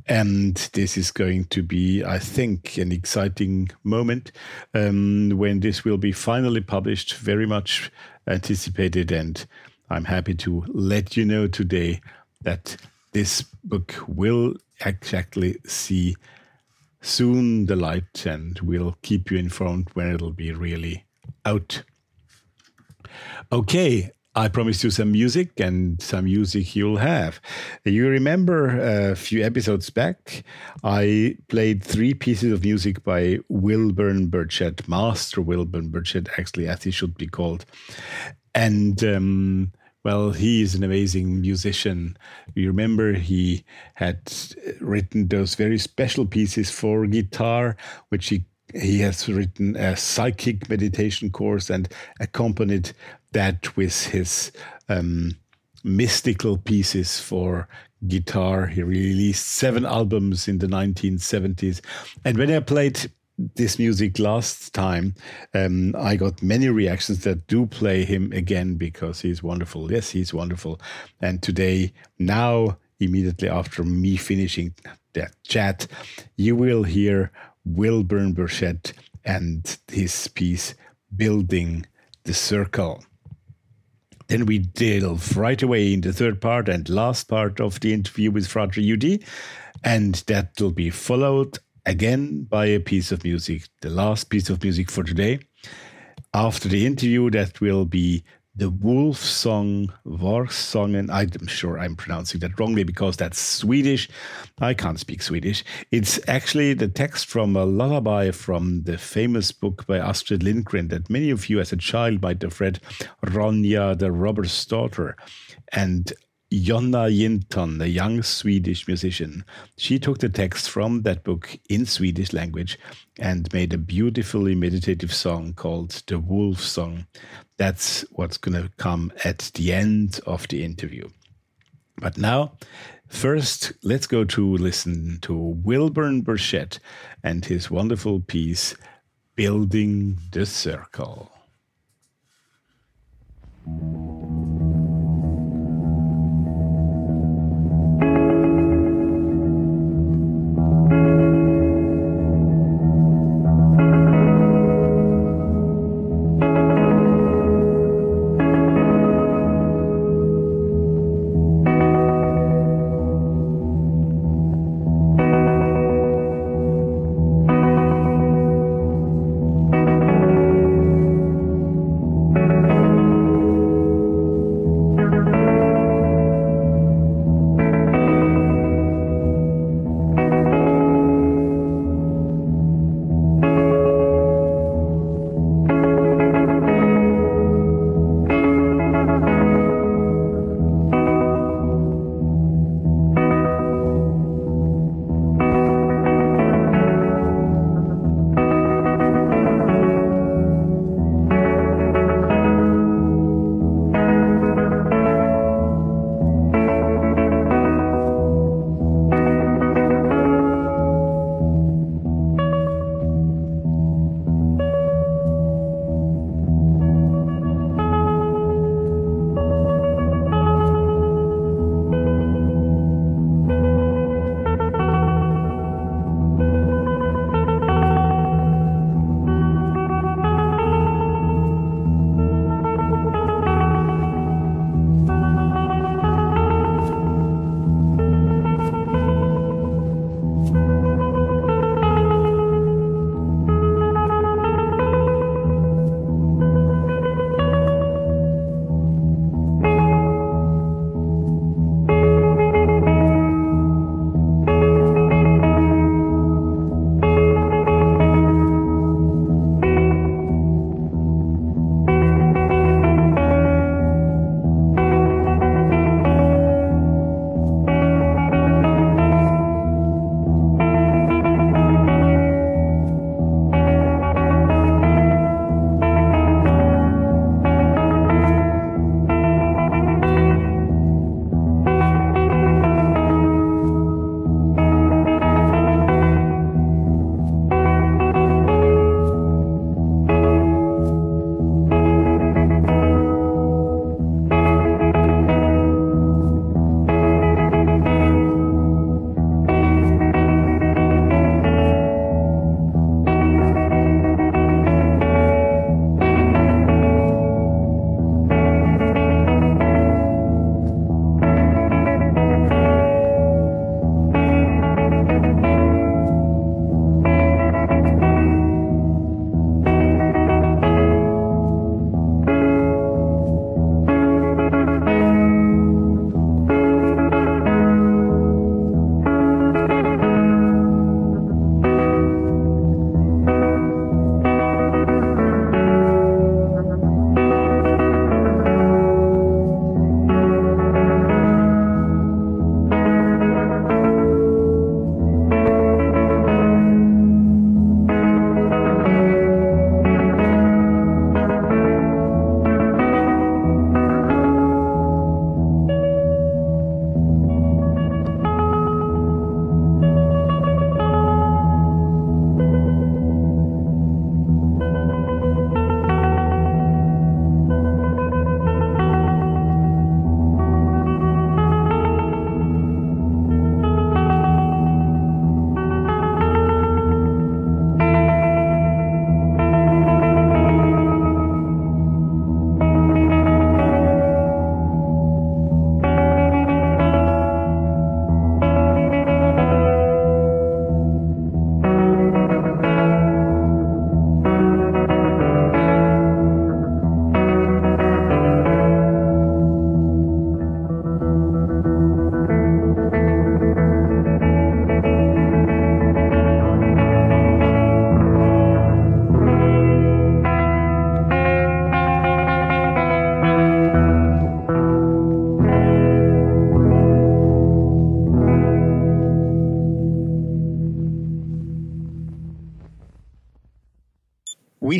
And 0.08 0.54
this 0.72 0.96
is 0.96 1.10
going 1.10 1.46
to 1.46 1.62
be, 1.62 2.04
I 2.04 2.18
think, 2.20 2.78
an 2.78 2.92
exciting 2.92 3.70
moment 3.82 4.30
um, 4.74 5.30
when 5.30 5.60
this 5.60 5.84
will 5.84 5.98
be 5.98 6.12
finally 6.12 6.60
published, 6.60 7.14
very 7.14 7.46
much 7.46 7.90
anticipated. 8.28 9.10
And 9.10 9.44
I'm 9.90 10.04
happy 10.04 10.34
to 10.34 10.64
let 10.68 11.16
you 11.16 11.24
know 11.24 11.48
today 11.48 12.00
that 12.42 12.76
this 13.12 13.42
book 13.64 13.96
will 14.06 14.54
exactly 14.84 15.56
see 15.64 16.16
soon 17.06 17.66
the 17.66 17.76
light 17.76 18.26
and 18.26 18.58
we'll 18.60 18.96
keep 19.02 19.30
you 19.30 19.38
informed 19.38 19.88
when 19.94 20.12
it'll 20.12 20.32
be 20.32 20.52
really 20.52 21.04
out. 21.44 21.82
Okay, 23.52 24.10
I 24.34 24.48
promised 24.48 24.82
you 24.82 24.90
some 24.90 25.12
music 25.12 25.58
and 25.60 26.02
some 26.02 26.24
music 26.24 26.74
you'll 26.74 26.98
have. 26.98 27.40
You 27.84 28.08
remember 28.08 28.78
a 28.80 29.14
few 29.14 29.42
episodes 29.44 29.88
back, 29.88 30.42
I 30.82 31.38
played 31.48 31.82
three 31.82 32.12
pieces 32.12 32.52
of 32.52 32.64
music 32.64 33.04
by 33.04 33.38
Wilburn 33.48 34.26
Burchett, 34.28 34.88
Master 34.88 35.40
Wilburn 35.40 35.90
Burchett, 35.90 36.28
actually, 36.36 36.66
as 36.66 36.82
he 36.82 36.90
should 36.90 37.16
be 37.16 37.28
called. 37.28 37.64
And 38.54 39.02
um, 39.04 39.72
well, 40.06 40.30
he 40.30 40.62
is 40.62 40.76
an 40.76 40.84
amazing 40.84 41.40
musician. 41.40 42.16
You 42.54 42.68
remember 42.68 43.14
he 43.14 43.64
had 43.94 44.20
written 44.80 45.26
those 45.26 45.56
very 45.56 45.78
special 45.78 46.26
pieces 46.26 46.70
for 46.70 47.08
guitar, 47.08 47.76
which 48.10 48.28
he 48.28 48.44
he 48.72 49.00
has 49.00 49.28
written 49.28 49.74
a 49.74 49.96
psychic 49.96 50.70
meditation 50.70 51.30
course 51.30 51.70
and 51.70 51.88
accompanied 52.20 52.92
that 53.32 53.76
with 53.76 54.06
his 54.06 54.52
um, 54.88 55.32
mystical 55.82 56.56
pieces 56.56 57.18
for 57.18 57.66
guitar. 58.06 58.68
He 58.68 58.84
released 58.84 59.48
seven 59.48 59.84
albums 59.84 60.46
in 60.46 60.58
the 60.58 60.68
1970s. 60.68 61.80
And 62.24 62.38
when 62.38 62.52
I 62.52 62.60
played 62.60 63.10
this 63.38 63.78
music 63.78 64.18
last 64.18 64.72
time, 64.72 65.14
um, 65.54 65.94
I 65.98 66.16
got 66.16 66.42
many 66.42 66.68
reactions 66.68 67.24
that 67.24 67.46
do 67.46 67.66
play 67.66 68.04
him 68.04 68.32
again 68.32 68.74
because 68.74 69.20
he's 69.20 69.42
wonderful. 69.42 69.92
Yes, 69.92 70.10
he's 70.10 70.32
wonderful. 70.32 70.80
And 71.20 71.42
today, 71.42 71.92
now, 72.18 72.78
immediately 72.98 73.48
after 73.48 73.82
me 73.82 74.16
finishing 74.16 74.74
that 75.12 75.34
chat, 75.44 75.86
you 76.36 76.56
will 76.56 76.82
hear 76.82 77.30
Wilburn 77.64 78.34
Burchett 78.34 78.92
and 79.24 79.76
his 79.88 80.28
piece, 80.28 80.74
Building 81.14 81.86
the 82.24 82.34
Circle. 82.34 83.04
Then 84.28 84.46
we 84.46 84.58
delve 84.58 85.36
right 85.36 85.60
away 85.62 85.92
in 85.92 86.00
the 86.00 86.12
third 86.12 86.40
part 86.40 86.68
and 86.68 86.88
last 86.88 87.28
part 87.28 87.60
of 87.60 87.80
the 87.80 87.92
interview 87.92 88.30
with 88.30 88.48
Frater 88.48 88.80
UD, 88.80 89.20
and 89.84 90.14
that 90.26 90.60
will 90.60 90.72
be 90.72 90.90
followed 90.90 91.58
again 91.86 92.42
by 92.42 92.66
a 92.66 92.80
piece 92.80 93.12
of 93.12 93.24
music, 93.24 93.62
the 93.80 93.90
last 93.90 94.24
piece 94.24 94.50
of 94.50 94.62
music 94.62 94.90
for 94.90 95.04
today. 95.04 95.38
After 96.34 96.68
the 96.68 96.84
interview, 96.84 97.30
that 97.30 97.60
will 97.60 97.86
be 97.86 98.24
the 98.56 98.70
Wolf 98.70 99.18
Song, 99.18 99.92
Song, 100.48 100.94
and 100.94 101.10
I'm 101.10 101.46
sure 101.46 101.78
I'm 101.78 101.94
pronouncing 101.94 102.40
that 102.40 102.58
wrongly 102.58 102.84
because 102.84 103.16
that's 103.16 103.38
Swedish. 103.38 104.08
I 104.58 104.72
can't 104.72 104.98
speak 104.98 105.22
Swedish. 105.22 105.62
It's 105.92 106.18
actually 106.26 106.72
the 106.72 106.88
text 106.88 107.26
from 107.26 107.54
a 107.54 107.66
lullaby 107.66 108.30
from 108.30 108.82
the 108.84 108.96
famous 108.96 109.52
book 109.52 109.86
by 109.86 109.98
Astrid 109.98 110.42
Lindgren 110.42 110.88
that 110.88 111.10
many 111.10 111.30
of 111.30 111.50
you 111.50 111.60
as 111.60 111.72
a 111.72 111.76
child 111.76 112.22
might 112.22 112.40
have 112.42 112.58
read, 112.60 112.80
Ronja 113.26 113.98
the 113.98 114.10
Robber's 114.10 114.64
Daughter. 114.64 115.16
And 115.72 116.12
Jonna 116.52 117.10
Jinton, 117.10 117.82
a 117.82 117.88
young 117.88 118.22
Swedish 118.22 118.86
musician, 118.86 119.44
she 119.76 119.98
took 119.98 120.18
the 120.18 120.28
text 120.28 120.70
from 120.70 121.02
that 121.02 121.24
book 121.24 121.58
in 121.68 121.86
Swedish 121.86 122.32
language 122.32 122.78
and 123.18 123.52
made 123.52 123.72
a 123.72 123.78
beautifully 123.78 124.54
meditative 124.54 125.12
song 125.12 125.54
called 125.54 126.02
The 126.06 126.20
Wolf 126.20 126.60
Song. 126.60 127.06
That's 127.56 128.02
what's 128.12 128.36
going 128.36 128.62
to 128.62 128.70
come 128.76 129.12
at 129.24 129.50
the 129.54 129.72
end 129.72 130.20
of 130.24 130.46
the 130.46 130.62
interview. 130.62 131.08
But 131.98 132.16
now, 132.16 132.52
first, 133.08 133.72
let's 133.82 134.06
go 134.06 134.22
to 134.24 134.56
listen 134.56 135.18
to 135.22 135.34
Wilburn 135.34 136.22
Burchett 136.22 136.78
and 137.24 137.44
his 137.44 137.72
wonderful 137.72 138.20
piece, 138.20 138.76
Building 139.34 140.20
the 140.30 140.46
Circle. 140.46 141.32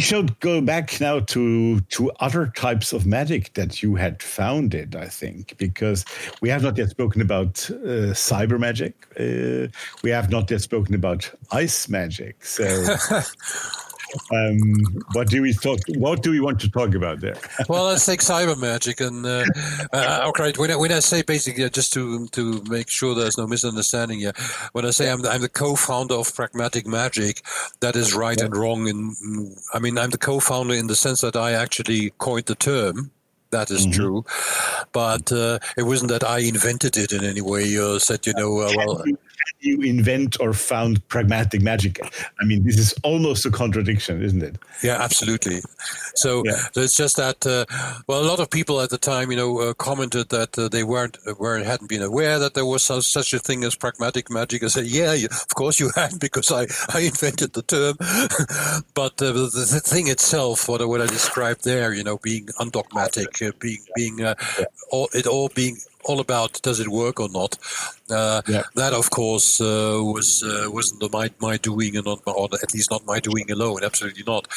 Should 0.07 0.39
go 0.39 0.61
back 0.61 1.01
now 1.01 1.19
to 1.19 1.81
to 1.81 2.13
other 2.21 2.47
types 2.47 2.93
of 2.93 3.07
magic 3.07 3.53
that 3.55 3.83
you 3.83 3.97
had 3.97 4.23
founded. 4.23 4.95
I 4.95 5.09
think 5.09 5.57
because 5.59 6.05
we 6.41 6.49
have 6.49 6.63
not 6.63 6.79
yet 6.79 6.91
spoken 6.91 7.21
about 7.23 7.69
uh, 7.71 8.15
cyber 8.15 8.59
magic. 8.59 8.95
Uh, 9.19 9.67
we 10.05 10.11
have 10.11 10.31
not 10.31 10.49
yet 10.49 10.61
spoken 10.61 10.95
about 10.95 11.29
ice 11.51 11.89
magic. 11.89 12.45
So. 12.45 12.97
Um, 14.31 14.85
what 15.13 15.29
do 15.29 15.43
we 15.43 15.53
talk? 15.53 15.81
What 15.97 16.23
do 16.23 16.31
we 16.31 16.41
want 16.41 16.61
to 16.61 16.71
talk 16.71 16.95
about 16.95 17.21
there? 17.21 17.37
well, 17.69 17.85
let's 17.85 18.07
take 18.07 18.21
cyber 18.21 18.59
magic, 18.59 19.01
and 19.01 19.27
uh, 19.27 19.45
uh, 19.93 20.25
okay. 20.29 20.53
When 20.57 20.71
I, 20.71 20.77
when 20.77 20.93
I 20.93 21.01
say 21.01 21.23
basically, 21.23 21.65
uh, 21.65 21.69
just 21.69 21.93
to 21.95 22.29
to 22.29 22.63
make 22.69 22.89
sure 22.89 23.15
there's 23.15 23.39
no 23.39 23.47
misunderstanding 23.47 24.21
here, 24.21 24.33
when 24.73 24.87
I 24.87 24.91
say 24.91 25.11
I'm 25.11 25.23
the, 25.23 25.31
I'm 25.31 25.43
the 25.43 25.49
co-founder 25.49 26.15
of 26.15 26.35
Pragmatic 26.35 26.87
Magic, 26.87 27.43
that 27.81 27.97
is 27.97 28.15
right 28.15 28.39
yeah. 28.39 28.47
and 28.47 28.57
wrong. 28.57 28.89
And 28.89 29.57
I 29.75 29.79
mean, 29.79 29.99
I'm 29.99 30.11
the 30.11 30.19
co-founder 30.19 30.75
in 30.75 30.87
the 30.87 30.97
sense 30.97 31.21
that 31.23 31.37
I 31.37 31.53
actually 31.53 32.13
coined 32.19 32.47
the 32.47 32.55
term. 32.55 33.11
That 33.51 33.71
is 33.71 33.83
mm-hmm. 33.83 33.93
true, 33.93 34.25
but 34.93 35.31
uh, 35.31 35.61
it 35.77 35.85
wasn't 35.85 36.11
that 36.11 36.25
I 36.25 36.41
invented 36.41 36.97
it 36.97 37.13
in 37.13 37.25
any 37.25 37.41
way. 37.41 37.65
You 37.65 38.01
said, 38.01 38.27
you 38.27 38.35
know, 38.35 38.61
uh, 38.61 38.73
well 38.77 39.05
you 39.61 39.81
invent 39.83 40.41
or 40.41 40.53
found 40.53 41.07
pragmatic 41.09 41.63
magic? 41.63 42.01
I 42.41 42.45
mean, 42.45 42.65
this 42.65 42.79
is 42.79 42.95
almost 43.03 43.47
a 43.47 43.51
contradiction, 43.51 44.23
isn't 44.23 44.43
it? 44.43 44.59
Yeah, 44.83 45.03
absolutely. 45.03 45.61
So, 46.15 46.43
yeah. 46.45 46.57
so 46.73 46.81
it's 46.81 46.97
just 46.97 47.17
that 47.17 47.47
uh, 47.47 47.65
well, 48.07 48.23
a 48.23 48.29
lot 48.29 48.41
of 48.41 48.51
people 48.51 48.81
at 48.81 48.91
the 48.91 48.99
time, 48.99 49.31
you 49.31 49.37
know, 49.37 49.61
uh, 49.61 49.75
commented 49.75 50.29
that 50.31 50.59
uh, 50.59 50.69
they 50.69 50.85
weren't 50.85 51.19
weren't, 51.39 51.67
hadn't 51.67 51.89
been 51.89 52.03
aware 52.03 52.39
that 52.39 52.55
there 52.55 52.67
was 52.67 52.83
such 52.83 53.33
a 53.33 53.39
thing 53.39 53.65
as 53.65 53.75
pragmatic 53.75 54.31
magic. 54.31 54.63
I 54.63 54.69
said, 54.69 54.87
yeah, 54.87 55.13
of 55.13 55.55
course 55.55 55.81
you 55.81 55.91
had 55.97 56.19
because 56.21 56.51
I, 56.51 56.67
I 56.97 57.03
invented 57.03 57.53
the 57.53 57.63
term. 57.63 57.97
but 58.95 59.21
uh, 59.23 59.33
the, 59.33 59.67
the, 59.71 59.81
thing 59.81 60.09
itself, 60.09 60.69
what 60.69 60.87
what 60.89 61.01
I 61.01 61.07
described 61.07 61.65
there, 61.65 61.93
you 61.93 62.05
know, 62.05 62.19
being 62.19 62.49
undogmatic, 62.59 63.41
uh, 63.43 63.53
being 63.59 63.85
being 63.95 64.23
uh, 64.23 64.35
all, 64.91 65.09
it 65.15 65.27
all 65.27 65.49
being 65.55 65.77
all 66.07 66.21
about 66.21 66.61
does 66.63 66.81
it 66.81 66.89
work 66.89 67.21
or 67.21 67.29
not. 67.29 67.59
Uh, 68.11 68.43
yeah. 68.49 68.63
That, 68.75 68.93
of 68.93 69.11
course, 69.11 69.61
uh, 69.61 70.01
was 70.01 70.43
uh, 70.43 70.71
wasn't 70.71 71.13
my 71.13 71.31
my 71.41 71.57
doing, 71.59 71.97
and 71.97 72.07
not 72.07 72.25
my, 72.27 72.33
or 72.33 72.49
at 72.63 72.73
least 72.73 72.91
not 72.91 73.05
my 73.07 73.21
doing 73.21 73.51
alone. 73.51 73.85
Absolutely 73.85 74.23
not. 74.27 74.49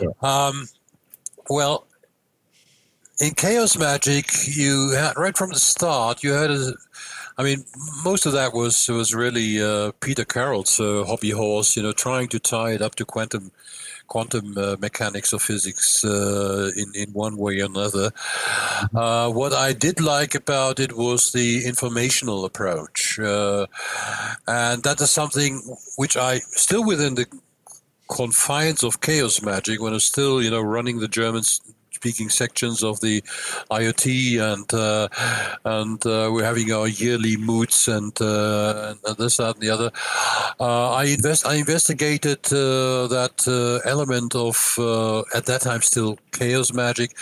Yeah. 0.00 0.08
Um, 0.22 0.68
well, 1.48 1.86
in 3.20 3.34
chaos 3.34 3.76
magic, 3.76 4.26
you 4.46 4.90
had 4.90 5.16
right 5.16 5.36
from 5.36 5.50
the 5.50 5.58
start. 5.58 6.22
You 6.22 6.32
had 6.32 6.50
a, 6.50 6.74
I 7.38 7.42
mean, 7.42 7.64
most 8.04 8.26
of 8.26 8.32
that 8.32 8.52
was 8.52 8.88
was 8.88 9.14
really 9.14 9.62
uh, 9.62 9.92
Peter 10.00 10.24
Carroll's 10.24 10.78
uh, 10.78 11.04
hobby 11.06 11.30
horse. 11.30 11.76
You 11.76 11.82
know, 11.82 11.92
trying 11.92 12.28
to 12.28 12.38
tie 12.38 12.72
it 12.72 12.82
up 12.82 12.94
to 12.96 13.04
quantum 13.04 13.50
quantum 14.06 14.56
uh, 14.56 14.76
mechanics 14.80 15.32
or 15.32 15.38
physics 15.38 16.04
uh, 16.04 16.70
in 16.76 16.92
in 16.94 17.12
one 17.12 17.36
way 17.36 17.60
or 17.60 17.66
another. 17.66 18.10
Uh, 18.94 19.30
what 19.30 19.52
I 19.52 19.72
did 19.72 20.00
like 20.00 20.34
about 20.34 20.80
it 20.80 20.96
was 20.96 21.32
the 21.32 21.64
informational 21.66 22.44
approach, 22.44 23.18
and 23.18 24.82
that 24.82 25.00
is 25.00 25.10
something 25.10 25.62
which 25.96 26.16
I 26.16 26.38
still 26.38 26.84
within 26.84 27.14
the 27.14 27.26
confines 28.08 28.84
of 28.84 29.00
chaos 29.00 29.40
magic 29.42 29.80
when 29.80 29.92
I'm 29.92 30.00
still 30.00 30.42
you 30.42 30.50
know 30.50 30.60
running 30.60 31.00
the 31.00 31.08
Germans 31.08 31.60
speaking 32.04 32.28
sections 32.28 32.82
of 32.84 33.00
the 33.00 33.22
IoT, 33.70 34.38
and 34.38 34.68
uh, 34.74 35.08
and 35.64 36.04
uh, 36.04 36.28
we're 36.30 36.44
having 36.44 36.70
our 36.70 36.86
yearly 36.86 37.38
moots 37.38 37.88
and, 37.88 38.12
uh, 38.20 38.94
and 39.06 39.16
this, 39.16 39.38
that, 39.38 39.54
and 39.54 39.62
the 39.62 39.70
other. 39.70 39.90
I 40.60 41.04
invest. 41.16 41.46
I 41.46 41.54
investigated 41.54 42.42
that 42.44 43.36
element 43.86 44.34
of 44.34 44.56
at 45.34 45.46
that 45.46 45.62
time 45.62 45.80
still 45.80 46.18
chaos 46.32 46.74
magic, 46.74 47.16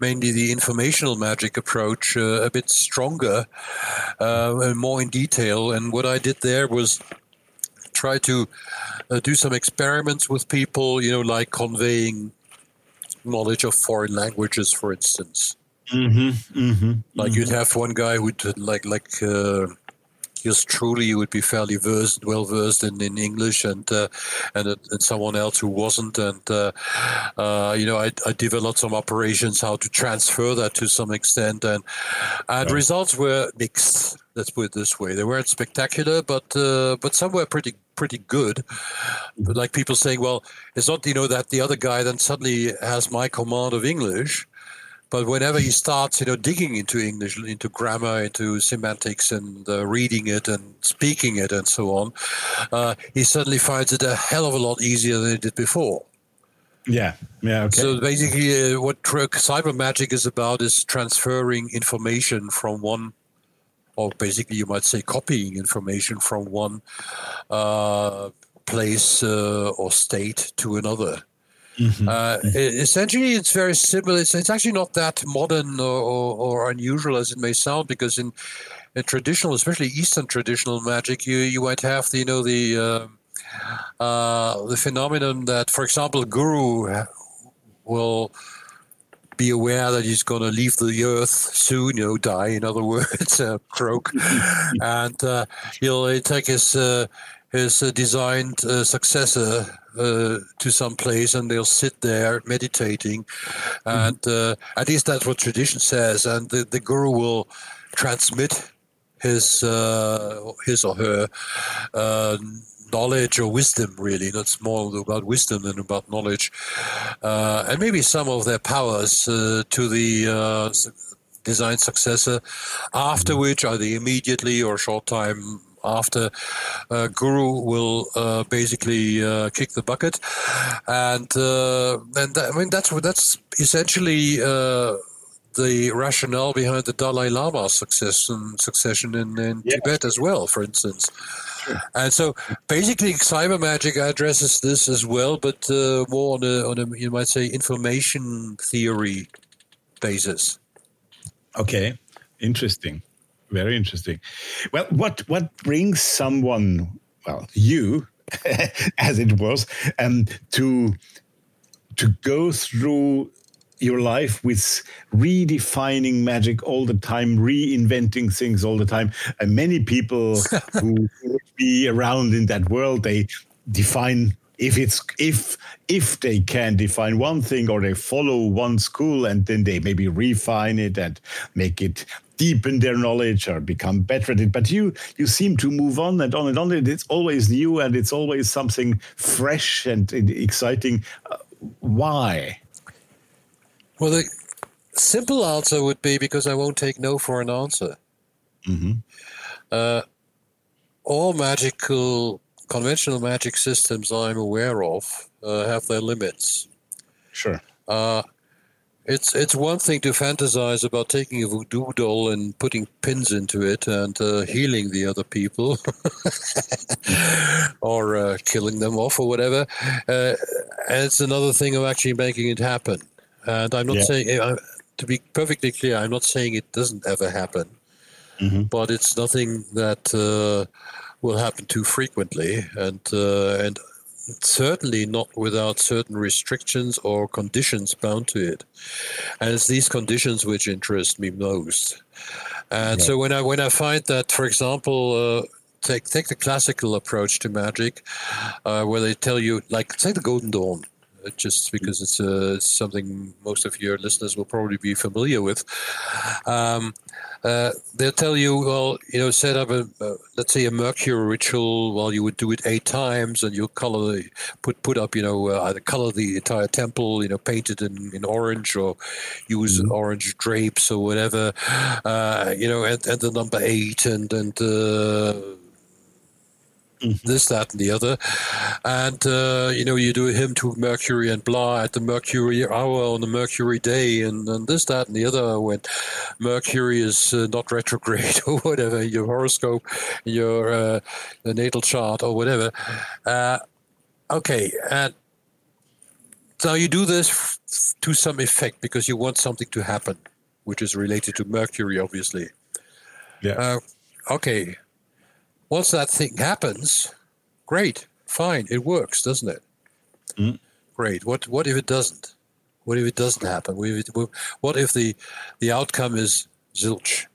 mainly 0.00 0.32
the 0.32 0.52
informational 0.52 1.16
magic 1.16 1.56
approach, 1.56 2.16
a 2.16 2.50
bit 2.52 2.68
stronger 2.68 3.46
and 4.20 4.78
more 4.78 5.00
in 5.00 5.08
detail. 5.08 5.72
And 5.72 5.94
what 5.94 6.04
I 6.04 6.18
did 6.18 6.36
there 6.42 6.68
was 6.68 7.00
try 7.96 8.18
to 8.18 8.46
uh, 9.10 9.20
do 9.20 9.34
some 9.34 9.54
experiments 9.54 10.28
with 10.28 10.48
people, 10.48 11.00
you 11.00 11.10
know, 11.10 11.22
like 11.22 11.50
conveying 11.50 12.32
knowledge 13.26 13.64
of 13.64 13.74
foreign 13.74 14.14
languages, 14.14 14.72
for 14.72 14.92
instance. 14.92 15.56
Mm-hmm, 15.92 16.58
mm-hmm, 16.58 16.92
like 17.14 17.32
mm-hmm. 17.32 17.40
you'd 17.40 17.48
have 17.48 17.74
one 17.76 17.94
guy 17.94 18.16
who'd 18.16 18.58
like 18.58 18.84
like 18.84 19.22
uh, 19.22 19.66
yours 20.46 20.64
truly 20.64 21.14
would 21.14 21.30
be 21.30 21.40
fairly 21.40 21.76
versed, 21.76 22.24
well 22.24 22.44
versed 22.44 22.82
in, 22.82 23.00
in 23.02 23.18
English, 23.18 23.64
and 23.64 23.90
uh, 23.92 24.08
and 24.54 24.66
and 24.90 25.02
someone 25.02 25.36
else 25.36 25.58
who 25.58 25.68
wasn't, 25.68 26.18
and 26.18 26.50
uh, 26.50 26.72
uh, 27.36 27.76
you 27.78 27.86
know 27.86 27.98
I, 27.98 28.10
I 28.24 28.32
developed 28.32 28.78
some 28.78 28.94
operations 28.94 29.60
how 29.60 29.76
to 29.76 29.88
transfer 29.88 30.54
that 30.54 30.74
to 30.74 30.88
some 30.88 31.12
extent, 31.12 31.64
and 31.64 31.84
and 32.48 32.70
results 32.70 33.16
were 33.16 33.50
mixed. 33.58 34.18
Let's 34.36 34.50
put 34.50 34.66
it 34.66 34.72
this 34.72 35.00
way: 35.00 35.14
they 35.14 35.24
weren't 35.24 35.48
spectacular, 35.48 36.22
but 36.22 36.54
uh, 36.54 36.96
but 37.00 37.14
some 37.14 37.32
were 37.32 37.46
pretty 37.46 37.74
pretty 37.96 38.18
good. 38.18 38.62
But 39.38 39.56
like 39.56 39.72
people 39.72 39.96
saying, 39.96 40.20
well, 40.20 40.44
it's 40.76 40.88
not 40.88 41.06
you 41.06 41.14
know 41.14 41.26
that 41.26 41.48
the 41.48 41.62
other 41.62 41.76
guy 41.76 42.02
then 42.02 42.18
suddenly 42.18 42.72
has 42.82 43.10
my 43.10 43.28
command 43.28 43.72
of 43.72 43.84
English, 43.84 44.46
but 45.08 45.26
whenever 45.26 45.58
he 45.58 45.70
starts, 45.70 46.20
you 46.20 46.26
know, 46.26 46.36
digging 46.36 46.76
into 46.76 46.98
English, 46.98 47.38
into 47.42 47.68
grammar, 47.68 48.24
into 48.24 48.60
semantics, 48.60 49.32
and 49.32 49.68
uh, 49.68 49.86
reading 49.86 50.26
it 50.26 50.48
and 50.48 50.74
speaking 50.80 51.36
it, 51.36 51.52
and 51.52 51.66
so 51.66 51.96
on, 51.96 52.12
uh, 52.72 52.94
he 53.14 53.24
suddenly 53.24 53.58
finds 53.58 53.92
it 53.92 54.02
a 54.02 54.16
hell 54.16 54.44
of 54.44 54.54
a 54.54 54.58
lot 54.58 54.82
easier 54.82 55.18
than 55.18 55.30
he 55.32 55.38
did 55.38 55.54
before. 55.54 56.04
Yeah, 56.86 57.14
yeah. 57.40 57.64
Okay. 57.64 57.80
So 57.80 58.00
basically, 58.00 58.74
uh, 58.74 58.80
what 58.80 59.02
cyber 59.02 59.74
magic 59.74 60.12
is 60.12 60.26
about 60.26 60.62
is 60.62 60.84
transferring 60.84 61.68
information 61.72 62.50
from 62.50 62.80
one 62.80 63.12
or 63.96 64.10
basically 64.18 64.56
you 64.56 64.66
might 64.66 64.84
say 64.84 65.02
copying 65.02 65.56
information 65.56 66.20
from 66.20 66.44
one 66.44 66.82
uh, 67.50 68.30
place 68.66 69.22
uh, 69.22 69.70
or 69.78 69.90
state 69.90 70.52
to 70.56 70.76
another. 70.76 71.22
Mm-hmm. 71.78 72.08
Uh, 72.08 72.38
essentially, 72.54 73.32
it's 73.32 73.52
very 73.52 73.74
similar. 73.74 74.18
It's, 74.20 74.34
it's 74.34 74.48
actually 74.48 74.72
not 74.72 74.94
that 74.94 75.22
modern 75.26 75.78
or, 75.78 76.00
or, 76.00 76.36
or, 76.36 76.70
unusual 76.70 77.16
as 77.16 77.32
it 77.32 77.38
may 77.38 77.52
sound, 77.52 77.86
because 77.86 78.18
in, 78.18 78.32
in, 78.94 79.02
traditional, 79.02 79.52
especially 79.52 79.88
Eastern 79.88 80.26
traditional 80.26 80.80
magic, 80.80 81.26
you 81.26 81.36
you 81.36 81.60
might 81.60 81.82
have 81.82 82.08
the 82.10 82.18
you 82.18 82.24
know 82.24 82.42
the 82.42 82.78
uh, 82.78 84.02
uh, 84.02 84.66
the 84.66 84.76
phenomenon 84.76 85.44
that, 85.44 85.70
for 85.70 85.84
example, 85.84 86.24
guru 86.24 87.04
will 87.84 88.32
be 89.36 89.50
aware 89.50 89.90
that 89.90 90.04
he's 90.04 90.22
going 90.22 90.42
to 90.42 90.50
leave 90.50 90.76
the 90.76 91.04
earth 91.04 91.28
soon, 91.28 91.96
you 91.96 92.06
know, 92.06 92.16
die, 92.16 92.48
in 92.48 92.64
other 92.64 92.82
words, 92.94 93.40
uh, 93.40 93.58
croak. 93.68 94.12
and 94.80 95.22
uh, 95.24 95.46
he'll 95.80 96.20
take 96.20 96.46
his, 96.46 96.76
uh, 96.76 97.06
his 97.52 97.82
uh, 97.82 97.90
designed 97.92 98.64
uh, 98.64 98.84
successor 98.84 99.64
uh, 99.98 100.38
to 100.58 100.70
some 100.70 100.94
place 100.94 101.34
and 101.34 101.50
they'll 101.50 101.64
sit 101.64 102.00
there 102.00 102.42
meditating. 102.46 103.24
Mm-hmm. 103.86 103.88
And 103.88 104.58
at 104.76 104.88
least 104.88 105.06
that's 105.06 105.26
what 105.26 105.38
tradition 105.38 105.80
says. 105.80 106.26
And 106.26 106.48
the, 106.50 106.64
the 106.64 106.80
guru 106.80 107.10
will 107.10 107.48
transmit 107.92 108.72
his, 109.22 109.60
his 110.66 110.84
or 110.84 110.94
her 110.94 111.28
knowledge 112.92 113.38
or 113.38 113.50
wisdom, 113.50 113.94
really. 113.98 114.30
That's 114.30 114.60
more 114.60 114.96
about 114.98 115.24
wisdom 115.24 115.62
than 115.62 115.78
about 115.78 116.10
knowledge. 116.10 116.52
Uh, 117.22 117.64
and 117.68 117.78
maybe 117.80 118.02
some 118.02 118.28
of 118.28 118.44
their 118.44 118.58
powers 118.58 119.28
uh, 119.28 119.62
to 119.70 119.88
the 119.88 120.26
uh, 120.28 120.72
design 121.44 121.78
successor, 121.78 122.40
after 122.94 123.36
which, 123.36 123.64
either 123.64 123.84
immediately 123.84 124.62
or 124.62 124.78
short 124.78 125.06
time 125.06 125.60
after, 125.84 126.30
uh, 126.90 127.06
Guru 127.08 127.60
will 127.60 128.06
uh, 128.16 128.42
basically 128.44 129.22
uh, 129.22 129.50
kick 129.50 129.70
the 129.70 129.82
bucket. 129.82 130.18
And, 130.88 131.28
and 131.36 132.34
that, 132.34 132.50
I 132.52 132.58
mean, 132.58 132.70
that's, 132.70 132.90
that's 132.90 133.38
essentially 133.58 134.36
the 134.36 135.90
rationale 135.94 136.52
behind 136.52 136.84
the 136.84 136.92
Dalai 136.92 137.30
Lama 137.30 137.68
success 137.68 138.28
and 138.28 138.60
succession 138.60 139.14
in, 139.14 139.38
in 139.38 139.62
yeah. 139.64 139.76
Tibet 139.76 140.04
as 140.04 140.18
well, 140.20 140.46
for 140.46 140.62
instance. 140.62 141.10
And 141.94 142.12
so 142.12 142.34
basically, 142.68 143.14
cyber 143.14 143.58
magic 143.60 143.96
addresses 143.96 144.60
this 144.60 144.88
as 144.88 145.04
well, 145.04 145.36
but 145.36 145.68
uh, 145.70 146.04
more 146.08 146.36
on 146.36 146.44
a, 146.44 146.68
on 146.68 146.78
a, 146.78 146.98
you 146.98 147.10
might 147.10 147.28
say, 147.28 147.46
information 147.46 148.56
theory 148.60 149.28
basis. 150.00 150.58
Okay, 151.56 151.98
interesting. 152.40 153.02
Very 153.50 153.76
interesting. 153.76 154.20
Well, 154.72 154.86
what 154.90 155.22
what 155.28 155.56
brings 155.58 156.02
someone, 156.02 156.98
well, 157.26 157.46
you, 157.52 158.08
as 158.98 159.18
it 159.18 159.38
was, 159.40 159.66
um, 159.98 160.26
to 160.52 160.94
to 161.96 162.08
go 162.22 162.52
through 162.52 163.30
your 163.78 164.00
life 164.00 164.42
with 164.44 164.82
redefining 165.14 166.22
magic 166.22 166.62
all 166.62 166.86
the 166.86 166.94
time, 166.94 167.36
reinventing 167.36 168.34
things 168.34 168.64
all 168.64 168.76
the 168.76 168.86
time. 168.86 169.12
And 169.40 169.54
many 169.54 169.80
people 169.80 170.40
who 170.80 171.08
be 171.56 171.88
around 171.88 172.34
in 172.34 172.46
that 172.46 172.68
world, 172.70 173.02
they 173.02 173.28
define 173.70 174.36
if 174.58 174.78
it's 174.78 175.02
if 175.18 175.58
if 175.88 176.20
they 176.20 176.40
can 176.40 176.76
define 176.76 177.18
one 177.18 177.42
thing 177.42 177.68
or 177.68 177.80
they 177.80 177.92
follow 177.92 178.46
one 178.46 178.78
school 178.78 179.26
and 179.26 179.44
then 179.46 179.64
they 179.64 179.78
maybe 179.80 180.08
refine 180.08 180.78
it 180.78 180.96
and 180.96 181.20
make 181.54 181.82
it 181.82 182.06
deepen 182.38 182.80
their 182.80 182.96
knowledge 182.96 183.48
or 183.48 183.60
become 183.60 184.00
better 184.00 184.32
at 184.32 184.40
it. 184.40 184.52
But 184.52 184.70
you 184.70 184.94
you 185.16 185.26
seem 185.26 185.56
to 185.58 185.70
move 185.70 185.98
on 185.98 186.20
and 186.20 186.34
on 186.34 186.48
and 186.48 186.58
on. 186.58 186.72
And 186.72 186.88
it's 186.88 187.04
always 187.08 187.50
new 187.50 187.80
and 187.80 187.94
it's 187.94 188.12
always 188.12 188.50
something 188.50 188.98
fresh 189.16 189.86
and 189.86 190.10
exciting. 190.12 191.04
Uh, 191.30 191.36
why 191.80 192.60
well 193.98 194.10
the 194.10 194.24
simple 194.92 195.44
answer 195.44 195.82
would 195.82 196.00
be 196.02 196.18
because 196.18 196.46
i 196.46 196.54
won't 196.54 196.76
take 196.76 196.98
no 196.98 197.18
for 197.18 197.40
an 197.40 197.50
answer 197.50 197.96
mm-hmm. 198.66 198.92
uh, 199.70 200.02
all 201.04 201.32
magical 201.32 202.40
conventional 202.68 203.20
magic 203.20 203.56
systems 203.56 204.12
I'm 204.12 204.36
aware 204.36 204.82
of 204.82 205.28
uh, 205.42 205.66
have 205.66 205.86
their 205.86 206.00
limits. 206.00 206.68
Sure. 207.32 207.60
Uh, 207.88 208.22
it's 209.04 209.36
it's 209.36 209.54
one 209.54 209.78
thing 209.78 210.00
to 210.00 210.10
fantasize 210.10 210.82
about 210.82 211.08
taking 211.08 211.44
a 211.44 211.46
voodoo 211.46 211.92
doll 211.94 212.30
and 212.30 212.58
putting 212.58 212.88
pins 213.02 213.30
into 213.30 213.62
it 213.62 213.86
and 213.86 214.20
uh, 214.20 214.40
healing 214.40 214.90
the 214.90 215.06
other 215.06 215.22
people, 215.22 215.78
or 217.80 218.16
uh, 218.16 218.36
killing 218.44 218.80
them 218.80 218.96
off 218.96 219.20
or 219.20 219.28
whatever. 219.28 219.64
Uh, 220.08 220.34
and 220.88 221.04
it's 221.04 221.20
another 221.20 221.52
thing 221.52 221.76
of 221.76 221.84
actually 221.84 222.14
making 222.14 222.48
it 222.48 222.58
happen. 222.58 223.00
And 223.46 223.74
I'm 223.74 223.86
not 223.86 223.96
yeah. 223.96 224.02
saying, 224.02 224.40
uh, 224.40 224.56
to 224.96 225.06
be 225.06 225.20
perfectly 225.32 225.72
clear, 225.72 225.96
I'm 225.96 226.10
not 226.10 226.24
saying 226.24 226.54
it 226.54 226.70
doesn't 226.72 227.06
ever 227.06 227.30
happen, 227.30 227.68
mm-hmm. 228.40 228.62
but 228.62 228.90
it's 228.90 229.16
nothing 229.16 229.64
that 229.74 230.12
will 231.22 231.38
happen 231.38 231.66
too 231.66 231.84
frequently, 231.84 232.64
and 232.76 233.00
uh, 233.12 233.58
and 233.64 233.78
certainly 234.42 235.06
not 235.06 235.28
without 235.36 235.78
certain 235.78 236.16
restrictions 236.16 236.98
or 236.98 237.28
conditions 237.28 237.94
bound 237.94 238.26
to 238.28 238.40
it. 238.52 238.64
And 239.40 239.50
it's 239.54 239.66
these 239.66 239.88
conditions 239.88 240.44
which 240.44 240.66
interest 240.68 241.18
me 241.18 241.30
most. 241.30 242.02
And 242.70 242.98
yeah. 242.98 243.06
so 243.06 243.18
when 243.18 243.32
I 243.32 243.42
when 243.42 243.60
I 243.60 243.68
find 243.68 244.04
that, 244.06 244.32
for 244.32 244.44
example. 244.44 245.42
Uh, 245.42 245.46
take 245.82 246.04
take 246.04 246.26
the 246.26 246.34
classical 246.34 246.96
approach 246.96 247.38
to 247.38 247.48
magic, 247.48 248.02
uh, 248.64 248.82
where 248.84 249.00
they 249.00 249.14
tell 249.14 249.38
you, 249.38 249.62
like, 249.68 249.92
say 250.00 250.10
the 250.10 250.20
Golden 250.20 250.50
Dawn, 250.50 250.82
uh, 250.82 250.95
just 251.36 251.72
because 251.72 252.00
it's, 252.02 252.20
uh, 252.20 252.58
something 252.60 253.34
most 253.44 253.64
of 253.64 253.80
your 253.80 253.98
listeners 253.98 254.36
will 254.36 254.44
probably 254.44 254.76
be 254.76 254.94
familiar 254.94 255.42
with. 255.42 255.64
Um, 256.46 256.94
uh, 257.44 257.70
they'll 257.94 258.12
tell 258.12 258.36
you, 258.36 258.58
well, 258.58 258.98
you 259.12 259.20
know, 259.20 259.30
set 259.30 259.56
up 259.56 259.70
a, 259.70 259.86
uh, 260.00 260.14
let's 260.36 260.52
say 260.52 260.64
a 260.64 260.70
mercury 260.70 261.26
ritual. 261.26 261.94
Well, 261.94 262.12
you 262.12 262.22
would 262.22 262.36
do 262.36 262.50
it 262.50 262.62
eight 262.66 262.84
times, 262.84 263.42
and 263.42 263.54
you'll 263.54 263.68
color, 263.68 264.20
put 264.62 264.82
put 264.82 264.98
up, 264.98 265.14
you 265.14 265.22
know, 265.22 265.48
uh, 265.48 265.62
either 265.64 265.80
color 265.80 266.10
the 266.10 266.36
entire 266.36 266.66
temple, 266.66 267.22
you 267.22 267.28
know, 267.28 267.38
paint 267.38 267.70
it 267.70 267.82
in, 267.82 268.10
in 268.14 268.24
orange, 268.24 268.74
or 268.74 268.96
use 269.46 269.80
mm-hmm. 269.80 269.92
orange 269.92 270.36
drapes 270.38 270.90
or 270.90 271.04
whatever, 271.04 271.52
uh, 272.04 272.54
you 272.56 272.68
know, 272.68 272.84
and, 272.84 273.06
and 273.06 273.20
the 273.20 273.30
number 273.30 273.58
eight, 273.62 274.06
and 274.06 274.32
and 274.32 274.60
uh, 274.60 275.34
Mm-hmm. 277.00 277.28
this, 277.28 277.46
that, 277.46 277.72
and 277.72 277.80
the 277.80 277.90
other. 277.90 278.16
And, 278.82 279.24
uh, 279.26 279.70
you 279.74 279.84
know, 279.84 279.96
you 279.96 280.14
do 280.14 280.28
a 280.28 280.32
hymn 280.32 280.54
to 280.54 280.74
Mercury 280.76 281.30
and 281.30 281.44
blah 281.44 281.82
at 281.82 281.92
the 281.92 282.00
Mercury 282.00 282.64
hour 282.66 283.02
on 283.04 283.20
the 283.20 283.26
Mercury 283.26 283.78
day, 283.78 284.22
and, 284.22 284.48
and 284.48 284.66
this, 284.66 284.86
that, 284.86 285.06
and 285.06 285.14
the 285.14 285.26
other 285.26 285.60
when 285.60 285.80
Mercury 286.38 287.00
is 287.00 287.34
uh, 287.34 287.48
not 287.52 287.70
retrograde 287.70 288.40
or 288.46 288.60
whatever, 288.60 289.02
your 289.02 289.26
horoscope, 289.26 289.86
your 290.24 290.72
uh, 290.72 291.00
natal 291.44 291.82
chart 291.82 292.22
or 292.22 292.34
whatever. 292.34 292.70
Uh, 293.26 293.58
okay. 294.30 294.72
And 294.90 295.12
so 296.58 296.72
you 296.72 296.88
do 296.88 297.04
this 297.04 297.94
to 298.00 298.14
some 298.14 298.40
effect 298.40 298.80
because 298.80 299.06
you 299.06 299.18
want 299.18 299.36
something 299.36 299.68
to 299.72 299.82
happen, 299.82 300.16
which 300.64 300.80
is 300.80 300.96
related 300.96 301.36
to 301.36 301.44
Mercury, 301.44 301.98
obviously. 301.98 302.48
Yeah. 303.42 303.52
Uh, 303.52 303.80
okay 304.30 304.76
once 305.68 305.90
that 305.90 306.10
thing 306.10 306.36
happens, 306.36 307.14
great, 307.66 308.06
fine, 308.26 308.66
it 308.70 308.84
works, 308.84 309.22
doesn't 309.22 309.48
it? 309.48 309.62
Mm. 310.36 310.58
Great. 310.94 311.24
What 311.24 311.46
what 311.48 311.66
if 311.66 311.76
it 311.76 311.86
doesn't? 311.86 312.34
What 312.84 312.98
if 312.98 313.06
it 313.06 313.16
doesn't 313.16 313.46
happen? 313.46 313.76
What 313.76 313.88
if, 313.88 314.08
it, 314.08 314.30
what 314.60 314.76
if 314.76 314.92
the 314.92 315.14
the 315.58 315.72
outcome 315.72 316.16
is 316.16 316.48
zilch? 316.74 317.26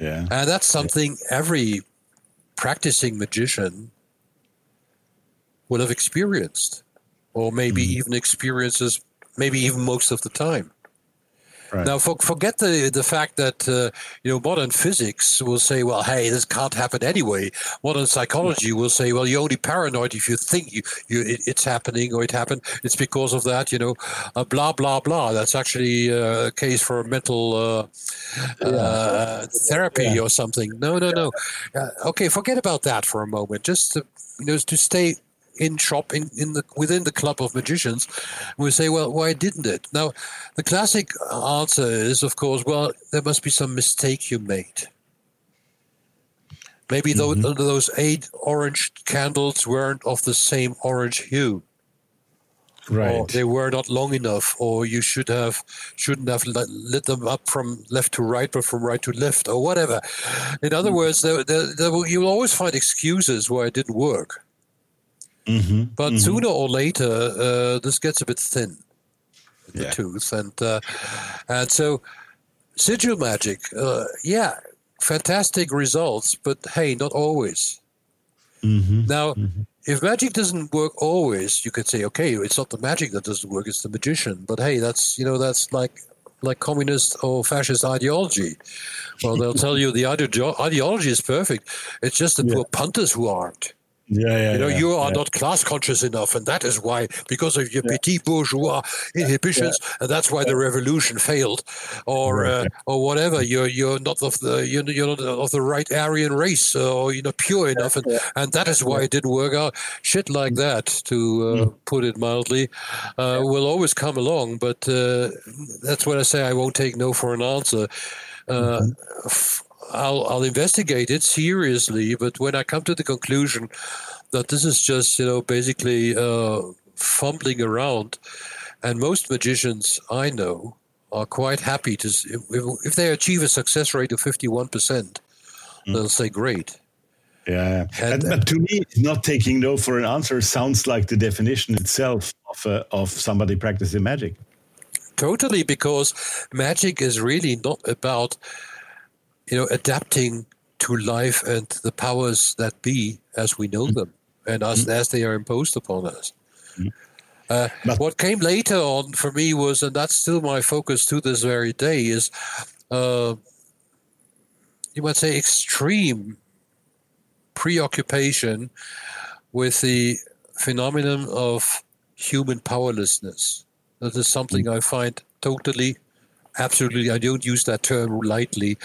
Yeah. 0.00 0.26
And 0.30 0.48
that's 0.48 0.66
something 0.66 1.16
every 1.30 1.82
practicing 2.56 3.18
magician 3.18 3.90
will 5.68 5.80
have 5.80 5.90
experienced, 5.90 6.82
or 7.34 7.52
maybe 7.52 7.86
mm. 7.86 7.90
even 7.90 8.12
experiences, 8.12 9.00
maybe 9.36 9.60
even 9.60 9.80
most 9.80 10.10
of 10.10 10.20
the 10.22 10.28
time. 10.28 10.71
Right. 11.72 11.86
Now, 11.86 11.98
for, 11.98 12.16
forget 12.20 12.58
the 12.58 12.90
the 12.92 13.02
fact 13.02 13.36
that 13.36 13.66
uh, 13.66 13.90
you 14.22 14.30
know 14.30 14.40
modern 14.40 14.70
physics 14.70 15.40
will 15.40 15.58
say, 15.58 15.82
well, 15.82 16.02
hey, 16.02 16.28
this 16.28 16.44
can't 16.44 16.74
happen 16.74 17.02
anyway. 17.02 17.50
Modern 17.82 18.06
psychology 18.06 18.72
will 18.72 18.90
say, 18.90 19.12
well, 19.12 19.26
you're 19.26 19.40
only 19.40 19.56
paranoid 19.56 20.14
if 20.14 20.28
you 20.28 20.36
think 20.36 20.72
you, 20.72 20.82
you 21.08 21.22
it, 21.22 21.40
it's 21.46 21.64
happening 21.64 22.12
or 22.12 22.22
it 22.22 22.30
happened. 22.30 22.60
It's 22.84 22.96
because 22.96 23.32
of 23.32 23.44
that, 23.44 23.72
you 23.72 23.78
know, 23.78 23.94
uh, 24.36 24.44
blah 24.44 24.72
blah 24.72 25.00
blah. 25.00 25.32
That's 25.32 25.54
actually 25.54 26.12
uh, 26.12 26.48
a 26.48 26.52
case 26.52 26.82
for 26.82 27.00
a 27.00 27.08
mental 27.08 27.54
uh, 27.54 27.86
yeah. 28.60 28.68
Uh, 28.68 29.46
therapy 29.68 30.04
yeah. 30.04 30.20
or 30.20 30.28
something. 30.28 30.78
No, 30.78 30.98
no, 30.98 31.10
no. 31.10 31.30
Uh, 31.74 31.88
okay, 32.06 32.28
forget 32.28 32.58
about 32.58 32.82
that 32.82 33.06
for 33.06 33.22
a 33.22 33.26
moment. 33.26 33.62
Just 33.62 33.92
to, 33.94 34.04
you 34.40 34.46
know, 34.46 34.58
to 34.58 34.76
stay 34.76 35.16
in 35.62 35.76
shop 35.76 36.12
in, 36.12 36.30
in 36.36 36.52
the 36.54 36.64
within 36.76 37.04
the 37.04 37.12
club 37.12 37.40
of 37.40 37.54
magicians 37.54 38.08
we 38.58 38.70
say 38.70 38.88
well 38.88 39.12
why 39.12 39.32
didn't 39.32 39.66
it? 39.66 39.86
Now 39.92 40.12
the 40.56 40.62
classic 40.62 41.10
answer 41.32 41.86
is 41.86 42.22
of 42.22 42.36
course 42.36 42.64
well 42.66 42.92
there 43.12 43.22
must 43.22 43.42
be 43.42 43.50
some 43.50 43.74
mistake 43.74 44.30
you 44.30 44.38
made. 44.38 44.78
Maybe 46.90 47.14
mm-hmm. 47.14 47.40
those, 47.40 47.56
those 47.56 47.90
eight 47.96 48.28
orange 48.34 48.92
candles 49.04 49.66
weren't 49.66 50.04
of 50.04 50.22
the 50.22 50.34
same 50.34 50.74
orange 50.82 51.18
hue. 51.18 51.62
Right. 52.90 53.14
or 53.14 53.26
they 53.28 53.44
were 53.44 53.70
not 53.70 53.88
long 53.88 54.12
enough 54.12 54.56
or 54.58 54.84
you 54.84 55.02
should 55.02 55.28
have 55.28 55.62
shouldn't 55.94 56.28
have 56.28 56.44
lit 56.44 57.04
them 57.04 57.28
up 57.28 57.48
from 57.48 57.84
left 57.90 58.14
to 58.14 58.22
right 58.24 58.50
but 58.50 58.64
from 58.64 58.82
right 58.82 59.00
to 59.02 59.12
left 59.12 59.46
or 59.48 59.62
whatever. 59.62 60.00
In 60.62 60.74
other 60.74 60.88
mm-hmm. 60.88 60.96
words 60.96 61.22
there, 61.22 61.44
there, 61.44 61.68
there 61.76 61.92
will, 61.92 62.06
you'll 62.08 62.26
always 62.26 62.52
find 62.52 62.74
excuses 62.74 63.48
why 63.48 63.66
it 63.66 63.74
didn't 63.74 63.94
work 63.94 64.41
Mm-hmm, 65.46 65.94
but 65.96 66.10
mm-hmm. 66.10 66.18
sooner 66.18 66.48
or 66.48 66.68
later, 66.68 67.04
uh, 67.04 67.78
this 67.80 67.98
gets 67.98 68.20
a 68.20 68.26
bit 68.26 68.38
thin, 68.38 68.76
the 69.74 69.84
yeah. 69.84 69.90
tooth, 69.90 70.32
and 70.32 70.62
uh, 70.62 70.80
and 71.48 71.70
so 71.70 72.00
sigil 72.76 73.16
magic, 73.16 73.60
uh, 73.76 74.04
yeah, 74.22 74.54
fantastic 75.00 75.72
results, 75.72 76.34
but 76.34 76.58
hey, 76.74 76.94
not 76.94 77.12
always. 77.12 77.80
Mm-hmm, 78.62 79.06
now, 79.06 79.34
mm-hmm. 79.34 79.62
if 79.86 80.02
magic 80.02 80.32
doesn't 80.32 80.72
work 80.72 81.00
always, 81.02 81.64
you 81.64 81.72
could 81.72 81.88
say, 81.88 82.04
okay, 82.04 82.34
it's 82.34 82.58
not 82.58 82.70
the 82.70 82.78
magic 82.78 83.10
that 83.10 83.24
doesn't 83.24 83.50
work; 83.50 83.66
it's 83.66 83.82
the 83.82 83.88
magician. 83.88 84.44
But 84.46 84.60
hey, 84.60 84.78
that's 84.78 85.18
you 85.18 85.24
know 85.24 85.38
that's 85.38 85.72
like 85.72 85.98
like 86.42 86.60
communist 86.60 87.16
or 87.22 87.44
fascist 87.44 87.84
ideology. 87.84 88.56
Well, 89.22 89.36
they'll 89.36 89.54
tell 89.54 89.78
you 89.78 89.92
the 89.92 90.06
ideology 90.06 91.10
is 91.10 91.20
perfect. 91.20 91.68
It's 92.02 92.16
just 92.16 92.36
the 92.36 92.44
yeah. 92.46 92.54
poor 92.54 92.64
punters 92.64 93.12
who 93.12 93.28
aren't. 93.28 93.72
Yeah, 94.08 94.36
yeah, 94.36 94.52
you 94.52 94.58
know, 94.58 94.68
yeah, 94.68 94.78
you 94.78 94.92
are 94.92 95.10
yeah. 95.10 95.16
not 95.16 95.32
class 95.32 95.64
conscious 95.64 96.02
enough, 96.02 96.34
and 96.34 96.44
that 96.46 96.64
is 96.64 96.80
why, 96.80 97.06
because 97.28 97.56
of 97.56 97.72
your 97.72 97.82
petit 97.82 98.18
bourgeois 98.18 98.82
inhibitions, 99.14 99.78
and 100.00 100.10
that's 100.10 100.30
why 100.30 100.44
the 100.44 100.56
revolution 100.56 101.18
failed, 101.18 101.62
or 102.06 102.44
uh, 102.44 102.66
or 102.86 103.02
whatever. 103.02 103.42
You're 103.42 103.68
you're 103.68 104.00
not 104.00 104.22
of 104.22 104.38
the 104.40 104.66
you're, 104.66 104.84
you're 104.90 105.06
not 105.06 105.20
of 105.20 105.50
the 105.50 105.62
right 105.62 105.90
Aryan 105.90 106.32
race, 106.32 106.74
or 106.74 107.12
you're 107.12 107.22
not 107.22 107.38
pure 107.38 107.68
enough, 107.68 107.96
and, 107.96 108.06
and 108.36 108.52
that 108.52 108.68
is 108.68 108.84
why 108.84 109.02
it 109.02 109.10
didn't 109.10 109.30
work 109.30 109.54
out. 109.54 109.74
Shit 110.02 110.28
like 110.28 110.56
that, 110.56 110.86
to 111.04 111.14
uh, 111.14 111.56
mm. 111.66 111.74
put 111.84 112.04
it 112.04 112.18
mildly, 112.18 112.68
uh, 113.18 113.40
will 113.42 113.66
always 113.66 113.94
come 113.94 114.18
along. 114.18 114.58
But 114.58 114.86
uh, 114.88 115.30
that's 115.82 116.06
what 116.06 116.18
I 116.18 116.22
say. 116.22 116.42
I 116.42 116.52
won't 116.52 116.74
take 116.74 116.96
no 116.96 117.12
for 117.12 117.34
an 117.34 117.42
answer. 117.42 117.86
Uh, 118.48 118.80
mm-hmm. 118.82 119.71
I'll, 119.90 120.26
I'll 120.26 120.42
investigate 120.42 121.10
it 121.10 121.22
seriously. 121.22 122.14
But 122.14 122.38
when 122.40 122.54
I 122.54 122.62
come 122.62 122.82
to 122.82 122.94
the 122.94 123.04
conclusion 123.04 123.68
that 124.30 124.48
this 124.48 124.64
is 124.64 124.80
just, 124.80 125.18
you 125.18 125.26
know, 125.26 125.42
basically 125.42 126.16
uh, 126.16 126.62
fumbling 126.94 127.60
around, 127.60 128.18
and 128.82 128.98
most 128.98 129.30
magicians 129.30 130.00
I 130.10 130.30
know 130.30 130.76
are 131.12 131.26
quite 131.26 131.60
happy 131.60 131.96
to, 131.98 132.08
if, 132.08 132.40
if 132.84 132.94
they 132.96 133.10
achieve 133.10 133.42
a 133.42 133.48
success 133.48 133.94
rate 133.94 134.12
of 134.12 134.20
51%, 134.20 134.70
mm. 134.70 135.20
they'll 135.86 136.08
say, 136.08 136.28
great. 136.28 136.78
Yeah, 137.46 137.86
and, 138.00 138.22
and, 138.22 138.30
but 138.30 138.46
to 138.46 138.54
me, 138.54 138.82
not 138.98 139.24
taking 139.24 139.58
no 139.58 139.76
for 139.76 139.98
an 139.98 140.04
answer 140.04 140.40
sounds 140.40 140.86
like 140.86 141.08
the 141.08 141.16
definition 141.16 141.74
itself 141.74 142.32
of 142.48 142.66
uh, 142.66 142.84
of 142.92 143.10
somebody 143.10 143.56
practicing 143.56 144.04
magic. 144.04 144.36
Totally, 145.16 145.64
because 145.64 146.14
magic 146.52 147.02
is 147.02 147.20
really 147.20 147.56
not 147.64 147.80
about 147.88 148.36
you 149.48 149.56
know, 149.56 149.66
adapting 149.70 150.46
to 150.80 150.96
life 150.96 151.42
and 151.44 151.68
the 151.84 151.92
powers 151.92 152.54
that 152.56 152.80
be 152.82 153.18
as 153.36 153.58
we 153.58 153.68
know 153.68 153.86
them. 153.86 154.12
and 154.46 154.62
as, 154.62 154.88
as 154.88 155.08
they 155.08 155.24
are 155.24 155.34
imposed 155.34 155.76
upon 155.76 156.06
us. 156.06 156.32
Uh, 157.50 157.68
what 157.98 158.16
came 158.18 158.38
later 158.38 158.76
on 158.76 159.12
for 159.12 159.30
me 159.32 159.52
was, 159.54 159.82
and 159.82 159.94
that's 159.94 160.16
still 160.16 160.40
my 160.40 160.60
focus 160.60 161.04
to 161.06 161.20
this 161.20 161.42
very 161.42 161.72
day, 161.74 162.06
is 162.06 162.30
uh, 162.90 163.34
you 164.94 165.02
might 165.02 165.16
say 165.16 165.36
extreme 165.36 166.36
preoccupation 167.54 168.70
with 169.52 169.80
the 169.82 170.16
phenomenon 170.58 171.26
of 171.30 171.82
human 172.14 172.58
powerlessness. 172.60 173.66
That 173.98 174.16
is 174.16 174.28
something 174.28 174.68
I 174.68 174.80
find 174.80 175.20
totally, 175.40 175.96
absolutely, 176.58 177.10
I 177.10 177.18
don't 177.18 177.44
use 177.44 177.64
that 177.64 177.82
term 177.82 178.20
lightly, 178.20 178.78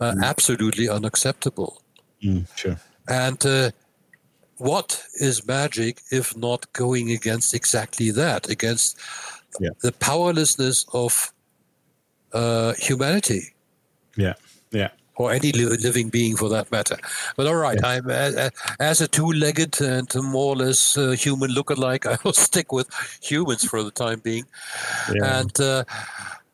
uh, 0.00 0.14
absolutely 0.22 0.88
unacceptable. 0.88 1.80
Mm, 2.22 2.46
sure. 2.56 2.76
And 3.08 3.44
uh, 3.46 3.70
what 4.58 5.02
is 5.20 5.46
magic 5.46 6.00
if 6.10 6.36
not 6.36 6.72
going 6.72 7.10
against 7.10 7.54
exactly 7.54 8.10
that, 8.12 8.48
against 8.48 8.96
Yeah. 9.60 9.70
the 9.82 9.92
powerlessness 9.92 10.86
of 10.92 11.32
uh, 12.32 12.72
humanity? 12.78 13.54
Yeah. 14.16 14.34
Yeah. 14.70 14.88
or 15.16 15.30
any 15.30 15.52
li- 15.52 15.76
living 15.82 16.08
being 16.08 16.36
for 16.36 16.48
that 16.48 16.70
matter. 16.72 16.96
But 17.36 17.46
all 17.46 17.56
right, 17.56 17.78
I'm 17.84 18.08
uh, 18.08 18.48
as 18.80 19.00
a 19.02 19.06
two-legged 19.06 19.80
and 19.82 20.08
more 20.22 20.54
or 20.54 20.56
less 20.56 20.96
uh, 20.96 21.10
human 21.10 21.50
look-alike. 21.50 22.06
I 22.12 22.16
will 22.24 22.32
stick 22.32 22.72
with 22.72 22.88
humans 23.22 23.62
for 23.64 23.82
the 23.82 23.90
time 23.90 24.20
being. 24.20 24.46
Yeah. 25.14 25.40
And 25.40 25.52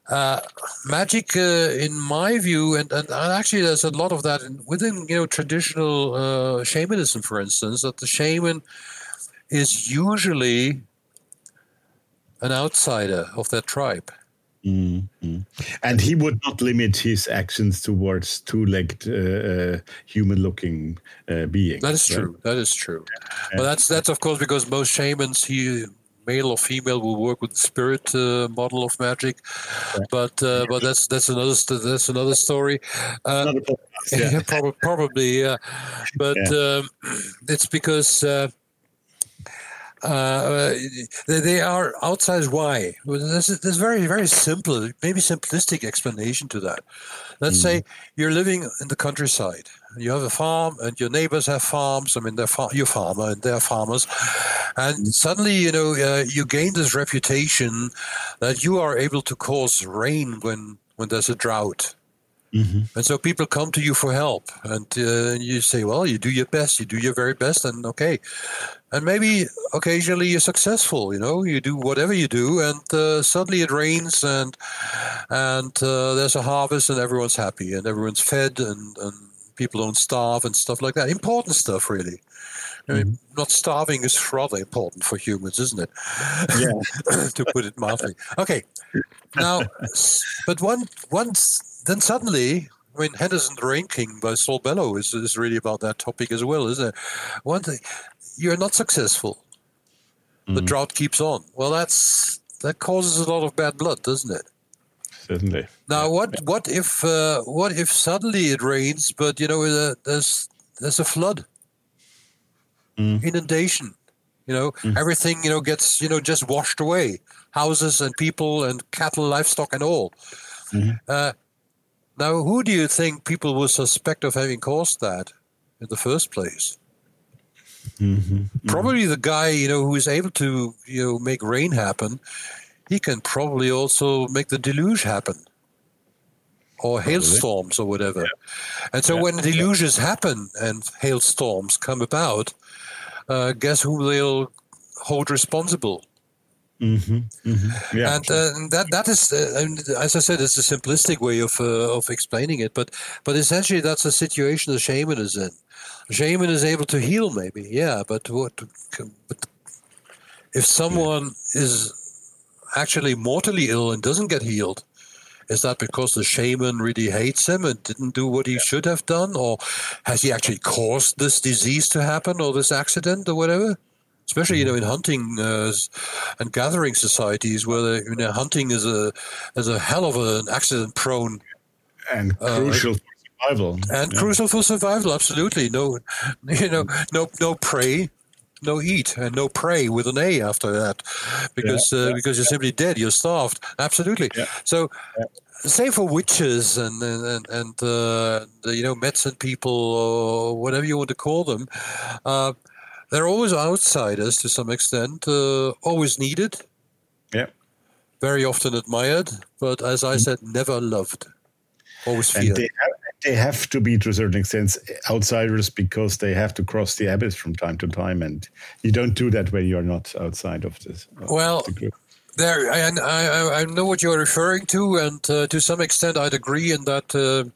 uh, 0.08 0.40
magic, 0.86 1.36
uh, 1.36 1.70
in 1.78 1.98
my 1.98 2.38
view, 2.38 2.76
and, 2.76 2.90
and 2.92 3.08
and 3.10 3.32
actually, 3.32 3.62
there's 3.62 3.84
a 3.84 3.90
lot 3.90 4.12
of 4.12 4.22
that 4.22 4.42
in, 4.42 4.60
within 4.66 5.06
you 5.08 5.16
know 5.16 5.26
traditional 5.26 6.14
uh, 6.14 6.64
shamanism, 6.64 7.22
for 7.22 7.40
instance, 7.40 7.82
that 7.82 7.98
the 7.98 8.06
shaman 8.06 8.62
is 9.50 9.90
usually 9.90 10.80
an 12.40 12.52
outsider 12.52 13.26
of 13.36 13.48
that 13.50 13.66
tribe. 13.66 14.10
Mm, 14.64 15.08
mm. 15.22 15.46
And 15.82 16.00
he 16.00 16.14
would 16.14 16.40
not 16.44 16.60
limit 16.60 16.96
his 16.96 17.28
actions 17.28 17.80
towards 17.80 18.40
two-legged, 18.40 19.08
uh, 19.08 19.14
uh, 19.14 19.78
human-looking 20.06 20.98
uh, 21.28 21.46
beings. 21.46 21.82
That 21.82 21.94
is 21.94 22.10
right? 22.10 22.16
true. 22.16 22.38
That 22.42 22.56
is 22.56 22.74
true. 22.74 23.04
But 23.56 23.62
that's 23.62 23.88
that's 23.88 24.08
of 24.08 24.20
course 24.20 24.38
because 24.38 24.68
most 24.68 24.90
shamans, 24.90 25.44
he 25.44 25.84
male 26.28 26.48
or 26.50 26.58
female, 26.58 27.00
will 27.00 27.20
work 27.28 27.40
with 27.42 27.52
the 27.52 27.62
spirit 27.70 28.14
uh, 28.14 28.48
model 28.60 28.84
of 28.84 28.92
magic. 29.00 29.36
But 30.10 30.42
uh, 30.42 30.66
but 30.68 30.80
that's 30.82 31.06
that's 31.08 31.28
another 31.28 31.54
that's 31.54 32.08
another 32.08 32.34
story. 32.34 32.80
Uh, 33.24 33.46
Another 33.48 33.60
podcast, 33.60 34.12
yeah, 34.20 34.30
yeah. 34.32 34.42
probably, 34.46 34.76
probably, 34.82 35.30
yeah. 35.40 35.56
But 36.16 36.42
um, 36.52 36.88
it's 37.48 37.66
because. 37.66 38.22
Uh, 38.22 38.48
uh, 40.04 40.74
they, 41.26 41.40
they 41.40 41.60
are 41.60 41.92
outside. 42.02 42.46
Why? 42.46 42.94
There's, 43.04 43.48
there's 43.48 43.76
very, 43.78 44.06
very 44.06 44.28
simple, 44.28 44.90
maybe 45.02 45.20
simplistic 45.20 45.82
explanation 45.82 46.46
to 46.48 46.60
that. 46.60 46.80
Let's 47.40 47.60
say 47.60 47.82
you're 48.14 48.30
living 48.30 48.62
in 48.80 48.86
the 48.86 48.94
countryside. 48.94 49.68
You 49.96 50.10
have 50.12 50.22
a 50.22 50.30
farm, 50.30 50.76
and 50.80 50.98
your 51.00 51.10
neighbors 51.10 51.46
have 51.46 51.62
farms. 51.62 52.16
I 52.16 52.20
mean, 52.20 52.36
they're 52.36 52.46
far- 52.46 52.70
you're 52.72 52.86
farmer, 52.86 53.30
and 53.30 53.42
they're 53.42 53.60
farmers. 53.60 54.06
And 54.76 55.08
suddenly, 55.08 55.56
you 55.56 55.72
know, 55.72 55.92
uh, 55.94 56.24
you 56.28 56.44
gain 56.44 56.74
this 56.74 56.94
reputation 56.94 57.90
that 58.40 58.62
you 58.62 58.78
are 58.78 58.96
able 58.98 59.22
to 59.22 59.34
cause 59.36 59.84
rain 59.86 60.38
when 60.42 60.78
when 60.96 61.08
there's 61.08 61.28
a 61.30 61.34
drought. 61.34 61.94
And 62.96 63.04
so 63.04 63.18
people 63.18 63.46
come 63.46 63.70
to 63.72 63.80
you 63.80 63.94
for 63.94 64.12
help, 64.12 64.50
and 64.64 64.86
uh, 64.96 65.32
you 65.38 65.60
say, 65.60 65.84
"Well, 65.84 66.06
you 66.06 66.18
do 66.18 66.30
your 66.30 66.46
best. 66.46 66.80
You 66.80 66.86
do 66.86 66.96
your 66.98 67.14
very 67.14 67.34
best, 67.34 67.64
and 67.64 67.84
okay." 67.86 68.18
And 68.90 69.04
maybe 69.04 69.44
occasionally 69.74 70.28
you're 70.28 70.40
successful. 70.40 71.12
You 71.12 71.20
know, 71.20 71.44
you 71.44 71.60
do 71.60 71.76
whatever 71.76 72.14
you 72.14 72.26
do, 72.26 72.60
and 72.60 72.94
uh, 72.94 73.22
suddenly 73.22 73.60
it 73.62 73.70
rains, 73.70 74.24
and 74.24 74.56
and 75.28 75.82
uh, 75.82 76.14
there's 76.14 76.36
a 76.36 76.42
harvest, 76.42 76.88
and 76.90 76.98
everyone's 76.98 77.36
happy, 77.36 77.74
and 77.74 77.86
everyone's 77.86 78.20
fed, 78.20 78.60
and, 78.60 78.96
and 78.98 79.14
people 79.58 79.82
don't 79.82 79.96
starve, 79.96 80.44
and 80.44 80.56
stuff 80.56 80.80
like 80.80 80.94
that. 80.94 81.10
Important 81.10 81.54
stuff, 81.54 81.90
really. 81.90 82.22
I 82.88 82.94
mean, 82.94 83.04
mm-hmm. 83.04 83.34
not 83.36 83.50
starving 83.50 84.04
is 84.04 84.32
rather 84.32 84.56
important 84.56 85.04
for 85.04 85.18
humans, 85.18 85.58
isn't 85.58 85.80
it? 85.80 85.90
Yeah. 86.58 87.28
to 87.34 87.44
put 87.52 87.66
it 87.66 87.78
mildly. 87.78 88.14
Okay. 88.38 88.62
Now, 89.36 89.64
but 90.46 90.62
one 90.62 90.86
once 91.10 91.82
then 91.86 92.00
suddenly, 92.00 92.68
I 92.96 93.00
mean, 93.00 93.12
Henderson 93.12 93.56
the 93.60 93.66
Rain 93.66 93.88
King 93.88 94.18
by 94.22 94.34
Saul 94.34 94.58
Bellow 94.60 94.96
is, 94.96 95.12
is 95.12 95.36
really 95.36 95.56
about 95.56 95.80
that 95.80 95.98
topic 95.98 96.32
as 96.32 96.44
well, 96.44 96.66
isn't 96.68 96.88
it? 96.88 96.94
One 97.42 97.62
thing, 97.62 97.78
you're 98.36 98.56
not 98.56 98.74
successful. 98.74 99.44
The 100.46 100.54
mm-hmm. 100.54 100.64
drought 100.64 100.94
keeps 100.94 101.20
on. 101.20 101.44
Well, 101.54 101.70
that's 101.70 102.40
that 102.62 102.78
causes 102.78 103.18
a 103.18 103.30
lot 103.30 103.44
of 103.44 103.54
bad 103.54 103.76
blood, 103.76 104.02
doesn't 104.02 104.34
it? 104.34 104.46
Certainly. 105.28 105.66
Now, 105.88 106.10
what 106.10 106.34
what 106.44 106.66
if 106.68 107.04
uh, 107.04 107.42
what 107.42 107.72
if 107.72 107.92
suddenly 107.92 108.46
it 108.46 108.62
rains, 108.62 109.12
but 109.12 109.38
you 109.38 109.46
know 109.46 109.62
uh, 109.62 109.94
there's 110.04 110.48
there's 110.80 110.98
a 110.98 111.04
flood, 111.04 111.44
inundation, 113.22 113.94
you 114.46 114.54
know 114.54 114.72
everything 114.96 115.44
you 115.44 115.50
know 115.50 115.60
gets 115.60 116.00
you 116.00 116.08
know 116.08 116.18
just 116.20 116.48
washed 116.48 116.80
away, 116.80 117.20
houses 117.50 118.00
and 118.00 118.14
people 118.16 118.64
and 118.64 118.90
cattle, 118.90 119.24
livestock 119.28 119.72
and 119.74 119.82
all. 119.82 120.12
Uh, 121.08 121.32
now, 122.18 122.42
who 122.42 122.62
do 122.64 122.72
you 122.72 122.88
think 122.88 123.24
people 123.24 123.54
will 123.54 123.68
suspect 123.68 124.24
of 124.24 124.34
having 124.34 124.60
caused 124.60 125.00
that 125.00 125.32
in 125.80 125.86
the 125.90 125.96
first 125.96 126.30
place? 126.30 126.78
Probably 128.66 129.06
the 129.06 129.16
guy 129.16 129.50
you 129.50 129.68
know 129.68 129.84
who 129.84 129.94
is 129.94 130.08
able 130.08 130.30
to 130.30 130.74
you 130.86 131.04
know 131.04 131.18
make 131.18 131.42
rain 131.42 131.72
happen. 131.72 132.18
He 132.88 132.98
can 132.98 133.20
probably 133.20 133.70
also 133.70 134.28
make 134.28 134.48
the 134.48 134.58
deluge 134.58 135.02
happen 135.02 135.36
or 136.80 137.00
hailstorms 137.02 137.78
or 137.78 137.86
whatever. 137.86 138.26
And 138.92 139.04
so 139.04 139.16
when 139.16 139.36
deluges 139.36 139.98
happen 139.98 140.48
and 140.60 140.82
hailstorms 141.00 141.76
come 141.76 142.00
about, 142.00 142.54
uh, 143.28 143.52
guess 143.52 143.82
who 143.82 144.08
they'll 144.08 144.52
hold 145.02 145.30
responsible? 145.30 146.04
hmm 146.80 147.18
Yeah. 147.92 148.14
and 148.14 148.30
uh, 148.30 148.52
and 148.54 148.70
that 148.70 148.86
that 148.92 149.08
is, 149.08 149.32
uh, 149.32 149.66
as 150.00 150.14
I 150.14 150.20
said, 150.20 150.40
it's 150.40 150.56
a 150.58 150.62
simplistic 150.62 151.20
way 151.20 151.40
of 151.40 151.60
uh, 151.60 151.96
of 151.96 152.08
explaining 152.08 152.60
it. 152.60 152.72
But 152.72 152.94
but 153.24 153.34
essentially, 153.36 153.80
that's 153.80 154.04
the 154.04 154.12
situation 154.12 154.72
the 154.72 154.78
shaman 154.78 155.18
is 155.18 155.36
in. 155.36 155.50
Shaman 156.10 156.50
is 156.50 156.64
able 156.64 156.86
to 156.86 157.00
heal, 157.00 157.30
maybe, 157.30 157.62
yeah. 157.68 158.04
But 158.06 158.30
what? 158.30 158.52
But 159.28 159.46
if 160.54 160.64
someone 160.64 161.34
is 161.54 161.92
actually 162.76 163.14
mortally 163.14 163.70
ill 163.70 163.92
and 163.92 164.02
doesn't 164.02 164.28
get 164.28 164.42
healed, 164.42 164.84
is 165.48 165.62
that 165.62 165.78
because 165.78 166.14
the 166.14 166.24
shaman 166.24 166.78
really 166.78 167.10
hates 167.10 167.48
him 167.48 167.64
and 167.64 167.82
didn't 167.82 168.14
do 168.14 168.26
what 168.26 168.46
he 168.46 168.58
should 168.58 168.84
have 168.84 169.04
done, 169.06 169.34
or 169.34 169.58
has 170.04 170.22
he 170.22 170.32
actually 170.32 170.58
caused 170.58 171.18
this 171.18 171.40
disease 171.40 171.88
to 171.90 172.02
happen 172.02 172.40
or 172.40 172.52
this 172.52 172.70
accident 172.72 173.28
or 173.28 173.34
whatever? 173.34 173.76
Especially, 174.26 174.58
you 174.58 174.64
know, 174.66 174.74
in 174.74 174.82
hunting 174.82 175.36
uh, 175.40 175.72
and 176.38 176.52
gathering 176.52 176.94
societies, 176.94 177.66
where 177.66 178.04
you 178.04 178.16
know, 178.16 178.30
hunting 178.30 178.70
is 178.70 178.84
a 178.84 179.10
is 179.56 179.68
a 179.68 179.78
hell 179.78 180.04
of 180.04 180.16
an 180.16 180.52
accident-prone 180.52 181.40
and 182.12 182.38
crucial 182.38 182.94
for 182.94 183.00
survival. 183.40 183.80
uh, 183.90 184.02
and 184.02 184.14
crucial 184.14 184.48
for 184.48 184.62
survival. 184.62 185.14
Absolutely, 185.14 185.70
no, 185.70 185.98
you 186.48 186.68
know, 186.68 186.84
no 187.14 187.28
no 187.40 187.54
prey, 187.54 188.10
no 188.62 188.80
eat, 188.80 189.16
and 189.16 189.34
no 189.34 189.48
prey 189.48 189.88
with 189.88 190.06
an 190.06 190.18
A 190.18 190.40
after 190.42 190.70
that, 190.72 191.02
because 191.54 191.92
uh, 191.92 192.12
because 192.14 192.36
you're 192.38 192.44
simply 192.46 192.72
dead. 192.72 192.98
You're 192.98 193.10
starved. 193.10 193.58
Absolutely. 193.78 194.30
Yeah. 194.36 194.46
So. 194.64 194.90
Same 195.64 195.90
for 195.90 196.06
witches 196.06 196.78
and 196.78 197.02
and 197.02 197.44
and, 197.50 197.82
uh, 197.82 198.46
the, 198.62 198.76
you 198.76 198.84
know 198.84 198.94
medicine 198.94 199.34
people 199.34 199.72
or 199.72 200.56
whatever 200.56 200.86
you 200.86 200.96
want 200.96 201.08
to 201.08 201.16
call 201.16 201.42
them. 201.42 201.66
Uh, 202.24 202.52
they're 203.10 203.26
always 203.26 203.52
outsiders 203.52 204.36
to 204.38 204.48
some 204.48 204.70
extent. 204.70 205.26
Uh, 205.26 205.70
always 205.82 206.16
needed, 206.16 206.54
Yeah. 207.34 207.46
very 208.20 208.44
often 208.44 208.72
admired, 208.74 209.30
but 209.58 209.82
as 209.82 210.04
I 210.04 210.16
said, 210.18 210.38
never 210.42 210.80
loved. 210.80 211.26
Always 212.06 212.30
feared. 212.30 212.60
They 213.24 213.34
have, 213.34 213.68
to 213.70 213.80
be, 213.80 213.98
to 213.98 214.10
a 214.10 214.12
certain 214.12 214.40
extent, 214.40 214.76
outsiders 215.10 215.70
because 215.70 216.18
they 216.18 216.34
have 216.34 216.54
to 216.54 216.64
cross 216.64 216.96
the 216.96 217.06
abyss 217.06 217.34
from 217.34 217.54
time 217.54 217.76
to 217.78 217.88
time. 217.88 218.22
And 218.22 218.48
you 218.82 218.92
don't 218.92 219.14
do 219.14 219.30
that 219.30 219.52
when 219.52 219.66
you're 219.66 219.82
not 219.82 220.14
outside 220.20 220.64
of 220.64 220.78
this. 220.80 221.06
of 221.20 221.30
Well, 221.30 221.62
the 221.62 221.72
group. 221.72 221.94
There, 222.36 222.70
and 222.70 223.00
I, 223.00 223.26
I, 223.26 223.60
I 223.60 223.64
know 223.64 223.84
what 223.84 224.00
you're 224.00 224.18
referring 224.18 224.66
to, 224.66 224.96
and 224.96 225.28
uh, 225.28 225.48
to 225.48 225.60
some 225.60 225.80
extent, 225.80 226.16
I'd 226.16 226.34
agree 226.34 226.70
in 226.70 226.84
that. 226.84 227.12
Uh, 227.14 227.50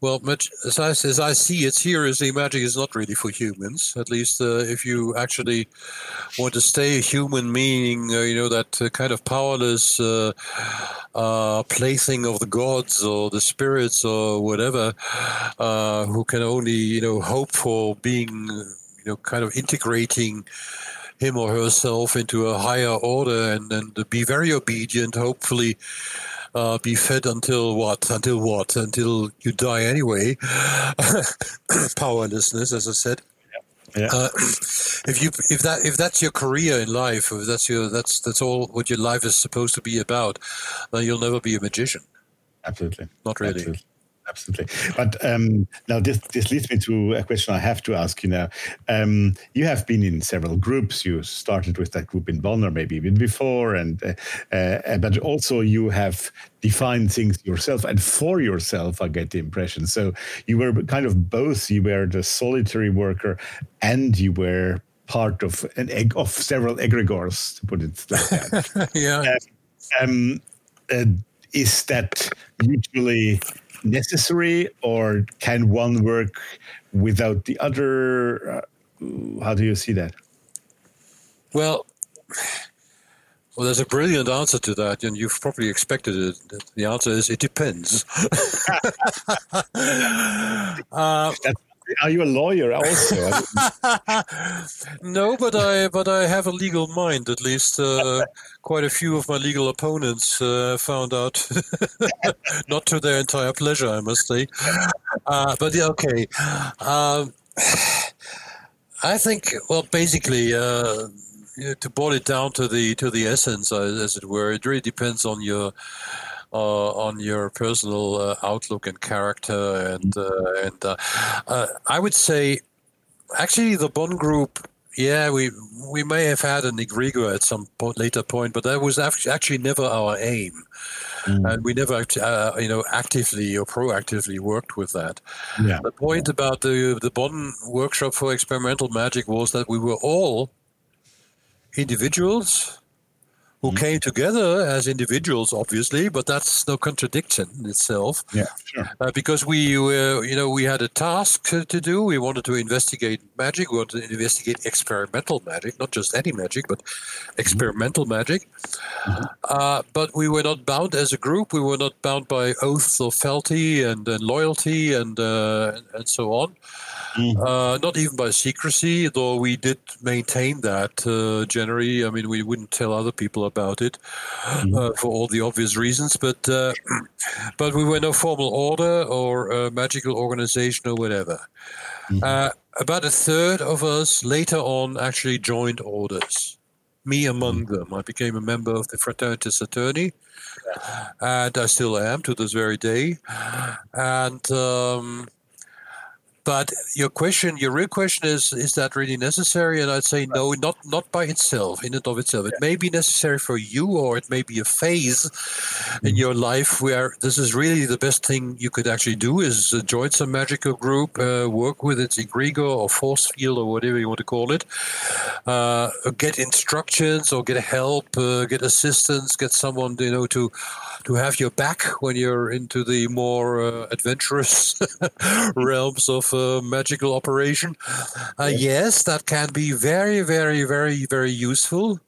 well, 0.00 0.20
much 0.20 0.50
as 0.64 0.78
I, 0.78 0.90
as 0.90 1.18
I 1.18 1.32
see 1.32 1.64
it 1.64 1.78
here, 1.78 2.04
is 2.04 2.18
the 2.18 2.30
magic 2.32 2.62
is 2.62 2.76
not 2.76 2.94
really 2.94 3.14
for 3.14 3.30
humans. 3.30 3.94
At 3.96 4.10
least, 4.10 4.40
uh, 4.40 4.58
if 4.58 4.86
you 4.86 5.16
actually 5.16 5.68
want 6.38 6.54
to 6.54 6.60
stay 6.60 6.98
a 6.98 7.00
human, 7.00 7.50
meaning 7.50 8.10
uh, 8.14 8.20
you 8.20 8.36
know 8.36 8.48
that 8.48 8.80
uh, 8.80 8.88
kind 8.90 9.12
of 9.12 9.24
powerless 9.24 9.98
uh, 9.98 10.32
uh, 11.14 11.64
plaything 11.64 12.26
of 12.26 12.38
the 12.38 12.46
gods 12.46 13.02
or 13.02 13.30
the 13.30 13.40
spirits 13.40 14.04
or 14.04 14.42
whatever, 14.42 14.94
uh, 15.58 16.06
who 16.06 16.24
can 16.24 16.42
only 16.42 16.70
you 16.72 17.00
know 17.00 17.20
hope 17.20 17.52
for 17.52 17.96
being 17.96 18.28
you 18.28 18.64
you 19.08 19.12
know, 19.12 19.16
kind 19.16 19.42
of 19.42 19.56
integrating 19.56 20.44
him 21.18 21.36
or 21.36 21.50
herself 21.50 22.14
into 22.14 22.46
a 22.46 22.58
higher 22.58 22.94
order 23.02 23.52
and 23.52 23.72
and 23.72 24.10
be 24.10 24.22
very 24.22 24.52
obedient. 24.52 25.14
Hopefully, 25.14 25.76
uh, 26.54 26.78
be 26.78 26.94
fed 26.94 27.26
until 27.26 27.76
what? 27.76 28.10
Until 28.10 28.40
what? 28.40 28.76
Until 28.76 29.30
you 29.40 29.52
die 29.52 29.84
anyway. 29.84 30.36
Powerlessness, 31.96 32.72
as 32.72 32.88
I 32.88 32.92
said. 32.92 33.22
Yeah. 33.96 34.08
Uh, 34.12 34.28
if 35.08 35.22
you 35.22 35.30
if 35.50 35.62
that 35.62 35.80
if 35.84 35.96
that's 35.96 36.20
your 36.20 36.30
career 36.30 36.78
in 36.78 36.92
life, 36.92 37.32
if 37.32 37.46
that's 37.46 37.68
your 37.68 37.88
that's 37.88 38.20
that's 38.20 38.42
all 38.42 38.66
what 38.68 38.90
your 38.90 38.98
life 38.98 39.24
is 39.24 39.34
supposed 39.34 39.74
to 39.76 39.82
be 39.82 39.98
about, 39.98 40.38
then 40.92 41.04
you'll 41.04 41.18
never 41.18 41.40
be 41.40 41.54
a 41.54 41.60
magician. 41.60 42.02
Absolutely. 42.64 43.08
Not 43.24 43.40
really. 43.40 43.54
Absolutely. 43.54 43.82
Absolutely. 44.28 44.66
But 44.96 45.24
um, 45.24 45.66
now 45.88 46.00
this, 46.00 46.18
this 46.32 46.50
leads 46.50 46.70
me 46.70 46.78
to 46.78 47.14
a 47.14 47.24
question 47.24 47.54
I 47.54 47.58
have 47.58 47.82
to 47.84 47.94
ask 47.94 48.22
you 48.22 48.28
now. 48.28 48.48
Um, 48.88 49.34
you 49.54 49.64
have 49.64 49.86
been 49.86 50.02
in 50.02 50.20
several 50.20 50.56
groups. 50.56 51.04
You 51.04 51.22
started 51.22 51.78
with 51.78 51.92
that 51.92 52.06
group 52.06 52.28
in 52.28 52.40
Bonn 52.40 52.62
or 52.64 52.70
maybe 52.70 52.96
even 52.96 53.14
before, 53.14 53.74
and 53.74 54.02
uh, 54.02 54.54
uh, 54.54 54.98
but 54.98 55.18
also 55.18 55.60
you 55.60 55.88
have 55.90 56.30
defined 56.60 57.12
things 57.12 57.44
yourself 57.44 57.84
and 57.84 58.02
for 58.02 58.40
yourself. 58.40 59.00
I 59.00 59.08
get 59.08 59.30
the 59.30 59.38
impression. 59.38 59.86
So 59.86 60.12
you 60.46 60.58
were 60.58 60.72
kind 60.82 61.06
of 61.06 61.30
both. 61.30 61.70
You 61.70 61.82
were 61.82 62.06
the 62.06 62.22
solitary 62.22 62.90
worker, 62.90 63.38
and 63.80 64.18
you 64.18 64.32
were 64.32 64.82
part 65.06 65.42
of 65.42 65.64
an 65.76 65.90
egg 65.90 66.12
of 66.16 66.28
several 66.28 66.76
egregores, 66.76 67.58
to 67.60 67.66
put 67.66 67.82
it 67.82 68.04
like 68.10 68.28
that. 68.28 68.90
yeah. 68.94 69.34
Um, 70.00 70.40
uh, 70.92 71.04
is 71.52 71.84
that 71.84 72.28
usually 72.62 73.40
necessary, 73.84 74.68
or 74.82 75.26
can 75.40 75.68
one 75.68 76.02
work 76.02 76.40
without 76.92 77.44
the 77.44 77.58
other? 77.60 78.50
Uh, 78.50 78.60
how 79.42 79.54
do 79.54 79.64
you 79.64 79.74
see 79.74 79.92
that? 79.92 80.14
Well, 81.52 81.86
well, 83.58 83.64
there's 83.64 83.80
a 83.80 83.86
brilliant 83.86 84.28
answer 84.28 84.60
to 84.60 84.74
that, 84.76 85.02
and 85.02 85.16
you've 85.16 85.40
probably 85.40 85.68
expected 85.68 86.14
it. 86.14 86.36
The 86.76 86.84
answer 86.84 87.10
is 87.10 87.28
it 87.28 87.40
depends. 87.40 88.04
uh, 90.92 91.34
are 92.02 92.10
you 92.10 92.22
a 92.22 92.24
lawyer 92.24 92.72
also? 92.72 93.16
no, 95.02 95.36
but 95.36 95.54
I 95.54 95.88
but 95.88 96.08
I 96.08 96.26
have 96.26 96.46
a 96.46 96.50
legal 96.50 96.86
mind. 96.88 97.28
At 97.28 97.40
least 97.40 97.80
uh, 97.80 98.24
quite 98.62 98.84
a 98.84 98.90
few 98.90 99.16
of 99.16 99.28
my 99.28 99.36
legal 99.36 99.68
opponents 99.68 100.40
uh, 100.40 100.76
found 100.78 101.14
out, 101.14 101.48
not 102.68 102.86
to 102.86 103.00
their 103.00 103.18
entire 103.18 103.52
pleasure, 103.52 103.88
I 103.88 104.00
must 104.00 104.26
say. 104.26 104.46
Uh, 105.26 105.56
but 105.58 105.74
yeah, 105.74 105.86
okay. 105.86 106.26
Um, 106.80 107.32
I 109.02 109.18
think 109.18 109.52
well, 109.68 109.86
basically. 109.90 110.54
Uh, 110.54 111.08
to 111.80 111.90
boil 111.90 112.12
it 112.12 112.24
down 112.24 112.52
to 112.52 112.68
the 112.68 112.94
to 112.94 113.10
the 113.10 113.26
essence, 113.26 113.72
uh, 113.72 113.82
as 113.82 114.16
it 114.16 114.24
were, 114.24 114.52
it 114.52 114.64
really 114.64 114.80
depends 114.80 115.24
on 115.24 115.42
your 115.42 115.72
on 116.52 117.20
your 117.20 117.50
personal 117.50 118.16
uh, 118.16 118.36
outlook 118.42 118.86
and 118.86 119.00
character, 119.00 119.76
and 119.94 120.16
uh, 120.16 120.52
and 120.64 120.84
uh, 120.84 120.96
uh, 121.46 121.66
I 121.86 121.98
would 121.98 122.14
say, 122.14 122.60
actually, 123.38 123.76
the 123.76 123.88
Bonn 123.88 124.16
group. 124.16 124.66
Yeah, 124.96 125.30
we 125.30 125.50
we 125.92 126.02
may 126.02 126.24
have 126.24 126.40
had 126.40 126.64
an 126.64 126.78
egregore 126.78 127.32
at 127.32 127.44
some 127.44 127.66
point, 127.78 127.98
later 127.98 128.24
point, 128.24 128.52
but 128.52 128.64
that 128.64 128.80
was 128.80 128.98
actually 128.98 129.58
never 129.58 129.84
our 129.84 130.16
aim, 130.18 130.64
mm. 131.24 131.52
and 131.52 131.62
we 131.62 131.72
never, 131.72 132.04
you 132.60 132.68
know, 132.68 132.84
actively 132.90 133.56
or 133.56 133.64
proactively 133.64 134.40
worked 134.40 134.76
with 134.76 134.92
that. 134.94 135.20
Yeah. 135.62 135.78
The 135.84 135.92
point 135.92 136.28
about 136.28 136.62
the 136.62 136.98
the 137.00 137.12
Bonn 137.12 137.52
workshop 137.68 138.14
for 138.14 138.32
experimental 138.32 138.88
magic 138.88 139.28
was 139.28 139.52
that 139.52 139.68
we 139.68 139.78
were 139.78 139.98
all 140.02 140.50
individuals 141.76 142.80
who 143.60 143.68
mm-hmm. 143.68 143.76
came 143.76 144.00
together 144.00 144.62
as 144.62 144.86
individuals, 144.86 145.52
obviously, 145.52 146.08
but 146.08 146.26
that's 146.26 146.66
no 146.68 146.76
contradiction 146.76 147.48
in 147.58 147.68
itself. 147.68 148.22
Yeah, 148.32 148.46
sure. 148.64 148.88
Uh, 149.00 149.10
because 149.12 149.44
we 149.44 149.78
were, 149.78 150.24
you 150.24 150.36
know, 150.36 150.48
we 150.48 150.64
had 150.64 150.80
a 150.82 150.88
task 150.88 151.48
to, 151.48 151.64
do. 151.80 152.02
We 152.02 152.18
wanted 152.18 152.44
to 152.44 152.54
investigate 152.54 153.20
magic. 153.36 153.70
We 153.70 153.78
wanted 153.78 154.02
to 154.02 154.12
investigate 154.12 154.64
experimental 154.64 155.42
magic, 155.44 155.78
not 155.78 155.90
just 155.90 156.14
any 156.14 156.32
magic, 156.32 156.66
but 156.68 156.82
experimental 157.36 158.04
mm-hmm. 158.04 158.14
magic. 158.14 158.48
Mm-hmm. 159.04 159.24
Uh, 159.44 159.82
but 159.92 160.14
we 160.14 160.28
were 160.28 160.42
not 160.42 160.64
bound 160.64 160.94
as 160.94 161.12
a 161.12 161.18
group. 161.18 161.52
We 161.52 161.60
were 161.60 161.78
not 161.78 162.00
bound 162.02 162.28
by 162.28 162.54
oaths 162.62 163.00
of 163.00 163.14
fealty 163.14 163.82
and, 163.82 164.06
and 164.06 164.22
loyalty 164.22 164.94
and 164.94 165.18
uh, 165.18 165.80
and 165.94 166.08
so 166.08 166.32
on. 166.32 166.54
Mm-hmm. 167.16 167.42
Uh, 167.42 167.78
not 167.78 167.96
even 167.96 168.16
by 168.16 168.30
secrecy, 168.30 169.08
though 169.08 169.36
we 169.36 169.56
did 169.56 169.78
maintain 170.02 170.60
that 170.60 171.04
uh, 171.06 171.46
generally. 171.46 172.04
I 172.04 172.10
mean, 172.10 172.28
we 172.28 172.42
wouldn't 172.42 172.70
tell 172.70 172.92
other 172.92 173.12
people 173.12 173.44
about 173.48 173.82
it 173.82 173.98
mm-hmm. 174.44 174.74
uh, 174.74 174.90
for 174.92 175.08
all 175.08 175.26
the 175.26 175.40
obvious 175.40 175.76
reasons, 175.76 176.16
but 176.16 176.48
uh, 176.48 176.72
but 177.58 177.74
we 177.74 177.84
were 177.84 178.00
no 178.00 178.12
formal 178.12 178.48
order 178.48 179.02
or 179.02 179.70
magical 179.72 180.16
organization 180.16 180.88
or 180.88 180.94
whatever. 180.94 181.40
Mm-hmm. 182.10 182.22
Uh, 182.22 182.50
about 182.80 183.04
a 183.04 183.10
third 183.10 183.60
of 183.60 183.82
us 183.82 184.24
later 184.24 184.58
on 184.58 184.96
actually 184.98 185.38
joined 185.38 185.80
orders. 185.80 186.58
Me 187.04 187.26
among 187.26 187.64
mm-hmm. 187.64 187.74
them. 187.74 187.94
I 187.94 188.02
became 188.02 188.36
a 188.36 188.40
member 188.40 188.72
of 188.72 188.86
the 188.88 188.98
Fraternitas 188.98 189.58
Saturni, 189.60 190.12
and 191.20 191.56
I 191.56 191.66
still 191.66 191.98
am 191.98 192.22
to 192.22 192.34
this 192.34 192.52
very 192.52 192.76
day. 192.76 193.18
And 193.94 194.50
um, 194.52 195.28
but 196.48 196.72
your 196.94 197.10
question, 197.10 197.58
your 197.58 197.72
real 197.72 197.88
question 197.88 198.26
is: 198.26 198.54
Is 198.54 198.72
that 198.76 198.96
really 198.96 199.18
necessary? 199.18 199.82
And 199.82 199.90
I'd 199.90 200.04
say 200.04 200.24
no, 200.24 200.52
not 200.52 200.78
not 200.86 201.04
by 201.12 201.24
itself, 201.24 201.84
in 201.84 201.92
and 201.94 202.06
of 202.08 202.18
itself. 202.18 202.46
It 202.46 202.54
may 202.58 202.74
be 202.74 202.88
necessary 202.88 203.38
for 203.38 203.58
you, 203.58 203.86
or 203.98 204.16
it 204.16 204.30
may 204.30 204.40
be 204.40 204.58
a 204.58 204.64
phase 204.64 205.26
in 205.26 205.30
mm-hmm. 205.30 206.16
your 206.16 206.32
life 206.32 206.80
where 206.80 207.16
this 207.20 207.36
is 207.36 207.54
really 207.54 207.84
the 207.84 207.98
best 207.98 208.24
thing 208.24 208.56
you 208.58 208.70
could 208.70 208.86
actually 208.86 209.16
do: 209.16 209.40
is 209.40 209.74
uh, 209.74 209.82
join 209.82 210.10
some 210.10 210.30
magical 210.30 210.72
group, 210.72 211.18
uh, 211.18 211.46
work 211.50 211.82
with 211.82 212.00
its 212.00 212.16
egregore 212.16 212.78
or 212.78 212.88
force 212.88 213.26
field 213.26 213.58
or 213.58 213.66
whatever 213.70 213.98
you 213.98 214.08
want 214.08 214.24
to 214.24 214.24
call 214.24 214.50
it, 214.50 214.64
uh, 215.46 215.90
get 216.16 216.38
instructions 216.38 217.30
or 217.30 217.44
get 217.44 217.58
help, 217.62 218.16
uh, 218.16 218.46
get 218.46 218.62
assistance, 218.62 219.36
get 219.36 219.52
someone 219.52 219.96
you 220.00 220.10
know 220.10 220.26
to 220.26 220.50
to 221.08 221.14
have 221.14 221.40
your 221.40 221.50
back 221.50 222.02
when 222.02 222.16
you're 222.16 222.50
into 222.50 222.84
the 222.84 223.08
more 223.08 223.62
uh, 223.62 223.86
adventurous 223.90 224.78
realms 225.56 226.06
of 226.06 226.34
uh, 226.34 226.60
magical 226.60 227.14
operation. 227.14 227.74
Uh, 228.38 228.52
yes, 228.54 229.04
that 229.04 229.24
can 229.24 229.48
be 229.50 229.72
very, 229.72 230.20
very, 230.20 230.64
very, 230.64 231.06
very 231.06 231.30
useful. 231.30 231.98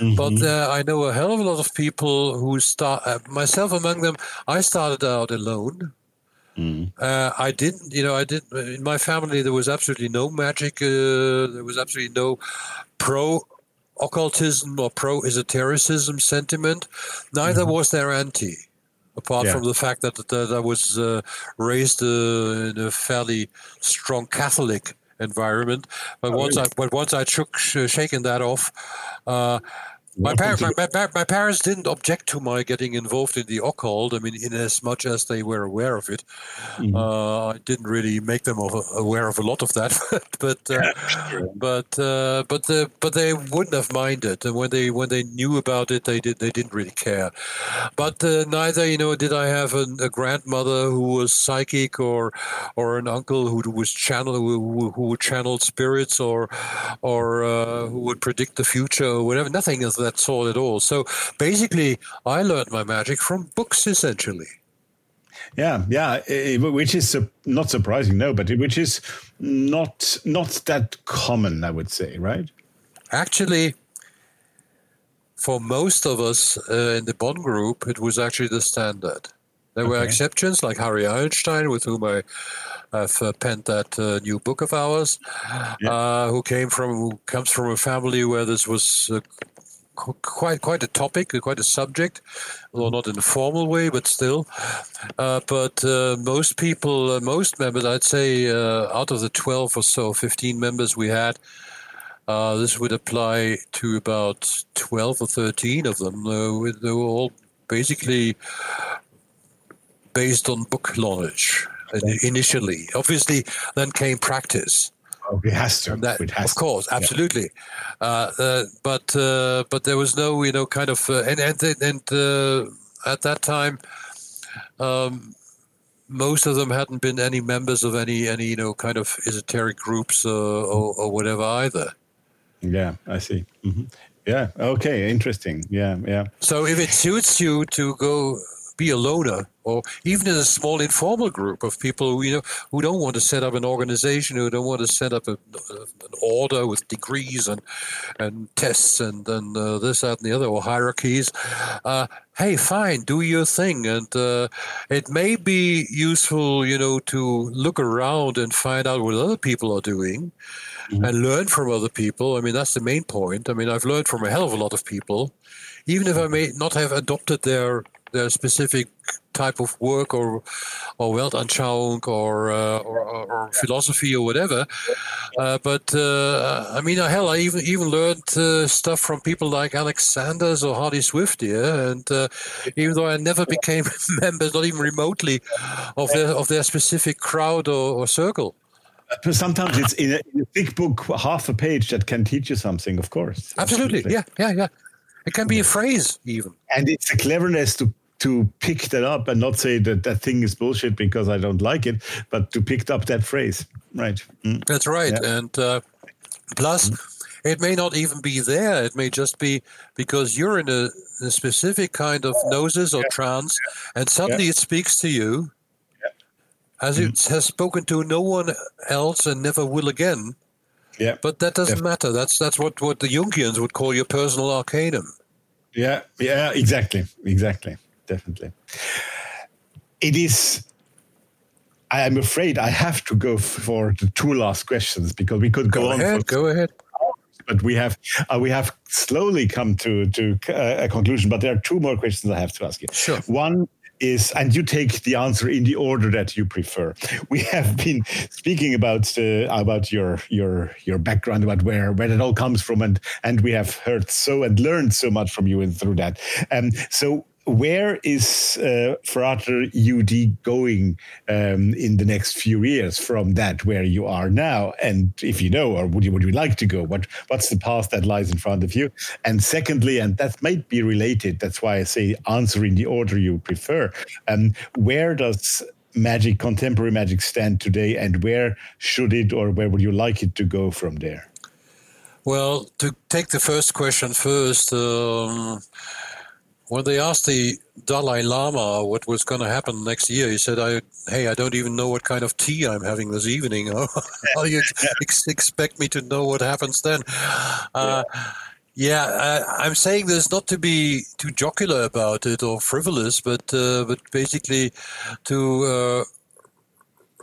Mm-hmm. 0.00 0.14
But 0.14 0.40
uh, 0.40 0.70
I 0.72 0.82
know 0.84 1.04
a 1.04 1.12
hell 1.12 1.32
of 1.32 1.40
a 1.40 1.42
lot 1.42 1.60
of 1.60 1.74
people 1.74 2.38
who 2.38 2.58
start, 2.58 3.02
uh, 3.04 3.18
myself 3.28 3.72
among 3.72 4.00
them, 4.00 4.16
I 4.48 4.62
started 4.62 5.04
out 5.04 5.30
alone. 5.30 5.92
Mm. 6.56 6.92
Uh, 6.98 7.32
I 7.38 7.52
didn't, 7.52 7.92
you 7.92 8.02
know, 8.02 8.14
I 8.14 8.24
didn't. 8.24 8.50
In 8.56 8.82
my 8.82 8.96
family, 8.96 9.42
there 9.42 9.52
was 9.52 9.68
absolutely 9.68 10.08
no 10.08 10.30
magic. 10.30 10.80
Uh, 10.80 11.52
there 11.52 11.64
was 11.64 11.76
absolutely 11.76 12.14
no 12.14 12.38
pro 12.96 13.42
occultism 14.00 14.78
or 14.78 14.90
pro 14.90 15.22
esotericism 15.22 16.18
sentiment. 16.20 16.86
Neither 17.34 17.62
mm-hmm. 17.62 17.70
was 17.70 17.90
there 17.90 18.12
anti 18.12 18.56
apart 19.16 19.46
yeah. 19.46 19.52
from 19.52 19.64
the 19.64 19.74
fact 19.74 20.02
that, 20.02 20.14
that 20.28 20.52
I 20.52 20.60
was 20.60 20.98
uh, 20.98 21.22
raised 21.58 22.02
uh, 22.02 22.70
in 22.70 22.78
a 22.78 22.90
fairly 22.90 23.48
strong 23.80 24.26
Catholic 24.26 24.94
environment. 25.20 25.86
But 26.20 26.32
oh, 26.32 26.36
once 26.36 26.56
really? 26.56 26.68
I 26.68 26.72
but 26.76 26.92
once 26.92 27.14
I 27.14 27.24
shook 27.24 27.56
shaken 27.56 28.22
that 28.22 28.42
off, 28.42 28.70
uh, 29.26 29.60
my, 30.18 30.34
par- 30.34 30.56
my, 30.60 30.88
my, 30.94 31.08
my, 31.14 31.24
parents 31.24 31.60
didn't 31.60 31.86
object 31.86 32.26
to 32.28 32.40
my 32.40 32.62
getting 32.62 32.94
involved 32.94 33.36
in 33.36 33.46
the 33.46 33.60
occult. 33.62 34.14
I 34.14 34.18
mean, 34.18 34.34
in 34.42 34.54
as 34.54 34.82
much 34.82 35.04
as 35.04 35.26
they 35.26 35.42
were 35.42 35.64
aware 35.64 35.96
of 35.96 36.08
it, 36.08 36.24
mm-hmm. 36.76 36.96
uh, 36.96 37.48
I 37.48 37.58
didn't 37.58 37.86
really 37.86 38.20
make 38.20 38.44
them 38.44 38.58
aware 38.58 39.28
of 39.28 39.38
a 39.38 39.42
lot 39.42 39.62
of 39.62 39.74
that. 39.74 39.92
but 40.38 40.70
uh, 40.70 40.92
but 41.54 41.98
uh, 41.98 42.44
but 42.48 42.70
uh, 42.70 42.86
but 43.00 43.12
they 43.12 43.34
wouldn't 43.34 43.74
have 43.74 43.92
minded, 43.92 44.44
and 44.46 44.54
when 44.54 44.70
they 44.70 44.90
when 44.90 45.10
they 45.10 45.22
knew 45.22 45.58
about 45.58 45.90
it, 45.90 46.04
they 46.04 46.20
did 46.20 46.38
they 46.38 46.50
didn't 46.50 46.72
really 46.72 46.90
care. 46.90 47.30
But 47.96 48.24
uh, 48.24 48.44
neither, 48.48 48.86
you 48.86 48.96
know, 48.96 49.14
did 49.16 49.32
I 49.32 49.48
have 49.48 49.74
a, 49.74 49.86
a, 50.00 50.08
grandmother 50.08 50.90
who 50.90 51.14
was 51.14 51.32
psychic, 51.32 52.00
or 52.00 52.32
or 52.76 52.98
an 52.98 53.08
uncle 53.08 53.48
who 53.48 53.70
was 53.70 53.92
channel 53.92 54.34
who, 54.34 54.90
who 54.92 55.02
would 55.08 55.20
channel 55.20 55.58
spirits, 55.58 56.20
or 56.20 56.48
or 57.02 57.44
uh, 57.44 57.86
who 57.86 58.00
would 58.00 58.20
predict 58.22 58.56
the 58.56 58.64
future, 58.64 59.04
or 59.04 59.24
whatever. 59.24 59.50
Nothing 59.50 59.84
of 59.84 59.94
that 59.96 60.05
that's 60.06 60.28
all 60.28 60.48
at 60.48 60.56
all. 60.56 60.78
So 60.80 61.04
basically, 61.38 61.98
I 62.24 62.42
learned 62.42 62.70
my 62.70 62.84
magic 62.84 63.18
from 63.20 63.50
books 63.54 63.86
essentially. 63.86 64.52
Yeah, 65.56 65.84
yeah, 65.88 66.20
which 66.58 66.94
is 66.94 67.16
not 67.44 67.70
surprising, 67.70 68.18
no, 68.18 68.34
but 68.34 68.50
which 68.50 68.78
is 68.78 69.00
not 69.38 70.18
not 70.24 70.50
that 70.66 70.96
common, 71.04 71.64
I 71.64 71.70
would 71.70 71.90
say, 71.90 72.18
right? 72.18 72.48
Actually, 73.12 73.74
for 75.36 75.60
most 75.60 76.06
of 76.06 76.20
us 76.20 76.58
uh, 76.68 76.96
in 76.98 77.04
the 77.04 77.14
Bonn 77.14 77.36
group, 77.36 77.86
it 77.86 77.98
was 77.98 78.18
actually 78.18 78.48
the 78.48 78.60
standard. 78.60 79.28
There 79.74 79.84
okay. 79.84 79.90
were 79.90 80.02
exceptions 80.02 80.62
like 80.62 80.78
Harry 80.78 81.04
Eilenstein, 81.04 81.70
with 81.70 81.84
whom 81.84 82.02
I 82.04 82.22
have 82.92 83.22
uh, 83.22 83.32
penned 83.38 83.64
that 83.64 83.98
uh, 83.98 84.20
new 84.22 84.38
book 84.38 84.62
of 84.62 84.72
ours. 84.72 85.18
Yeah. 85.80 85.90
Uh, 85.90 86.30
who 86.30 86.42
came 86.42 86.70
from 86.70 86.90
who 86.96 87.20
comes 87.26 87.50
from 87.50 87.70
a 87.70 87.76
family 87.76 88.24
where 88.24 88.46
this 88.46 88.66
was 88.66 89.10
uh, 89.12 89.20
quite 89.96 90.60
quite 90.60 90.82
a 90.82 90.86
topic, 90.86 91.32
quite 91.40 91.58
a 91.58 91.64
subject, 91.64 92.20
although 92.72 92.90
not 92.90 93.06
in 93.06 93.18
a 93.18 93.22
formal 93.22 93.66
way, 93.66 93.88
but 93.88 94.06
still. 94.06 94.46
Uh, 95.18 95.40
but 95.46 95.84
uh, 95.84 96.16
most 96.20 96.56
people, 96.56 97.12
uh, 97.12 97.20
most 97.20 97.58
members, 97.58 97.84
I'd 97.84 98.04
say, 98.04 98.48
uh, 98.50 98.96
out 98.96 99.10
of 99.10 99.20
the 99.20 99.30
twelve 99.30 99.76
or 99.76 99.82
so, 99.82 100.12
fifteen 100.12 100.60
members 100.60 100.96
we 100.96 101.08
had, 101.08 101.38
uh, 102.28 102.56
this 102.56 102.78
would 102.78 102.92
apply 102.92 103.58
to 103.72 103.96
about 103.96 104.64
twelve 104.74 105.20
or 105.20 105.26
thirteen 105.26 105.86
of 105.86 105.98
them. 105.98 106.24
they 106.24 106.92
were 106.92 107.02
all 107.02 107.32
basically 107.68 108.36
based 110.14 110.48
on 110.48 110.64
book 110.64 110.96
knowledge 110.96 111.66
initially. 112.22 112.88
Obviously, 112.94 113.44
then 113.74 113.90
came 113.90 114.18
practice. 114.18 114.92
Oh, 115.28 115.40
it 115.44 115.52
has 115.52 115.80
to. 115.82 115.96
That, 115.96 116.20
it 116.20 116.30
has 116.30 116.52
of 116.52 116.56
course, 116.56 116.86
to. 116.86 116.94
absolutely. 116.94 117.50
Yeah. 118.00 118.06
Uh, 118.08 118.30
uh, 118.38 118.64
but 118.82 119.16
uh, 119.16 119.64
but 119.70 119.84
there 119.84 119.96
was 119.96 120.16
no, 120.16 120.42
you 120.42 120.52
know, 120.52 120.66
kind 120.66 120.88
of, 120.88 121.08
uh, 121.10 121.22
and 121.22 121.40
and 121.40 121.62
and 121.80 122.12
uh, 122.12 122.66
at 123.10 123.22
that 123.22 123.42
time, 123.42 123.78
um, 124.78 125.34
most 126.08 126.46
of 126.46 126.54
them 126.56 126.70
hadn't 126.70 127.02
been 127.02 127.18
any 127.18 127.40
members 127.40 127.82
of 127.82 127.94
any 127.94 128.28
any 128.28 128.46
you 128.46 128.56
know 128.56 128.74
kind 128.74 128.96
of 128.96 129.16
esoteric 129.26 129.76
groups 129.76 130.24
uh, 130.24 130.30
or, 130.30 130.94
or 130.94 131.10
whatever 131.10 131.42
either. 131.42 131.92
Yeah, 132.60 132.94
I 133.06 133.18
see. 133.18 133.44
Mm-hmm. 133.64 133.84
Yeah. 134.26 134.48
Okay. 134.58 135.08
Interesting. 135.10 135.64
Yeah. 135.70 135.98
Yeah. 136.04 136.24
So 136.40 136.66
if 136.66 136.78
it 136.78 136.90
suits 136.90 137.40
you 137.40 137.64
to 137.66 137.94
go 137.96 138.38
be 138.76 138.90
a 138.90 138.96
loner, 138.96 139.48
or 139.64 139.82
even 140.04 140.28
in 140.28 140.34
a 140.34 140.44
small 140.44 140.80
informal 140.80 141.30
group 141.30 141.62
of 141.62 141.78
people 141.78 142.10
who 142.10 142.22
you 142.22 142.36
know 142.36 142.42
who 142.70 142.82
don't 142.82 143.00
want 143.00 143.14
to 143.14 143.20
set 143.20 143.42
up 143.42 143.54
an 143.54 143.64
organization, 143.64 144.36
who 144.36 144.50
don't 144.50 144.66
want 144.66 144.80
to 144.80 144.86
set 144.86 145.12
up 145.12 145.26
a, 145.28 145.32
an 145.32 146.12
order 146.22 146.66
with 146.66 146.86
degrees 146.88 147.48
and 147.48 147.60
and 148.18 148.54
tests 148.56 149.00
and 149.00 149.28
and 149.28 149.56
uh, 149.56 149.78
this 149.78 150.00
that 150.00 150.20
and 150.20 150.26
the 150.26 150.32
other 150.32 150.46
or 150.46 150.62
hierarchies. 150.62 151.30
Uh, 151.84 152.06
hey, 152.36 152.56
fine, 152.56 153.00
do 153.02 153.20
your 153.22 153.46
thing, 153.46 153.86
and 153.86 154.14
uh, 154.14 154.48
it 154.90 155.08
may 155.08 155.36
be 155.36 155.86
useful, 155.90 156.66
you 156.66 156.78
know, 156.78 156.98
to 157.00 157.50
look 157.50 157.80
around 157.80 158.38
and 158.38 158.54
find 158.54 158.86
out 158.86 159.02
what 159.02 159.14
other 159.14 159.36
people 159.36 159.76
are 159.76 159.80
doing. 159.80 160.32
Mm-hmm. 160.86 161.04
And 161.04 161.22
learn 161.22 161.46
from 161.48 161.68
other 161.68 161.88
people. 161.88 162.36
I 162.36 162.40
mean, 162.40 162.54
that's 162.54 162.74
the 162.74 162.80
main 162.80 163.02
point. 163.02 163.50
I 163.50 163.54
mean, 163.54 163.68
I've 163.68 163.84
learned 163.84 164.06
from 164.06 164.22
a 164.22 164.30
hell 164.30 164.44
of 164.44 164.52
a 164.52 164.56
lot 164.56 164.72
of 164.72 164.84
people, 164.84 165.34
even 165.86 166.06
if 166.06 166.16
I 166.16 166.28
may 166.28 166.52
not 166.54 166.74
have 166.74 166.92
adopted 166.92 167.42
their 167.42 167.82
their 168.16 168.30
specific 168.30 168.88
type 169.36 169.60
of 169.60 169.76
work 169.80 170.14
or 170.14 170.42
or 170.98 171.14
Weltanschauung 171.14 172.08
or, 172.08 172.50
uh, 172.50 172.78
or, 172.78 173.00
or 173.00 173.50
philosophy 173.52 174.16
or 174.16 174.24
whatever. 174.24 174.66
Uh, 175.38 175.58
but 175.62 175.94
uh, 175.94 176.70
I 176.72 176.80
mean, 176.80 176.96
hell, 176.96 177.28
I 177.28 177.38
even 177.38 177.60
even 177.60 177.88
learned 177.88 178.28
uh, 178.36 178.66
stuff 178.66 179.00
from 179.00 179.20
people 179.20 179.48
like 179.48 179.74
Alex 179.74 180.08
Sanders 180.08 180.64
or 180.64 180.74
Hardy 180.74 181.02
Swift 181.02 181.40
here, 181.40 181.90
and 181.90 182.10
uh, 182.10 182.28
even 182.76 182.94
though 182.94 183.06
I 183.06 183.16
never 183.18 183.44
became 183.46 183.84
members, 184.20 184.54
not 184.54 184.64
even 184.64 184.80
remotely, 184.80 185.40
of 185.96 186.10
their 186.12 186.28
of 186.28 186.48
their 186.48 186.62
specific 186.62 187.18
crowd 187.18 187.68
or, 187.68 187.94
or 188.00 188.06
circle. 188.06 188.54
But 189.22 189.34
sometimes 189.34 189.78
it's 189.78 189.92
in 189.92 190.14
a, 190.14 190.20
in 190.34 190.40
a 190.40 190.46
big 190.52 190.74
book, 190.74 191.04
half 191.16 191.48
a 191.48 191.54
page 191.54 191.90
that 191.90 192.06
can 192.06 192.24
teach 192.24 192.50
you 192.50 192.56
something. 192.56 192.98
Of 192.98 193.10
course, 193.10 193.54
absolutely, 193.58 193.98
absolutely. 193.98 194.12
yeah, 194.12 194.24
yeah, 194.38 194.62
yeah. 194.62 194.68
It 195.26 195.32
can 195.34 195.48
be 195.48 195.58
a 195.60 195.64
phrase 195.64 196.18
even. 196.24 196.52
And 196.74 196.88
it's 196.88 197.12
a 197.12 197.16
cleverness 197.16 197.76
to 197.76 197.92
to 198.18 198.48
pick 198.60 198.82
that 198.88 199.04
up 199.04 199.28
and 199.28 199.40
not 199.40 199.56
say 199.56 199.78
that 199.78 200.02
that 200.04 200.22
thing 200.22 200.42
is 200.42 200.54
bullshit 200.54 200.96
because 200.96 201.28
I 201.28 201.38
don't 201.38 201.60
like 201.60 201.86
it, 201.86 202.02
but 202.30 202.50
to 202.52 202.62
pick 202.62 202.88
up 202.90 203.04
that 203.06 203.22
phrase. 203.22 203.66
Right. 203.94 204.22
Mm. 204.44 204.64
That's 204.64 204.86
right. 204.86 205.12
Yeah. 205.12 205.38
And 205.38 205.58
uh, 205.58 205.80
plus, 206.56 206.90
mm. 206.90 207.26
it 207.44 207.60
may 207.60 207.74
not 207.74 207.96
even 207.96 208.20
be 208.20 208.40
there. 208.40 208.84
It 208.84 208.96
may 208.96 209.10
just 209.10 209.38
be 209.38 209.62
because 209.94 210.38
you're 210.38 210.58
in 210.58 210.68
a, 210.68 210.88
a 211.22 211.30
specific 211.30 211.92
kind 211.92 212.24
of 212.24 212.34
gnosis 212.46 212.94
or 212.94 213.02
yeah. 213.02 213.08
trance, 213.10 213.58
and 213.94 214.08
suddenly 214.08 214.44
yeah. 214.44 214.50
it 214.50 214.56
speaks 214.56 214.98
to 215.00 215.08
you 215.08 215.50
as 216.82 216.98
mm. 216.98 217.08
it 217.08 217.24
has 217.28 217.44
spoken 217.44 217.84
to 217.86 218.04
no 218.04 218.20
one 218.20 218.50
else 218.90 219.26
and 219.26 219.42
never 219.42 219.64
will 219.64 219.88
again. 219.88 220.34
Yeah. 220.98 221.16
But 221.20 221.38
that 221.40 221.54
doesn't 221.54 221.82
matter. 221.82 222.12
That's 222.12 222.38
that's 222.38 222.58
what, 222.58 222.80
what 222.80 223.00
the 223.00 223.08
Jungians 223.08 223.58
would 223.58 223.74
call 223.74 223.94
your 223.94 224.06
personal 224.06 224.50
arcanum. 224.50 225.12
Yeah, 225.74 226.02
yeah, 226.18 226.52
exactly, 226.54 227.04
exactly 227.24 227.76
definitely. 228.06 228.52
It 230.00 230.16
is. 230.16 230.64
I 231.90 232.02
am 232.02 232.16
afraid 232.16 232.58
I 232.58 232.68
have 232.68 233.04
to 233.04 233.14
go 233.14 233.38
for 233.38 233.94
the 234.00 234.10
two 234.10 234.34
last 234.34 234.64
questions 234.64 235.12
because 235.12 235.40
we 235.40 235.50
could 235.50 235.70
go, 235.70 235.82
go 235.82 235.92
on. 235.92 236.00
Ahead, 236.00 236.26
go 236.26 236.46
ahead. 236.46 236.72
But 237.46 237.62
we 237.62 237.74
have 237.76 237.96
uh, 238.28 238.38
we 238.40 238.50
have 238.50 238.76
slowly 238.88 239.46
come 239.46 239.76
to 239.76 240.06
to 240.06 240.38
uh, 240.48 240.84
a 240.84 240.88
conclusion. 240.88 241.30
But 241.30 241.40
there 241.40 241.54
are 241.54 241.60
two 241.60 241.78
more 241.78 241.96
questions 241.96 242.32
I 242.32 242.40
have 242.40 242.52
to 242.54 242.64
ask 242.64 242.82
you. 242.82 242.88
Sure. 242.90 243.20
One 243.26 243.68
is, 244.00 244.32
and 244.32 244.54
you 244.54 244.62
take 244.62 245.02
the 245.02 245.14
answer 245.14 245.48
in 245.48 245.64
the 245.64 245.74
order 245.74 246.10
that 246.10 246.36
you 246.36 246.44
prefer. 246.44 246.94
We 247.30 247.40
have 247.40 247.76
been 247.76 248.04
speaking 248.30 248.74
about 248.74 249.16
uh, 249.18 249.46
about 249.50 249.92
your 249.92 250.18
your 250.28 250.74
your 250.84 250.98
background, 250.98 251.44
about 251.44 251.62
where 251.62 251.92
where 251.92 252.10
it 252.10 252.20
all 252.20 252.34
comes 252.34 252.62
from, 252.62 252.82
and 252.82 253.00
and 253.22 253.40
we 253.40 253.52
have 253.52 253.76
heard 253.76 254.10
so 254.10 254.42
and 254.42 254.58
learned 254.60 254.94
so 254.94 255.10
much 255.10 255.30
from 255.30 255.46
you 255.46 255.60
and 255.60 255.76
through 255.76 255.96
that. 255.96 256.20
Um, 256.50 256.70
so 256.90 257.24
where 257.46 258.00
is 258.02 258.58
uh, 258.58 258.96
Frater 259.04 259.66
UD 259.74 260.42
going 260.42 260.98
um, 261.28 261.74
in 261.74 261.96
the 261.96 262.04
next 262.04 262.36
few 262.36 262.64
years 262.64 262.98
from 262.98 263.34
that 263.34 263.64
where 263.64 263.84
you 263.84 264.04
are 264.06 264.28
now? 264.28 264.72
And 264.82 265.12
if 265.22 265.40
you 265.40 265.48
know, 265.48 265.76
or 265.76 265.86
would 265.86 266.04
you 266.04 266.12
would 266.12 266.22
you 266.22 266.32
like 266.32 266.56
to 266.56 266.66
go? 266.66 266.82
What 266.82 267.06
what's 267.28 267.48
the 267.48 267.56
path 267.56 267.90
that 267.90 268.04
lies 268.04 268.30
in 268.30 268.38
front 268.38 268.64
of 268.64 268.74
you? 268.74 268.90
And 269.24 269.42
secondly, 269.42 269.98
and 269.98 270.16
that 270.16 270.42
might 270.42 270.68
be 270.68 270.82
related. 270.82 271.38
That's 271.38 271.62
why 271.62 271.76
I 271.76 271.84
say 271.84 272.16
answer 272.28 272.64
in 272.64 272.74
the 272.74 272.86
order 272.86 273.18
you 273.18 273.38
prefer. 273.38 273.92
Um, 274.26 274.52
where 274.76 275.14
does 275.14 275.62
magic, 275.94 276.38
contemporary 276.38 276.90
magic, 276.90 277.22
stand 277.22 277.60
today, 277.60 277.96
and 277.96 278.22
where 278.24 278.56
should 278.78 279.12
it, 279.12 279.32
or 279.32 279.50
where 279.50 279.68
would 279.68 279.80
you 279.80 279.92
like 279.92 280.22
it 280.22 280.34
to 280.34 280.44
go 280.44 280.70
from 280.70 280.96
there? 280.96 281.30
Well, 282.24 282.68
to 282.78 282.94
take 283.08 283.28
the 283.28 283.38
first 283.38 283.72
question 283.72 284.12
first. 284.12 284.72
Um, 284.72 285.60
when 286.68 286.84
they 286.84 286.98
asked 286.98 287.26
the 287.26 287.58
Dalai 287.84 288.22
Lama 288.22 288.84
what 288.84 289.06
was 289.06 289.22
going 289.22 289.40
to 289.40 289.48
happen 289.48 289.84
next 289.84 290.10
year, 290.10 290.28
he 290.28 290.38
said, 290.38 290.58
"I 290.58 290.80
hey, 291.08 291.28
I 291.28 291.34
don't 291.34 291.54
even 291.54 291.76
know 291.76 291.88
what 291.88 292.04
kind 292.04 292.22
of 292.22 292.36
tea 292.36 292.66
I'm 292.66 292.82
having 292.82 293.10
this 293.10 293.26
evening. 293.26 293.66
How 294.34 294.44
do 294.44 294.50
you 294.50 294.62
ex- 295.02 295.26
expect 295.28 295.78
me 295.78 295.88
to 295.88 296.02
know 296.02 296.24
what 296.24 296.40
happens 296.40 296.82
then?" 296.82 297.02
Uh, 297.74 298.02
yeah, 298.74 299.04
uh, 299.04 299.44
I'm 299.58 299.74
saying 299.74 300.06
this 300.06 300.30
not 300.30 300.46
to 300.48 300.58
be 300.58 301.04
too 301.16 301.30
jocular 301.30 301.82
about 301.82 302.26
it 302.26 302.42
or 302.42 302.60
frivolous, 302.60 303.20
but 303.20 303.54
uh, 303.54 303.84
but 303.84 303.98
basically 304.10 304.72
to 305.24 305.64
uh, 305.64 306.04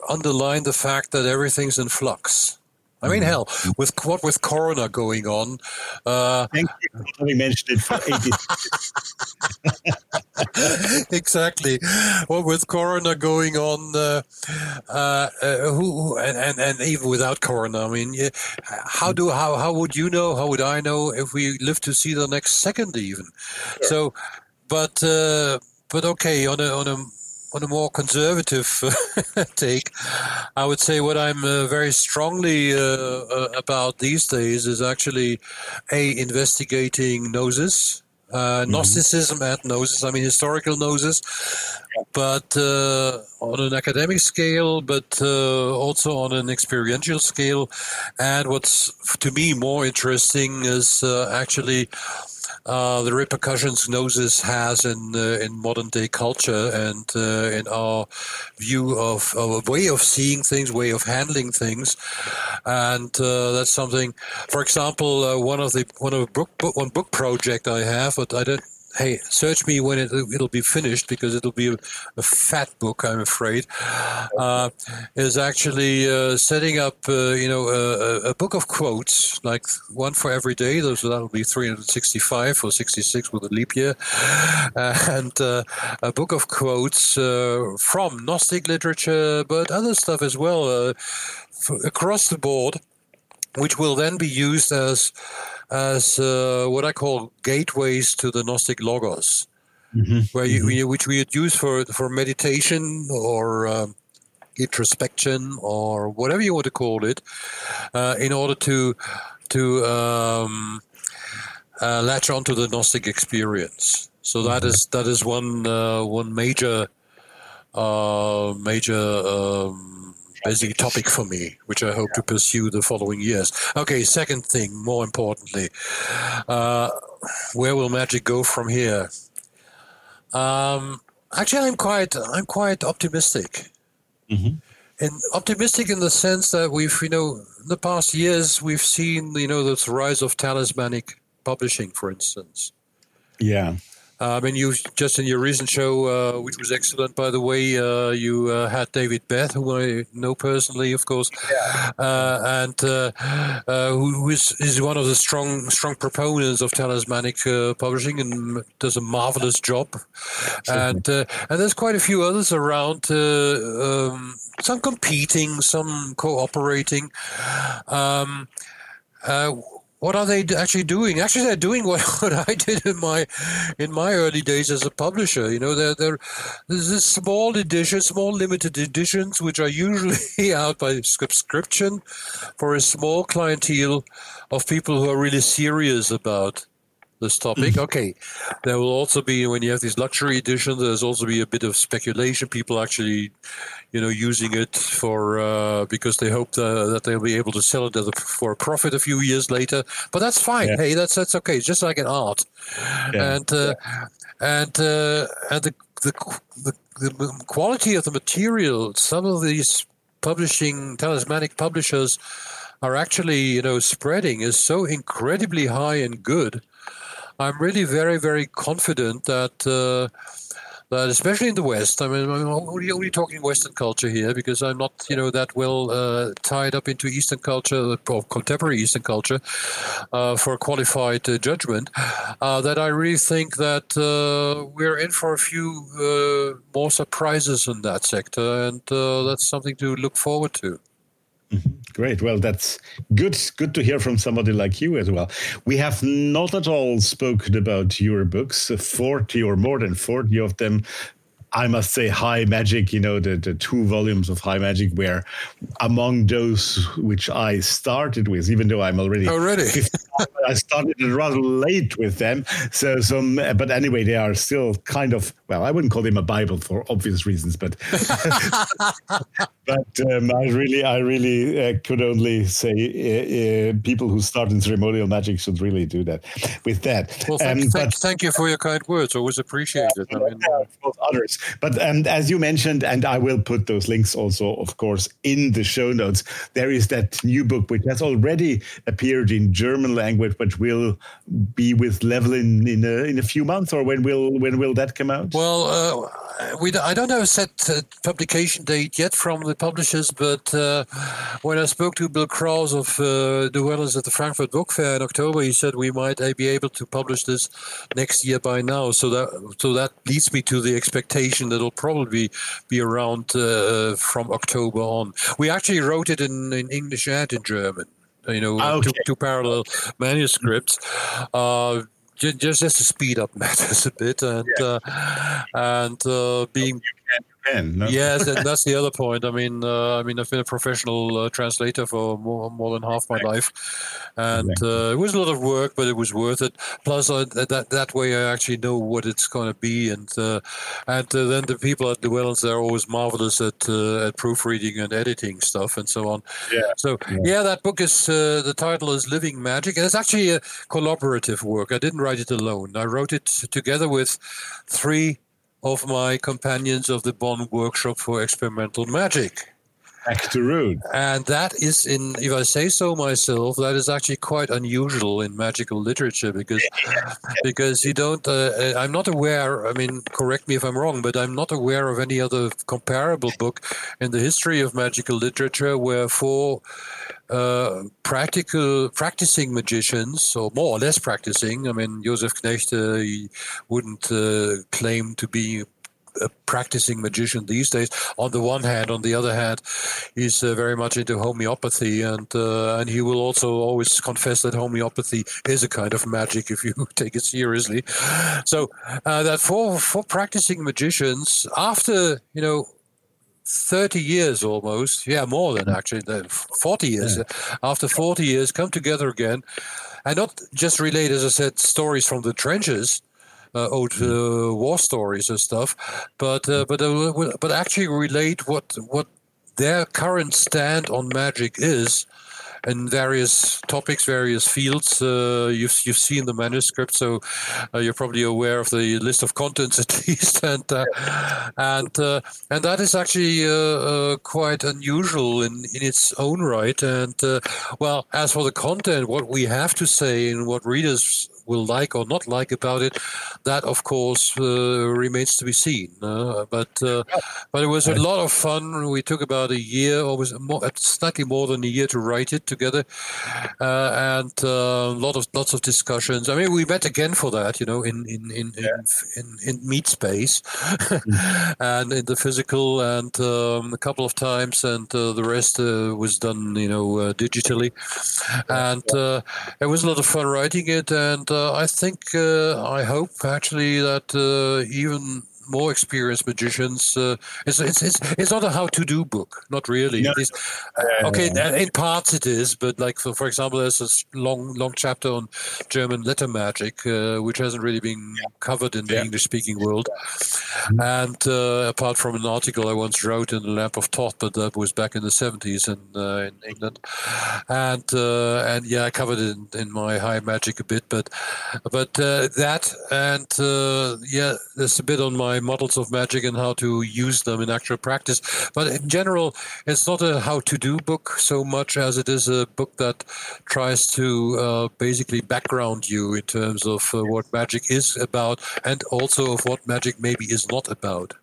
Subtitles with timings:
[0.10, 2.58] underline the fact that everything's in flux.
[3.04, 3.26] I mean, mm.
[3.26, 3.48] hell,
[3.78, 5.58] with what with Corona going on.
[6.06, 7.96] Uh, Thank you for having mentioned it for
[11.10, 11.16] 80.
[11.16, 11.80] exactly.
[12.30, 14.22] Well, with Corona going on, uh,
[14.90, 18.16] uh, uh, who and, and, and even without Corona, I mean,
[18.64, 20.36] how do how how would you know?
[20.36, 23.26] How would I know if we live to see the next second even?
[23.26, 23.90] Sure.
[23.90, 24.14] So,
[24.70, 25.60] but uh,
[25.90, 26.96] but okay, on a on a
[27.54, 28.68] on a more conservative
[29.56, 29.92] take,
[30.56, 35.40] I would say what I'm uh, very strongly uh, uh, about these days is actually
[35.92, 38.02] a investigating gnosis,
[38.32, 38.72] uh, mm-hmm.
[38.72, 40.04] Gnosticism and gnosis.
[40.04, 41.22] I mean historical gnosis,
[42.14, 47.70] but uh, on an academic scale, but uh, also on an experiential scale.
[48.20, 51.90] And what's to me more interesting is actually
[52.66, 58.06] uh, the repercussions gnosis has in uh, in modern day culture and uh, in our
[58.58, 61.98] view of, a way of seeing things, way of handling things,
[62.66, 64.14] and uh, that's something.
[64.50, 68.34] For example, one of the one of book, book, one book project I have, but
[68.34, 68.64] I don't
[68.98, 71.78] hey, search me when it, will be finished because it'll be a,
[72.18, 73.66] a fat book, I'm afraid.
[74.38, 74.70] Uh,
[75.16, 80.14] is actually uh, setting up, uh, you know, a, a, book of quotes, like one
[80.14, 80.80] for every day.
[80.80, 83.96] Those that'll be 365 or 66 with a leap year,
[84.76, 85.64] and uh,
[86.02, 90.94] a book of quotes uh, from Gnostic literature, but other stuff as well, uh,
[91.84, 92.78] across the board,
[93.58, 95.12] which will then be used as
[95.74, 99.48] as uh, what I call gateways to the Gnostic Logos,
[99.94, 100.20] mm-hmm.
[100.32, 100.88] where you, mm-hmm.
[100.88, 103.96] which we would use for for meditation or um,
[104.56, 107.22] introspection or whatever you want to call it,
[107.96, 108.96] uh, in order to
[109.50, 110.80] to um,
[111.82, 114.12] uh, latch onto the Gnostic experience.
[114.22, 114.70] So that mm-hmm.
[114.70, 116.88] is that is one uh, one major
[117.74, 118.94] uh, major.
[118.96, 120.13] Um,
[120.44, 122.16] busy topic for me, which I hope yeah.
[122.16, 123.52] to pursue the following years.
[123.76, 125.70] Okay, second thing, more importantly,
[126.48, 126.90] uh,
[127.54, 129.10] where will magic go from here?
[130.34, 131.02] Um,
[131.38, 133.70] actually, I'm quite, I'm quite optimistic.
[134.30, 134.56] Mm-hmm.
[135.00, 139.34] And optimistic in the sense that we've, you know, in the past years we've seen,
[139.36, 142.72] you know, this rise of talismanic publishing, for instance.
[143.40, 143.78] Yeah.
[144.24, 147.42] Uh, I mean, you just in your recent show, uh, which was excellent, by the
[147.42, 151.92] way, uh, you uh, had David Beth, who I know personally, of course, yeah.
[152.00, 153.12] Uh, and uh,
[153.92, 157.36] who is, is one of the strong strong proponents of talismanic
[157.78, 159.90] publishing and does a marvelous job.
[160.70, 167.12] And and there's quite a few others around, um, some competing, some cooperating.
[167.90, 168.48] Um,
[170.04, 171.22] what are they actually doing?
[171.22, 173.26] Actually, they're doing what, what I did in my
[173.80, 175.50] in my early days as a publisher.
[175.50, 176.20] You know, they're, they're
[176.68, 182.02] there's this small edition, small limited editions, which are usually out by subscription
[182.58, 184.04] for a small clientele
[184.52, 186.66] of people who are really serious about
[187.22, 187.74] this topic.
[187.74, 187.88] Mm-hmm.
[187.88, 188.14] okay,
[188.64, 190.80] there will also be when you have these luxury editions.
[190.80, 192.50] There's also be a bit of speculation.
[192.50, 193.32] People actually,
[193.94, 197.62] you know, using it for uh, because they hope uh, that they'll be able to
[197.62, 199.84] sell it a, for a profit a few years later.
[200.12, 200.68] But that's fine.
[200.68, 200.78] Yeah.
[200.78, 201.58] Hey, that's that's okay.
[201.58, 202.44] It's just like an art,
[203.14, 203.36] yeah.
[203.36, 204.06] and uh, yeah.
[204.42, 206.14] and uh, and the, the
[206.56, 208.94] the the quality of the material.
[208.96, 209.86] Some of these
[210.22, 212.20] publishing talismanic publishers
[212.82, 216.62] are actually you know spreading is so incredibly high and good
[217.40, 219.66] I'm really very, very confident that
[220.94, 224.78] especially in the West, I mean, I'm only, only talking Western culture here because I'm
[224.78, 229.40] not, you know, that well uh, tied up into Eastern culture or contemporary Eastern culture
[230.12, 231.90] uh, for qualified uh, judgment.
[232.42, 237.68] Uh, that I really think that uh, we're in for a few uh, more surprises
[237.68, 240.80] in that sector, and that's something to look forward to.
[241.54, 241.70] Mm-hmm.
[241.94, 242.22] Great.
[242.22, 242.80] Well, that's
[243.14, 243.38] good.
[243.58, 245.30] Good to hear from somebody like you as well.
[245.66, 248.72] We have not at all spoken about your books.
[248.80, 250.84] Forty or more than forty of them
[251.54, 255.24] I must say, High Magic, you know, the, the two volumes of High Magic were
[255.82, 259.28] among those which I started with, even though I'm already.
[259.28, 259.64] Already.
[260.48, 262.46] I started rather late with them.
[262.72, 266.24] So, some, but anyway, they are still kind of, well, I wouldn't call them a
[266.24, 267.76] Bible for obvious reasons, but,
[269.68, 274.50] but um, I really, I really uh, could only say uh, uh, people who start
[274.50, 276.26] in ceremonial magic should really do that
[276.66, 277.26] with that.
[277.28, 279.16] Well, thank, um, thank, but, thank you for your kind words.
[279.16, 280.08] Always appreciated.
[280.12, 280.40] I mean,
[281.10, 281.38] others.
[281.62, 285.52] But um, as you mentioned, and I will put those links also, of course, in
[285.54, 290.36] the show notes, there is that new book which has already appeared in German language,
[290.38, 290.98] but will
[291.56, 294.96] be with Llewellyn in a, in a few months, or when will when will that
[294.96, 295.34] come out?
[295.34, 300.12] Well, uh, we I don't have a set uh, publication date yet from the publishers,
[300.12, 300.86] but uh,
[301.42, 304.96] when I spoke to Bill Krause of uh, the Wellers at the Frankfurt Book Fair
[304.96, 307.50] in October, he said we might uh, be able to publish this
[307.96, 308.92] next year by now.
[308.92, 312.30] So that so that leads me to the expectation that'll probably
[312.68, 315.14] be around uh, from October on.
[315.38, 317.86] We actually wrote it in, in English and in German.
[318.28, 318.90] You know, ah, okay.
[318.90, 319.64] two, two, parallel
[320.00, 320.80] manuscripts.
[321.34, 321.84] Uh,
[322.16, 324.80] just, just to speed up matters a bit and yeah.
[324.86, 326.82] uh, and uh, being
[327.46, 327.78] pen.
[327.78, 327.88] No?
[327.88, 329.26] Yes, and that's the other point.
[329.26, 332.90] I mean, uh, I mean, I've been a professional uh, translator for more, more than
[332.90, 333.52] half my life,
[334.18, 336.58] and uh, it was a lot of work, but it was worth it.
[336.86, 340.40] Plus, that that way, I actually know what it's going to be, and uh,
[340.88, 344.80] and uh, then the people at the Llewellyn's they're always marvelous at uh, at proofreading
[344.80, 346.24] and editing stuff and so on.
[346.52, 346.62] Yeah.
[346.78, 350.40] So yeah, yeah that book is the title is Living Magic, and it's actually a
[350.70, 351.72] collaborative work.
[351.72, 352.76] I didn't write it alone.
[352.76, 354.18] I wrote it together with
[354.68, 355.20] three
[355.64, 359.53] of my companions of the Bonn Workshop for Experimental Magic.
[360.06, 360.80] Back to root.
[360.94, 365.36] And that is, in if I say so myself, that is actually quite unusual in
[365.36, 366.64] magical literature because
[367.44, 368.28] because you don't.
[368.28, 369.68] Uh, uh, I'm not aware.
[369.68, 373.32] I mean, correct me if I'm wrong, but I'm not aware of any other comparable
[373.40, 373.62] book
[374.00, 376.62] in the history of magical literature where four
[377.30, 381.68] uh, practical practicing magicians, or more or less practicing.
[381.68, 383.30] I mean, Joseph Knecht uh,
[383.70, 385.64] wouldn't uh, claim to be
[386.22, 387.90] a practicing magician these days.
[388.18, 389.62] On the one hand, on the other hand,
[390.16, 394.54] he's uh, very much into homeopathy, and uh, and he will also always confess that
[394.54, 397.84] homeopathy is a kind of magic if you take it seriously.
[398.46, 398.70] So
[399.06, 402.68] uh, that for for practicing magicians, after you know
[403.46, 407.24] 30 years almost, yeah, more than actually, 40 years, yeah.
[407.62, 409.44] after 40 years, come together again
[410.06, 413.02] and not just relate, as I said, stories from the trenches.
[413.56, 414.50] Uh, old mm.
[414.50, 415.76] uh, war stories and stuff,
[416.18, 419.06] but uh, but uh, but actually relate what what
[419.58, 422.08] their current stand on magic is,
[422.68, 425.02] in various topics, various fields.
[425.02, 427.20] Uh, you've you've seen the manuscript, so
[427.74, 430.86] uh, you're probably aware of the list of contents at least, and uh,
[431.58, 436.82] and uh, and that is actually uh, uh, quite unusual in in its own right.
[436.82, 437.16] And
[437.80, 441.96] well, as for the content, what we have to say and what readers will like
[441.96, 442.98] or not like about it,
[443.44, 445.92] that of course uh, remains to be seen.
[446.02, 447.04] Uh, but uh,
[447.52, 448.90] but it was a lot of fun.
[448.90, 452.34] We took about a year, or was more, slightly more than a year, to write
[452.34, 452.84] it together,
[453.60, 456.30] uh, and a uh, lot of lots of discussions.
[456.30, 458.68] I mean, we met again for that, you know, in in in yeah.
[459.18, 461.56] in, in, in, meet space, mm.
[461.60, 466.18] and in the physical, and um, a couple of times, and uh, the rest was
[466.18, 467.72] done, you know, digitally,
[468.50, 468.84] and
[469.60, 473.80] it was a lot of fun writing it and I think, uh, I hope actually
[473.80, 476.96] that uh, even more experienced magicians.
[476.96, 477.16] Uh,
[477.46, 480.02] it's, it's, it's, it's not a how to do book, not really.
[480.02, 480.14] No.
[480.78, 481.30] Uh, okay,
[481.62, 485.28] in parts it is, but like for, for example, there's a long long chapter on
[485.70, 489.04] German letter magic, uh, which hasn't really been covered in the yeah.
[489.04, 489.90] English speaking world.
[489.94, 490.80] Mm-hmm.
[490.82, 494.34] And uh, apart from an article I once wrote in the Lamp of Thoth, but
[494.34, 496.80] that was back in the 70s in, uh, in England.
[497.50, 501.10] And uh, and yeah, I covered it in, in, my high magic a bit, but
[501.72, 503.28] but that and
[504.12, 507.50] yeah, there's a bit on my models of magic and how to use them in
[507.50, 508.50] actual practice.
[508.54, 509.36] But in general,
[509.66, 513.04] it's not a how to do book so much as it is a book that
[513.46, 518.84] tries to uh, basically background you in terms of uh, what magic is about and
[518.92, 521.14] also of what magic maybe is not about.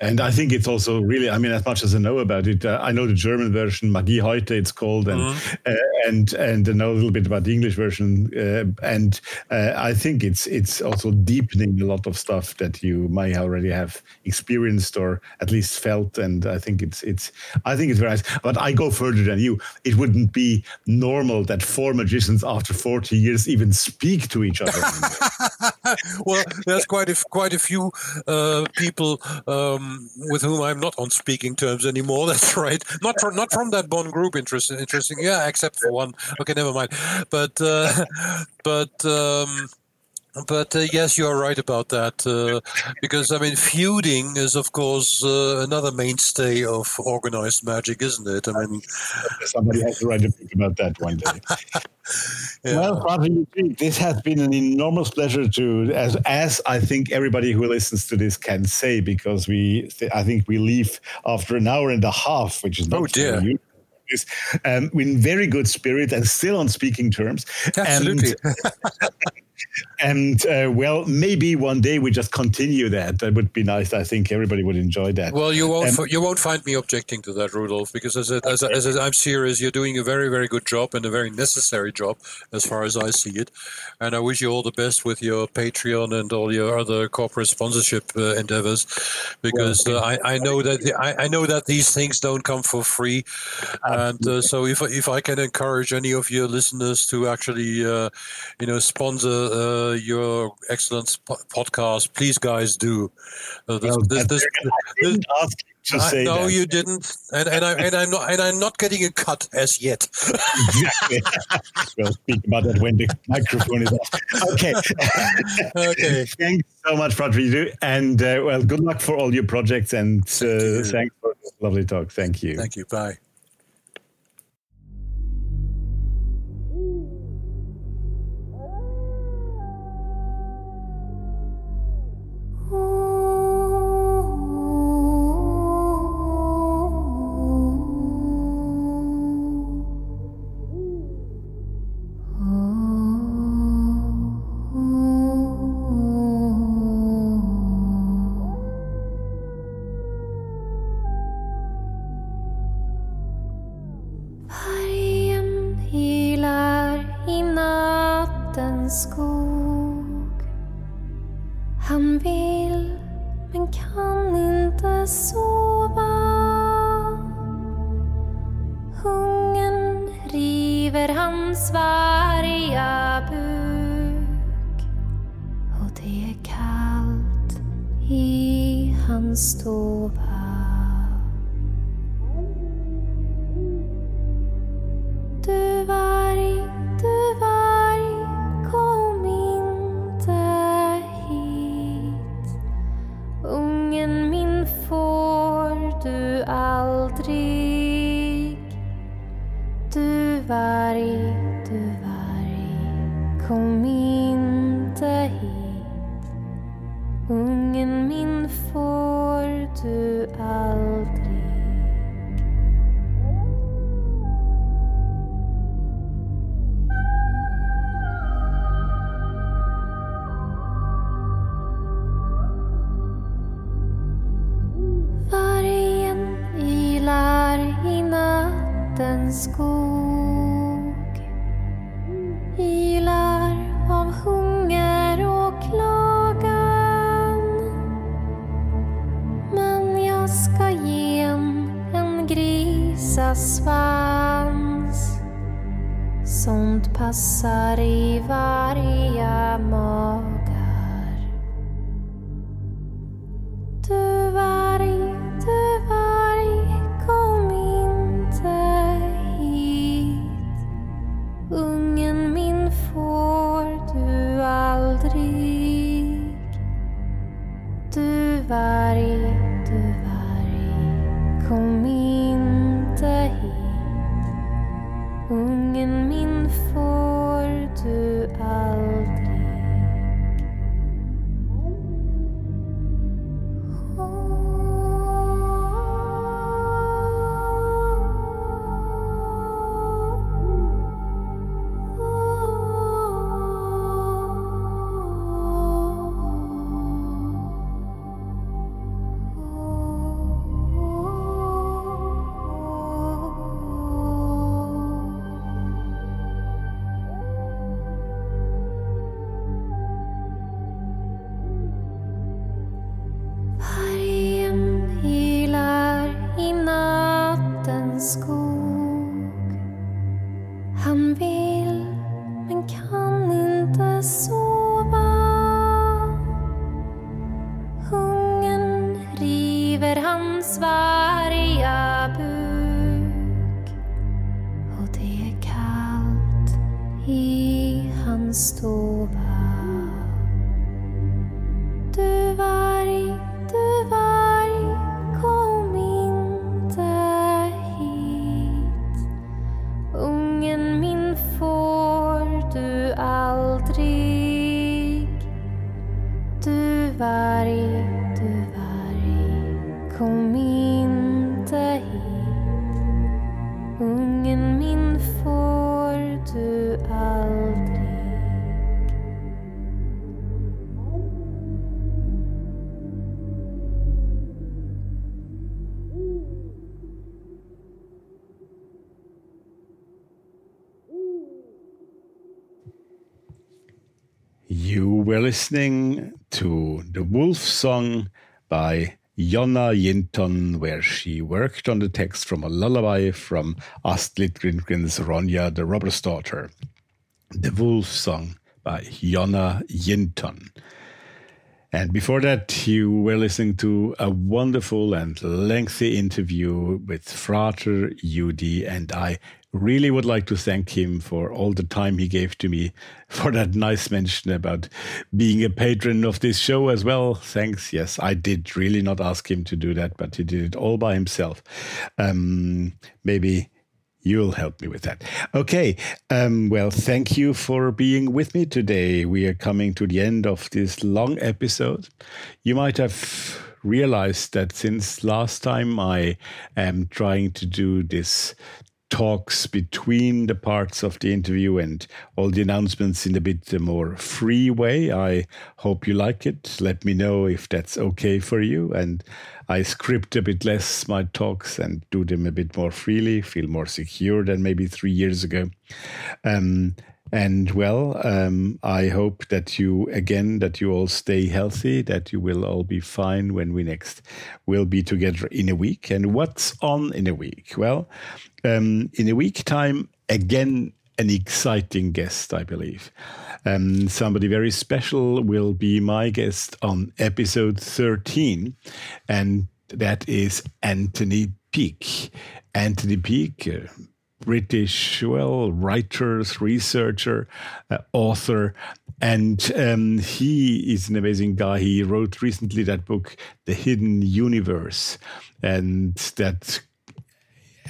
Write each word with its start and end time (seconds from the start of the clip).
And 0.00 0.18
I 0.18 0.30
think 0.30 0.50
it's 0.52 0.66
also 0.66 1.00
really, 1.02 1.28
I 1.28 1.36
mean, 1.36 1.52
as 1.52 1.64
much 1.66 1.82
as 1.82 1.94
I 1.94 1.98
know 1.98 2.20
about 2.20 2.46
it, 2.46 2.64
uh, 2.64 2.78
I 2.80 2.90
know 2.90 3.06
the 3.06 3.12
German 3.12 3.52
version, 3.52 3.92
Magie 3.92 4.18
heute, 4.18 4.52
it's 4.52 4.72
called, 4.72 5.08
and 5.08 5.20
mm-hmm. 5.20 5.56
uh, 5.66 6.08
and 6.08 6.32
and 6.32 6.66
I 6.66 6.72
know 6.72 6.92
a 6.92 6.94
little 6.94 7.10
bit 7.10 7.26
about 7.26 7.44
the 7.44 7.52
English 7.52 7.74
version, 7.74 8.30
uh, 8.34 8.64
and 8.82 9.20
uh, 9.50 9.74
I 9.76 9.92
think 9.92 10.24
it's 10.24 10.46
it's 10.46 10.80
also 10.80 11.10
deepening 11.10 11.82
a 11.82 11.84
lot 11.84 12.06
of 12.06 12.16
stuff 12.16 12.56
that 12.56 12.82
you 12.82 13.08
might 13.08 13.36
already 13.36 13.68
have 13.68 14.00
experienced 14.24 14.96
or 14.96 15.20
at 15.40 15.50
least 15.50 15.78
felt, 15.80 16.16
and 16.16 16.46
I 16.46 16.58
think 16.58 16.80
it's 16.80 17.02
it's 17.02 17.30
I 17.66 17.76
think 17.76 17.90
it's 17.90 18.00
very 18.00 18.12
nice. 18.12 18.22
But 18.42 18.58
I 18.58 18.72
go 18.72 18.90
further 18.90 19.22
than 19.22 19.38
you. 19.38 19.58
It 19.84 19.96
wouldn't 19.96 20.32
be 20.32 20.64
normal 20.86 21.44
that 21.44 21.62
four 21.62 21.92
magicians 21.92 22.42
after 22.42 22.72
forty 22.72 23.18
years 23.18 23.46
even 23.50 23.74
speak 23.74 24.28
to 24.30 24.44
each 24.44 24.62
other. 24.62 24.80
well, 26.24 26.44
there's 26.64 26.86
quite 26.86 27.10
a 27.10 27.24
quite 27.28 27.52
a 27.52 27.58
few 27.58 27.92
uh, 28.26 28.64
people. 28.78 29.20
Um, 29.46 29.89
with 30.16 30.42
whom 30.42 30.62
I'm 30.62 30.80
not 30.80 30.94
on 30.98 31.10
speaking 31.10 31.56
terms 31.56 31.86
anymore. 31.86 32.26
That's 32.32 32.56
right. 32.56 32.82
Not 33.02 33.20
from 33.20 33.36
not 33.36 33.52
from 33.52 33.70
that 33.70 33.88
Bonn 33.88 34.10
group. 34.10 34.36
Interesting. 34.36 34.78
Interesting. 34.78 35.18
Yeah, 35.20 35.46
except 35.48 35.80
for 35.80 35.92
one. 35.92 36.14
Okay, 36.40 36.54
never 36.54 36.72
mind. 36.72 36.90
But 37.30 37.60
uh, 37.60 38.04
but. 38.64 39.04
Um, 39.04 39.68
but 40.46 40.74
uh, 40.76 40.86
yes, 40.92 41.18
you 41.18 41.26
are 41.26 41.36
right 41.36 41.58
about 41.58 41.88
that. 41.88 42.26
Uh, 42.26 42.60
because, 43.00 43.32
I 43.32 43.38
mean, 43.38 43.56
feuding 43.56 44.36
is, 44.36 44.56
of 44.56 44.72
course, 44.72 45.24
uh, 45.24 45.64
another 45.66 45.92
mainstay 45.92 46.64
of 46.64 46.94
organized 46.98 47.64
magic, 47.64 48.02
isn't 48.02 48.28
it? 48.28 48.48
I 48.48 48.66
mean, 48.66 48.82
somebody 49.44 49.82
has 49.82 49.98
to 49.98 50.06
write 50.06 50.24
a 50.24 50.30
book 50.30 50.52
about 50.54 50.76
that 50.76 51.00
one 51.00 51.16
day. 51.16 51.40
yeah. 52.64 52.76
Well, 52.76 53.00
Frater 53.00 53.74
this 53.78 53.98
has 53.98 54.20
been 54.22 54.40
an 54.40 54.54
enormous 54.54 55.10
pleasure 55.10 55.48
to, 55.48 55.92
as, 55.92 56.16
as 56.26 56.60
I 56.66 56.80
think 56.80 57.10
everybody 57.10 57.52
who 57.52 57.66
listens 57.66 58.06
to 58.08 58.16
this 58.16 58.36
can 58.36 58.64
say, 58.64 59.00
because 59.00 59.48
we, 59.48 59.90
I 60.14 60.22
think 60.22 60.46
we 60.46 60.58
leave 60.58 61.00
after 61.26 61.56
an 61.56 61.66
hour 61.66 61.90
and 61.90 62.04
a 62.04 62.12
half, 62.12 62.62
which 62.62 62.78
is 62.78 62.88
not 62.88 63.02
oh 63.02 63.06
dear 63.06 63.42
um, 64.64 64.90
in 64.94 65.18
very 65.18 65.46
good 65.46 65.68
spirit 65.68 66.12
and 66.12 66.26
still 66.26 66.58
on 66.58 66.68
speaking 66.68 67.10
terms. 67.10 67.46
Absolutely. 67.76 68.34
And, 68.42 68.54
and 70.00 70.44
uh, 70.46 70.70
well, 70.72 71.04
maybe 71.06 71.56
one 71.56 71.80
day 71.80 71.98
we 71.98 72.10
just 72.10 72.32
continue 72.32 72.88
that. 72.88 73.18
That 73.20 73.34
would 73.34 73.52
be 73.52 73.62
nice. 73.62 73.92
I 73.92 74.04
think 74.04 74.32
everybody 74.32 74.62
would 74.62 74.76
enjoy 74.76 75.12
that. 75.12 75.32
Well, 75.32 75.52
you 75.52 75.68
won't. 75.68 75.98
Um, 75.98 76.06
you 76.08 76.20
won't 76.20 76.38
find 76.38 76.64
me 76.64 76.74
objecting 76.74 77.22
to 77.22 77.32
that, 77.34 77.52
Rudolf, 77.52 77.92
because 77.92 78.16
as, 78.16 78.30
a, 78.30 78.40
as, 78.46 78.62
a, 78.62 78.70
as 78.70 78.86
a, 78.86 79.00
I'm 79.00 79.12
serious. 79.12 79.60
You're 79.60 79.70
doing 79.70 79.98
a 79.98 80.02
very, 80.02 80.28
very 80.28 80.48
good 80.48 80.66
job 80.66 80.94
and 80.94 81.04
a 81.04 81.10
very 81.10 81.30
necessary 81.30 81.92
job, 81.92 82.16
as 82.52 82.64
far 82.64 82.84
as 82.84 82.96
I 82.96 83.10
see 83.10 83.38
it. 83.38 83.50
And 84.00 84.14
I 84.14 84.18
wish 84.18 84.40
you 84.40 84.50
all 84.50 84.62
the 84.62 84.72
best 84.72 85.04
with 85.04 85.22
your 85.22 85.46
Patreon 85.48 86.18
and 86.18 86.32
all 86.32 86.52
your 86.52 86.78
other 86.78 87.08
corporate 87.08 87.48
sponsorship 87.48 88.12
uh, 88.16 88.34
endeavors, 88.36 88.86
because 89.42 89.86
uh, 89.86 90.00
I, 90.00 90.18
I 90.24 90.38
know 90.38 90.62
that 90.62 90.80
the, 90.80 90.94
I, 90.94 91.24
I, 91.24 91.28
know 91.28 91.46
that 91.46 91.66
these 91.66 91.92
things 91.92 92.20
don't 92.20 92.42
come 92.42 92.62
for 92.62 92.82
free, 92.82 93.24
and 93.84 94.26
uh, 94.26 94.40
so 94.40 94.66
if 94.66 94.82
if 94.82 95.08
I 95.08 95.20
can 95.20 95.38
encourage 95.38 95.92
any 95.92 96.12
of 96.12 96.30
your 96.30 96.48
listeners 96.48 97.06
to 97.06 97.28
actually, 97.28 97.84
uh, 97.84 98.10
you 98.60 98.66
know, 98.66 98.78
sponsor 98.78 99.49
uh, 99.50 99.92
your 99.92 100.54
excellent 100.68 101.18
podcast. 101.26 102.14
Please, 102.14 102.38
guys, 102.38 102.76
do. 102.76 103.10
Uh, 103.68 103.78
this, 103.78 103.90
well, 103.90 104.00
this, 104.06 104.26
this, 104.26 104.46
this, 105.02 105.18
I, 105.92 106.22
no, 106.22 106.44
that. 106.44 106.52
you 106.52 106.66
didn't, 106.66 107.16
and 107.32 107.48
and 107.48 107.64
I 107.64 107.72
and 107.72 107.94
I'm 107.94 108.10
not 108.10 108.30
and 108.30 108.40
I'm 108.40 108.58
not 108.60 108.78
getting 108.78 109.04
a 109.04 109.10
cut 109.10 109.48
as 109.52 109.82
yet. 109.82 110.04
exactly. 110.04 111.22
we'll 111.98 112.12
speak 112.12 112.46
about 112.46 112.64
that 112.64 112.80
when 112.80 112.96
the 112.96 113.08
microphone 113.28 113.82
is 113.82 113.92
off. 113.92 114.52
Okay. 114.52 114.74
okay. 115.76 116.24
Thanks 116.38 116.68
so 116.86 116.96
much, 116.96 117.18
Rodrigo, 117.18 117.66
and 117.82 118.20
uh, 118.22 118.42
well, 118.44 118.62
good 118.62 118.80
luck 118.80 119.00
for 119.00 119.16
all 119.16 119.34
your 119.34 119.44
projects, 119.44 119.92
and 119.92 120.22
uh, 120.22 120.84
thanks 120.84 121.14
for 121.20 121.34
this 121.42 121.52
lovely 121.60 121.84
talk. 121.84 122.10
Thank 122.10 122.42
you. 122.42 122.56
Thank 122.56 122.76
you. 122.76 122.84
Bye. 122.86 123.18
Nattens 229.00 229.44
skog. 229.44 230.94
Ylar 232.58 233.56
av 233.90 234.12
hunger 234.12 235.26
och 235.26 235.62
klagan. 235.62 237.40
Men 239.54 240.04
jag 240.04 240.30
ska 240.30 240.70
ge 240.70 241.20
en, 241.20 241.70
en 241.94 242.26
grisasvans 242.26 243.60
Sånt 246.24 246.94
passar 246.94 247.80
i 247.80 248.22
varje 248.28 249.58
mat. 249.58 250.29
Listening 385.30 386.12
to 386.30 386.82
The 386.90 387.04
Wolf 387.04 387.36
Song 387.36 388.10
by 388.48 388.98
Jonna 389.16 389.80
Jinton, 389.80 390.56
where 390.56 390.82
she 390.82 391.22
worked 391.22 391.68
on 391.68 391.78
the 391.78 391.88
text 391.88 392.24
from 392.24 392.42
a 392.42 392.48
lullaby 392.48 393.12
from 393.12 393.54
Astrid 393.84 394.34
Lindgren's 394.42 394.98
Ronja 394.98 395.54
the 395.54 395.64
Robber's 395.64 396.00
Daughter. 396.00 396.50
The 397.30 397.52
Wolf 397.52 397.86
Song 397.86 398.38
by 398.64 398.80
Jonna 398.80 399.64
Jinton. 399.68 400.50
And 401.72 401.92
before 401.92 402.20
that, 402.22 402.66
you 402.66 402.90
were 402.90 403.16
listening 403.16 403.54
to 403.58 403.94
a 404.00 404.10
wonderful 404.10 404.94
and 404.94 405.22
lengthy 405.22 405.96
interview 405.96 406.80
with 406.84 407.08
Frater 407.08 407.92
U.D., 408.02 408.66
and 408.66 408.90
I 408.90 409.20
really 409.52 409.90
would 409.90 410.04
like 410.04 410.26
to 410.26 410.36
thank 410.36 410.76
him 410.76 411.00
for 411.00 411.32
all 411.32 411.52
the 411.52 411.64
time 411.64 411.98
he 411.98 412.06
gave 412.08 412.38
to 412.38 412.48
me 412.48 412.72
for 413.08 413.30
that 413.32 413.54
nice 413.54 413.90
mention 413.90 414.30
about 414.30 414.68
being 415.16 415.42
a 415.44 415.50
patron 415.50 416.04
of 416.04 416.20
this 416.20 416.38
show 416.38 416.68
as 416.68 416.84
well. 416.84 417.14
Thanks. 417.14 417.72
Yes, 417.72 417.98
I 418.00 418.14
did 418.14 418.56
really 418.56 418.82
not 418.82 419.00
ask 419.00 419.30
him 419.30 419.44
to 419.44 419.56
do 419.56 419.74
that, 419.74 419.96
but 419.96 420.16
he 420.16 420.24
did 420.24 420.42
it 420.42 420.56
all 420.56 420.78
by 420.78 420.94
himself. 420.94 421.42
Um, 421.98 422.74
maybe 423.04 423.50
You'll 424.02 424.32
help 424.32 424.62
me 424.62 424.68
with 424.68 424.82
that. 424.82 425.04
Okay. 425.34 425.76
Um, 426.08 426.48
well, 426.48 426.70
thank 426.70 427.18
you 427.18 427.34
for 427.34 427.70
being 427.70 428.12
with 428.12 428.34
me 428.34 428.46
today. 428.46 429.04
We 429.04 429.26
are 429.26 429.34
coming 429.34 429.74
to 429.74 429.86
the 429.86 430.00
end 430.00 430.26
of 430.26 430.48
this 430.50 430.82
long 430.82 431.18
episode. 431.20 431.88
You 432.42 432.54
might 432.54 432.78
have 432.78 433.38
realized 433.62 434.32
that 434.32 434.54
since 434.54 435.04
last 435.04 435.42
time 435.42 435.78
I 435.78 436.16
am 436.56 436.86
trying 436.86 437.32
to 437.32 437.46
do 437.46 437.82
this 437.82 438.34
talks 438.90 439.46
between 439.46 440.26
the 440.26 440.34
parts 440.34 440.82
of 440.82 440.98
the 440.98 441.12
interview 441.12 441.58
and 441.58 441.86
all 442.16 442.30
the 442.30 442.42
announcements 442.42 443.06
in 443.06 443.16
a 443.16 443.20
bit 443.20 443.58
more 443.60 443.96
free 443.96 444.50
way. 444.50 444.92
I 444.92 445.26
hope 445.56 445.86
you 445.86 445.94
like 445.94 446.26
it. 446.26 446.58
Let 446.60 446.84
me 446.84 446.92
know 446.92 447.26
if 447.26 447.48
that's 447.48 447.78
okay 447.78 448.18
for 448.18 448.40
you. 448.40 448.72
And 448.72 449.02
I 449.48 449.62
script 449.62 450.16
a 450.16 450.22
bit 450.22 450.44
less 450.44 450.86
my 450.86 451.04
talks 451.04 451.58
and 451.58 451.84
do 451.90 452.04
them 452.04 452.26
a 452.26 452.32
bit 452.32 452.56
more 452.56 452.70
freely, 452.70 453.22
feel 453.22 453.46
more 453.46 453.66
secure 453.66 454.24
than 454.24 454.42
maybe 454.42 454.66
three 454.66 454.92
years 454.92 455.24
ago. 455.24 455.50
Um, 456.24 456.74
And 457.12 457.50
well, 457.50 458.00
um, 458.04 458.58
I 458.62 458.88
hope 458.88 459.26
that 459.28 459.58
you, 459.58 459.88
again, 459.90 460.38
that 460.38 460.60
you 460.60 460.72
all 460.72 460.86
stay 460.86 461.26
healthy, 461.26 461.82
that 461.82 462.12
you 462.12 462.20
will 462.20 462.44
all 462.44 462.62
be 462.62 462.80
fine 462.80 463.34
when 463.34 463.52
we 463.52 463.62
next 463.62 464.02
will 464.46 464.64
be 464.64 464.82
together 464.82 465.26
in 465.28 465.48
a 465.48 465.56
week. 465.56 465.90
And 465.90 466.14
what's 466.14 466.56
on 466.62 466.92
in 466.92 467.06
a 467.06 467.14
week? 467.14 467.54
Well, 467.56 467.88
um, 468.44 468.90
in 468.94 469.08
a 469.08 469.14
week 469.14 469.44
time, 469.44 469.88
again, 470.08 470.72
an 470.98 471.10
exciting 471.10 471.92
guest, 471.92 472.34
I 472.34 472.44
believe. 472.44 472.92
Um, 473.46 473.88
somebody 473.88 474.28
very 474.28 474.50
special 474.50 475.22
will 475.22 475.54
be 475.54 475.80
my 475.80 476.10
guest 476.10 476.56
on 476.60 476.92
episode 476.98 477.58
13, 477.58 478.54
and 479.08 479.48
that 479.68 480.06
is 480.08 480.42
Anthony 480.62 481.32
Peake. 481.52 482.10
Anthony 482.54 482.98
Peake, 482.98 483.48
uh, 483.48 483.68
British, 484.20 485.02
well, 485.02 485.50
writer, 485.50 486.22
researcher, 486.40 487.28
uh, 487.70 487.78
author, 487.92 488.54
and 489.00 489.50
um, 489.56 489.98
he 489.98 490.72
is 490.72 490.88
an 490.88 490.96
amazing 490.96 491.36
guy. 491.36 491.58
He 491.58 491.82
wrote 491.82 492.20
recently 492.20 492.62
that 492.64 492.84
book, 492.84 493.16
The 493.46 493.54
Hidden 493.54 494.02
Universe, 494.02 494.98
and 495.42 495.94
that 496.16 496.60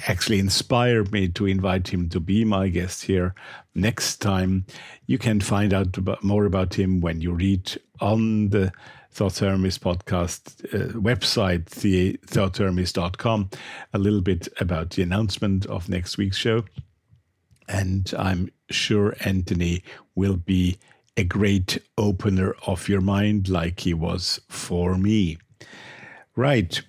actually 0.07 0.39
inspired 0.39 1.11
me 1.11 1.29
to 1.29 1.45
invite 1.45 1.87
him 1.87 2.09
to 2.09 2.19
be 2.19 2.43
my 2.43 2.67
guest 2.67 3.03
here 3.03 3.33
next 3.75 4.17
time. 4.17 4.65
You 5.05 5.17
can 5.17 5.39
find 5.39 5.73
out 5.73 5.97
about, 5.97 6.23
more 6.23 6.45
about 6.45 6.73
him 6.73 7.01
when 7.01 7.21
you 7.21 7.31
read 7.31 7.79
on 7.99 8.49
the 8.49 8.73
Thoth-Hermes 9.11 9.77
podcast 9.77 10.63
uh, 10.73 10.93
website, 10.93 11.69
thoth-hermes.com, 12.27 13.49
a 13.93 13.99
little 13.99 14.21
bit 14.21 14.47
about 14.59 14.91
the 14.91 15.03
announcement 15.03 15.65
of 15.65 15.89
next 15.89 16.17
week's 16.17 16.37
show. 16.37 16.63
And 17.67 18.11
I'm 18.17 18.49
sure 18.69 19.15
Anthony 19.21 19.83
will 20.15 20.37
be 20.37 20.77
a 21.17 21.23
great 21.23 21.77
opener 21.97 22.55
of 22.65 22.87
your 22.87 23.01
mind, 23.01 23.49
like 23.49 23.81
he 23.81 23.93
was 23.93 24.39
for 24.49 24.97
me. 24.97 25.37
Right. 26.35 26.81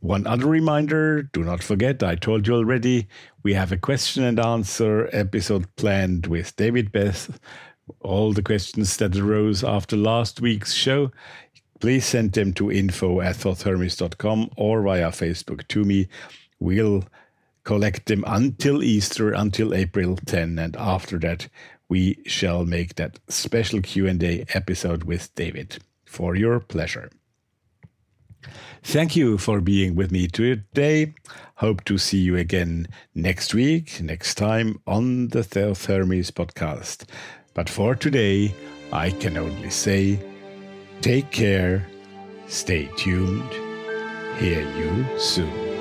One 0.00 0.26
other 0.26 0.46
reminder 0.46 1.22
do 1.22 1.44
not 1.44 1.62
forget, 1.62 2.02
I 2.02 2.14
told 2.14 2.46
you 2.46 2.54
already, 2.54 3.06
we 3.42 3.54
have 3.54 3.72
a 3.72 3.76
question 3.76 4.24
and 4.24 4.40
answer 4.40 5.08
episode 5.12 5.66
planned 5.76 6.26
with 6.26 6.56
David 6.56 6.92
Beth 6.92 7.38
all 8.00 8.32
the 8.32 8.42
questions 8.42 8.96
that 8.96 9.16
arose 9.16 9.62
after 9.64 9.96
last 9.96 10.40
week's 10.40 10.72
show, 10.72 11.10
please 11.80 12.06
send 12.06 12.32
them 12.32 12.52
to 12.54 12.70
info 12.70 13.20
at 13.20 13.36
thoth-hermes.com 13.36 14.50
or 14.56 14.82
via 14.82 15.10
Facebook 15.10 15.66
to 15.68 15.84
me. 15.84 16.08
We'll 16.58 17.04
collect 17.64 18.06
them 18.06 18.24
until 18.26 18.82
Easter, 18.82 19.32
until 19.32 19.74
April 19.74 20.16
10, 20.16 20.58
and 20.58 20.76
after 20.76 21.18
that, 21.18 21.48
we 21.88 22.18
shall 22.26 22.64
make 22.64 22.94
that 22.94 23.18
special 23.28 23.80
Q&A 23.82 24.44
episode 24.54 25.04
with 25.04 25.34
David 25.34 25.78
for 26.04 26.34
your 26.34 26.60
pleasure. 26.60 27.10
Thank 28.82 29.16
you 29.16 29.38
for 29.38 29.60
being 29.60 29.94
with 29.94 30.12
me 30.12 30.26
today. 30.26 31.14
Hope 31.56 31.84
to 31.84 31.96
see 31.96 32.18
you 32.18 32.36
again 32.36 32.86
next 33.14 33.54
week, 33.54 34.00
next 34.02 34.34
time 34.34 34.80
on 34.86 35.28
the 35.28 35.42
Thoth-Hermes 35.42 36.30
podcast. 36.30 37.04
But 37.54 37.70
for 37.70 37.94
today, 37.94 38.52
I 38.92 39.10
can 39.10 39.36
only 39.36 39.70
say 39.70 40.18
take 41.00 41.30
care, 41.30 41.86
stay 42.48 42.90
tuned, 42.96 43.50
hear 44.38 44.62
you 44.76 45.18
soon. 45.18 45.73